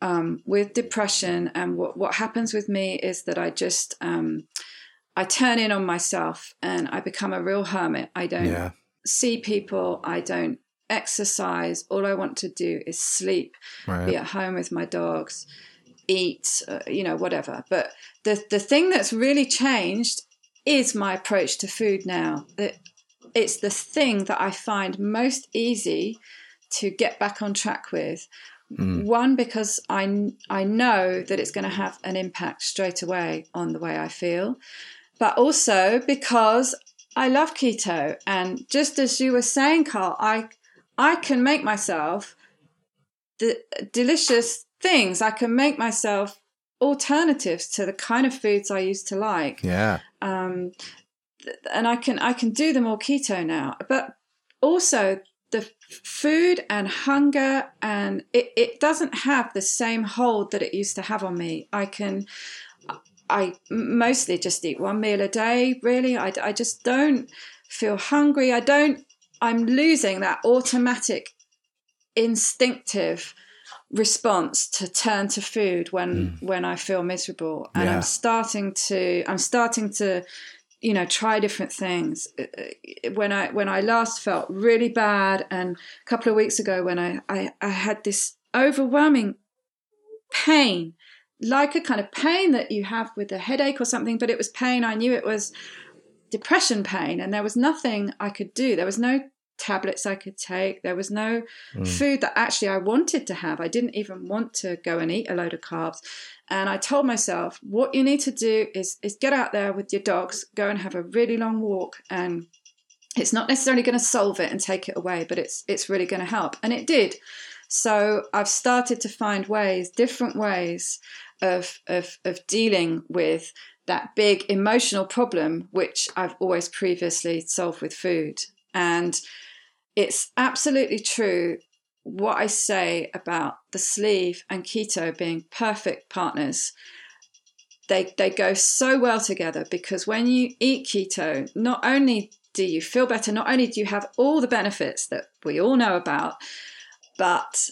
um, 0.00 0.42
with 0.44 0.74
depression, 0.74 1.50
and 1.54 1.76
what, 1.76 1.96
what 1.96 2.14
happens 2.14 2.52
with 2.52 2.68
me 2.68 2.96
is 2.96 3.24
that 3.24 3.38
I 3.38 3.50
just, 3.50 3.94
um, 4.00 4.44
I 5.16 5.24
turn 5.24 5.58
in 5.58 5.72
on 5.72 5.84
myself 5.84 6.54
and 6.62 6.88
I 6.92 7.00
become 7.00 7.32
a 7.32 7.42
real 7.42 7.64
hermit. 7.64 8.10
I 8.14 8.26
don't 8.26 8.46
Yeah, 8.46 8.70
see 9.04 9.38
people, 9.38 10.00
I 10.04 10.20
don't 10.20 10.58
exercise. 10.90 11.84
All 11.90 12.06
I 12.06 12.14
want 12.14 12.36
to 12.38 12.48
do 12.48 12.82
is 12.86 12.98
sleep 12.98 13.56
be 14.06 14.16
at 14.16 14.26
home 14.26 14.54
with 14.54 14.70
my 14.70 14.84
dogs, 14.84 15.46
eat, 16.06 16.62
uh, 16.68 16.78
you 16.86 17.02
know, 17.02 17.16
whatever. 17.16 17.64
But 17.68 17.90
the 18.24 18.42
the 18.50 18.60
thing 18.60 18.90
that's 18.90 19.12
really 19.12 19.46
changed 19.46 20.22
is 20.68 20.94
my 20.94 21.14
approach 21.14 21.56
to 21.58 21.66
food 21.66 22.04
now. 22.04 22.46
It, 22.58 22.78
it's 23.34 23.56
the 23.56 23.70
thing 23.70 24.24
that 24.24 24.40
I 24.40 24.50
find 24.50 24.98
most 24.98 25.48
easy 25.54 26.18
to 26.72 26.90
get 26.90 27.18
back 27.18 27.40
on 27.40 27.54
track 27.54 27.90
with. 27.90 28.28
Mm. 28.70 29.04
One 29.04 29.34
because 29.34 29.80
I 29.88 30.32
I 30.50 30.64
know 30.64 31.22
that 31.22 31.40
it's 31.40 31.50
going 31.50 31.64
to 31.64 31.70
have 31.70 31.98
an 32.04 32.16
impact 32.16 32.62
straight 32.62 33.00
away 33.00 33.46
on 33.54 33.72
the 33.72 33.78
way 33.78 33.98
I 33.98 34.08
feel, 34.08 34.58
but 35.18 35.38
also 35.38 36.02
because 36.06 36.74
I 37.16 37.28
love 37.28 37.54
keto 37.54 38.16
and 38.26 38.68
just 38.68 38.98
as 38.98 39.20
you 39.20 39.32
were 39.32 39.40
saying, 39.40 39.84
Carl, 39.84 40.16
I 40.18 40.50
I 40.98 41.16
can 41.16 41.42
make 41.42 41.64
myself 41.64 42.36
the 43.38 43.58
delicious 43.90 44.66
things. 44.82 45.22
I 45.22 45.30
can 45.30 45.56
make 45.56 45.78
myself 45.78 46.38
alternatives 46.78 47.68
to 47.68 47.86
the 47.86 47.94
kind 47.94 48.26
of 48.26 48.34
foods 48.34 48.70
I 48.70 48.80
used 48.80 49.08
to 49.08 49.16
like. 49.16 49.62
Yeah, 49.62 50.00
Um, 50.20 50.72
and 51.72 51.86
I 51.86 51.96
can 51.96 52.18
I 52.18 52.32
can 52.32 52.50
do 52.50 52.72
them 52.72 52.86
all 52.86 52.98
keto 52.98 53.44
now. 53.44 53.76
But 53.88 54.14
also 54.60 55.20
the 55.50 55.68
food 56.04 56.64
and 56.68 56.88
hunger 56.88 57.70
and 57.80 58.22
it, 58.34 58.52
it 58.56 58.80
doesn't 58.80 59.14
have 59.14 59.52
the 59.54 59.62
same 59.62 60.02
hold 60.02 60.50
that 60.50 60.60
it 60.60 60.74
used 60.74 60.94
to 60.96 61.02
have 61.02 61.24
on 61.24 61.38
me. 61.38 61.68
I 61.72 61.86
can 61.86 62.26
I 63.30 63.54
mostly 63.70 64.38
just 64.38 64.64
eat 64.64 64.80
one 64.80 65.00
meal 65.00 65.20
a 65.20 65.28
day. 65.28 65.78
Really, 65.82 66.16
I, 66.16 66.32
I 66.42 66.52
just 66.52 66.82
don't 66.82 67.30
feel 67.68 67.96
hungry. 67.96 68.52
I 68.52 68.60
don't. 68.60 69.04
I'm 69.40 69.66
losing 69.66 70.20
that 70.20 70.40
automatic, 70.44 71.30
instinctive 72.16 73.34
response 73.90 74.68
to 74.68 74.86
turn 74.86 75.28
to 75.28 75.40
food 75.40 75.92
when 75.92 76.38
when 76.40 76.64
I 76.64 76.76
feel 76.76 77.02
miserable, 77.02 77.70
and 77.74 77.84
Yeah. 77.84 77.96
I'm 77.96 78.02
starting 78.02 78.74
to. 78.88 79.24
I'm 79.26 79.38
starting 79.38 79.90
to. 79.94 80.24
You 80.80 80.94
know, 80.94 81.06
try 81.06 81.40
different 81.40 81.72
things. 81.72 82.28
Uh, 82.38 82.44
uh, 82.56 83.10
When 83.14 83.32
I 83.32 83.50
when 83.50 83.68
I 83.68 83.80
last 83.80 84.20
felt 84.22 84.46
really 84.48 84.88
bad, 84.88 85.44
and 85.50 85.76
a 85.76 86.08
couple 86.08 86.30
of 86.30 86.36
weeks 86.36 86.60
ago, 86.60 86.84
when 86.84 87.00
I 87.00 87.18
I, 87.28 87.50
I 87.60 87.70
had 87.70 88.04
this 88.04 88.36
overwhelming 88.54 89.34
pain, 90.30 90.94
like 91.40 91.74
a 91.74 91.80
kind 91.80 91.98
of 92.00 92.12
pain 92.12 92.52
that 92.52 92.70
you 92.70 92.84
have 92.84 93.10
with 93.16 93.32
a 93.32 93.38
headache 93.38 93.80
or 93.80 93.84
something, 93.84 94.18
but 94.18 94.30
it 94.30 94.38
was 94.38 94.50
pain. 94.50 94.84
I 94.84 94.94
knew 94.94 95.12
it 95.12 95.24
was 95.24 95.52
depression 96.30 96.84
pain, 96.84 97.20
and 97.20 97.34
there 97.34 97.42
was 97.42 97.56
nothing 97.56 98.12
I 98.20 98.30
could 98.30 98.54
do. 98.54 98.76
There 98.76 98.86
was 98.86 98.98
no 98.98 99.22
tablets 99.58 100.06
I 100.06 100.14
could 100.14 100.38
take. 100.38 100.82
There 100.82 100.96
was 100.96 101.10
no 101.10 101.42
mm. 101.74 101.86
food 101.86 102.20
that 102.20 102.32
actually 102.36 102.68
I 102.68 102.78
wanted 102.78 103.26
to 103.26 103.34
have. 103.34 103.60
I 103.60 103.68
didn't 103.68 103.96
even 103.96 104.28
want 104.28 104.54
to 104.54 104.76
go 104.84 104.98
and 104.98 105.10
eat 105.10 105.30
a 105.30 105.34
load 105.34 105.54
of 105.54 105.60
carbs. 105.60 105.98
And 106.48 106.68
I 106.68 106.76
told 106.78 107.06
myself, 107.06 107.58
what 107.62 107.94
you 107.94 108.02
need 108.02 108.20
to 108.20 108.30
do 108.30 108.68
is 108.74 108.98
is 109.02 109.16
get 109.20 109.32
out 109.32 109.52
there 109.52 109.72
with 109.72 109.92
your 109.92 110.02
dogs, 110.02 110.44
go 110.54 110.68
and 110.68 110.78
have 110.78 110.94
a 110.94 111.02
really 111.02 111.36
long 111.36 111.60
walk 111.60 111.96
and 112.10 112.46
it's 113.16 113.32
not 113.32 113.48
necessarily 113.48 113.82
going 113.82 113.98
to 113.98 114.04
solve 114.04 114.38
it 114.40 114.50
and 114.50 114.60
take 114.60 114.88
it 114.88 114.96
away, 114.96 115.26
but 115.28 115.38
it's 115.38 115.64
it's 115.68 115.88
really 115.88 116.06
going 116.06 116.20
to 116.20 116.26
help. 116.26 116.56
And 116.62 116.72
it 116.72 116.86
did. 116.86 117.16
So 117.68 118.22
I've 118.32 118.48
started 118.48 119.00
to 119.02 119.08
find 119.08 119.46
ways, 119.46 119.90
different 119.90 120.36
ways 120.36 121.00
of 121.42 121.80
of 121.86 122.18
of 122.24 122.46
dealing 122.46 123.02
with 123.08 123.52
that 123.86 124.14
big 124.14 124.44
emotional 124.48 125.06
problem 125.06 125.68
which 125.70 126.08
I've 126.16 126.34
always 126.40 126.68
previously 126.68 127.40
solved 127.40 127.80
with 127.80 127.94
food. 127.94 128.38
And 128.74 129.18
it's 129.98 130.30
absolutely 130.36 131.00
true 131.00 131.58
what 132.04 132.38
I 132.38 132.46
say 132.46 133.10
about 133.12 133.56
the 133.72 133.80
sleeve 133.80 134.44
and 134.48 134.62
keto 134.62 135.16
being 135.18 135.46
perfect 135.50 136.08
partners. 136.08 136.72
They, 137.88 138.14
they 138.16 138.30
go 138.30 138.54
so 138.54 138.96
well 138.96 139.18
together 139.18 139.66
because 139.68 140.06
when 140.06 140.28
you 140.28 140.50
eat 140.60 140.86
keto, 140.86 141.50
not 141.56 141.84
only 141.84 142.30
do 142.54 142.64
you 142.64 142.80
feel 142.80 143.06
better, 143.06 143.32
not 143.32 143.50
only 143.50 143.66
do 143.66 143.80
you 143.80 143.86
have 143.86 144.08
all 144.16 144.40
the 144.40 144.46
benefits 144.46 145.08
that 145.08 145.24
we 145.44 145.60
all 145.60 145.74
know 145.74 145.96
about, 145.96 146.36
but 147.18 147.68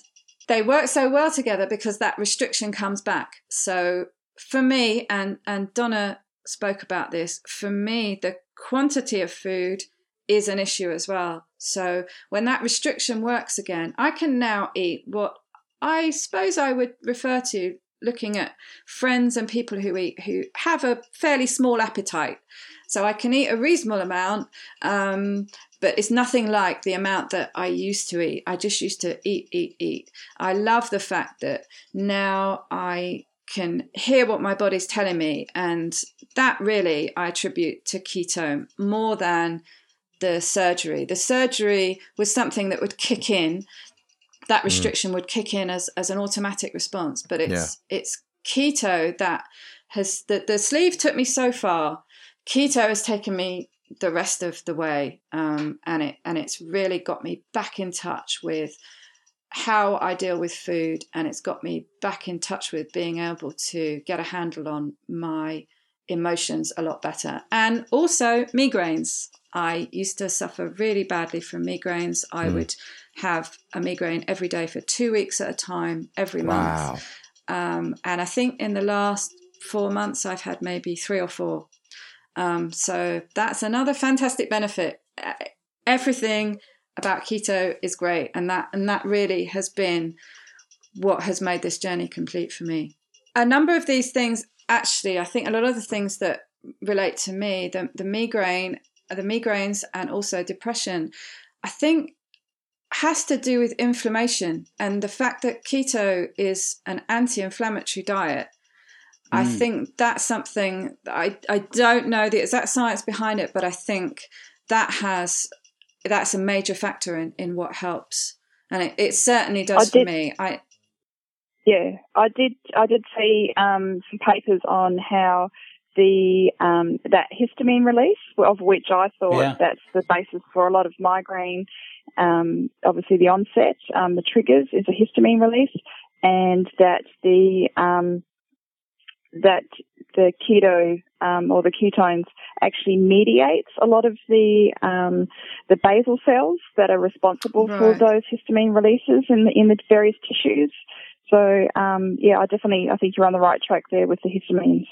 they 0.48 0.62
work 0.62 0.88
so 0.88 1.08
well 1.08 1.30
together 1.30 1.68
because 1.68 1.98
that 1.98 2.18
restriction 2.18 2.72
comes 2.72 3.00
back. 3.00 3.36
So 3.48 4.06
for 4.36 4.62
me, 4.62 5.06
and, 5.08 5.38
and 5.46 5.72
Donna 5.74 6.18
spoke 6.44 6.82
about 6.82 7.12
this, 7.12 7.40
for 7.46 7.70
me, 7.70 8.18
the 8.20 8.38
quantity 8.56 9.20
of 9.20 9.30
food 9.30 9.84
is 10.28 10.48
an 10.48 10.58
issue 10.58 10.90
as 10.90 11.06
well. 11.06 11.46
So 11.58 12.04
when 12.30 12.44
that 12.44 12.62
restriction 12.62 13.20
works 13.22 13.58
again, 13.58 13.94
I 13.96 14.10
can 14.10 14.38
now 14.38 14.70
eat 14.74 15.04
what 15.06 15.38
I 15.80 16.10
suppose 16.10 16.58
I 16.58 16.72
would 16.72 16.94
refer 17.02 17.40
to 17.52 17.76
looking 18.02 18.36
at 18.36 18.54
friends 18.84 19.36
and 19.36 19.48
people 19.48 19.80
who 19.80 19.96
eat 19.96 20.20
who 20.22 20.44
have 20.56 20.84
a 20.84 21.02
fairly 21.12 21.46
small 21.46 21.80
appetite. 21.80 22.38
So 22.88 23.04
I 23.04 23.12
can 23.12 23.34
eat 23.34 23.48
a 23.48 23.56
reasonable 23.56 24.00
amount, 24.00 24.48
um, 24.82 25.48
but 25.80 25.98
it's 25.98 26.10
nothing 26.10 26.48
like 26.48 26.82
the 26.82 26.92
amount 26.92 27.30
that 27.30 27.50
I 27.54 27.66
used 27.66 28.10
to 28.10 28.20
eat. 28.20 28.44
I 28.46 28.56
just 28.56 28.80
used 28.80 29.00
to 29.00 29.18
eat, 29.28 29.48
eat, 29.50 29.76
eat. 29.78 30.10
I 30.38 30.52
love 30.52 30.90
the 30.90 31.00
fact 31.00 31.40
that 31.40 31.66
now 31.92 32.64
I 32.70 33.26
can 33.48 33.88
hear 33.94 34.26
what 34.26 34.40
my 34.40 34.54
body's 34.54 34.86
telling 34.86 35.18
me, 35.18 35.48
and 35.54 36.00
that 36.34 36.60
really 36.60 37.16
I 37.16 37.28
attribute 37.28 37.84
to 37.86 37.98
keto 37.98 38.66
more 38.78 39.16
than 39.16 39.62
the 40.20 40.40
surgery. 40.40 41.04
The 41.04 41.16
surgery 41.16 42.00
was 42.16 42.32
something 42.32 42.68
that 42.70 42.80
would 42.80 42.98
kick 42.98 43.30
in. 43.30 43.64
That 44.48 44.62
mm. 44.62 44.66
restriction 44.66 45.10
mm. 45.10 45.14
would 45.14 45.28
kick 45.28 45.54
in 45.54 45.70
as, 45.70 45.88
as 45.96 46.10
an 46.10 46.18
automatic 46.18 46.72
response, 46.74 47.22
but 47.22 47.40
it's 47.40 47.80
yeah. 47.90 47.98
it's 47.98 48.22
keto 48.44 49.16
that 49.18 49.44
has 49.88 50.22
the, 50.28 50.44
the 50.46 50.58
sleeve 50.58 50.98
took 50.98 51.14
me 51.14 51.24
so 51.24 51.52
far. 51.52 52.02
Keto 52.46 52.88
has 52.88 53.02
taken 53.02 53.34
me 53.34 53.70
the 54.00 54.12
rest 54.12 54.42
of 54.42 54.64
the 54.64 54.74
way, 54.74 55.20
um, 55.32 55.78
and 55.84 56.02
it 56.02 56.16
and 56.24 56.38
it's 56.38 56.60
really 56.60 56.98
got 56.98 57.24
me 57.24 57.42
back 57.52 57.78
in 57.78 57.90
touch 57.90 58.40
with 58.42 58.76
how 59.50 59.96
I 59.96 60.14
deal 60.14 60.38
with 60.38 60.52
food, 60.52 61.04
and 61.14 61.26
it's 61.26 61.40
got 61.40 61.64
me 61.64 61.86
back 62.00 62.28
in 62.28 62.40
touch 62.40 62.72
with 62.72 62.92
being 62.92 63.18
able 63.18 63.52
to 63.70 64.00
get 64.06 64.20
a 64.20 64.24
handle 64.24 64.68
on 64.68 64.94
my 65.08 65.66
emotions 66.08 66.72
a 66.76 66.82
lot 66.82 67.02
better, 67.02 67.42
and 67.50 67.86
also 67.90 68.44
migraines. 68.46 69.28
I 69.52 69.88
used 69.90 70.18
to 70.18 70.28
suffer 70.28 70.68
really 70.78 71.04
badly 71.04 71.40
from 71.40 71.64
migraines. 71.64 72.24
I 72.32 72.46
mm. 72.46 72.54
would 72.54 72.74
have 73.16 73.56
a 73.74 73.80
migraine 73.80 74.24
every 74.28 74.48
day 74.48 74.66
for 74.66 74.80
two 74.80 75.12
weeks 75.12 75.40
at 75.40 75.50
a 75.50 75.54
time, 75.54 76.10
every 76.16 76.42
wow. 76.42 76.88
month. 76.88 77.06
Um, 77.48 77.94
and 78.04 78.20
I 78.20 78.24
think 78.24 78.60
in 78.60 78.74
the 78.74 78.82
last 78.82 79.34
four 79.62 79.90
months, 79.90 80.26
I've 80.26 80.42
had 80.42 80.60
maybe 80.60 80.94
three 80.94 81.20
or 81.20 81.28
four. 81.28 81.68
Um, 82.36 82.70
so 82.70 83.22
that's 83.34 83.62
another 83.62 83.94
fantastic 83.94 84.50
benefit. 84.50 85.00
Everything 85.86 86.60
about 86.98 87.24
keto 87.24 87.76
is 87.82 87.96
great, 87.96 88.30
and 88.34 88.50
that 88.50 88.68
and 88.72 88.88
that 88.88 89.04
really 89.04 89.44
has 89.44 89.68
been 89.68 90.16
what 90.96 91.22
has 91.22 91.40
made 91.40 91.62
this 91.62 91.78
journey 91.78 92.08
complete 92.08 92.52
for 92.52 92.64
me. 92.64 92.96
A 93.34 93.44
number 93.44 93.76
of 93.76 93.86
these 93.86 94.12
things, 94.12 94.46
actually, 94.68 95.18
I 95.18 95.24
think 95.24 95.46
a 95.46 95.50
lot 95.50 95.64
of 95.64 95.74
the 95.74 95.82
things 95.82 96.18
that 96.18 96.40
relate 96.82 97.16
to 97.18 97.32
me, 97.32 97.68
the, 97.72 97.88
the 97.94 98.04
migraine 98.04 98.80
the 99.08 99.22
migraines 99.22 99.84
and 99.94 100.10
also 100.10 100.42
depression, 100.42 101.10
I 101.62 101.68
think 101.68 102.12
has 102.92 103.24
to 103.24 103.36
do 103.36 103.58
with 103.58 103.72
inflammation 103.72 104.66
and 104.78 105.02
the 105.02 105.08
fact 105.08 105.42
that 105.42 105.64
keto 105.64 106.28
is 106.38 106.80
an 106.86 107.02
anti-inflammatory 107.08 108.04
diet. 108.04 108.48
Mm. 109.32 109.38
I 109.38 109.44
think 109.44 109.96
that's 109.96 110.24
something 110.24 110.96
that 111.04 111.14
I, 111.14 111.38
I 111.48 111.58
don't 111.58 112.08
know 112.08 112.28
the 112.28 112.40
exact 112.40 112.68
science 112.68 113.02
behind 113.02 113.40
it, 113.40 113.50
but 113.52 113.64
I 113.64 113.70
think 113.70 114.22
that 114.68 114.90
has 114.94 115.48
that's 116.04 116.34
a 116.34 116.38
major 116.38 116.74
factor 116.74 117.18
in, 117.18 117.32
in 117.36 117.56
what 117.56 117.74
helps. 117.74 118.36
And 118.70 118.82
it, 118.82 118.94
it 118.98 119.14
certainly 119.14 119.64
does 119.64 119.90
for 119.90 120.04
me. 120.04 120.32
I 120.38 120.60
yeah, 121.66 121.96
I 122.14 122.28
did. 122.28 122.52
I 122.76 122.86
did 122.86 123.04
see 123.18 123.52
um, 123.56 124.00
some 124.08 124.20
papers 124.20 124.60
on 124.66 124.98
how 124.98 125.50
the 125.96 126.52
um, 126.60 126.98
that 127.10 127.26
histamine 127.32 127.84
release, 127.84 128.18
of 128.38 128.60
which 128.60 128.86
I 128.90 129.08
thought 129.18 129.40
yeah. 129.40 129.56
that's 129.58 129.80
the 129.92 130.02
basis 130.08 130.42
for 130.54 130.68
a 130.68 130.72
lot 130.72 130.86
of 130.86 130.94
migraine. 131.00 131.66
Um, 132.16 132.70
obviously, 132.84 133.16
the 133.16 133.28
onset, 133.28 133.76
um, 133.94 134.14
the 134.14 134.22
triggers 134.22 134.68
is 134.72 134.84
a 134.88 134.92
histamine 134.92 135.40
release, 135.40 135.74
and 136.22 136.70
that 136.78 137.02
the 137.24 137.68
um, 137.76 138.22
that 139.42 139.64
the 140.14 140.32
keto 140.48 141.02
um, 141.20 141.50
or 141.50 141.62
the 141.62 141.72
ketones 141.72 142.24
actually 142.62 142.96
mediates 142.96 143.70
a 143.82 143.86
lot 143.86 144.04
of 144.04 144.16
the 144.28 144.72
um, 144.82 145.26
the 145.68 145.76
basal 145.82 146.18
cells 146.24 146.60
that 146.76 146.90
are 146.90 146.98
responsible 146.98 147.66
right. 147.66 147.78
for 147.78 147.94
those 147.94 148.22
histamine 148.32 148.74
releases 148.74 149.24
in 149.28 149.44
the 149.44 149.52
in 149.52 149.68
the 149.68 149.76
various 149.88 150.16
tissues. 150.22 150.72
So 151.30 151.68
yeah, 152.18 152.38
I 152.38 152.46
definitely 152.46 152.88
I 152.90 152.96
think 152.96 153.16
you're 153.16 153.26
on 153.26 153.32
the 153.32 153.40
right 153.40 153.60
track 153.62 153.84
there 153.90 154.06
with 154.06 154.20
the 154.22 154.30
histamines. 154.30 154.86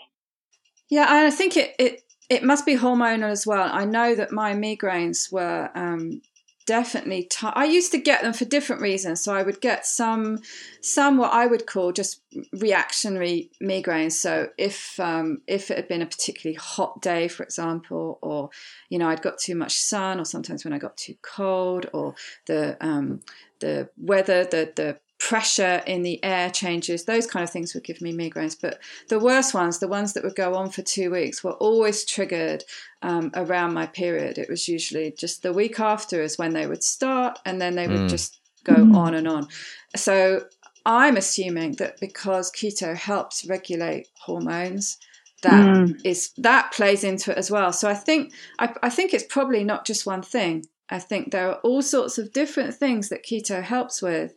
Yeah, 0.90 1.06
I 1.09 1.31
think 1.31 1.56
it, 1.56 1.74
it 1.78 2.02
it 2.28 2.43
must 2.43 2.66
be 2.66 2.77
hormonal 2.77 3.31
as 3.31 3.47
well. 3.47 3.69
I 3.73 3.85
know 3.85 4.15
that 4.15 4.32
my 4.32 4.55
migraines 4.55 5.32
were 5.32 5.70
um, 5.74 6.20
definitely. 6.66 7.24
T- 7.24 7.47
I 7.52 7.65
used 7.65 7.93
to 7.93 7.98
get 7.98 8.23
them 8.23 8.32
for 8.32 8.44
different 8.44 8.82
reasons. 8.82 9.20
So 9.20 9.35
I 9.35 9.43
would 9.43 9.61
get 9.61 9.86
some, 9.86 10.39
some 10.81 11.19
what 11.19 11.32
I 11.32 11.47
would 11.47 11.66
call 11.66 11.93
just 11.93 12.23
reactionary 12.52 13.51
migraines. 13.62 14.12
So 14.12 14.48
if 14.56 14.98
um, 14.98 15.43
if 15.47 15.70
it 15.70 15.77
had 15.77 15.89
been 15.89 16.02
a 16.02 16.06
particularly 16.06 16.56
hot 16.56 17.02
day, 17.02 17.28
for 17.28 17.43
example, 17.43 18.19
or 18.23 18.51
you 18.89 18.98
know 18.98 19.09
I'd 19.09 19.23
got 19.23 19.39
too 19.39 19.55
much 19.55 19.77
sun, 19.78 20.20
or 20.20 20.24
sometimes 20.24 20.65
when 20.65 20.73
I 20.73 20.78
got 20.78 20.97
too 20.97 21.15
cold, 21.23 21.89
or 21.93 22.15
the 22.47 22.77
um, 22.81 23.20
the 23.61 23.90
weather, 23.97 24.44
the 24.44 24.73
the 24.74 24.98
pressure 25.24 25.82
in 25.86 26.02
the 26.02 26.22
air 26.22 26.51
changes, 26.51 27.06
those 27.06 27.26
kind 27.26 27.42
of 27.42 27.48
things 27.48 27.72
would 27.72 27.82
give 27.82 28.02
me 28.02 28.12
migraines. 28.12 28.60
But 28.60 28.78
the 29.09 29.18
worst 29.18 29.55
ones, 29.55 29.78
the 29.78 29.88
ones 29.88 30.12
that 30.12 30.22
would 30.22 30.36
go 30.36 30.55
on 30.55 30.68
for 30.68 30.82
two 30.82 31.10
weeks, 31.10 31.42
were 31.42 31.55
always 31.55 32.05
triggered 32.05 32.62
um, 33.01 33.30
around 33.34 33.72
my 33.72 33.86
period. 33.86 34.36
It 34.36 34.51
was 34.51 34.68
usually 34.68 35.14
just 35.18 35.42
the 35.42 35.55
week 35.55 35.80
after 35.80 36.20
is 36.20 36.36
when 36.36 36.52
they 36.52 36.66
would 36.66 36.84
start, 36.84 37.38
and 37.46 37.59
then 37.59 37.74
they 37.74 37.88
would 37.88 38.02
mm. 38.02 38.09
just 38.10 38.38
go 38.64 38.74
mm. 38.74 38.94
on 38.94 39.14
and 39.14 39.26
on. 39.26 39.48
So 39.96 40.44
I'm 40.84 41.16
assuming 41.16 41.76
that 41.76 41.98
because 42.01 42.52
keto 42.52 42.94
helps 42.94 43.46
regulate 43.46 44.09
hormones, 44.18 44.98
that 45.42 45.64
mm. 45.64 46.01
is 46.05 46.32
that 46.36 46.72
plays 46.72 47.02
into 47.02 47.30
it 47.30 47.38
as 47.38 47.51
well. 47.51 47.72
So 47.72 47.88
I 47.88 47.94
think 47.94 48.34
I, 48.59 48.74
I 48.82 48.90
think 48.90 49.14
it's 49.14 49.24
probably 49.24 49.64
not 49.64 49.86
just 49.86 50.05
one 50.05 50.22
thing. 50.22 50.66
I 50.90 50.98
think 50.98 51.30
there 51.30 51.48
are 51.48 51.60
all 51.60 51.80
sorts 51.80 52.18
of 52.18 52.34
different 52.34 52.74
things 52.74 53.09
that 53.09 53.24
keto 53.24 53.62
helps 53.62 54.02
with 54.02 54.34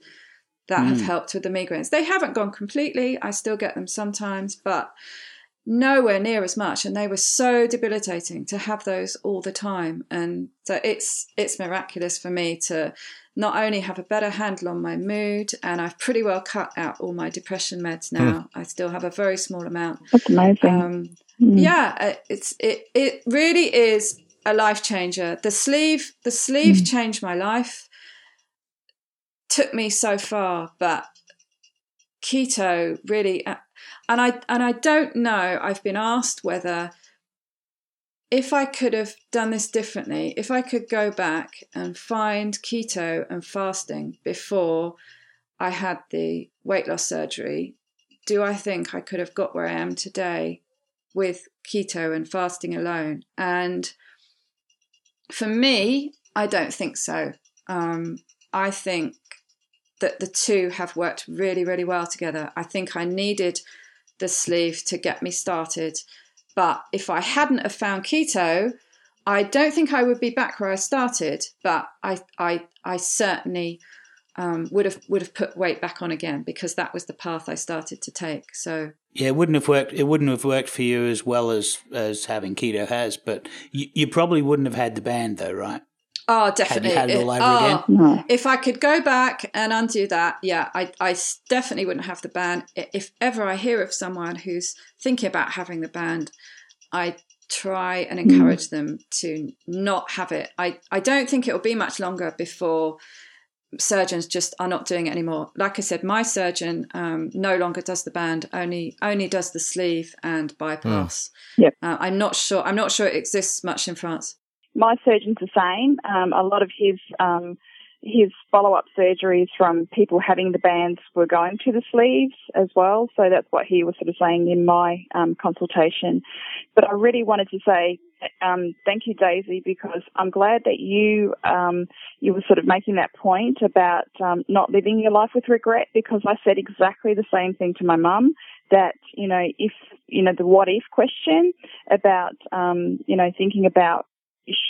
that 0.67 0.79
mm. 0.79 0.89
have 0.89 1.01
helped 1.01 1.33
with 1.33 1.43
the 1.43 1.49
migraines. 1.49 1.89
They 1.89 2.03
haven't 2.03 2.33
gone 2.33 2.51
completely. 2.51 3.17
I 3.21 3.31
still 3.31 3.57
get 3.57 3.75
them 3.75 3.87
sometimes, 3.87 4.55
but 4.55 4.93
nowhere 5.69 6.17
near 6.17 6.45
as 6.45 6.55
much 6.55 6.85
and 6.85 6.95
they 6.95 7.09
were 7.09 7.17
so 7.17 7.67
debilitating 7.67 8.45
to 8.45 8.57
have 8.57 8.85
those 8.85 9.17
all 9.17 9.41
the 9.41 9.51
time 9.51 10.01
and 10.09 10.47
so 10.63 10.79
it's 10.81 11.27
it's 11.35 11.59
miraculous 11.59 12.17
for 12.17 12.29
me 12.29 12.55
to 12.55 12.93
not 13.35 13.61
only 13.61 13.81
have 13.81 13.99
a 13.99 14.03
better 14.03 14.29
handle 14.29 14.69
on 14.69 14.81
my 14.81 14.95
mood 14.95 15.51
and 15.61 15.81
I've 15.81 15.99
pretty 15.99 16.23
well 16.23 16.39
cut 16.39 16.71
out 16.77 17.01
all 17.01 17.13
my 17.13 17.29
depression 17.29 17.81
meds 17.81 18.13
now 18.13 18.31
mm. 18.31 18.47
I 18.55 18.63
still 18.63 18.87
have 18.87 19.03
a 19.03 19.09
very 19.09 19.35
small 19.35 19.67
amount 19.67 19.99
that's 20.09 20.29
amazing 20.29 20.69
um, 20.69 21.09
mm. 21.41 21.61
yeah 21.61 21.97
uh, 21.99 22.13
it's 22.29 22.55
it 22.61 22.85
it 22.93 23.23
really 23.25 23.75
is 23.75 24.17
a 24.45 24.53
life 24.53 24.81
changer 24.81 25.37
the 25.43 25.51
sleeve 25.51 26.13
the 26.23 26.31
sleeve 26.31 26.77
mm. 26.77 26.89
changed 26.89 27.21
my 27.21 27.35
life 27.35 27.89
took 29.49 29.73
me 29.73 29.89
so 29.89 30.17
far, 30.17 30.71
but 30.79 31.05
keto 32.21 32.99
really, 33.07 33.45
uh, 33.45 33.55
and 34.09 34.21
I 34.21 34.39
and 34.49 34.63
I 34.63 34.73
don't 34.73 35.15
know. 35.15 35.59
I've 35.61 35.83
been 35.83 35.97
asked 35.97 36.43
whether 36.43 36.91
if 38.29 38.51
I 38.51 38.65
could 38.65 38.93
have 38.93 39.15
done 39.31 39.51
this 39.51 39.69
differently, 39.69 40.33
if 40.35 40.51
I 40.51 40.61
could 40.61 40.89
go 40.89 41.11
back 41.11 41.63
and 41.73 41.97
find 41.97 42.61
keto 42.61 43.25
and 43.29 43.45
fasting 43.45 44.17
before 44.23 44.95
I 45.59 45.69
had 45.69 45.99
the 46.09 46.49
weight 46.63 46.87
loss 46.87 47.05
surgery, 47.05 47.75
do 48.25 48.43
I 48.43 48.53
think 48.53 48.93
I 48.93 48.99
could 48.99 49.19
have 49.19 49.33
got 49.33 49.55
where 49.55 49.67
I 49.67 49.71
am 49.71 49.95
today 49.95 50.61
with 51.13 51.47
keto 51.65 52.13
and 52.13 52.29
fasting 52.29 52.75
alone? 52.75 53.23
And 53.37 53.91
for 55.31 55.47
me, 55.47 56.13
I 56.35 56.47
don't 56.47 56.73
think 56.73 56.97
so. 56.97 57.31
Um, 57.67 58.17
I 58.51 58.71
think 58.71 59.15
that 59.99 60.19
the 60.19 60.27
two 60.27 60.69
have 60.69 60.95
worked 60.95 61.25
really, 61.27 61.63
really 61.63 61.83
well 61.83 62.07
together. 62.07 62.51
I 62.55 62.63
think 62.63 62.95
I 62.95 63.05
needed 63.05 63.59
the 64.19 64.27
sleeve 64.27 64.83
to 64.85 64.97
get 64.97 65.21
me 65.21 65.31
started. 65.31 65.97
But 66.55 66.83
if 66.91 67.09
I 67.09 67.21
hadn't 67.21 67.59
have 67.59 67.73
found 67.73 68.03
keto, 68.03 68.73
I 69.25 69.43
don't 69.43 69.73
think 69.73 69.93
I 69.93 70.03
would 70.03 70.19
be 70.19 70.29
back 70.29 70.59
where 70.59 70.71
I 70.71 70.75
started. 70.75 71.45
But 71.63 71.87
I, 72.03 72.19
I, 72.37 72.67
I 72.83 72.97
certainly 72.97 73.79
um, 74.37 74.67
would 74.71 74.85
have 74.85 74.99
would 75.09 75.21
have 75.21 75.33
put 75.33 75.57
weight 75.57 75.81
back 75.81 76.01
on 76.01 76.11
again 76.11 76.43
because 76.43 76.75
that 76.75 76.93
was 76.93 77.05
the 77.05 77.13
path 77.13 77.49
I 77.49 77.55
started 77.55 78.01
to 78.03 78.11
take. 78.11 78.53
So 78.55 78.91
yeah, 79.13 79.29
it 79.29 79.35
wouldn't 79.35 79.55
have 79.55 79.67
worked. 79.67 79.93
It 79.93 80.03
wouldn't 80.03 80.29
have 80.29 80.45
worked 80.45 80.69
for 80.69 80.83
you 80.83 81.05
as 81.05 81.25
well 81.25 81.49
as 81.49 81.79
as 81.91 82.25
having 82.25 82.53
keto 82.53 82.87
has. 82.87 83.17
But 83.17 83.49
you, 83.71 83.87
you 83.93 84.07
probably 84.07 84.43
wouldn't 84.43 84.67
have 84.67 84.75
had 84.75 84.95
the 84.95 85.01
band 85.01 85.39
though, 85.39 85.53
right? 85.53 85.81
Oh, 86.29 86.51
definitely. 86.51 86.89
Had, 86.89 87.09
had 87.09 87.11
it 87.11 87.23
all 87.23 87.31
over 87.31 87.41
oh, 87.41 87.83
again. 87.87 88.25
If 88.27 88.45
I 88.45 88.57
could 88.57 88.81
go 88.81 89.01
back 89.01 89.49
and 89.53 89.71
undo 89.71 90.07
that, 90.07 90.37
yeah, 90.41 90.69
I, 90.75 90.91
I 90.99 91.15
definitely 91.49 91.85
wouldn't 91.85 92.05
have 92.05 92.21
the 92.21 92.29
band. 92.29 92.65
If 92.75 93.11
ever 93.21 93.43
I 93.43 93.55
hear 93.55 93.81
of 93.81 93.93
someone 93.93 94.35
who's 94.35 94.75
thinking 95.01 95.27
about 95.27 95.51
having 95.51 95.79
the 95.79 95.87
band, 95.87 96.31
I 96.91 97.15
try 97.49 97.99
and 97.99 98.19
encourage 98.19 98.67
mm. 98.67 98.69
them 98.71 98.99
to 99.09 99.53
not 99.67 100.11
have 100.11 100.33
it. 100.33 100.49
I, 100.57 100.79
I 100.91 100.99
don't 100.99 101.29
think 101.29 101.47
it 101.47 101.53
will 101.53 101.59
be 101.59 101.75
much 101.75 101.97
longer 101.97 102.35
before 102.37 102.97
surgeons 103.79 104.27
just 104.27 104.53
are 104.59 104.67
not 104.67 104.85
doing 104.85 105.07
it 105.07 105.11
anymore. 105.11 105.51
Like 105.55 105.79
I 105.79 105.81
said, 105.81 106.03
my 106.03 106.23
surgeon 106.23 106.87
um, 106.93 107.29
no 107.33 107.55
longer 107.55 107.79
does 107.79 108.03
the 108.03 108.11
band, 108.11 108.49
only 108.51 108.97
only 109.01 109.27
does 109.29 109.51
the 109.51 109.59
sleeve 109.59 110.13
and 110.23 110.57
bypass. 110.57 111.29
Mm. 111.57 111.63
Yep. 111.63 111.73
Uh, 111.81 111.97
I'm 112.01 112.17
not 112.17 112.35
sure. 112.35 112.63
I'm 112.63 112.75
not 112.75 112.91
sure 112.91 113.07
it 113.07 113.15
exists 113.15 113.63
much 113.63 113.87
in 113.87 113.95
France 113.95 114.35
my 114.77 114.95
surgeon's 115.03 115.37
the 115.41 115.49
same. 115.55 115.97
Um, 116.05 116.31
a 116.31 116.43
lot 116.43 116.61
of 116.61 116.71
his 116.77 116.99
um, 117.19 117.57
his 118.01 118.31
follow 118.51 118.73
up 118.73 118.85
surgeries 118.97 119.47
from 119.57 119.87
people 119.87 120.19
having 120.19 120.51
the 120.51 120.59
bands 120.59 120.99
were 121.15 121.25
going 121.25 121.57
to 121.65 121.71
the 121.71 121.81
sleeves 121.91 122.35
as 122.53 122.69
well. 122.75 123.09
So 123.15 123.23
that's 123.29 123.47
what 123.49 123.65
he 123.65 123.83
was 123.83 123.95
sort 123.95 124.07
of 124.07 124.15
saying 124.21 124.49
in 124.49 124.65
my 124.65 125.03
um, 125.15 125.35
consultation. 125.35 126.21
But 126.75 126.87
I 126.87 126.93
really 126.93 127.23
wanted 127.23 127.49
to 127.49 127.59
say 127.65 127.99
um, 128.41 128.73
thank 128.85 129.03
you, 129.05 129.13
Daisy, 129.13 129.61
because 129.63 130.01
I'm 130.15 130.29
glad 130.29 130.63
that 130.65 130.79
you 130.79 131.33
um, 131.43 131.87
you 132.19 132.33
were 132.33 132.43
sort 132.47 132.59
of 132.59 132.65
making 132.65 132.95
that 132.95 133.13
point 133.13 133.59
about 133.61 134.07
um, 134.23 134.43
not 134.47 134.71
living 134.71 134.99
your 134.99 135.11
life 135.11 135.31
with 135.35 135.47
regret. 135.47 135.87
Because 135.93 136.21
I 136.25 136.35
said 136.43 136.57
exactly 136.57 137.13
the 137.13 137.25
same 137.33 137.53
thing 137.53 137.73
to 137.79 137.85
my 137.85 137.95
mum 137.95 138.33
that 138.71 138.95
you 139.13 139.27
know 139.27 139.47
if 139.57 139.71
you 140.07 140.21
know 140.21 140.33
the 140.37 140.45
what 140.45 140.67
if 140.67 140.83
question 140.91 141.53
about 141.91 142.35
um, 142.51 142.99
you 143.07 143.15
know 143.15 143.31
thinking 143.37 143.65
about 143.65 144.05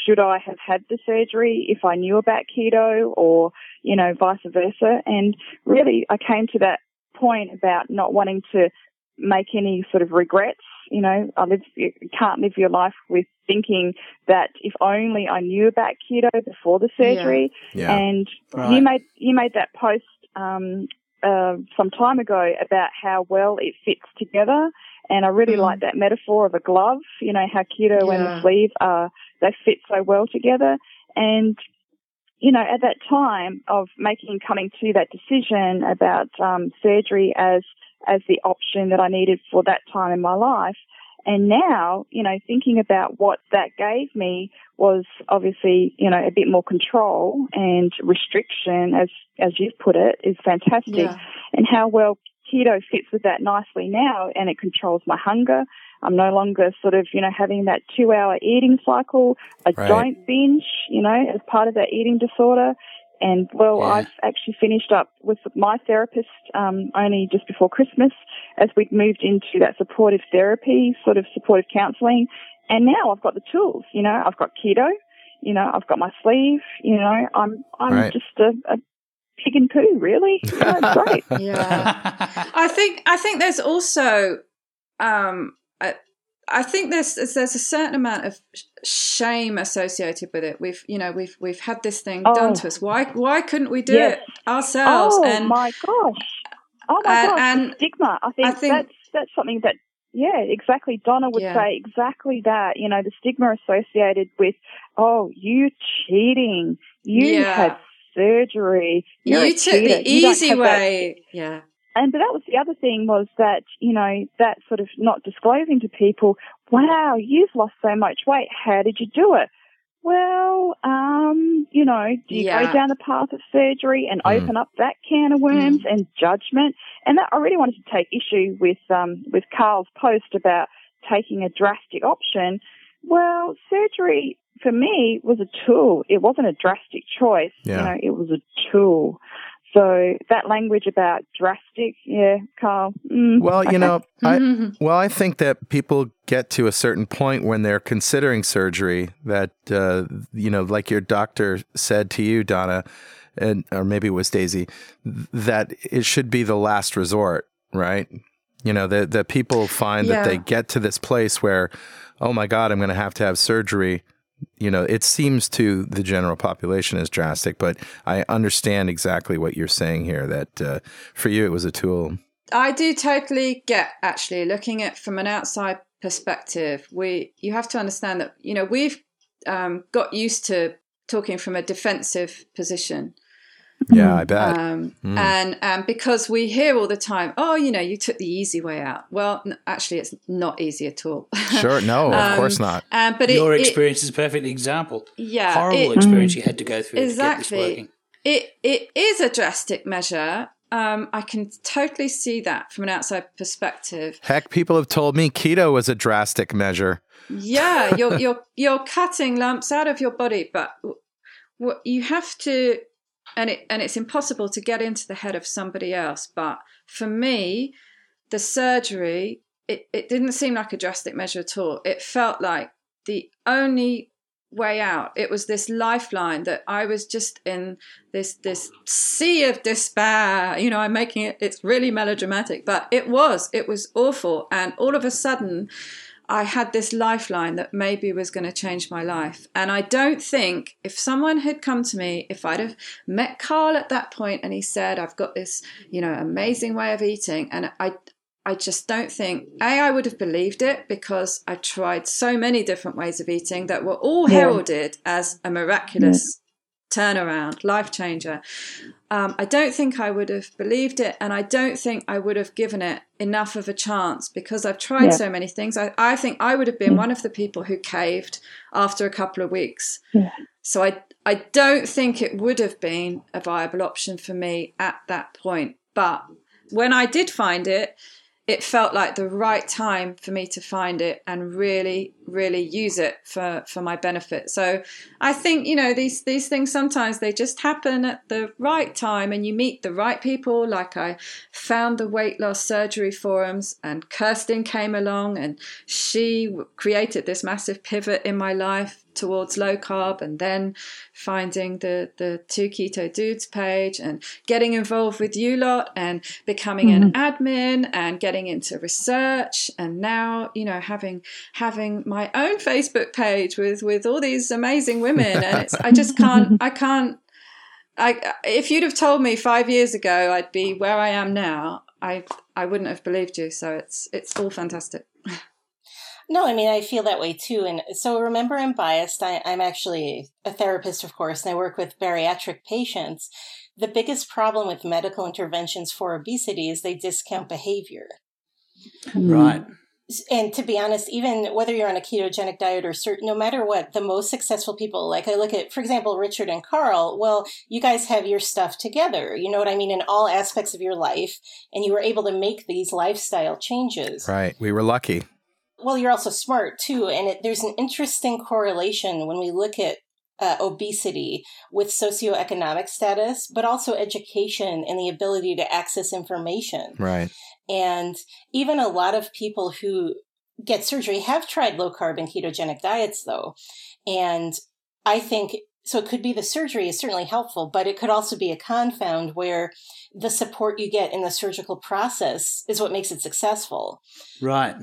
should 0.06 0.20
I 0.20 0.40
have 0.40 0.58
had 0.66 0.84
the 0.90 0.98
surgery 1.06 1.66
if 1.70 1.86
I 1.86 1.95
knew 1.95 2.18
about 2.18 2.45
keto 2.56 3.14
or, 3.16 3.52
you 3.84 3.95
know, 3.95 4.14
vice 4.18 4.40
versa? 4.45 5.02
And 5.06 5.36
really 5.66 6.06
I 6.10 6.18
came 6.18 6.48
to 6.54 6.60
that 6.60 6.80
point 7.16 7.54
about 7.54 7.90
not 7.90 8.14
wanting 8.14 8.41
to 8.52 8.70
make 9.18 9.48
any 9.56 9.86
sort 9.91 10.04
of 10.04 10.12
regrets. 10.12 10.60
You 10.90 11.02
know, 11.02 11.30
I 11.36 11.45
live, 11.45 11.62
you 11.76 11.91
can't 12.18 12.41
live 12.41 12.54
your 12.56 12.70
life 12.70 12.94
with 13.10 13.26
thinking 13.45 13.94
that 14.28 14.52
if 14.62 14.74
only 14.80 15.28
I 15.28 15.41
knew 15.41 15.68
about 15.68 15.95
keto 16.10 16.30
before 16.45 16.80
the 16.80 16.90
surgery. 16.98 17.52
Yeah. 17.74 17.82
Yeah. 17.82 17.98
And 17.98 18.28
right. 18.54 18.76
you 18.76 18.82
made, 18.82 19.04
you 19.16 19.36
made 19.36 19.54
that 19.56 19.74
post, 19.74 20.06
um, 20.36 20.88
uh, 21.24 21.56
some 21.76 21.90
time 21.90 22.20
ago 22.20 22.54
about 22.62 22.90
how 23.02 23.26
well 23.28 23.58
it 23.60 23.74
fits 23.84 24.02
together. 24.18 24.72
And 25.10 25.26
I 25.26 25.30
really 25.30 25.56
mm. 25.56 25.60
like 25.62 25.80
that 25.80 25.95
metaphor 25.95 26.45
of 26.45 26.54
a 26.54 26.60
glove, 26.60 26.99
you 27.22 27.34
know, 27.34 27.45
how 27.52 27.62
keto 27.62 28.06
yeah. 28.06 28.14
and 28.14 28.26
the 28.26 28.41
sleeve 28.41 28.72
are, 28.80 29.10
they 29.41 29.55
fit 29.65 29.80
so 29.88 30.03
well 30.03 30.27
together. 30.27 30.77
And, 31.15 31.57
you 32.39 32.51
know, 32.51 32.61
at 32.61 32.81
that 32.81 32.97
time 33.09 33.61
of 33.68 33.89
making, 33.97 34.39
coming 34.45 34.69
to 34.81 34.93
that 34.93 35.09
decision 35.11 35.84
about, 35.84 36.30
um, 36.39 36.72
surgery 36.84 37.34
as, 37.35 37.64
as 38.07 38.22
the 38.27 38.39
option 38.43 38.89
that 38.89 38.99
I 38.99 39.07
needed 39.07 39.39
for 39.51 39.64
that 39.64 39.81
time 39.91 40.11
in 40.14 40.22
my 40.22 40.35
life, 40.35 40.77
and 41.26 41.49
now, 41.49 42.05
you 42.09 42.23
know, 42.23 42.39
thinking 42.47 42.80
about 42.80 43.19
what 43.19 43.39
that 43.51 43.72
gave 43.77 44.15
me 44.15 44.49
was 44.77 45.03
obviously, 45.27 45.93
you 45.97 46.09
know, 46.09 46.26
a 46.26 46.31
bit 46.31 46.47
more 46.47 46.64
control 46.64 47.47
and 47.51 47.91
restriction, 48.01 48.93
as 48.95 49.09
as 49.38 49.51
you've 49.59 49.77
put 49.77 49.97
it, 49.97 50.22
is 50.23 50.38
fantastic. 50.45 50.95
Yeah. 50.95 51.18
And 51.51 51.68
how 51.69 51.89
well 51.89 52.18
keto 52.52 52.82
fits 52.91 53.07
with 53.11 53.24
that 53.24 53.41
nicely 53.41 53.88
now, 53.88 54.30
and 54.36 54.49
it 54.49 54.57
controls 54.60 55.02
my 55.06 55.18
hunger. 55.18 55.64
I'm 56.03 56.15
no 56.15 56.32
longer 56.32 56.72
sort 56.82 56.94
of, 56.94 57.07
you 57.14 57.22
know, 57.22 57.32
having 57.36 57.65
that 57.65 57.82
two 57.95 58.11
hour 58.11 58.38
eating 58.41 58.78
cycle. 58.86 59.38
I 59.65 59.72
right. 59.76 59.88
don't 59.88 60.28
binge, 60.28 60.65
you 60.90 61.02
know, 61.02 61.26
as 61.34 61.41
part 61.48 61.68
of 61.68 61.74
that 61.74 61.90
eating 61.91 62.19
disorder. 62.19 62.74
And 63.19 63.49
well, 63.53 63.80
yeah. 63.80 63.86
I've 63.86 64.11
actually 64.22 64.56
finished 64.60 64.91
up 64.91 65.10
with 65.24 65.40
my 65.56 65.78
therapist 65.88 66.28
um, 66.53 66.91
only 66.95 67.28
just 67.32 67.48
before 67.48 67.69
Christmas 67.69 68.11
as 68.57 68.69
we'd 68.76 68.91
moved 68.91 69.24
into 69.24 69.60
that 69.60 69.76
supportive 69.78 70.22
therapy, 70.32 70.95
sort 71.03 71.18
of 71.18 71.26
supportive 71.34 71.65
counselling. 71.74 72.28
And 72.69 72.86
now 72.86 73.11
I've 73.11 73.22
got 73.22 73.34
the 73.34 73.41
tools, 73.52 73.86
you 73.94 74.03
know, 74.03 74.22
I've 74.26 74.38
got 74.38 74.52
keto, 74.64 74.90
you 75.41 75.53
know, 75.53 75.72
I've 75.74 75.88
got 75.88 75.98
my 75.98 76.11
sleeve, 76.22 76.60
you 76.84 76.98
know, 76.98 77.28
I'm 77.34 77.64
I'm 77.80 77.94
right. 77.94 78.14
just 78.14 78.26
a, 78.38 78.52
a 78.72 78.78
pig 79.43 79.55
and 79.55 79.69
poo, 79.69 79.97
really. 79.99 80.41
Yeah, 80.43 80.93
great. 80.93 81.23
yeah, 81.39 82.22
I 82.53 82.68
think 82.68 83.01
I 83.05 83.18
think 83.18 83.39
there's 83.39 83.59
also 83.59 84.39
um, 84.99 85.53
a, 85.81 85.93
I 86.47 86.64
think 86.64 86.91
there's 86.91 87.15
there's 87.15 87.55
a 87.55 87.59
certain 87.59 87.95
amount 87.95 88.26
of 88.26 88.39
shame 88.84 89.57
associated 89.57 90.30
with 90.34 90.43
it. 90.43 90.61
We've 90.61 90.84
you 90.88 90.97
know 90.97 91.11
we've 91.11 91.35
we've 91.39 91.59
had 91.59 91.84
this 91.84 92.01
thing 92.01 92.23
oh. 92.26 92.34
done 92.34 92.53
to 92.55 92.68
us. 92.68 92.81
Why 92.81 93.05
why 93.05 93.41
couldn't 93.41 93.69
we 93.69 93.81
do 93.81 93.93
yes. 93.93 94.19
it 94.19 94.49
ourselves? 94.49 95.15
Oh 95.18 95.23
and, 95.23 95.47
my 95.47 95.72
gosh! 95.85 96.27
Oh 96.89 97.01
my 97.03 97.19
and, 97.19 97.30
gosh! 97.30 97.39
And 97.39 97.76
stigma. 97.77 98.19
I 98.22 98.31
think, 98.31 98.47
I 98.47 98.51
think, 98.51 98.73
that's 98.73 98.95
that's 99.14 99.31
something 99.35 99.61
that 99.64 99.76
yeah 100.14 100.39
exactly. 100.39 101.01
Donna 101.03 101.30
would 101.30 101.43
yeah. 101.43 101.53
say 101.53 101.81
exactly 101.84 102.41
that. 102.45 102.73
You 102.77 102.89
know 102.89 103.01
the 103.03 103.11
stigma 103.19 103.55
associated 103.64 104.30
with 104.39 104.55
oh 104.97 105.30
you 105.35 105.69
cheating, 106.07 106.77
you 107.03 107.39
yeah. 107.39 107.55
had 107.55 107.77
surgery, 108.18 109.06
you 109.23 109.56
took 109.56 109.73
the 109.73 110.02
easy 110.10 110.56
way. 110.56 111.22
That. 111.34 111.38
Yeah 111.38 111.61
and 111.98 112.11
but 112.11 112.19
that 112.19 112.31
was 112.31 112.44
the 112.48 112.57
other 112.57 112.76
thing 112.76 113.07
was 113.07 113.27
that 113.38 113.64
you 113.80 113.91
know 113.91 114.26
that 114.39 114.60
sort 114.68 114.80
of 114.80 114.88
not 114.98 115.23
disclosing 115.23 115.80
to 115.80 115.89
people 115.89 116.38
wow 116.72 117.15
you've 117.18 117.49
lost 117.56 117.73
so 117.81 117.95
much 117.95 118.22
weight 118.27 118.48
how 118.52 118.84
did 118.84 118.98
you 118.99 119.07
do 119.07 119.34
it 119.34 119.49
well 120.03 120.76
um 120.84 121.68
you 121.72 121.84
know 121.84 122.15
do 122.30 122.35
you 122.35 122.44
yeah. 122.44 122.65
go 122.65 122.73
down 122.73 122.88
the 122.88 122.95
path 122.95 123.34
of 123.34 123.39
surgery 123.52 124.07
and 124.10 124.22
mm. 124.23 124.35
open 124.35 124.56
up 124.56 124.69
that 124.77 124.95
can 125.07 125.31
of 125.34 125.41
worms 125.41 125.81
mm. 125.81 125.91
and 125.91 126.07
judgment 126.19 126.76
and 127.06 127.18
that 127.18 127.30
i 127.31 127.38
really 127.38 127.57
wanted 127.57 127.76
to 127.76 127.91
take 127.91 128.07
issue 128.11 128.56
with 128.60 128.77
um 128.89 129.23
with 129.34 129.44
carl's 129.56 129.88
post 129.99 130.35
about 130.35 130.68
taking 131.11 131.44
a 131.44 131.49
drastic 131.49 132.03
option 132.03 132.60
well 133.03 133.56
surgery 133.69 134.38
for 134.62 134.72
me 134.72 135.20
was 135.24 135.40
a 135.40 135.48
tool 135.66 136.04
it 136.10 136.22
wasn't 136.22 136.46
a 136.46 136.54
drastic 136.54 137.04
choice 137.20 137.52
yeah. 137.64 137.78
you 137.78 137.84
know 137.84 137.98
it 138.04 138.18
was 138.18 138.30
a 138.30 138.42
tool 138.72 139.20
so 139.74 140.18
that 140.30 140.48
language 140.48 140.88
about 140.88 141.24
drastic, 141.38 141.96
yeah, 142.06 142.38
Carl. 142.60 142.94
Mm, 143.12 143.42
well, 143.42 143.66
you 143.66 143.78
know, 143.78 144.02
I 144.24 144.72
well, 144.80 144.98
I 144.98 145.08
think 145.08 145.38
that 145.38 145.70
people 145.70 146.10
get 146.26 146.50
to 146.52 146.68
a 146.68 146.72
certain 146.72 147.06
point 147.06 147.44
when 147.44 147.64
they're 147.64 147.80
considering 147.80 148.44
surgery 148.44 149.10
that 149.26 149.52
uh, 149.70 150.06
you 150.34 150.50
know, 150.50 150.64
like 150.64 150.90
your 150.90 151.02
doctor 151.02 151.60
said 151.76 152.10
to 152.12 152.24
you, 152.24 152.44
Donna, 152.44 152.86
and 153.38 153.66
or 153.72 153.84
maybe 153.84 154.08
it 154.08 154.12
was 154.12 154.30
Daisy, 154.30 154.68
that 155.06 155.74
it 155.84 156.06
should 156.06 156.30
be 156.30 156.44
the 156.44 156.58
last 156.58 156.96
resort, 156.96 157.48
right? 157.74 158.08
You 158.64 158.74
know, 158.74 158.88
that 158.88 159.12
that 159.12 159.28
people 159.28 159.68
find 159.68 160.08
yeah. 160.08 160.24
that 160.24 160.30
they 160.30 160.38
get 160.38 160.70
to 160.70 160.80
this 160.80 160.98
place 160.98 161.44
where, 161.44 161.70
oh 162.22 162.32
my 162.32 162.48
God, 162.48 162.72
I'm 162.72 162.80
going 162.80 162.90
to 162.90 162.96
have 162.96 163.14
to 163.16 163.24
have 163.26 163.38
surgery 163.38 164.04
you 164.59 164.72
know, 164.72 164.84
it 164.84 165.03
seems 165.03 165.49
to 165.49 165.84
the 165.84 166.03
general 166.03 166.35
population 166.35 166.97
as 166.97 167.09
drastic, 167.09 167.57
but 167.57 167.77
I 168.05 168.23
understand 168.30 168.89
exactly 168.89 169.38
what 169.38 169.55
you're 169.55 169.68
saying 169.68 170.05
here. 170.05 170.27
That 170.27 170.61
uh, 170.61 170.80
for 171.14 171.30
you, 171.30 171.45
it 171.45 171.51
was 171.51 171.65
a 171.65 171.72
tool. 171.72 172.18
I 172.51 172.72
do 172.72 172.93
totally 172.93 173.64
get 173.65 173.91
actually 174.01 174.45
looking 174.45 174.81
at 174.81 174.97
from 174.97 175.19
an 175.19 175.27
outside 175.27 175.80
perspective. 176.01 176.88
We 176.91 177.34
you 177.38 177.51
have 177.53 177.68
to 177.69 177.80
understand 177.80 178.22
that 178.22 178.35
you 178.39 178.53
know 178.53 178.65
we've 178.65 179.03
um, 179.45 179.84
got 179.91 180.14
used 180.14 180.45
to 180.45 180.76
talking 181.07 181.38
from 181.38 181.55
a 181.55 181.61
defensive 181.61 182.45
position. 182.55 183.14
Yeah, 183.91 184.15
I 184.15 184.23
bet. 184.26 184.57
Um, 184.57 184.95
And 185.03 185.57
and 185.61 185.85
because 185.85 186.30
we 186.30 186.47
hear 186.47 186.77
all 186.77 186.88
the 186.88 186.97
time, 186.97 187.34
oh, 187.38 187.55
you 187.55 187.72
know, 187.72 187.80
you 187.80 187.97
took 187.97 188.18
the 188.18 188.27
easy 188.30 188.59
way 188.61 188.81
out. 188.81 189.05
Well, 189.11 189.41
n- 189.45 189.57
actually, 189.65 189.99
it's 189.99 190.14
not 190.27 190.59
easy 190.61 190.88
at 190.88 191.05
all. 191.05 191.30
Sure. 191.61 191.80
No, 191.81 192.07
of 192.07 192.14
Um, 192.14 192.38
course 192.38 192.59
not. 192.59 192.84
Um, 192.91 193.15
but 193.18 193.30
Your 193.30 193.53
it, 193.53 193.61
it, 193.61 193.68
experience 193.68 194.03
is 194.03 194.09
a 194.09 194.14
perfect 194.14 194.45
example. 194.45 195.05
yeah, 195.18 195.53
Horrible 195.53 195.91
it- 195.93 195.95
experience 195.97 196.35
you 196.35 196.41
had 196.43 196.57
to 196.57 196.64
go 196.64 196.81
through 196.84 196.99
to 196.99 197.05
get 197.05 197.11
Exactly. 197.11 197.57
this 197.57 197.69
working. 197.69 197.89
it 198.26 198.43
it 198.64 198.89
is 198.95 199.22
a 199.22 199.30
drastic 199.30 199.85
measure. 199.85 200.49
Um, 200.69 201.07
I 201.14 201.22
can 201.22 201.49
totally 201.64 202.09
see 202.09 202.41
that 202.41 202.73
from 202.73 202.84
an 202.84 202.89
outside 202.89 203.23
perspective. 203.38 204.19
Heck, 204.22 204.49
people 204.49 204.76
have 204.76 204.89
told 204.89 205.15
me 205.15 205.30
keto 205.30 205.72
was 205.72 205.88
a 205.88 205.95
drastic 205.95 206.53
measure. 206.53 206.99
Yeah, 207.30 207.95
you're 207.95 208.19
you're 208.23 208.41
you're 208.57 208.84
cutting 208.84 209.38
lumps 209.38 209.72
out 209.72 209.88
of 209.88 210.01
your 210.01 210.11
body, 210.11 210.49
but 210.51 210.72
what 211.57 211.81
you 211.85 212.03
have 212.03 212.38
to, 212.39 212.77
and 213.38 213.51
it 213.51 213.65
and 213.69 213.81
it's 213.81 213.95
impossible 213.95 214.49
to 214.49 214.59
get 214.59 214.81
into 214.81 215.07
the 215.07 215.14
head 215.14 215.35
of 215.35 215.47
somebody 215.47 215.93
else. 215.93 216.27
But 216.27 216.57
for 216.88 217.07
me, 217.07 217.73
the 218.31 218.39
surgery, 218.39 219.41
it 219.68 219.88
it 219.93 220.09
didn't 220.09 220.34
seem 220.34 220.55
like 220.55 220.73
a 220.73 220.77
drastic 220.77 221.15
measure 221.15 221.39
at 221.39 221.57
all. 221.57 221.80
It 221.85 222.01
felt 222.01 222.41
like 222.41 222.72
the 223.05 223.30
only 223.45 224.11
way 224.51 224.80
out. 224.81 225.11
It 225.15 225.30
was 225.30 225.45
this 225.45 225.69
lifeline 225.69 226.43
that 226.43 226.64
I 226.68 226.85
was 226.85 227.05
just 227.05 227.39
in 227.45 227.77
this 228.11 228.34
this 228.34 228.72
sea 228.85 229.43
of 229.45 229.61
despair. 229.61 230.57
You 230.57 230.72
know, 230.72 230.80
I'm 230.80 230.93
making 230.93 231.23
it. 231.23 231.38
It's 231.39 231.64
really 231.64 231.91
melodramatic, 231.91 232.65
but 232.65 232.88
it 232.91 233.07
was. 233.07 233.49
It 233.53 233.68
was 233.68 233.91
awful, 233.93 234.47
and 234.51 234.73
all 234.77 234.95
of 234.95 235.05
a 235.05 235.11
sudden. 235.11 235.69
I 236.30 236.44
had 236.44 236.74
this 236.74 236.91
lifeline 236.91 237.56
that 237.56 237.74
maybe 237.74 238.12
was 238.12 238.32
going 238.32 238.44
to 238.44 238.52
change 238.52 238.91
my 238.91 239.02
life. 239.02 239.48
And 239.56 239.72
I 239.72 239.82
don't 239.82 240.22
think 240.22 240.76
if 240.84 240.98
someone 240.99 241.40
had 241.40 241.62
come 241.62 241.84
to 241.84 241.98
me, 241.98 242.28
if 242.30 242.44
I'd 242.44 242.60
have 242.60 242.76
met 243.08 243.40
Carl 243.40 243.78
at 243.78 243.90
that 243.90 244.12
point 244.12 244.41
and 244.44 244.52
he 244.52 244.62
said, 244.62 244.99
I've 244.99 245.16
got 245.16 245.36
this, 245.36 245.62
you 245.90 246.02
know, 246.02 246.14
amazing 246.14 246.74
way 246.76 246.94
of 246.94 247.02
eating, 247.02 247.49
and 247.52 247.72
I, 247.80 247.94
I 248.45 248.56
just 248.56 248.88
don't 248.88 249.12
think, 249.12 249.48
A, 249.62 249.80
I 249.80 249.91
would 249.91 250.06
have 250.06 250.18
believed 250.18 250.62
it 250.62 250.88
because 250.88 251.44
I 251.48 251.56
tried 251.56 252.08
so 252.08 252.38
many 252.38 252.64
different 252.64 252.98
ways 252.98 253.20
of 253.20 253.30
eating 253.30 253.68
that 253.68 253.86
were 253.86 253.95
all 253.95 254.30
Yeah. 254.30 254.40
heralded 254.40 254.98
as 255.06 255.40
a 255.44 255.49
miraculous 255.49 256.20
mm. 256.38 256.47
Turnaround, 256.89 257.64
life 257.64 257.91
changer. 257.91 258.41
Um, 259.09 259.35
I 259.39 259.45
don't 259.45 259.73
think 259.73 259.99
I 259.99 260.11
would 260.11 260.30
have 260.30 260.55
believed 260.57 260.99
it, 260.99 261.15
and 261.22 261.31
I 261.31 261.41
don't 261.41 261.77
think 261.80 262.03
I 262.07 262.19
would 262.19 262.35
have 262.35 262.55
given 262.55 262.81
it 262.81 263.01
enough 263.19 263.55
of 263.55 263.68
a 263.69 263.73
chance 263.73 264.27
because 264.30 264.65
I've 264.65 264.77
tried 264.77 265.05
Yeah. 265.05 265.09
so 265.11 265.30
many 265.30 265.47
things. 265.47 265.77
I, 265.77 265.93
I 265.97 266.15
think 266.15 266.38
I 266.39 266.55
would 266.55 266.68
have 266.68 266.80
been 266.80 266.97
one 266.97 267.11
of 267.11 267.22
the 267.23 267.30
people 267.30 267.64
who 267.64 267.77
caved 267.77 268.39
after 268.73 269.05
a 269.05 269.09
couple 269.09 269.43
of 269.43 269.51
weeks. 269.51 269.99
Yeah. 270.14 270.31
So 270.61 270.84
I, 270.84 271.01
I 271.26 271.35
don't 271.53 271.88
think 271.88 272.22
it 272.22 272.38
would 272.38 272.59
have 272.59 272.80
been 272.81 273.22
a 273.34 273.39
viable 273.39 273.81
option 273.81 274.18
for 274.18 274.34
me 274.34 274.73
at 274.80 274.95
that 275.07 275.34
point. 275.41 275.77
But 275.93 276.26
when 276.72 276.91
I 276.91 277.05
did 277.05 277.30
find 277.30 277.65
it, 277.68 277.95
it 278.48 278.64
felt 278.64 278.94
like 278.94 279.15
the 279.15 279.28
right 279.28 279.68
time 279.68 280.15
for 280.15 280.32
me 280.32 280.48
to 280.48 280.61
find 280.61 281.02
it 281.02 281.22
and 281.28 281.53
really 281.53 282.14
really 282.26 282.61
use 282.61 282.98
it 282.98 283.18
for 283.24 283.64
for 283.68 283.82
my 283.82 283.95
benefit. 283.95 284.49
So 284.49 284.82
i 285.22 285.34
think 285.34 285.68
you 285.68 285.76
know 285.76 285.94
these 285.94 286.24
these 286.24 286.48
things 286.48 286.72
sometimes 286.72 287.19
they 287.19 287.34
just 287.34 287.61
happen 287.61 288.06
at 288.06 288.28
the 288.30 288.53
right 288.57 288.95
time 288.95 289.32
and 289.34 289.45
you 289.45 289.53
meet 289.53 289.82
the 289.82 289.94
right 289.94 290.22
people. 290.22 290.68
Like 290.68 290.95
i 290.95 291.18
found 291.52 291.98
the 291.98 292.07
weight 292.07 292.40
loss 292.40 292.64
surgery 292.64 293.11
forums 293.11 293.76
and 293.84 294.10
kirsten 294.10 294.64
came 294.64 294.95
along 294.95 295.38
and 295.38 295.60
she 295.86 296.56
created 296.78 297.26
this 297.26 297.44
massive 297.44 297.84
pivot 297.84 298.22
in 298.24 298.38
my 298.38 298.53
life 298.53 299.03
towards 299.18 299.57
low 299.57 299.76
carb 299.76 300.22
and 300.22 300.39
then 300.39 300.76
finding 301.11 301.80
the 301.80 302.10
the 302.18 302.39
two 302.48 302.69
keto 302.69 303.11
dudes 303.11 303.45
page 303.45 303.99
and 303.99 304.23
getting 304.45 304.73
involved 304.73 305.19
with 305.19 305.35
you 305.35 305.57
lot 305.57 305.89
and 305.95 306.23
becoming 306.45 306.91
an 306.91 307.11
mm-hmm. 307.11 307.44
admin 307.44 307.89
and 307.94 308.19
getting 308.19 308.48
into 308.48 308.80
research 308.80 309.69
and 309.77 309.99
now 309.99 310.49
you 310.53 310.64
know 310.64 310.80
having 310.80 311.22
having 311.53 312.03
my 312.06 312.31
own 312.34 312.57
facebook 312.57 313.11
page 313.14 313.57
with 313.57 313.84
with 313.84 314.06
all 314.06 314.22
these 314.22 314.52
amazing 314.52 315.02
women 315.02 315.44
and 315.44 315.57
it's 315.57 315.73
i 315.76 315.91
just 315.91 316.15
can't 316.15 316.57
i 316.61 316.69
can't 316.69 317.19
I, 317.98 318.34
if 318.44 318.69
you'd 318.69 318.84
have 318.84 318.94
told 318.94 319.22
me 319.22 319.35
five 319.35 319.69
years 319.69 319.95
ago 319.95 320.31
I'd 320.31 320.52
be 320.52 320.73
where 320.73 320.98
I 320.98 321.10
am 321.10 321.34
now, 321.34 321.84
I 322.02 322.26
I 322.56 322.65
wouldn't 322.65 322.89
have 322.89 323.03
believed 323.03 323.38
you. 323.38 323.49
So 323.49 323.76
it's 323.76 324.07
it's 324.14 324.38
all 324.39 324.52
fantastic. 324.52 325.07
No, 326.30 326.45
I 326.45 326.54
mean, 326.54 326.68
I 326.68 326.82
feel 326.82 327.04
that 327.04 327.20
way 327.20 327.34
too. 327.34 327.66
And 327.66 327.82
so 327.94 328.20
remember, 328.20 328.56
I'm 328.56 328.74
biased. 328.74 329.24
I, 329.24 329.41
I'm 329.45 329.62
actually 329.62 330.30
a 330.44 330.52
therapist, 330.52 331.04
of 331.04 331.16
course, 331.16 331.44
and 331.44 331.52
I 331.52 331.56
work 331.56 331.78
with 331.78 331.99
bariatric 331.99 332.60
patients. 332.68 333.30
The 333.78 333.88
biggest 333.88 334.30
problem 334.30 334.68
with 334.68 334.84
medical 334.84 335.26
interventions 335.26 335.91
for 335.91 336.16
obesity 336.16 336.70
is 336.70 336.82
they 336.82 336.95
discount 336.95 337.48
behavior. 337.48 338.08
Mm-hmm. 339.08 339.32
Right. 339.32 339.66
And 340.32 340.54
to 340.54 340.64
be 340.64 340.80
honest, 340.80 341.10
even 341.10 341.54
whether 341.54 341.74
you're 341.74 341.90
on 341.90 341.98
a 341.98 342.02
ketogenic 342.02 342.60
diet 342.60 342.86
or 342.86 342.94
certain, 342.94 343.28
no 343.28 343.36
matter 343.36 343.66
what, 343.66 343.91
the 343.91 344.02
most 344.02 344.30
successful 344.30 344.74
people, 344.74 345.10
like 345.10 345.28
I 345.28 345.36
look 345.36 345.54
at, 345.54 345.74
for 345.74 345.82
example, 345.82 346.18
Richard 346.18 346.48
and 346.49 346.64
Carl, 346.64 347.18
well, 347.20 347.45
you 347.68 347.82
guys 347.82 348.08
have 348.08 348.26
your 348.26 348.40
stuff 348.40 348.78
together. 348.78 349.36
You 349.36 349.52
know 349.52 349.60
what 349.60 349.68
I 349.68 349.76
mean? 349.76 349.91
In 349.91 350.04
all 350.08 350.30
aspects 350.30 350.74
of 350.74 350.82
your 350.82 350.95
life. 350.95 351.40
And 351.74 351.84
you 351.84 351.91
were 351.91 351.99
able 351.99 352.24
to 352.24 352.32
make 352.32 352.68
these 352.68 352.94
lifestyle 352.94 353.58
changes. 353.58 354.28
Right. 354.30 354.56
We 354.60 354.72
were 354.72 354.84
lucky. 354.84 355.24
Well, 355.80 355.98
you're 355.98 356.12
also 356.12 356.30
smart 356.30 356.80
too, 356.80 357.08
and 357.08 357.28
it, 357.28 357.40
there's 357.44 357.64
an 357.64 357.76
interesting 357.78 358.40
correlation 358.40 359.28
when 359.28 359.40
we 359.40 359.52
look 359.52 359.78
at 359.78 359.98
uh, 360.40 360.58
obesity 360.60 361.44
with 361.72 361.88
socioeconomic 361.90 362.88
status, 362.88 363.48
but 363.48 363.66
also 363.66 363.94
education 363.94 364.84
and 364.88 364.99
the 364.99 365.10
ability 365.10 365.56
to 365.56 365.74
access 365.74 366.14
information. 366.14 366.94
Right. 366.99 367.30
And 367.70 368.16
even 368.54 368.80
a 368.80 368.88
lot 368.88 369.16
of 369.16 369.34
people 369.34 369.74
who 369.82 370.16
get 370.64 370.84
surgery 370.84 371.20
have 371.20 371.48
tried 371.48 371.78
low 371.78 371.91
carb 371.91 372.18
and 372.18 372.28
ketogenic 372.28 372.82
diets, 372.82 373.24
though. 373.24 373.56
And 374.06 374.54
I 375.06 375.20
think 375.20 375.56
so. 375.84 375.99
It 375.99 376.08
could 376.08 376.22
be 376.22 376.34
the 376.34 376.44
surgery 376.44 376.90
is 376.90 376.99
certainly 376.99 377.26
helpful, 377.26 377.70
but 377.72 377.88
it 377.88 377.98
could 377.98 378.10
also 378.10 378.38
be 378.38 378.52
a 378.52 378.58
confound 378.58 379.36
where 379.36 379.72
the 380.14 380.30
support 380.30 380.80
you 380.80 380.90
get 380.90 381.14
in 381.14 381.22
the 381.22 381.32
surgical 381.32 381.78
process 381.78 382.64
is 382.68 382.82
what 382.82 382.91
makes 382.91 383.12
it 383.12 383.22
successful. 383.22 384.02
Right. 384.41 384.76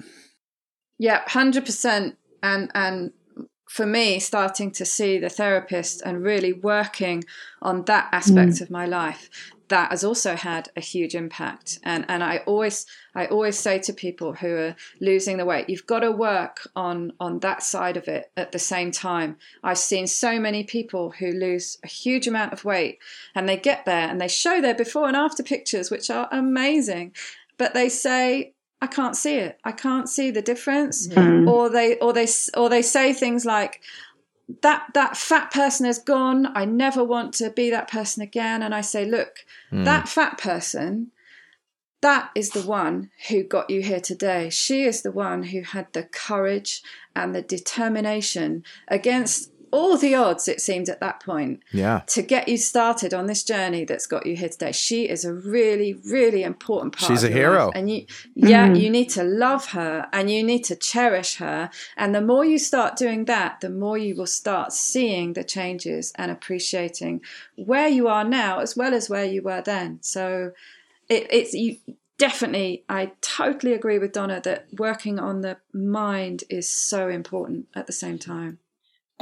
Yeah, 0.99 1.23
hundred 1.27 1.65
percent. 1.65 2.17
And 2.43 2.71
and 2.75 3.13
for 3.69 3.87
me, 3.87 4.21
starting 4.21 4.71
to 4.71 4.85
see 4.85 5.19
the 5.19 5.29
therapist 5.29 6.01
and 6.05 6.23
really 6.23 6.53
working 6.53 7.25
on 7.61 7.85
that 7.87 8.09
aspect 8.13 8.53
mm. 8.53 8.61
of 8.61 8.71
my 8.71 8.87
life, 8.87 9.29
that 9.69 9.91
has 9.91 10.05
also 10.05 10.37
had 10.37 10.69
a 10.77 10.81
huge 10.81 11.15
impact. 11.15 11.79
And 11.83 12.05
and 12.09 12.23
I 12.23 12.39
always 12.47 12.87
I 13.15 13.27
always 13.27 13.59
say 13.59 13.79
to 13.81 13.93
people 13.93 14.35
who 14.35 14.55
are 14.55 14.77
losing 15.01 15.37
the 15.37 15.45
weight, 15.45 15.69
you've 15.69 15.87
got 15.87 16.01
to 16.01 16.13
work 16.13 16.69
on 16.77 17.13
on 17.19 17.41
that 17.41 17.63
side 17.63 17.97
of 17.97 18.07
it 18.09 18.31
at 18.37 18.53
the 18.53 18.59
same 18.59 18.93
time. 18.93 19.37
I've 19.63 19.79
seen 19.79 20.07
so 20.07 20.39
many 20.39 20.65
people 20.65 21.11
who 21.19 21.33
lose 21.33 21.79
a 21.83 21.89
huge 21.89 22.27
amount 22.27 22.53
of 22.53 22.65
weight 22.65 22.99
and 23.35 23.49
they 23.49 23.57
get 23.57 23.85
there 23.85 24.09
and 24.09 24.21
they 24.21 24.29
show 24.29 24.61
their 24.61 24.75
before 24.75 25.09
and 25.09 25.17
after 25.17 25.43
pictures, 25.43 25.91
which 25.91 26.11
are 26.11 26.29
amazing, 26.31 27.13
but 27.57 27.75
they 27.75 27.89
say 27.89 28.54
I 28.85 28.87
can't 28.87 29.17
see 29.17 29.37
it. 29.37 29.59
I 29.65 29.73
can't 29.73 30.11
see 30.11 30.31
the 30.31 30.43
difference. 30.43 31.09
Mm. 31.09 31.51
Or 31.51 31.71
they 31.71 31.97
or 32.01 32.13
they 32.13 32.29
or 32.55 32.69
they 32.69 32.83
say 32.83 33.15
things 33.15 33.47
like 33.47 33.81
that 34.61 34.89
that 34.93 35.17
fat 35.17 35.51
person 35.51 35.87
is 35.87 35.99
gone. 35.99 36.55
I 36.55 36.67
never 36.67 37.03
want 37.03 37.33
to 37.35 37.49
be 37.49 37.71
that 37.71 37.91
person 37.91 38.23
again. 38.23 38.63
And 38.63 38.75
I 38.75 38.83
say, 38.83 39.07
look, 39.07 39.39
mm. 39.73 39.87
that 39.87 40.07
fat 40.07 40.37
person 40.37 41.13
that 42.03 42.31
is 42.35 42.51
the 42.51 42.61
one 42.61 43.11
who 43.31 43.43
got 43.43 43.71
you 43.71 43.81
here 43.81 43.99
today. 43.99 44.51
She 44.51 44.83
is 44.83 45.01
the 45.01 45.11
one 45.11 45.45
who 45.45 45.63
had 45.63 45.91
the 45.95 46.03
courage 46.03 46.83
and 47.17 47.35
the 47.35 47.41
determination 47.41 48.63
against 48.89 49.51
all 49.75 49.97
the 49.97 50.15
odds, 50.15 50.47
it 50.49 50.61
seemed 50.61 50.89
at 50.89 51.01
that 51.01 51.21
point, 51.21 51.61
Yeah. 51.73 52.03
to 52.07 52.23
get 52.23 52.49
you 52.49 52.57
started 52.57 53.13
on 53.13 53.27
this 53.27 53.43
journey 53.43 53.85
that's 53.85 54.07
got 54.07 54.25
you 54.25 54.37
here 54.37 54.49
today. 54.49 54.73
She 54.73 55.09
is 55.09 55.25
a 55.25 55.33
really, 55.35 55.93
really 55.95 56.43
important 56.45 56.97
part. 56.97 57.11
She's 57.11 57.25
of 57.25 57.31
a 57.31 57.33
your 57.33 57.51
hero. 57.51 57.65
life. 57.67 57.75
and 57.77 57.91
you, 57.91 58.07
yeah, 58.35 58.67
mm-hmm. 58.67 58.77
you 58.77 58.91
need 58.91 59.11
to 59.11 59.25
love 59.25 59.65
her 59.71 60.09
and 60.13 60.31
you 60.31 60.43
need 60.45 60.65
to 60.65 60.77
cherish 60.77 61.37
her. 61.37 61.71
And 61.97 62.15
the 62.15 62.21
more 62.21 62.45
you 62.45 62.59
start 62.59 62.97
doing 62.97 63.25
that, 63.25 63.61
the 63.61 63.71
more 63.71 63.99
you 63.99 64.15
will 64.15 64.27
start 64.27 64.73
seeing 64.73 65.33
the 65.33 65.45
changes 65.45 66.13
and 66.17 66.31
appreciating 66.31 67.21
where 67.57 67.89
you 67.89 68.07
are 68.09 68.25
now 68.25 68.61
as 68.61 68.77
well 68.77 68.95
as 68.95 69.11
where 69.11 69.25
you 69.25 69.43
were 69.43 69.63
then. 69.63 69.99
So 70.03 70.53
it, 71.09 71.27
it's 71.31 71.53
you. 71.53 71.77
Definitely, 72.17 72.85
I 72.89 73.11
totally 73.21 73.73
agree 73.73 73.99
with 73.99 74.13
Donna 74.13 74.41
that 74.45 74.69
working 74.79 75.19
on 75.19 75.41
the 75.41 75.57
mind 75.73 76.45
is 76.49 76.69
so 76.69 77.09
important 77.09 77.67
at 77.75 77.89
the 77.89 77.93
same 77.93 78.21
time. 78.21 78.61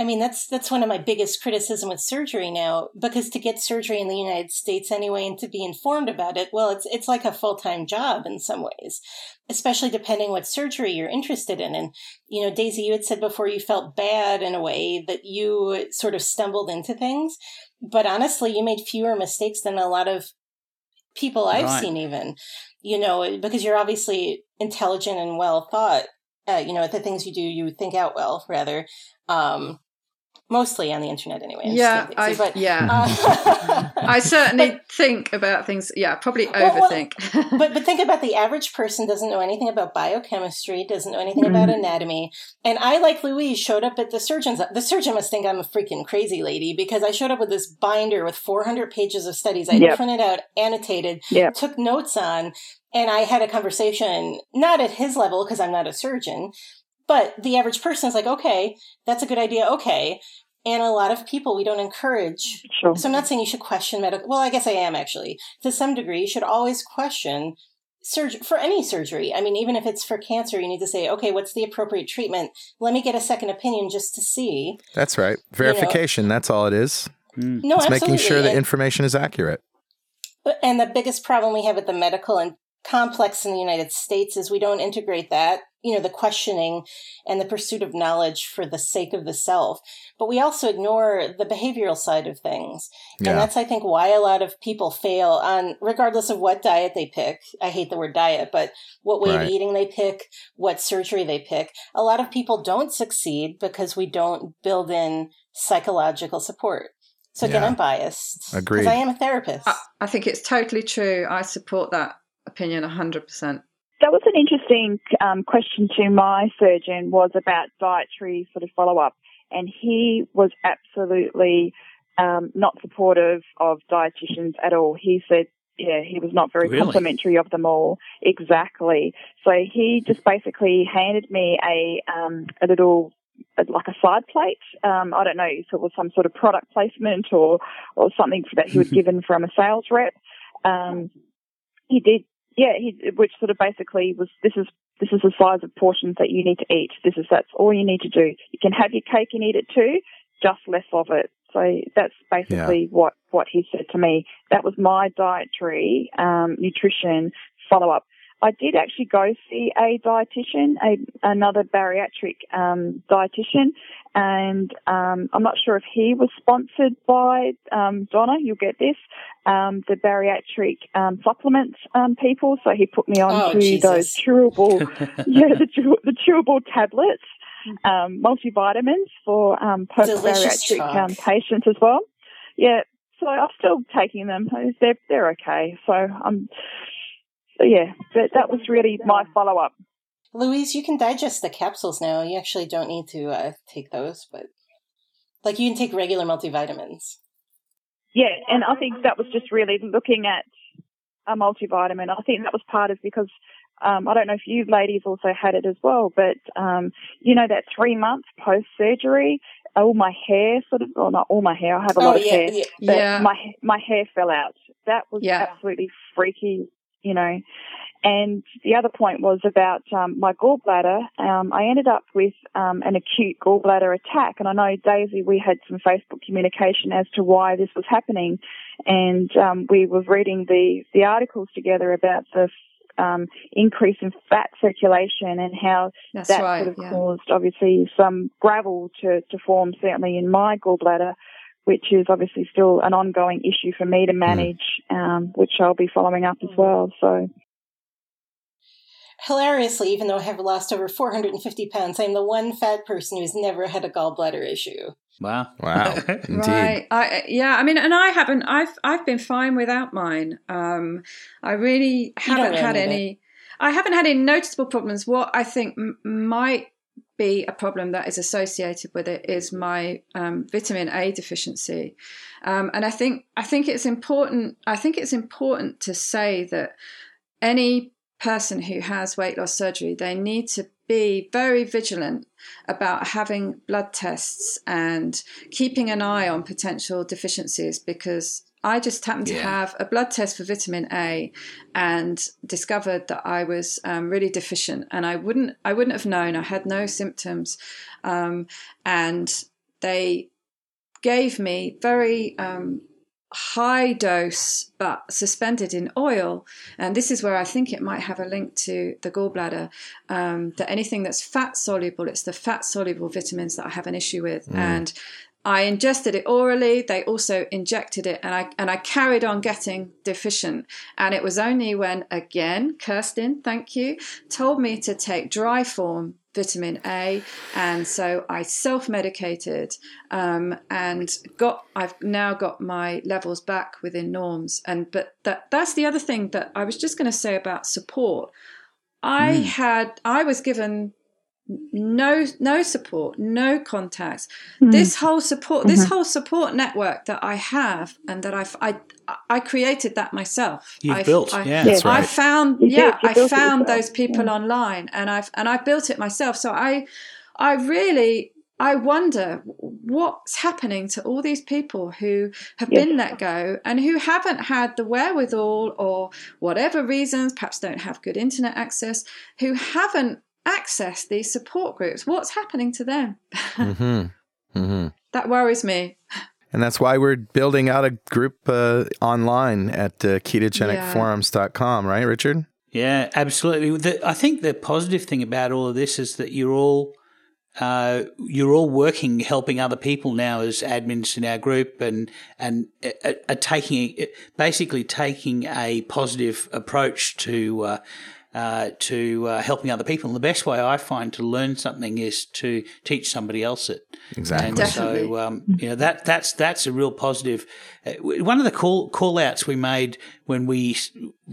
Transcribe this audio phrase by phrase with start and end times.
[0.03, 3.61] I mean, that's that's one of my biggest criticism with surgery now, because to get
[3.61, 7.07] surgery in the United States anyway, and to be informed about it, well, it's it's
[7.07, 9.01] like a full time job in some ways,
[9.49, 11.77] especially depending what surgery you're interested in.
[11.77, 11.95] And
[12.29, 15.87] you know, Daisy, you had said before you felt bad in a way that you
[15.93, 17.37] sort of stumbled into things.
[17.81, 20.25] but honestly, you made fewer mistakes than a lot of
[21.15, 21.81] people I've Right.
[21.81, 22.37] seen, even,
[22.81, 26.07] you know, because you're obviously intelligent and well thought.
[26.49, 28.87] Uh, you know, the things you do, you think out well, rather.
[29.29, 29.79] Um,
[30.53, 31.63] mostly on the internet, anyway.
[31.65, 32.87] I'm Yeah, being I, but, yeah.
[32.91, 35.91] uh, I certainly think about things.
[35.97, 37.13] Yeah, probably Well, well, overthink.
[37.59, 41.47] but but think about the average person doesn't know anything about biochemistry, doesn't know anything
[41.47, 41.79] about Mm-hmm.
[41.81, 42.31] anatomy,
[42.65, 44.61] and I, like Louise, showed up at the surgeon's.
[44.73, 47.67] The surgeon must think I'm a freaking crazy lady because I showed up with this
[47.67, 49.97] binder with 400 pages of studies I Yep.
[49.97, 51.55] printed out, annotated, Yep.
[51.55, 52.53] took notes on,
[52.95, 56.53] and I had a conversation not at his level because I'm not a surgeon,
[57.07, 58.77] but the average person is like, okay,
[59.07, 60.21] that's a good idea, okay.
[60.65, 62.97] And a lot of people we don't encourage Sure.
[62.97, 64.29] so I'm not saying you should question medical.
[64.29, 65.39] Well, I guess I am actually.
[65.63, 67.55] To some degree, you should always question
[68.05, 69.33] surgery for any surgery.
[69.35, 72.09] I mean, even if it's for cancer, you need to say, okay, what's the appropriate
[72.09, 72.51] treatment?
[72.81, 74.79] Let me get a second opinion just to see.
[74.95, 75.39] That's right.
[75.53, 76.29] Verification.
[76.29, 77.09] That's all it is.
[77.37, 77.63] Mm.
[77.65, 78.09] No, It's absolutely.
[78.13, 79.61] making sure the information is accurate.
[80.63, 84.37] And the biggest problem we have with the medical and complex in the United States
[84.37, 86.83] is we don't integrate that, you know, the questioning
[87.27, 89.81] and the pursuit of knowledge for the sake of the self.
[90.19, 92.89] But we also ignore the behavioral side of things.
[93.21, 93.31] Yeah.
[93.31, 96.93] And that's, I think, why a lot of people fail on, regardless of what diet
[96.95, 97.41] they pick.
[97.61, 98.73] I hate the word diet, but
[99.03, 99.45] what way Right.
[99.45, 101.73] of eating they pick, what surgery they pick.
[101.95, 106.91] A lot of people don't succeed because we don't build in psychological support.
[107.35, 107.69] So again, Yeah.
[107.69, 108.53] I'm biased.
[108.55, 108.81] Agreed.
[108.81, 109.67] Because I am a therapist.
[109.67, 111.27] I, I think it's totally true.
[111.31, 112.17] I support that
[112.47, 113.63] opinion 100%.
[114.01, 118.99] That was an interesting um, question to my surgeon was about dietary sort of follow
[118.99, 119.15] up,
[119.51, 121.73] and he was absolutely
[122.19, 124.97] um, not supportive of dietitians at all.
[125.01, 125.47] He said,
[125.79, 126.83] yeah, he was not very Really?
[126.83, 127.99] complimentary of them all.
[128.21, 129.15] Exactly.
[129.45, 133.13] So he just basically handed me a um, a little
[133.57, 134.59] like a side plate.
[134.85, 137.59] Um, I don't know if it was some sort of product placement or
[137.97, 140.15] or something that he was given from a sales rep.
[140.65, 141.11] Um,
[141.89, 142.25] he did
[142.57, 144.67] yeah, he, which sort of basically was this is
[145.01, 146.91] this is the size of portions that you need to eat.
[147.05, 148.35] This is that's all you need to do.
[148.51, 150.01] You can have your cake and eat it too,
[150.43, 151.31] just less of it.
[151.53, 154.27] So that's basically what what he said to me.
[154.51, 157.33] That was my dietary um, nutrition
[157.69, 158.07] follow up.
[158.43, 163.69] I did actually go see a dietitian, a, another bariatric um, dietitian,
[164.15, 168.35] and um, I'm not sure if he was sponsored by um, Donna.
[168.41, 168.97] You'll get this,
[169.47, 172.59] um, the bariatric um, supplements um, people.
[172.65, 173.83] So he put me on Oh, to Jesus.
[173.83, 174.81] those chewable,
[175.27, 177.23] yeah, the, chew- the chewable tablets,
[177.85, 182.01] um, multivitamins for um, post-bariatric um, patients as well.
[182.57, 182.81] Yeah,
[183.21, 184.49] so I'm still taking them.
[184.81, 185.79] They're they're okay.
[185.87, 186.49] So I'm.
[187.59, 189.73] So yeah, that that was really my follow up.
[190.35, 192.23] Louise, you can digest the capsules now.
[192.23, 194.47] You actually don't need to uh, take those, but
[195.45, 197.17] like you can take regular multivitamins.
[198.15, 200.45] Yeah, and I think that was just really looking at
[201.27, 202.11] a multivitamin.
[202.11, 203.29] I think that was part of because
[203.85, 207.35] um, I don't know if you ladies also had it as well, but um, you
[207.35, 209.41] know that three months post surgery,
[209.75, 212.21] all my hair sort of, well not all my hair, I have a lot oh
[212.21, 212.65] of yeah, hair, yeah.
[212.81, 213.21] but Yeah.
[213.23, 214.57] my my hair fell out.
[214.87, 216.69] That was absolutely freaky,
[217.03, 217.41] you know.
[218.05, 221.03] And the other point was about um, my gallbladder.
[221.19, 225.39] Um, I ended up with um, an acute gallbladder attack, and I know Daisy, we
[225.39, 228.41] had some Facebook communication as to why this was happening,
[228.85, 232.49] and um, we were reading the the articles together about the
[232.99, 236.65] um, increase in fat circulation and how That's that right.
[236.65, 236.91] sort of yeah.
[236.91, 241.15] caused obviously some gravel to, to form certainly in my gallbladder,
[241.65, 245.91] which is obviously still an ongoing issue for me to manage, um, which I'll be
[245.93, 246.91] following up as well.
[247.01, 247.29] So
[249.27, 253.37] Hilariously, even though I have lost over 450 pounds, I'm the one fat person who's
[253.37, 254.91] never had a gallbladder issue.
[255.21, 255.47] Wow.
[255.61, 255.95] Wow.
[256.09, 256.29] Indeed.
[256.29, 256.87] Right.
[256.91, 257.57] I yeah.
[257.57, 258.43] I mean, and I haven't.
[258.43, 260.41] I've I've been fine without mine.
[260.49, 261.05] Um,
[261.41, 263.21] I really haven't had need any.
[263.61, 265.07] I haven't had any noticeable problems.
[265.07, 266.72] What I think m- might
[267.23, 271.97] be a problem that is associated with it is my um, vitamin A deficiency,
[272.45, 274.57] um, and I think I think it's important.
[274.67, 276.75] I think it's important to say that
[277.41, 282.27] any person who has weight loss surgery they need to be very vigilant
[282.69, 289.27] about having blood tests and keeping an eye on potential deficiencies because I just happened
[289.29, 289.43] to Yeah.
[289.43, 291.33] have a blood test for vitamin A
[291.75, 294.87] and discovered that I was um, really deficient.
[294.91, 296.37] And I wouldn't I wouldn't have known.
[296.37, 297.59] I had no symptoms.
[298.05, 298.47] Um,
[298.85, 299.33] and
[299.81, 300.29] they
[301.03, 302.83] gave me very um,
[303.33, 306.47] high dose but suspended in oil.
[306.79, 309.71] And this is where i think it might have a link to the gallbladder.
[310.09, 313.95] Um, that anything that's fat soluble it's the fat soluble vitamins that i have an
[313.95, 314.49] issue with.
[314.55, 314.93] And
[315.45, 316.83] I ingested it orally.
[316.83, 320.67] They also injected it, and I and I carried on getting deficient.
[320.97, 323.97] And it was only when again Kirsten, thank you,
[324.29, 327.23] told me to take dry form vitamin A,
[327.55, 329.77] and so I self-medicated
[330.11, 331.65] um, and got.
[331.75, 334.63] I've now got my levels back within norms.
[334.65, 337.67] And but that that's the other thing that I was just going to say about
[337.67, 338.31] support.
[339.03, 339.43] I mm.
[339.43, 340.93] had I was given
[341.73, 344.29] no no support no contacts
[344.61, 344.71] mm.
[344.73, 345.77] this whole support mm-hmm.
[345.77, 348.77] this whole support network that i have and that i've i
[349.29, 352.01] i created that myself you've I've, built I, yeah that's right.
[352.01, 354.33] i found you yeah i found those people yeah.
[354.33, 356.87] online and i've and i built it myself so i
[357.37, 362.85] i really I wonder what's happening to all these people who have yes.
[362.85, 368.03] been let go and who haven't had the wherewithal or whatever reasons, perhaps don't have
[368.03, 369.05] good internet access,
[369.41, 372.07] who haven't access these support groups.
[372.07, 373.17] What's happening to them?
[373.35, 374.59] mm-hmm.
[374.59, 374.89] Mm-hmm.
[375.13, 375.97] That worries me.
[376.53, 382.47] And that's why we're building out a group uh, online at uh, ketogenicforums.com, right, Richard?
[382.71, 383.77] Yeah, absolutely.
[383.79, 386.95] The, I think the positive thing about all of this is that you're all
[387.61, 392.69] uh, you're all working, helping other people now as admins in our group, and and
[392.83, 394.07] uh, uh taking
[394.39, 397.79] basically taking a positive approach to uh,
[398.35, 400.09] uh, to uh, helping other people.
[400.09, 403.87] And the best way I find to learn something is to teach somebody else it.
[404.17, 404.49] Exactly.
[404.49, 407.47] And so, um, you know, that that's that's a real positive.
[407.85, 410.77] Uh, one of the call call outs we made when we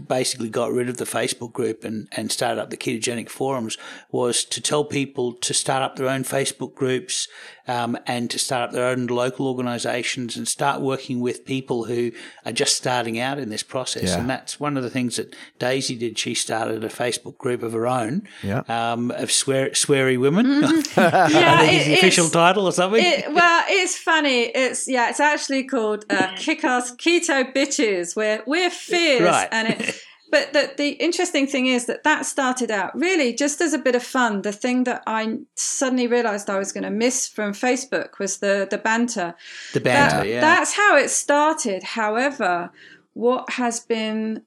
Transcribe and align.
basically 0.08 0.48
got 0.48 0.72
rid 0.72 0.88
of 0.88 0.96
the 0.96 1.04
Facebook 1.04 1.52
group 1.52 1.84
and, 1.84 2.08
and 2.12 2.32
started 2.32 2.60
up 2.60 2.70
the 2.70 2.76
ketogenic 2.76 3.28
forums 3.28 3.78
was 4.10 4.44
to 4.44 4.60
tell 4.60 4.84
people 4.84 5.32
to 5.34 5.54
start 5.54 5.82
up 5.82 5.96
their 5.96 6.08
own 6.08 6.24
Facebook 6.24 6.74
groups 6.74 7.28
um, 7.68 7.96
and 8.06 8.30
to 8.30 8.38
start 8.38 8.68
up 8.68 8.72
their 8.72 8.86
own 8.86 9.06
local 9.06 9.46
organisations 9.46 10.36
and 10.36 10.48
start 10.48 10.80
working 10.80 11.20
with 11.20 11.44
people 11.44 11.84
who 11.84 12.10
are 12.44 12.52
just 12.52 12.76
starting 12.76 13.20
out 13.20 13.38
in 13.38 13.48
this 13.48 13.62
process. 13.62 14.10
Yeah. 14.10 14.18
And 14.18 14.28
that's 14.28 14.58
one 14.58 14.76
of 14.76 14.82
the 14.82 14.90
things 14.90 15.16
that 15.16 15.36
Daisy 15.58 15.96
did. 15.96 16.18
She 16.18 16.34
started 16.34 16.82
a 16.82 16.88
Facebook 16.88 17.38
group 17.38 17.62
of 17.62 17.72
her 17.72 17.86
own 17.86 18.26
yeah. 18.42 18.62
um, 18.68 19.12
of 19.12 19.30
swear, 19.30 19.70
sweary 19.70 20.18
women. 20.18 20.46
Mm-hmm. 20.46 21.00
yeah, 21.32 21.58
I 21.60 21.66
think 21.68 21.82
it, 21.82 21.84
the 21.86 21.94
official 21.98 22.28
title 22.28 22.66
or 22.66 22.72
something. 22.72 23.04
It, 23.04 23.32
well, 23.32 23.64
it's 23.68 23.96
funny. 23.96 24.46
It's 24.46 24.88
yeah, 24.88 25.10
it's 25.10 25.20
actually 25.20 25.64
called 25.64 26.04
uh, 26.10 26.34
Kick 26.40 26.64
Ass 26.64 26.92
Keto 26.96 27.54
Bitches. 27.54 28.16
We're 28.16 28.42
we're 28.46 28.70
fierce. 28.70 29.20
Right. 29.20 29.48
And 29.52 29.68
it, 29.68 30.00
but 30.30 30.52
the, 30.52 30.72
the 30.76 30.90
interesting 30.92 31.46
thing 31.46 31.66
is 31.66 31.86
that 31.86 32.02
that 32.04 32.24
started 32.24 32.70
out 32.70 32.98
really 32.98 33.34
just 33.34 33.60
as 33.60 33.74
a 33.74 33.78
bit 33.78 33.94
of 33.94 34.02
fun. 34.02 34.42
The 34.42 34.52
thing 34.52 34.84
that 34.84 35.02
I 35.06 35.38
suddenly 35.54 36.06
realized 36.06 36.48
I 36.48 36.58
was 36.58 36.72
going 36.72 36.84
to 36.84 36.90
miss 36.90 37.28
from 37.28 37.52
Facebook 37.52 38.18
was 38.18 38.38
the, 38.38 38.66
the 38.70 38.78
banter. 38.78 39.34
The 39.74 39.80
banter, 39.80 40.16
that, 40.16 40.26
yeah. 40.26 40.40
That's 40.40 40.74
how 40.74 40.96
it 40.96 41.10
started. 41.10 41.82
However, 41.82 42.70
what 43.12 43.50
has 43.50 43.80
been 43.80 44.42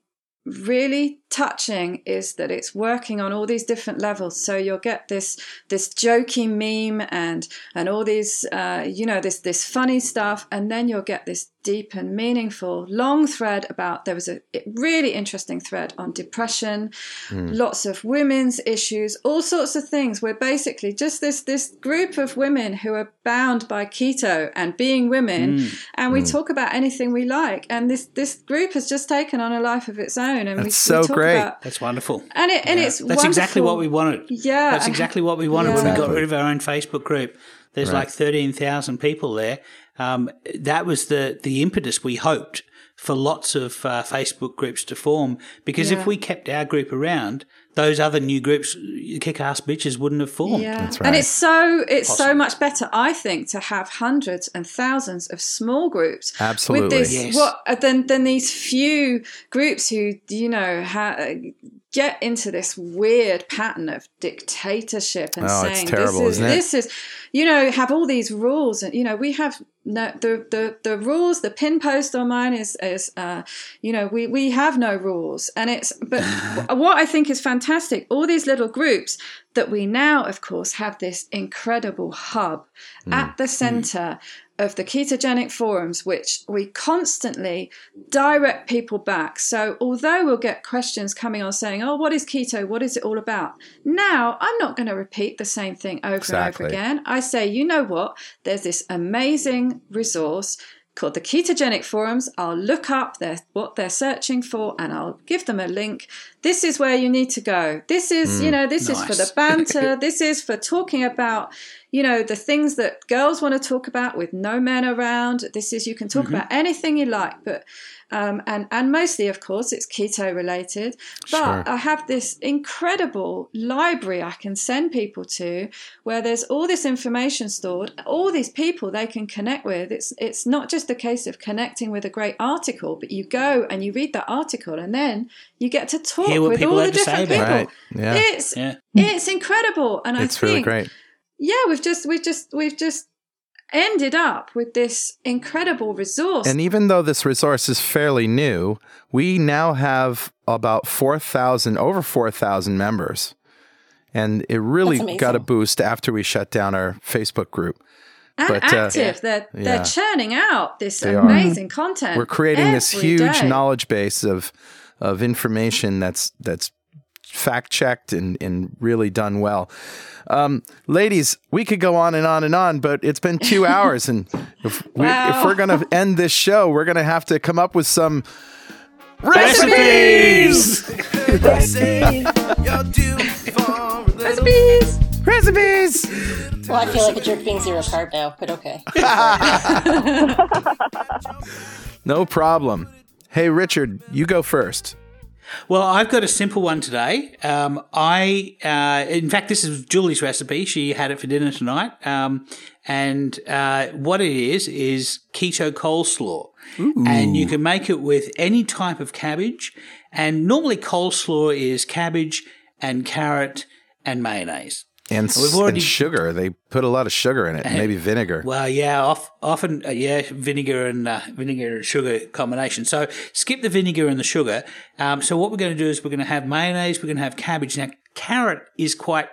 really 0.46 1.20
touching 1.34 2.00
is 2.06 2.36
that 2.36 2.52
it's 2.52 2.76
working 2.76 3.20
on 3.20 3.34
all 3.34 3.48
these 3.48 3.64
different 3.64 4.00
levels 4.00 4.40
so 4.40 4.56
you'll 4.56 4.78
get 4.78 5.08
this 5.08 5.36
this 5.70 5.90
jokey 5.90 6.48
meme 6.48 7.08
and 7.10 7.48
and 7.74 7.90
all 7.90 8.04
these 8.04 8.46
uh, 8.52 8.86
you 8.88 9.04
know 9.04 9.20
this 9.20 9.40
this 9.40 9.66
funny 9.66 10.00
stuff 10.00 10.46
and 10.52 10.70
then 10.70 10.88
you'll 10.88 11.02
get 11.02 11.26
this 11.26 11.50
deep 11.64 11.96
and 11.96 12.16
meaningful 12.16 12.86
long 12.90 13.26
thread 13.26 13.66
about 13.70 14.04
there 14.06 14.14
was 14.14 14.28
a 14.28 14.42
really 14.76 15.14
interesting 15.14 15.60
thread 15.62 15.94
on 15.98 16.12
depression 16.12 16.90
mm. 17.30 17.56
lots 17.56 17.86
of 17.86 18.04
women's 18.04 18.60
issues 18.66 19.16
all 19.24 19.42
sorts 19.42 19.76
of 19.76 19.88
things 19.88 20.22
we're 20.22 20.34
basically 20.34 20.94
just 20.94 21.22
this 21.22 21.42
this 21.42 21.70
group 21.82 22.18
of 22.18 22.36
women 22.36 22.74
who 22.74 22.94
are 22.94 23.12
bound 23.24 23.66
by 23.68 23.86
keto 23.86 24.52
and 24.56 24.76
being 24.76 25.10
women 25.10 25.58
mm. 25.58 25.86
and 25.96 26.12
we 26.12 26.22
mm. 26.22 26.32
talk 26.32 26.50
about 26.50 26.74
anything 26.74 27.14
we 27.14 27.24
like 27.26 27.66
and 27.70 27.90
this 27.90 28.06
this 28.08 28.36
group 28.36 28.74
has 28.74 28.88
just 28.88 29.08
taken 29.08 29.40
on 29.40 29.54
a 29.54 29.62
life 29.62 29.88
of 29.88 29.98
its 29.98 30.18
own 30.18 30.48
and 30.48 30.60
That's 30.60 30.66
we, 30.66 30.72
so 30.72 31.00
we 31.00 31.08
talk 31.08 31.16
great 31.24 31.38
about, 31.38 31.62
that's 31.62 31.80
wonderful 31.82 32.24
and 32.36 32.52
it 32.52 32.66
and 32.66 32.80
yeah. 32.80 32.86
it's 32.86 32.98
that's 33.00 33.08
wonderful. 33.08 33.28
exactly 33.28 33.62
what 33.62 33.78
we 33.78 33.88
wanted 33.88 34.26
yeah 34.30 34.72
that's 34.72 34.88
exactly 34.88 35.22
what 35.22 35.38
we 35.38 35.48
wanted 35.48 35.70
yeah. 35.70 35.76
when 35.76 35.92
we 35.94 35.98
got 35.98 36.10
rid 36.10 36.24
of 36.24 36.32
our 36.34 36.50
own 36.50 36.60
facebook 36.60 37.04
group 37.04 37.38
there's 37.74 37.92
Right. 37.92 38.02
like 38.06 38.10
13,000 38.10 39.00
people 39.00 39.34
there. 39.34 39.60
Um, 40.00 40.30
that 40.60 40.86
was 40.86 41.08
the, 41.08 41.40
the 41.42 41.62
impetus 41.62 42.04
we 42.04 42.16
hoped 42.16 42.64
for 42.96 43.16
lots 43.16 43.56
of 43.56 43.84
uh, 43.86 44.04
Facebook 44.04 44.56
groups 44.56 44.84
to 44.86 44.96
form 44.96 45.38
because 45.66 45.92
Yeah. 45.92 46.00
if 46.00 46.06
we 46.06 46.16
kept 46.18 46.48
our 46.50 46.66
group 46.66 46.92
around, 46.92 47.46
those 47.76 48.00
other 48.00 48.20
new 48.20 48.40
groups, 48.40 48.76
kick 49.22 49.40
ass 49.42 49.60
bitches, 49.62 49.98
wouldn't 49.98 50.22
have 50.22 50.32
formed. 50.32 50.62
Yeah, 50.64 50.78
That's 50.78 50.98
and 51.00 51.16
it's 51.16 51.28
so 51.28 51.84
it's 51.88 52.16
so 52.16 52.34
much 52.34 52.60
better, 52.60 52.90
I 52.94 53.14
think, 53.14 53.50
to 53.50 53.60
have 53.60 53.90
hundreds 53.90 54.48
and 54.50 54.66
thousands 54.68 55.28
of 55.28 55.42
small 55.42 55.90
groups 55.90 56.34
Absolutely. 56.40 56.84
with 56.84 56.92
this 56.92 57.14
Yes. 57.14 57.36
what 57.36 57.62
uh, 57.66 57.76
than 57.76 58.08
than 58.08 58.24
these 58.26 58.52
few 58.54 59.24
groups 59.50 59.90
who 59.90 60.14
you 60.30 60.50
know 60.50 60.84
ha- 60.84 61.18
get 61.92 62.22
into 62.24 62.50
this 62.52 62.76
weird 62.76 63.48
pattern 63.50 63.88
of 63.90 64.08
dictatorship 64.20 65.38
and 65.38 65.46
Oh, 65.50 65.66
it's 65.66 65.78
saying 65.80 65.88
terrible, 65.88 66.20
this 66.26 66.30
is 66.30 66.38
isn't 66.40 66.46
it? 66.46 66.50
this 66.56 66.74
is 66.74 66.92
you 67.32 67.46
know 67.46 67.72
have 67.72 67.92
all 67.92 68.06
these 68.08 68.32
rules 68.32 68.84
and 68.84 68.94
you 68.94 69.04
know 69.04 69.16
we 69.16 69.32
have 69.34 69.62
no 69.86 70.12
the 70.22 70.46
the 70.50 70.78
the 70.84 70.98
rules 70.98 71.42
the 71.42 71.50
pin 71.52 71.80
post 71.80 72.16
on 72.16 72.30
mine 72.30 72.54
is 72.54 72.78
is 72.82 73.12
uh 73.18 73.44
you 73.82 73.92
know 73.92 74.08
we 74.08 74.28
we 74.28 74.52
have 74.52 74.78
no 74.78 74.96
rules 74.96 75.50
and 75.56 75.70
it's 75.70 75.92
but 76.02 76.24
what 76.78 76.98
i 76.98 77.06
think 77.06 77.30
is 77.30 77.40
fantastic 77.42 77.63
all 78.10 78.28
these 78.28 78.48
little 78.48 78.68
groups 78.68 79.18
that 79.54 79.70
we 79.70 79.86
now 79.86 80.24
of 80.24 80.42
course 80.42 80.74
have 80.74 80.98
this 80.98 81.28
incredible 81.32 82.12
hub 82.12 82.66
hmm. 83.04 83.14
at 83.14 83.38
the 83.38 83.44
hmm. 83.44 83.50
center 83.50 84.20
of 84.60 84.76
the 84.76 84.84
ketogenic 84.84 85.52
forums 85.52 86.06
which 86.06 86.44
we 86.48 86.68
constantly 86.68 87.72
direct 88.10 88.70
people 88.70 89.00
back. 89.00 89.40
So 89.40 89.78
although 89.82 90.24
we'll 90.24 90.38
get 90.38 90.64
questions 90.64 91.14
coming 91.14 91.42
on 91.42 91.54
saying 91.54 91.82
oh 91.84 91.96
what 91.96 92.14
is 92.14 92.26
keto? 92.26 92.68
What 92.68 92.84
is 92.84 92.96
it 92.98 93.04
all 93.04 93.18
about? 93.18 93.54
Now 93.84 94.38
i'm 94.40 94.58
not 94.60 94.76
going 94.76 94.88
to 94.88 94.96
repeat 94.96 95.38
the 95.38 95.46
same 95.46 95.76
thing 95.76 96.00
over 96.04 96.16
Exactly. 96.16 96.66
and 96.66 96.74
over 96.74 96.82
again. 96.82 97.04
I 97.06 97.20
say 97.20 97.48
you 97.48 97.66
know 97.66 97.84
what? 97.84 98.18
There's 98.44 98.64
this 98.64 98.86
amazing 98.90 99.82
resource 99.90 100.58
called 100.96 101.16
the 101.16 101.22
ketogenic 101.22 101.84
forums. 101.84 102.30
I'll 102.38 102.56
look 102.56 102.90
up 102.90 103.18
their, 103.18 103.38
what 103.54 103.76
they're 103.76 103.90
searching 103.90 104.42
for 104.42 104.76
and 104.78 104.94
i'll 104.94 105.20
give 105.26 105.46
them 105.46 105.60
a 105.60 105.68
link. 105.68 106.08
This 106.42 106.64
is 106.64 106.78
where 106.78 106.96
you 106.96 107.10
need 107.10 107.30
to 107.32 107.42
go. 107.42 107.82
This 107.88 108.12
is 108.12 108.42
you 108.42 108.50
mm, 108.50 108.52
know 108.52 108.68
this 108.68 108.90
is 108.90 109.04
for 109.04 109.16
the 109.16 109.32
banter. 109.36 109.96
This 109.96 110.22
is 110.22 110.42
for 110.42 110.58
talking 110.58 111.04
about 111.04 111.54
you 111.92 112.04
know 112.04 112.24
the 112.24 112.36
things 112.36 112.76
that 112.76 113.08
girls 113.08 113.42
want 113.42 113.60
to 113.60 113.70
talk 113.70 113.88
about 113.88 114.18
with 114.18 114.34
no 114.34 114.60
men 114.60 114.86
around. 114.86 115.46
This 115.54 115.74
is 115.74 115.88
you 115.88 115.96
can 115.96 116.08
talk 116.08 116.26
mm-hmm. 116.26 116.36
about 116.36 116.48
anything 116.52 116.98
you 116.98 117.06
like 117.06 117.44
but 117.44 117.64
um, 118.20 118.42
and 118.52 118.68
and 118.72 118.92
mostly 119.00 119.28
of 119.28 119.40
course 119.40 119.74
it's 119.76 119.88
keto 119.96 120.28
related 120.42 120.92
but 121.32 121.44
Sure. 121.44 121.64
i 121.68 121.78
have 121.90 122.02
this 122.08 122.38
incredible 122.40 123.50
library 123.54 124.22
i 124.24 124.32
can 124.44 124.56
send 124.56 124.92
people 124.92 125.26
to 125.40 125.70
where 126.04 126.22
there's 126.22 126.44
all 126.44 126.68
this 126.68 126.86
information 126.86 127.50
stored 127.50 127.92
all 128.06 128.32
these 128.32 128.50
people 128.50 128.92
they 128.92 129.08
can 129.16 129.26
connect 129.28 129.64
with 129.66 129.92
it's 129.92 130.14
it's 130.18 130.46
not 130.46 130.70
just 130.70 130.90
a 130.90 130.96
case 130.96 131.28
of 131.28 131.40
connecting 131.40 131.90
with 131.92 132.06
a 132.06 132.10
great 132.10 132.36
article 132.40 132.96
but 133.02 133.12
you 133.12 133.24
go 133.26 133.66
and 133.70 133.84
you 133.84 133.92
read 133.94 134.12
that 134.14 134.26
article 134.28 134.78
and 134.80 134.94
then 134.94 135.30
you 135.60 135.70
get 135.70 135.88
to 135.90 136.00
talk 136.00 136.28
with 136.28 136.64
all 136.64 136.76
the 136.78 136.84
have 136.86 136.94
to 136.94 137.00
say 137.00 137.26
different 137.26 137.30
people 137.30 137.54
Right. 137.54 137.70
Yeah. 137.96 138.14
it's 138.36 138.56
Yeah. 138.58 138.76
it's 138.96 139.28
incredible 139.28 140.02
and 140.06 140.18
i 140.18 140.28
think 140.28 140.42
really 140.42 140.62
great. 140.62 140.90
yeah 141.40 141.62
we've 141.68 141.82
just 141.82 142.06
we've 142.08 142.24
just 142.24 142.50
we've 142.54 142.78
just 142.78 143.08
ended 143.74 144.16
up 144.16 144.52
with 144.56 144.74
this 144.74 145.18
incredible 145.26 145.94
resource 145.94 146.48
And 146.48 146.62
even 146.62 146.88
though 146.88 147.02
this 147.02 147.26
resource 147.26 147.68
is 147.68 147.80
fairly 147.80 148.28
new, 148.28 148.78
we 149.12 149.38
now 149.40 149.74
have 149.74 150.32
about 150.48 150.88
4,000, 150.88 151.78
over 151.78 152.02
4,000 152.02 152.78
members. 152.78 153.36
And 154.14 154.46
it 154.48 154.60
really 154.60 155.18
got 155.18 155.36
a 155.36 155.40
boost 155.40 155.82
after 155.82 156.12
we 156.14 156.22
shut 156.24 156.52
down 156.52 156.76
our 156.76 156.98
Facebook 157.04 157.50
group. 157.50 157.82
and 158.38 158.48
But, 158.48 158.64
uh, 158.74 158.78
active. 158.78 159.22
they're 159.22 159.48
yeah. 159.54 159.64
they're 159.64 159.84
churning 159.86 160.34
out 160.34 160.80
this 160.80 161.00
They 161.00 161.16
are. 161.16 161.22
amazing 161.22 161.70
content. 161.70 162.18
We're 162.18 162.26
creating 162.28 162.72
this 162.74 162.92
huge 162.92 163.40
day. 163.42 163.48
knowledge 163.48 163.88
base 163.88 164.24
of 164.24 164.52
of 165.00 165.22
information 165.24 166.00
that's 166.00 166.32
that's 166.40 166.72
fact 167.34 167.72
checked 167.72 168.14
and, 168.14 168.38
and 168.42 168.76
really 168.80 169.10
done 169.10 169.40
well. 169.40 169.70
Um, 170.28 170.64
ladies, 170.88 171.38
we 171.52 171.66
could 171.66 171.80
go 171.80 171.96
on 171.96 172.16
and 172.16 172.26
on 172.26 172.44
and 172.44 172.56
on, 172.56 172.80
but 172.80 173.04
it's 173.04 173.20
been 173.20 173.40
two 173.40 173.66
hours, 173.76 174.08
and 174.08 174.28
if, 174.64 174.86
we, 174.96 175.06
if 175.06 175.12
Wow. 175.12 175.44
we're 175.44 175.56
going 175.56 175.70
to 175.70 175.86
end 175.92 176.18
this 176.18 176.32
show, 176.32 176.70
we're 176.70 176.86
going 176.86 176.96
to 176.96 177.04
have 177.04 177.26
to 177.26 177.40
come 177.40 177.60
up 177.60 177.76
with 177.76 177.88
some 177.88 178.24
Recipes! 179.22 180.90
Recipes. 184.06 185.00
recipes. 185.26 186.06
Well, 186.68 186.78
I 186.78 186.86
feel 186.88 187.08
like 187.08 187.18
a 187.18 187.22
jerk 187.22 187.44
being 187.44 187.60
zero 187.62 187.80
carb 187.80 188.12
now, 188.14 188.36
but 188.40 188.50
okay. 188.52 188.84
No 192.06 192.26
problem. 192.26 192.90
Hey, 193.30 193.48
Richard, 193.50 194.02
you 194.12 194.26
go 194.26 194.44
first. 194.44 194.96
Well, 195.68 195.82
I've 195.82 196.10
got 196.10 196.24
a 196.24 196.28
simple 196.28 196.62
one 196.62 196.82
today. 196.82 197.36
Um, 197.44 197.84
I, 197.94 198.58
uh, 198.64 199.10
in 199.10 199.30
fact, 199.30 199.50
this 199.50 199.64
is 199.64 199.86
Julie's 199.86 200.22
recipe. 200.22 200.66
She 200.66 200.94
had 200.94 201.12
it 201.12 201.20
for 201.20 201.28
dinner 201.28 201.52
tonight. 201.52 201.92
Um, 202.06 202.48
and 202.86 203.40
uh, 203.48 203.88
what 203.88 204.22
it 204.22 204.32
is 204.32 204.68
is 204.68 205.20
keto 205.34 205.72
coleslaw, 205.72 206.50
and 207.08 207.38
you 207.38 207.46
can 207.46 207.64
make 207.64 207.90
it 207.90 208.02
with 208.02 208.30
any 208.38 208.64
type 208.64 209.00
of 209.00 209.14
cabbage. 209.14 209.74
And 210.12 210.46
normally, 210.46 210.78
coleslaw 210.78 211.58
is 211.58 211.86
cabbage 211.86 212.44
and 212.82 213.06
carrot 213.06 213.66
and 214.06 214.22
mayonnaise. 214.22 214.86
And, 215.12 215.30
already- 215.54 215.78
and 215.78 215.84
sugar. 215.84 216.32
They 216.32 216.52
put 216.52 216.84
a 216.84 216.88
lot 216.88 217.06
of 217.06 217.12
sugar 217.12 217.46
in 217.48 217.58
it, 217.58 217.66
maybe 217.66 217.98
vinegar. 217.98 218.42
Well, 218.46 218.70
yeah, 218.70 219.04
off, 219.04 219.30
often, 219.42 219.86
uh, 219.86 219.90
yeah, 219.90 220.22
vinegar 220.32 220.88
and 220.88 221.08
uh, 221.08 221.20
vinegar 221.34 221.76
and 221.78 221.86
sugar 221.86 222.20
combination. 222.28 222.86
So 222.86 223.08
skip 223.34 223.62
the 223.62 223.70
vinegar 223.70 224.08
and 224.08 224.18
the 224.18 224.24
sugar. 224.24 224.64
Um, 225.00 225.22
so 225.22 225.38
what 225.38 225.52
we're 225.52 225.58
going 225.58 225.76
to 225.76 225.78
do 225.78 225.90
is 225.90 226.04
we're 226.04 226.10
going 226.10 226.20
to 226.20 226.26
have 226.26 226.48
mayonnaise. 226.48 227.00
We're 227.00 227.08
going 227.08 227.18
to 227.18 227.24
have 227.24 227.36
cabbage. 227.36 227.78
Now, 227.78 227.90
carrot 228.16 228.60
is 228.78 228.96
quite. 228.96 229.28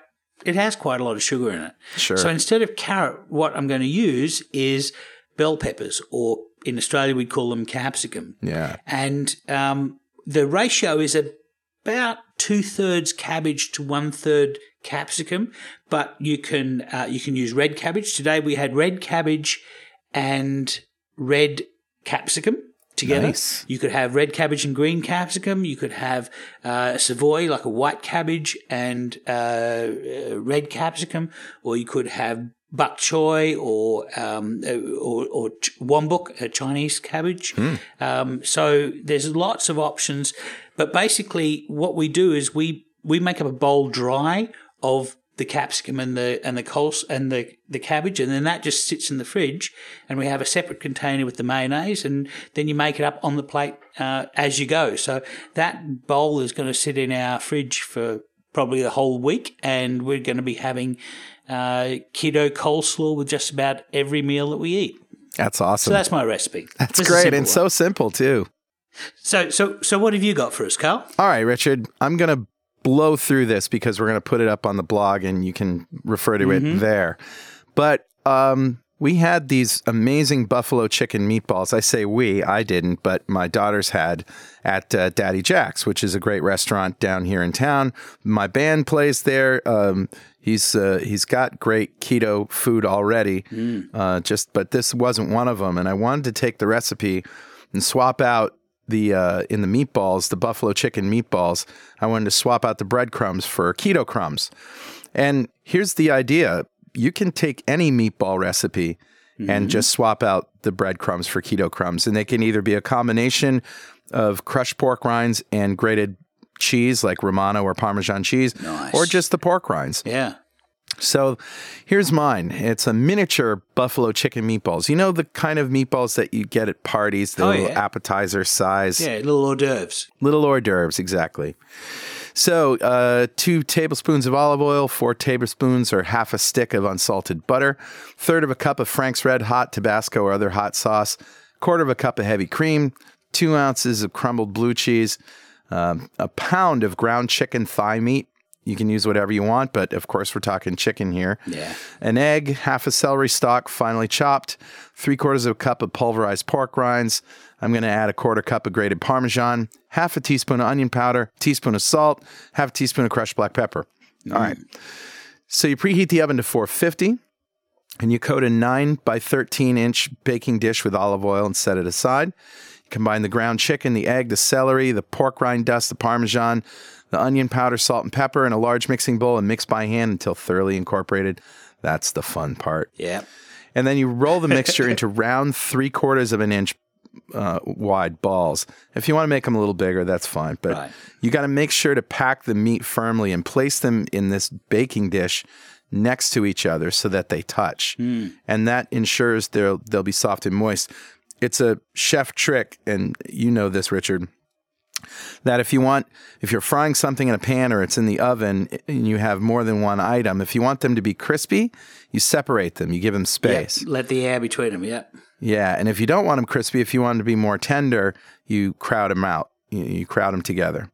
It 0.45 0.55
has 0.57 0.75
quite 0.75 1.01
a 1.01 1.05
lot 1.05 1.17
of 1.17 1.23
sugar 1.23 1.51
in 1.51 1.61
it. 1.63 1.73
Sure. 1.97 2.17
So 2.17 2.29
instead 2.31 2.63
of 2.63 2.75
carrot, 2.75 3.21
what 3.29 3.55
I'm 3.57 3.67
going 3.69 3.83
to 3.83 3.87
use 3.87 4.43
is 4.53 4.93
bell 5.37 5.57
peppers, 5.57 6.01
or 6.11 6.39
in 6.65 6.79
Australia 6.79 7.15
we'd 7.15 7.31
call 7.31 7.51
them 7.51 7.65
capsicum. 7.67 8.37
Yeah. 8.43 8.77
And 8.87 9.37
um, 9.49 10.01
the 10.27 10.47
ratio 10.47 10.99
is 10.99 11.15
about 11.85 12.19
two 12.39 12.63
thirds 12.63 13.13
cabbage 13.13 13.73
to 13.73 13.83
one 13.83 14.11
third 14.13 14.59
capsicum. 14.83 15.53
But 15.89 16.17
you 16.19 16.39
can 16.39 16.83
uh, 16.83 17.07
you 17.09 17.21
can 17.21 17.37
use 17.37 17.53
red 17.53 17.77
cabbage. 17.77 18.15
Today 18.15 18.41
we 18.41 18.55
had 18.55 18.77
red 18.77 19.01
cabbage 19.01 19.61
and 20.13 20.81
red 21.17 21.63
capsicum 22.05 22.57
together. 22.97 23.29
Nice. 23.29 23.65
You 23.67 23.79
could 23.79 23.91
have 23.91 24.15
red 24.15 24.33
cabbage 24.33 24.65
and 24.65 24.75
green 24.75 25.03
capsicum. 25.03 25.65
You 25.65 25.77
could 25.77 25.93
have 25.93 26.31
uh, 26.63 26.99
Savoy, 26.99 27.49
like 27.49 27.65
a 27.65 27.71
white 27.71 28.03
cabbage 28.03 28.57
and 28.69 29.19
uh, 29.27 29.31
uh, 29.31 30.41
red 30.41 30.71
capsicum, 30.71 31.31
or 31.63 31.77
you 31.77 31.87
could 31.87 32.09
have 32.09 32.51
bok 32.73 32.99
choy 32.99 33.57
or 33.61 34.07
um, 34.19 34.63
uh, 34.67 34.75
or, 34.99 35.27
or 35.31 35.51
wombok, 35.81 36.41
a 36.41 36.49
Chinese 36.49 37.01
cabbage. 37.01 37.55
Um, 38.01 38.45
so 38.45 38.93
there's 39.03 39.35
lots 39.35 39.69
of 39.69 39.79
options, 39.79 40.33
but 40.77 40.93
basically 40.93 41.65
what 41.69 41.95
we 41.95 42.09
do 42.09 42.33
is 42.33 42.55
we 42.55 42.87
we 43.03 43.21
make 43.21 43.41
up 43.41 43.47
a 43.47 43.53
bowl 43.53 43.89
dry 43.89 44.49
of 44.83 45.17
the 45.37 45.45
capsicum 45.47 45.99
and 45.99 46.19
the 46.19 46.39
and 46.45 46.57
the 46.57 46.63
coles 46.63 47.03
and 47.09 47.33
the 47.33 47.51
the 47.67 47.79
cabbage, 47.79 48.21
and 48.21 48.31
then 48.31 48.45
that 48.45 48.63
just 48.63 48.87
sits 48.87 49.11
in 49.11 49.19
the 49.19 49.25
fridge. 49.25 49.73
And 50.09 50.19
we 50.19 50.27
have 50.27 50.43
a 50.43 50.45
separate 50.45 50.81
container 50.81 51.25
with 51.25 51.39
the 51.39 51.43
mayonnaise, 51.43 52.05
and 52.05 52.29
then 52.55 52.69
you 52.69 52.75
make 52.75 53.01
it 53.01 53.05
up 53.05 53.19
on 53.23 53.37
the 53.37 53.43
plate 53.43 53.75
uh, 53.99 54.27
as 54.35 54.61
you 54.61 54.67
go. 54.67 54.97
So 54.97 55.23
that 55.55 56.07
bowl 56.07 56.41
is 56.41 56.53
going 56.53 56.69
to 56.69 56.75
sit 56.75 56.99
in 56.99 57.11
our 57.11 57.41
fridge 57.41 57.81
for 57.81 58.21
probably 58.53 58.83
the 58.83 58.91
whole 58.91 59.19
week, 59.19 59.59
and 59.63 60.03
we're 60.03 60.21
going 60.21 60.37
to 60.37 60.43
be 60.43 60.55
having 60.55 60.99
uh, 61.51 61.99
keto 62.15 62.49
coleslaw 62.49 63.15
with 63.17 63.29
just 63.29 63.51
about 63.51 63.83
every 63.93 64.23
meal 64.23 64.51
that 64.51 64.59
we 64.59 64.71
eat. 64.71 64.97
That's 65.37 65.61
awesome. 65.61 65.91
So 65.91 65.95
that's 65.95 66.11
my 66.11 66.25
recipe. 66.25 66.69
That's 66.79 66.99
Just 66.99 67.11
great 67.11 67.27
and 67.29 67.43
one. 67.43 67.47
so 67.47 67.69
simple 67.69 68.11
too. 68.11 68.47
so 69.17 69.51
so 69.51 69.79
so. 69.83 69.99
What 69.99 70.13
have 70.15 70.23
you 70.23 70.35
got 70.35 70.53
for 70.53 70.65
us, 70.67 70.77
Carl? 70.77 71.05
All 71.19 71.27
right, 71.29 71.41
Richard, 71.41 71.87
I'm 72.01 72.17
going 72.17 72.37
to 72.37 72.47
blow 72.83 73.17
through 73.17 73.47
this 73.47 73.69
because 73.69 74.01
we're 74.01 74.07
going 74.07 74.17
to 74.17 74.21
put 74.23 74.41
it 74.41 74.49
up 74.49 74.67
on 74.67 74.77
the 74.77 74.83
blog 74.83 75.25
and 75.25 75.45
you 75.45 75.53
can 75.53 75.87
refer 76.05 76.39
to 76.39 76.51
it 76.51 76.61
there. 76.81 77.19
But 77.75 78.07
um, 78.27 78.81
we 78.99 79.17
had 79.17 79.49
these 79.49 79.83
amazing 79.87 80.47
buffalo 80.47 80.89
chicken 80.89 81.29
meatballs. 81.29 81.73
I 81.73 81.81
say 81.81 82.05
we, 82.05 82.43
I 82.43 82.63
didn't, 82.63 83.03
but 83.03 83.27
my 83.29 83.49
daughters 83.49 83.91
had 83.91 84.25
at 84.65 84.95
uh, 84.95 85.11
Daddy 85.11 85.43
Jack's, 85.43 85.87
which 85.87 86.03
is 86.05 86.15
a 86.15 86.21
great 86.21 86.43
restaurant 86.43 86.99
down 87.01 87.25
here 87.25 87.43
in 87.43 87.53
town. 87.53 87.93
My 88.25 88.47
band 88.47 88.87
plays 88.87 89.23
there. 89.23 89.67
Um, 89.67 90.09
he's 90.41 90.75
uh, 90.75 91.01
he's 91.03 91.25
got 91.25 91.61
great 91.61 92.01
keto 92.01 92.51
food 92.51 92.85
already. 92.85 93.45
Uh, 93.95 94.21
just 94.21 94.53
but 94.53 94.71
this 94.71 94.95
wasn't 94.95 95.31
one 95.31 95.49
of 95.49 95.59
them, 95.59 95.79
and 95.79 95.89
I 95.89 95.93
wanted 95.95 96.25
to 96.25 96.33
take 96.33 96.59
the 96.59 96.67
recipe 96.67 97.25
and 97.73 97.85
swap 97.85 98.21
out 98.21 98.57
the 98.89 99.15
uh, 99.15 99.43
in 99.51 99.63
the 99.63 99.69
meatballs, 99.69 100.31
the 100.31 100.37
buffalo 100.37 100.73
chicken 100.73 101.11
meatballs. 101.11 101.67
I 102.01 102.07
wanted 102.07 102.25
to 102.25 102.31
swap 102.33 102.65
out 102.65 102.79
the 102.79 102.85
breadcrumbs 102.85 103.47
for 103.47 103.73
keto 103.75 104.07
crumbs. 104.07 104.51
And 105.15 105.49
here's 105.63 105.95
the 105.95 106.11
idea: 106.11 106.65
you 106.95 107.13
can 107.13 107.31
take 107.31 107.63
any 107.69 107.93
meatball 107.93 108.39
recipe 108.39 108.99
and 109.49 109.71
just 109.71 109.89
swap 109.89 110.23
out 110.23 110.51
the 110.63 110.73
breadcrumbs 110.73 111.27
for 111.27 111.41
keto 111.41 111.71
crumbs, 111.71 112.07
and 112.07 112.15
they 112.15 112.27
can 112.27 112.43
either 112.43 112.61
be 112.61 112.75
a 112.75 112.83
combination 112.83 113.63
of 114.13 114.45
crushed 114.45 114.77
pork 114.77 115.03
rinds 115.05 115.43
and 115.51 115.79
grated 115.79 116.17
cheese, 116.61 117.03
like 117.03 117.23
Romano 117.23 117.63
or 117.65 117.75
Parmesan 117.75 118.23
cheese, 118.23 118.55
Nice. 118.61 118.95
or 118.95 119.07
just 119.07 119.31
the 119.33 119.39
pork 119.39 119.69
rinds. 119.69 120.03
Yeah. 120.07 120.35
So 120.99 121.39
here's 121.87 122.11
mine. 122.13 122.51
It's 122.51 122.87
a 122.87 122.93
miniature 122.93 123.63
buffalo 123.75 124.13
chicken 124.13 124.47
meatballs. 124.47 124.89
You 124.89 124.97
know 124.97 125.13
the 125.13 125.25
kind 125.25 125.59
of 125.59 125.69
meatballs 125.71 126.17
that 126.17 126.35
you 126.35 126.45
get 126.45 126.69
at 126.69 126.83
parties, 126.83 127.35
the 127.37 127.45
Oh, 127.45 127.51
little 127.51 127.67
yeah. 127.69 127.81
appetizer 127.85 128.45
size, 128.45 129.01
Yeah, 129.01 129.17
little 129.19 129.45
hors 129.47 129.57
d'oeuvres. 129.57 130.09
little 130.21 130.45
hors 130.45 130.61
d'oeuvres, 130.61 130.99
exactly. 130.99 131.55
So, 132.35 132.77
uh, 132.79 133.29
two 133.37 133.63
tablespoons 133.63 134.27
of 134.27 134.35
olive 134.35 134.61
oil, 134.61 134.89
four 134.89 135.15
tablespoons 135.15 135.93
or 135.93 136.03
half 136.05 136.33
a 136.35 136.39
stick 136.39 136.75
of 136.75 136.85
unsalted 136.85 137.47
butter, 137.47 137.79
third 138.17 138.45
of 138.45 138.51
a 138.51 138.55
cup 138.55 138.79
of 138.81 138.89
Frank's 138.89 139.25
Red 139.25 139.43
Hot 139.43 139.73
Tabasco 139.73 140.23
or 140.23 140.33
other 140.33 140.51
hot 140.51 140.75
sauce, 140.77 141.17
quarter 141.61 141.83
of 141.83 141.89
a 141.89 141.95
cup 141.95 142.19
of 142.19 142.25
heavy 142.25 142.47
cream, 142.47 142.93
two 143.33 143.57
ounces 143.57 144.03
of 144.03 144.13
crumbled 144.13 144.53
blue 144.53 144.75
cheese, 144.75 145.19
um, 145.71 146.11
a 146.19 146.29
pound 146.29 146.85
of 146.85 146.97
ground 146.97 147.29
chicken 147.29 147.67
thigh 147.67 148.01
meat. 148.01 148.29
You 148.65 148.77
can 148.77 148.91
use 148.91 149.07
whatever 149.07 149.33
you 149.33 149.43
want, 149.43 149.73
but 149.73 149.93
of 149.93 150.07
course, 150.07 150.35
we're 150.35 150.41
talking 150.41 150.77
chicken 150.77 151.13
here. 151.13 151.39
Yeah. 151.47 151.75
An 152.01 152.19
egg, 152.19 152.49
half 152.59 152.87
a 152.87 152.91
celery 152.91 153.29
stalk, 153.29 153.69
finely 153.69 154.07
chopped, 154.07 154.59
three 154.95 155.17
quarters 155.17 155.47
of 155.47 155.53
a 155.53 155.55
cup 155.55 155.81
of 155.81 155.93
pulverized 155.93 156.47
pork 156.47 156.77
rinds. 156.77 157.23
I'm 157.63 157.73
going 157.73 157.83
to 157.83 157.89
add 157.89 158.11
a 158.11 158.13
quarter 158.13 158.43
cup 158.43 158.67
of 158.67 158.73
grated 158.73 159.01
Parmesan, 159.01 159.71
half 159.89 160.17
a 160.17 160.21
teaspoon 160.21 160.61
of 160.61 160.67
onion 160.67 160.91
powder, 160.91 161.33
teaspoon 161.41 161.75
of 161.75 161.83
salt, 161.83 162.23
half 162.53 162.69
a 162.69 162.73
teaspoon 162.73 163.07
of 163.07 163.11
crushed 163.11 163.37
black 163.37 163.55
pepper. 163.55 163.87
All 164.31 164.39
right. 164.39 164.59
So 165.49 165.67
you 165.67 165.77
preheat 165.77 166.09
the 166.09 166.21
oven 166.21 166.37
to 166.37 166.43
450 166.43 167.19
and 167.99 168.13
you 168.13 168.19
coat 168.19 168.45
a 168.45 168.51
9 168.51 168.99
by 169.05 169.19
13 169.19 169.77
inch 169.77 170.11
baking 170.25 170.59
dish 170.59 170.85
with 170.85 170.95
olive 170.95 171.25
oil 171.25 171.47
and 171.47 171.57
set 171.57 171.77
it 171.77 171.87
aside. 171.87 172.33
Combine 172.91 173.23
the 173.23 173.29
ground 173.29 173.59
chicken, 173.61 173.95
the 173.95 174.07
egg, 174.07 174.29
the 174.29 174.37
celery, 174.37 174.93
the 174.93 175.03
pork 175.03 175.41
rind 175.41 175.67
dust, 175.67 175.89
the 175.89 175.95
parmesan, 175.95 176.63
the 177.11 177.21
onion 177.21 177.49
powder, 177.49 177.77
salt, 177.79 178.05
and 178.05 178.13
pepper 178.13 178.45
in 178.47 178.53
a 178.53 178.59
large 178.59 178.89
mixing 178.89 179.19
bowl 179.19 179.39
and 179.39 179.47
mix 179.49 179.65
by 179.65 179.87
hand 179.87 180.11
until 180.13 180.35
thoroughly 180.35 180.77
incorporated. 180.77 181.41
That's 181.83 182.13
the 182.13 182.23
fun 182.23 182.57
part. 182.57 182.91
Yeah. 182.97 183.23
And 183.75 183.87
then 183.87 183.97
you 183.97 184.09
roll 184.09 184.41
the 184.41 184.49
mixture 184.49 184.89
into 184.91 185.07
round 185.07 185.57
three 185.57 185.91
quarters 185.91 186.33
of 186.33 186.41
an 186.41 186.53
inch 186.53 186.75
uh, 187.35 187.59
wide 187.65 188.21
balls. 188.21 188.67
If 188.95 189.09
you 189.09 189.15
want 189.15 189.25
to 189.25 189.29
make 189.29 189.45
them 189.45 189.55
a 189.55 189.59
little 189.59 189.75
bigger, 189.75 190.05
that's 190.05 190.27
fine. 190.27 190.59
But 190.63 190.73
Right. 190.73 190.91
you 191.21 191.31
got 191.31 191.43
to 191.43 191.49
make 191.49 191.71
sure 191.71 191.95
to 191.95 192.03
pack 192.03 192.45
the 192.45 192.55
meat 192.55 192.85
firmly 192.85 193.33
and 193.33 193.45
place 193.45 193.79
them 193.81 194.07
in 194.13 194.29
this 194.31 194.49
baking 194.49 195.11
dish 195.11 195.45
next 195.91 196.31
to 196.31 196.47
each 196.47 196.65
other 196.67 196.91
so 196.93 197.09
that 197.09 197.29
they 197.29 197.43
touch. 197.43 197.97
And 197.99 198.69
that 198.69 198.87
ensures 198.93 199.49
they'll 199.49 199.79
they'll 199.79 200.05
be 200.05 200.13
soft 200.13 200.47
and 200.47 200.55
moist. 200.55 200.93
It's 201.41 201.61
a 201.61 201.81
chef 201.95 202.35
trick, 202.35 202.79
and 202.87 203.17
you 203.29 203.51
know 203.51 203.69
this, 203.69 203.91
Richard. 203.91 204.29
That 205.45 205.61
if 205.61 205.73
you 205.73 205.81
want, 205.81 206.07
if 206.43 206.53
you're 206.53 206.61
frying 206.61 206.95
something 206.95 207.29
in 207.29 207.35
a 207.35 207.39
pan 207.39 207.73
or 207.73 207.83
it's 207.83 207.97
in 207.97 208.05
the 208.05 208.21
oven 208.21 208.69
and 208.87 209.09
you 209.09 209.17
have 209.17 209.41
more 209.41 209.65
than 209.65 209.81
one 209.81 209.99
item, 209.99 210.43
if 210.43 210.55
you 210.55 210.61
want 210.61 210.81
them 210.81 210.95
to 210.95 211.01
be 211.01 211.15
crispy, 211.15 211.73
you 212.11 212.21
separate 212.21 212.75
them. 212.75 212.93
You 212.93 213.01
give 213.01 213.15
them 213.15 213.25
space. 213.25 213.83
Let 213.87 214.09
the 214.09 214.27
air 214.27 214.41
between 214.41 214.73
them. 214.73 214.85
Yeah. 214.85 215.05
Yeah, 215.41 215.75
and 215.79 215.89
if 215.89 216.01
you 216.01 216.07
don't 216.07 216.27
want 216.27 216.37
them 216.37 216.45
crispy, 216.45 216.83
if 216.83 216.93
you 216.93 217.01
want 217.01 217.17
them 217.17 217.25
to 217.25 217.25
be 217.25 217.35
more 217.35 217.57
tender, 217.57 218.15
you 218.45 218.75
crowd 218.75 219.11
them 219.11 219.25
out. 219.25 219.51
You, 219.71 219.85
you 219.85 220.07
crowd 220.07 220.35
them 220.35 220.43
together. 220.43 220.91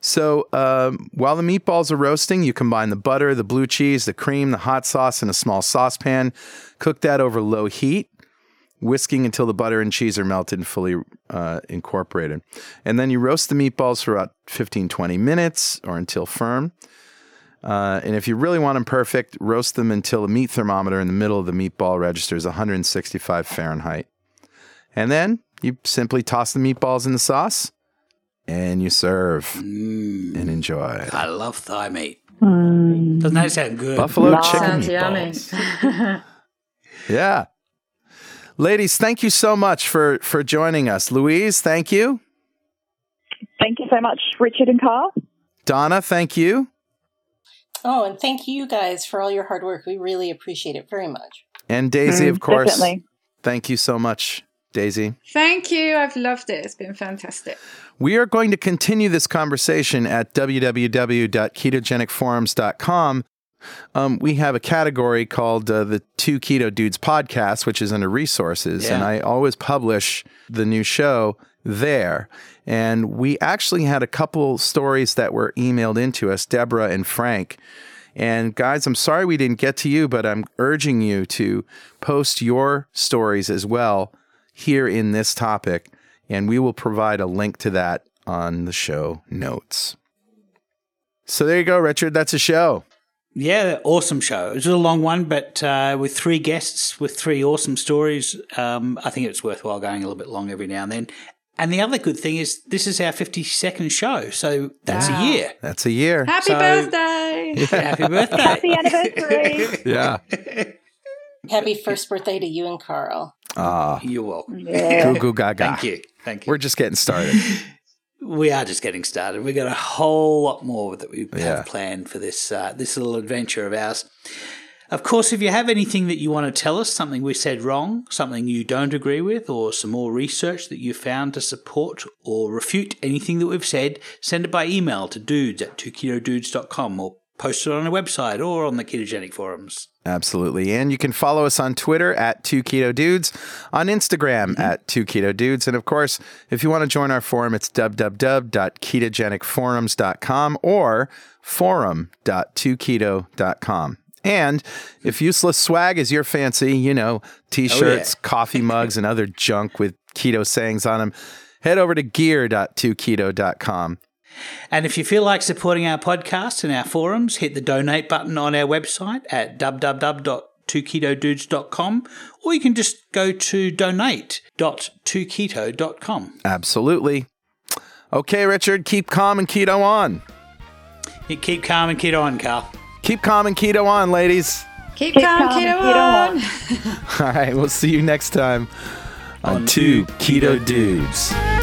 So 0.00 0.48
um, 0.54 1.10
while 1.12 1.36
the 1.36 1.42
meatballs 1.42 1.90
are 1.90 1.96
roasting, 1.96 2.42
you 2.42 2.54
combine 2.54 2.88
the 2.88 2.96
butter, 2.96 3.34
the 3.34 3.44
blue 3.44 3.66
cheese, 3.66 4.06
the 4.06 4.14
cream, 4.14 4.50
the 4.50 4.58
hot 4.58 4.86
sauce 4.86 5.22
in 5.22 5.28
a 5.28 5.34
small 5.34 5.60
saucepan. 5.60 6.32
Cook 6.78 7.00
that 7.02 7.20
over 7.20 7.42
low 7.42 7.66
heat, 7.66 8.08
whisking 8.80 9.24
until 9.24 9.46
the 9.46 9.54
butter 9.54 9.80
and 9.80 9.92
cheese 9.92 10.18
are 10.18 10.24
melted 10.24 10.58
and 10.58 10.66
fully 10.66 10.96
uh, 11.28 11.60
incorporated. 11.68 12.40
And 12.84 12.98
then 12.98 13.10
you 13.10 13.18
roast 13.18 13.48
the 13.48 13.54
meatballs 13.54 14.02
for 14.02 14.14
about 14.16 14.30
15, 14.46 14.88
20 14.88 15.18
minutes 15.18 15.80
or 15.84 15.96
until 15.96 16.26
firm. 16.26 16.72
Uh, 17.62 18.00
and 18.02 18.14
if 18.16 18.26
you 18.26 18.36
really 18.36 18.58
want 18.58 18.76
them 18.76 18.84
perfect, 18.86 19.36
roast 19.38 19.74
them 19.76 19.90
until 19.90 20.22
the 20.22 20.28
meat 20.28 20.50
thermometer 20.50 20.98
in 20.98 21.06
the 21.06 21.12
middle 21.12 21.38
of 21.38 21.46
the 21.46 21.52
meatball 21.52 21.98
registers 21.98 22.46
165 22.46 23.46
Fahrenheit. 23.46 24.06
And 24.96 25.10
then 25.10 25.40
you 25.62 25.76
simply 25.84 26.22
toss 26.22 26.52
the 26.54 26.58
meatballs 26.60 27.04
in 27.04 27.12
the 27.12 27.18
sauce 27.18 27.70
and 28.48 28.82
you 28.82 28.88
serve 28.88 29.54
and 29.56 30.48
enjoy. 30.48 31.06
I 31.12 31.26
love 31.26 31.56
thigh 31.56 31.90
meat. 31.90 32.18
Doesn't 32.40 33.34
that 33.34 33.52
sound 33.52 33.78
good? 33.78 33.98
Buffalo 33.98 34.30
Nice. 34.30 34.50
chicken 34.50 34.82
Sounds 34.82 35.52
yummy. 35.52 36.20
Yeah. 37.08 37.46
Ladies, 38.60 38.96
thank 38.98 39.22
you 39.22 39.30
so 39.30 39.56
much 39.56 39.88
for 39.88 40.18
for 40.20 40.42
joining 40.42 40.86
us. 40.86 41.10
Louise, 41.10 41.62
thank 41.62 41.90
you. 41.90 42.20
Thank 43.58 43.78
you 43.78 43.86
so 43.88 44.02
much, 44.02 44.20
Richard 44.38 44.68
and 44.68 44.78
Carl. 44.78 45.14
Donna, 45.64 46.02
thank 46.02 46.36
you. 46.36 46.68
Oh, 47.86 48.04
and 48.04 48.20
thank 48.20 48.46
you 48.46 48.68
guys 48.68 49.06
for 49.06 49.22
all 49.22 49.30
your 49.30 49.44
hard 49.44 49.62
work. 49.62 49.86
We 49.86 49.96
really 49.96 50.30
appreciate 50.30 50.76
it 50.76 50.90
very 50.90 51.08
much. 51.08 51.46
And 51.70 51.90
Daisy, 51.90 52.26
mm, 52.26 52.30
of 52.30 52.40
course. 52.40 52.72
Definitely. 52.72 53.04
Thank 53.42 53.70
you 53.70 53.78
so 53.78 53.98
much, 53.98 54.44
Daisy. 54.74 55.14
Thank 55.32 55.70
you. 55.70 55.96
I've 55.96 56.16
loved 56.16 56.50
it. 56.50 56.66
It's 56.66 56.74
been 56.74 56.92
fantastic. 56.92 57.56
We 57.98 58.18
are 58.18 58.26
going 58.26 58.50
to 58.50 58.58
continue 58.58 59.08
this 59.08 59.26
conversation 59.26 60.06
at 60.06 60.34
www.ketogenicforums.com. 60.34 63.24
Um, 63.94 64.18
we 64.20 64.34
have 64.34 64.54
a 64.54 64.60
category 64.60 65.26
called 65.26 65.70
uh, 65.70 65.84
the 65.84 66.00
Two 66.16 66.40
Keto 66.40 66.74
Dudes 66.74 66.98
podcast, 66.98 67.66
which 67.66 67.82
is 67.82 67.92
under 67.92 68.08
resources, 68.08 68.88
and 68.88 69.02
I 69.02 69.20
always 69.20 69.56
publish 69.56 70.24
the 70.48 70.64
new 70.64 70.82
show 70.82 71.36
there. 71.64 72.28
And 72.66 73.12
we 73.12 73.38
actually 73.40 73.84
had 73.84 74.02
a 74.02 74.06
couple 74.06 74.58
stories 74.58 75.14
that 75.14 75.32
were 75.32 75.52
emailed 75.56 75.98
into 75.98 76.30
us, 76.30 76.46
Deborah 76.46 76.90
and 76.90 77.06
Frank. 77.06 77.58
And 78.14 78.54
guys, 78.54 78.86
I'm 78.86 78.94
sorry 78.94 79.24
we 79.24 79.36
didn't 79.36 79.60
get 79.60 79.76
to 79.78 79.88
you, 79.88 80.08
but 80.08 80.26
I'm 80.26 80.44
urging 80.58 81.00
you 81.00 81.26
to 81.26 81.64
post 82.00 82.42
your 82.42 82.88
stories 82.92 83.50
as 83.50 83.64
well 83.64 84.12
here 84.52 84.86
in 84.86 85.12
this 85.12 85.34
topic, 85.34 85.90
and 86.28 86.48
we 86.48 86.58
will 86.58 86.72
provide 86.72 87.20
a 87.20 87.26
link 87.26 87.56
to 87.58 87.70
that 87.70 88.04
on 88.26 88.64
the 88.64 88.72
show 88.72 89.22
notes. 89.30 89.96
So 91.24 91.46
there 91.46 91.58
you 91.58 91.64
go, 91.64 91.78
Richard. 91.78 92.12
That's 92.12 92.34
a 92.34 92.38
show. 92.38 92.84
Yeah, 93.32 93.78
awesome 93.84 94.20
show. 94.20 94.50
It 94.50 94.54
was 94.56 94.66
a 94.66 94.76
long 94.76 95.02
one, 95.02 95.24
but 95.24 95.62
uh, 95.62 95.96
with 96.00 96.16
three 96.16 96.38
guests 96.40 96.98
with 96.98 97.16
three 97.16 97.44
awesome 97.44 97.76
stories, 97.76 98.36
um, 98.56 98.98
I 99.04 99.10
think 99.10 99.28
it's 99.28 99.44
worthwhile 99.44 99.78
going 99.80 100.02
a 100.02 100.06
little 100.06 100.16
bit 100.18 100.28
long 100.28 100.50
every 100.50 100.66
now 100.66 100.82
and 100.82 100.90
then. 100.92 101.06
And 101.58 101.72
the 101.72 101.80
other 101.80 101.98
good 101.98 102.18
thing 102.18 102.36
is 102.38 102.62
this 102.64 102.86
is 102.86 103.00
our 103.00 103.12
52nd 103.12 103.90
show, 103.92 104.30
so 104.30 104.70
that's 104.84 105.08
Wow. 105.08 105.22
a 105.22 105.26
year. 105.32 105.52
That's 105.60 105.86
a 105.86 105.90
year. 105.90 106.24
Happy 106.24 106.46
So- 106.52 106.58
birthday. 106.58 107.54
Happy 107.70 108.06
birthday. 108.08 108.42
Happy 108.42 108.72
anniversary. 108.72 109.82
Yeah. 109.84 110.18
Happy 111.50 111.74
first 111.74 112.08
birthday 112.08 112.38
to 112.38 112.46
you 112.46 112.66
and 112.66 112.78
Carl. 112.80 113.34
Ah, 113.56 113.98
You're 114.02 114.22
welcome. 114.22 114.58
yeah. 114.60 115.12
goo 115.12 115.18
goo 115.18 115.32
gaga. 115.34 115.64
Thank 115.68 115.82
you. 115.84 116.02
Thank 116.24 116.46
you. 116.46 116.50
We're 116.50 116.58
just 116.58 116.76
getting 116.76 116.96
started. 116.96 117.34
We 118.22 118.50
are 118.52 118.64
just 118.64 118.82
getting 118.82 119.04
started. 119.04 119.42
We've 119.42 119.54
got 119.54 119.66
a 119.66 119.70
whole 119.74 120.42
lot 120.42 120.64
more 120.64 120.96
that 120.96 121.10
we 121.10 121.28
Yeah. 121.36 121.56
have 121.56 121.66
planned 121.66 122.08
for 122.10 122.18
this 122.18 122.52
uh, 122.52 122.72
this 122.76 122.96
little 122.96 123.16
adventure 123.16 123.66
of 123.66 123.72
ours. 123.72 124.04
Of 124.90 125.04
course, 125.04 125.32
if 125.32 125.40
you 125.40 125.50
have 125.50 125.68
anything 125.68 126.08
that 126.08 126.18
you 126.18 126.32
want 126.32 126.52
to 126.52 126.62
tell 126.62 126.76
us, 126.80 126.90
something 126.92 127.22
we 127.22 127.32
said 127.32 127.62
wrong, 127.62 128.06
something 128.10 128.48
you 128.48 128.64
don't 128.64 128.92
agree 128.92 129.20
with, 129.20 129.48
or 129.48 129.72
some 129.72 129.90
more 129.92 130.12
research 130.12 130.68
that 130.68 130.80
you 130.80 130.92
found 130.94 131.32
to 131.34 131.40
support 131.40 132.02
or 132.24 132.50
refute 132.52 132.96
anything 133.00 133.38
that 133.38 133.46
we've 133.46 133.64
said, 133.64 134.00
send 134.20 134.46
it 134.46 134.50
by 134.50 134.66
email 134.66 135.06
to 135.06 135.20
dudes 135.20 135.62
at 135.62 135.78
2ketodudes.com 135.78 136.98
or 136.98 137.16
post 137.40 137.66
it 137.66 137.72
on 137.72 137.86
our 137.86 137.92
website 137.92 138.46
or 138.46 138.66
on 138.66 138.76
the 138.76 138.84
ketogenic 138.84 139.32
forums. 139.32 139.88
Absolutely. 140.04 140.72
And 140.72 140.92
you 140.92 140.98
can 140.98 141.12
follow 141.12 141.46
us 141.46 141.58
on 141.58 141.74
Twitter 141.74 142.12
at 142.14 142.44
2 142.44 142.62
Keto 142.62 142.94
Dudes, 142.94 143.32
on 143.72 143.86
Instagram 143.86 144.50
mm-hmm. 144.50 144.60
at 144.60 144.86
2 144.86 145.06
Keto 145.06 145.34
Dudes. 145.34 145.66
And 145.66 145.74
of 145.74 145.86
course, 145.86 146.20
if 146.50 146.62
you 146.62 146.68
want 146.68 146.82
to 146.82 146.86
join 146.86 147.10
our 147.10 147.22
forum, 147.22 147.54
it's 147.54 147.70
www.ketogenicforums.com 147.70 150.58
or 150.62 151.08
forum.2keto.com. 151.40 153.96
And 154.22 154.62
if 155.02 155.22
useless 155.22 155.56
swag 155.56 155.96
is 155.96 156.12
your 156.12 156.24
fancy, 156.24 156.76
you 156.76 156.92
know, 156.92 157.22
oh, 157.24 157.28
t 157.50 157.68
shirts, 157.68 158.14
coffee 158.14 158.60
mugs, 158.62 158.98
and 158.98 159.06
other 159.06 159.26
junk 159.26 159.78
with 159.78 159.94
keto 160.14 160.46
sayings 160.46 160.84
on 160.84 161.00
them, 161.00 161.14
head 161.62 161.78
over 161.78 161.94
to 161.94 162.02
gear.2keto.com. 162.02 163.96
And 164.70 164.86
if 164.86 164.96
you 164.98 165.04
feel 165.04 165.22
like 165.22 165.42
supporting 165.42 165.86
our 165.86 165.98
podcast 165.98 166.64
and 166.64 166.72
our 166.72 166.84
forums, 166.84 167.36
hit 167.36 167.54
the 167.54 167.60
donate 167.60 168.08
button 168.08 168.38
on 168.38 168.54
our 168.54 168.66
website 168.66 169.20
at 169.30 169.58
www.2ketodudes.com 169.58 172.06
or 172.44 172.54
you 172.54 172.60
can 172.60 172.74
just 172.74 172.96
go 173.12 173.32
to 173.32 173.70
donate.2keto.com. 173.70 176.40
Absolutely. 176.44 177.26
Okay, 178.12 178.44
Richard, 178.44 178.84
keep 178.84 179.06
calm 179.08 179.38
and 179.38 179.46
keto 179.46 179.80
on. 179.80 180.20
You 181.28 181.36
keep 181.36 181.62
calm 181.62 181.90
and 181.90 181.98
keto 181.98 182.22
on, 182.22 182.38
Carl. 182.38 182.68
Keep 183.02 183.22
calm 183.22 183.46
and 183.46 183.54
keto 183.56 183.86
on, 183.86 184.10
ladies. 184.10 184.64
Keep, 184.96 185.14
Keep 185.14 185.22
calm, 185.24 185.48
calm, 185.48 185.62
keto, 185.62 185.80
keto 185.80 187.20
on. 187.20 187.22
All 187.26 187.32
right, 187.32 187.54
we'll 187.54 187.68
see 187.68 187.90
you 187.90 188.02
next 188.02 188.30
time 188.30 188.66
on, 189.44 189.56
On 189.56 189.66
Two 189.66 190.04
Two 190.06 190.12
Keto 190.14 190.58
Keto 190.58 190.66
Dudes. 190.66 191.59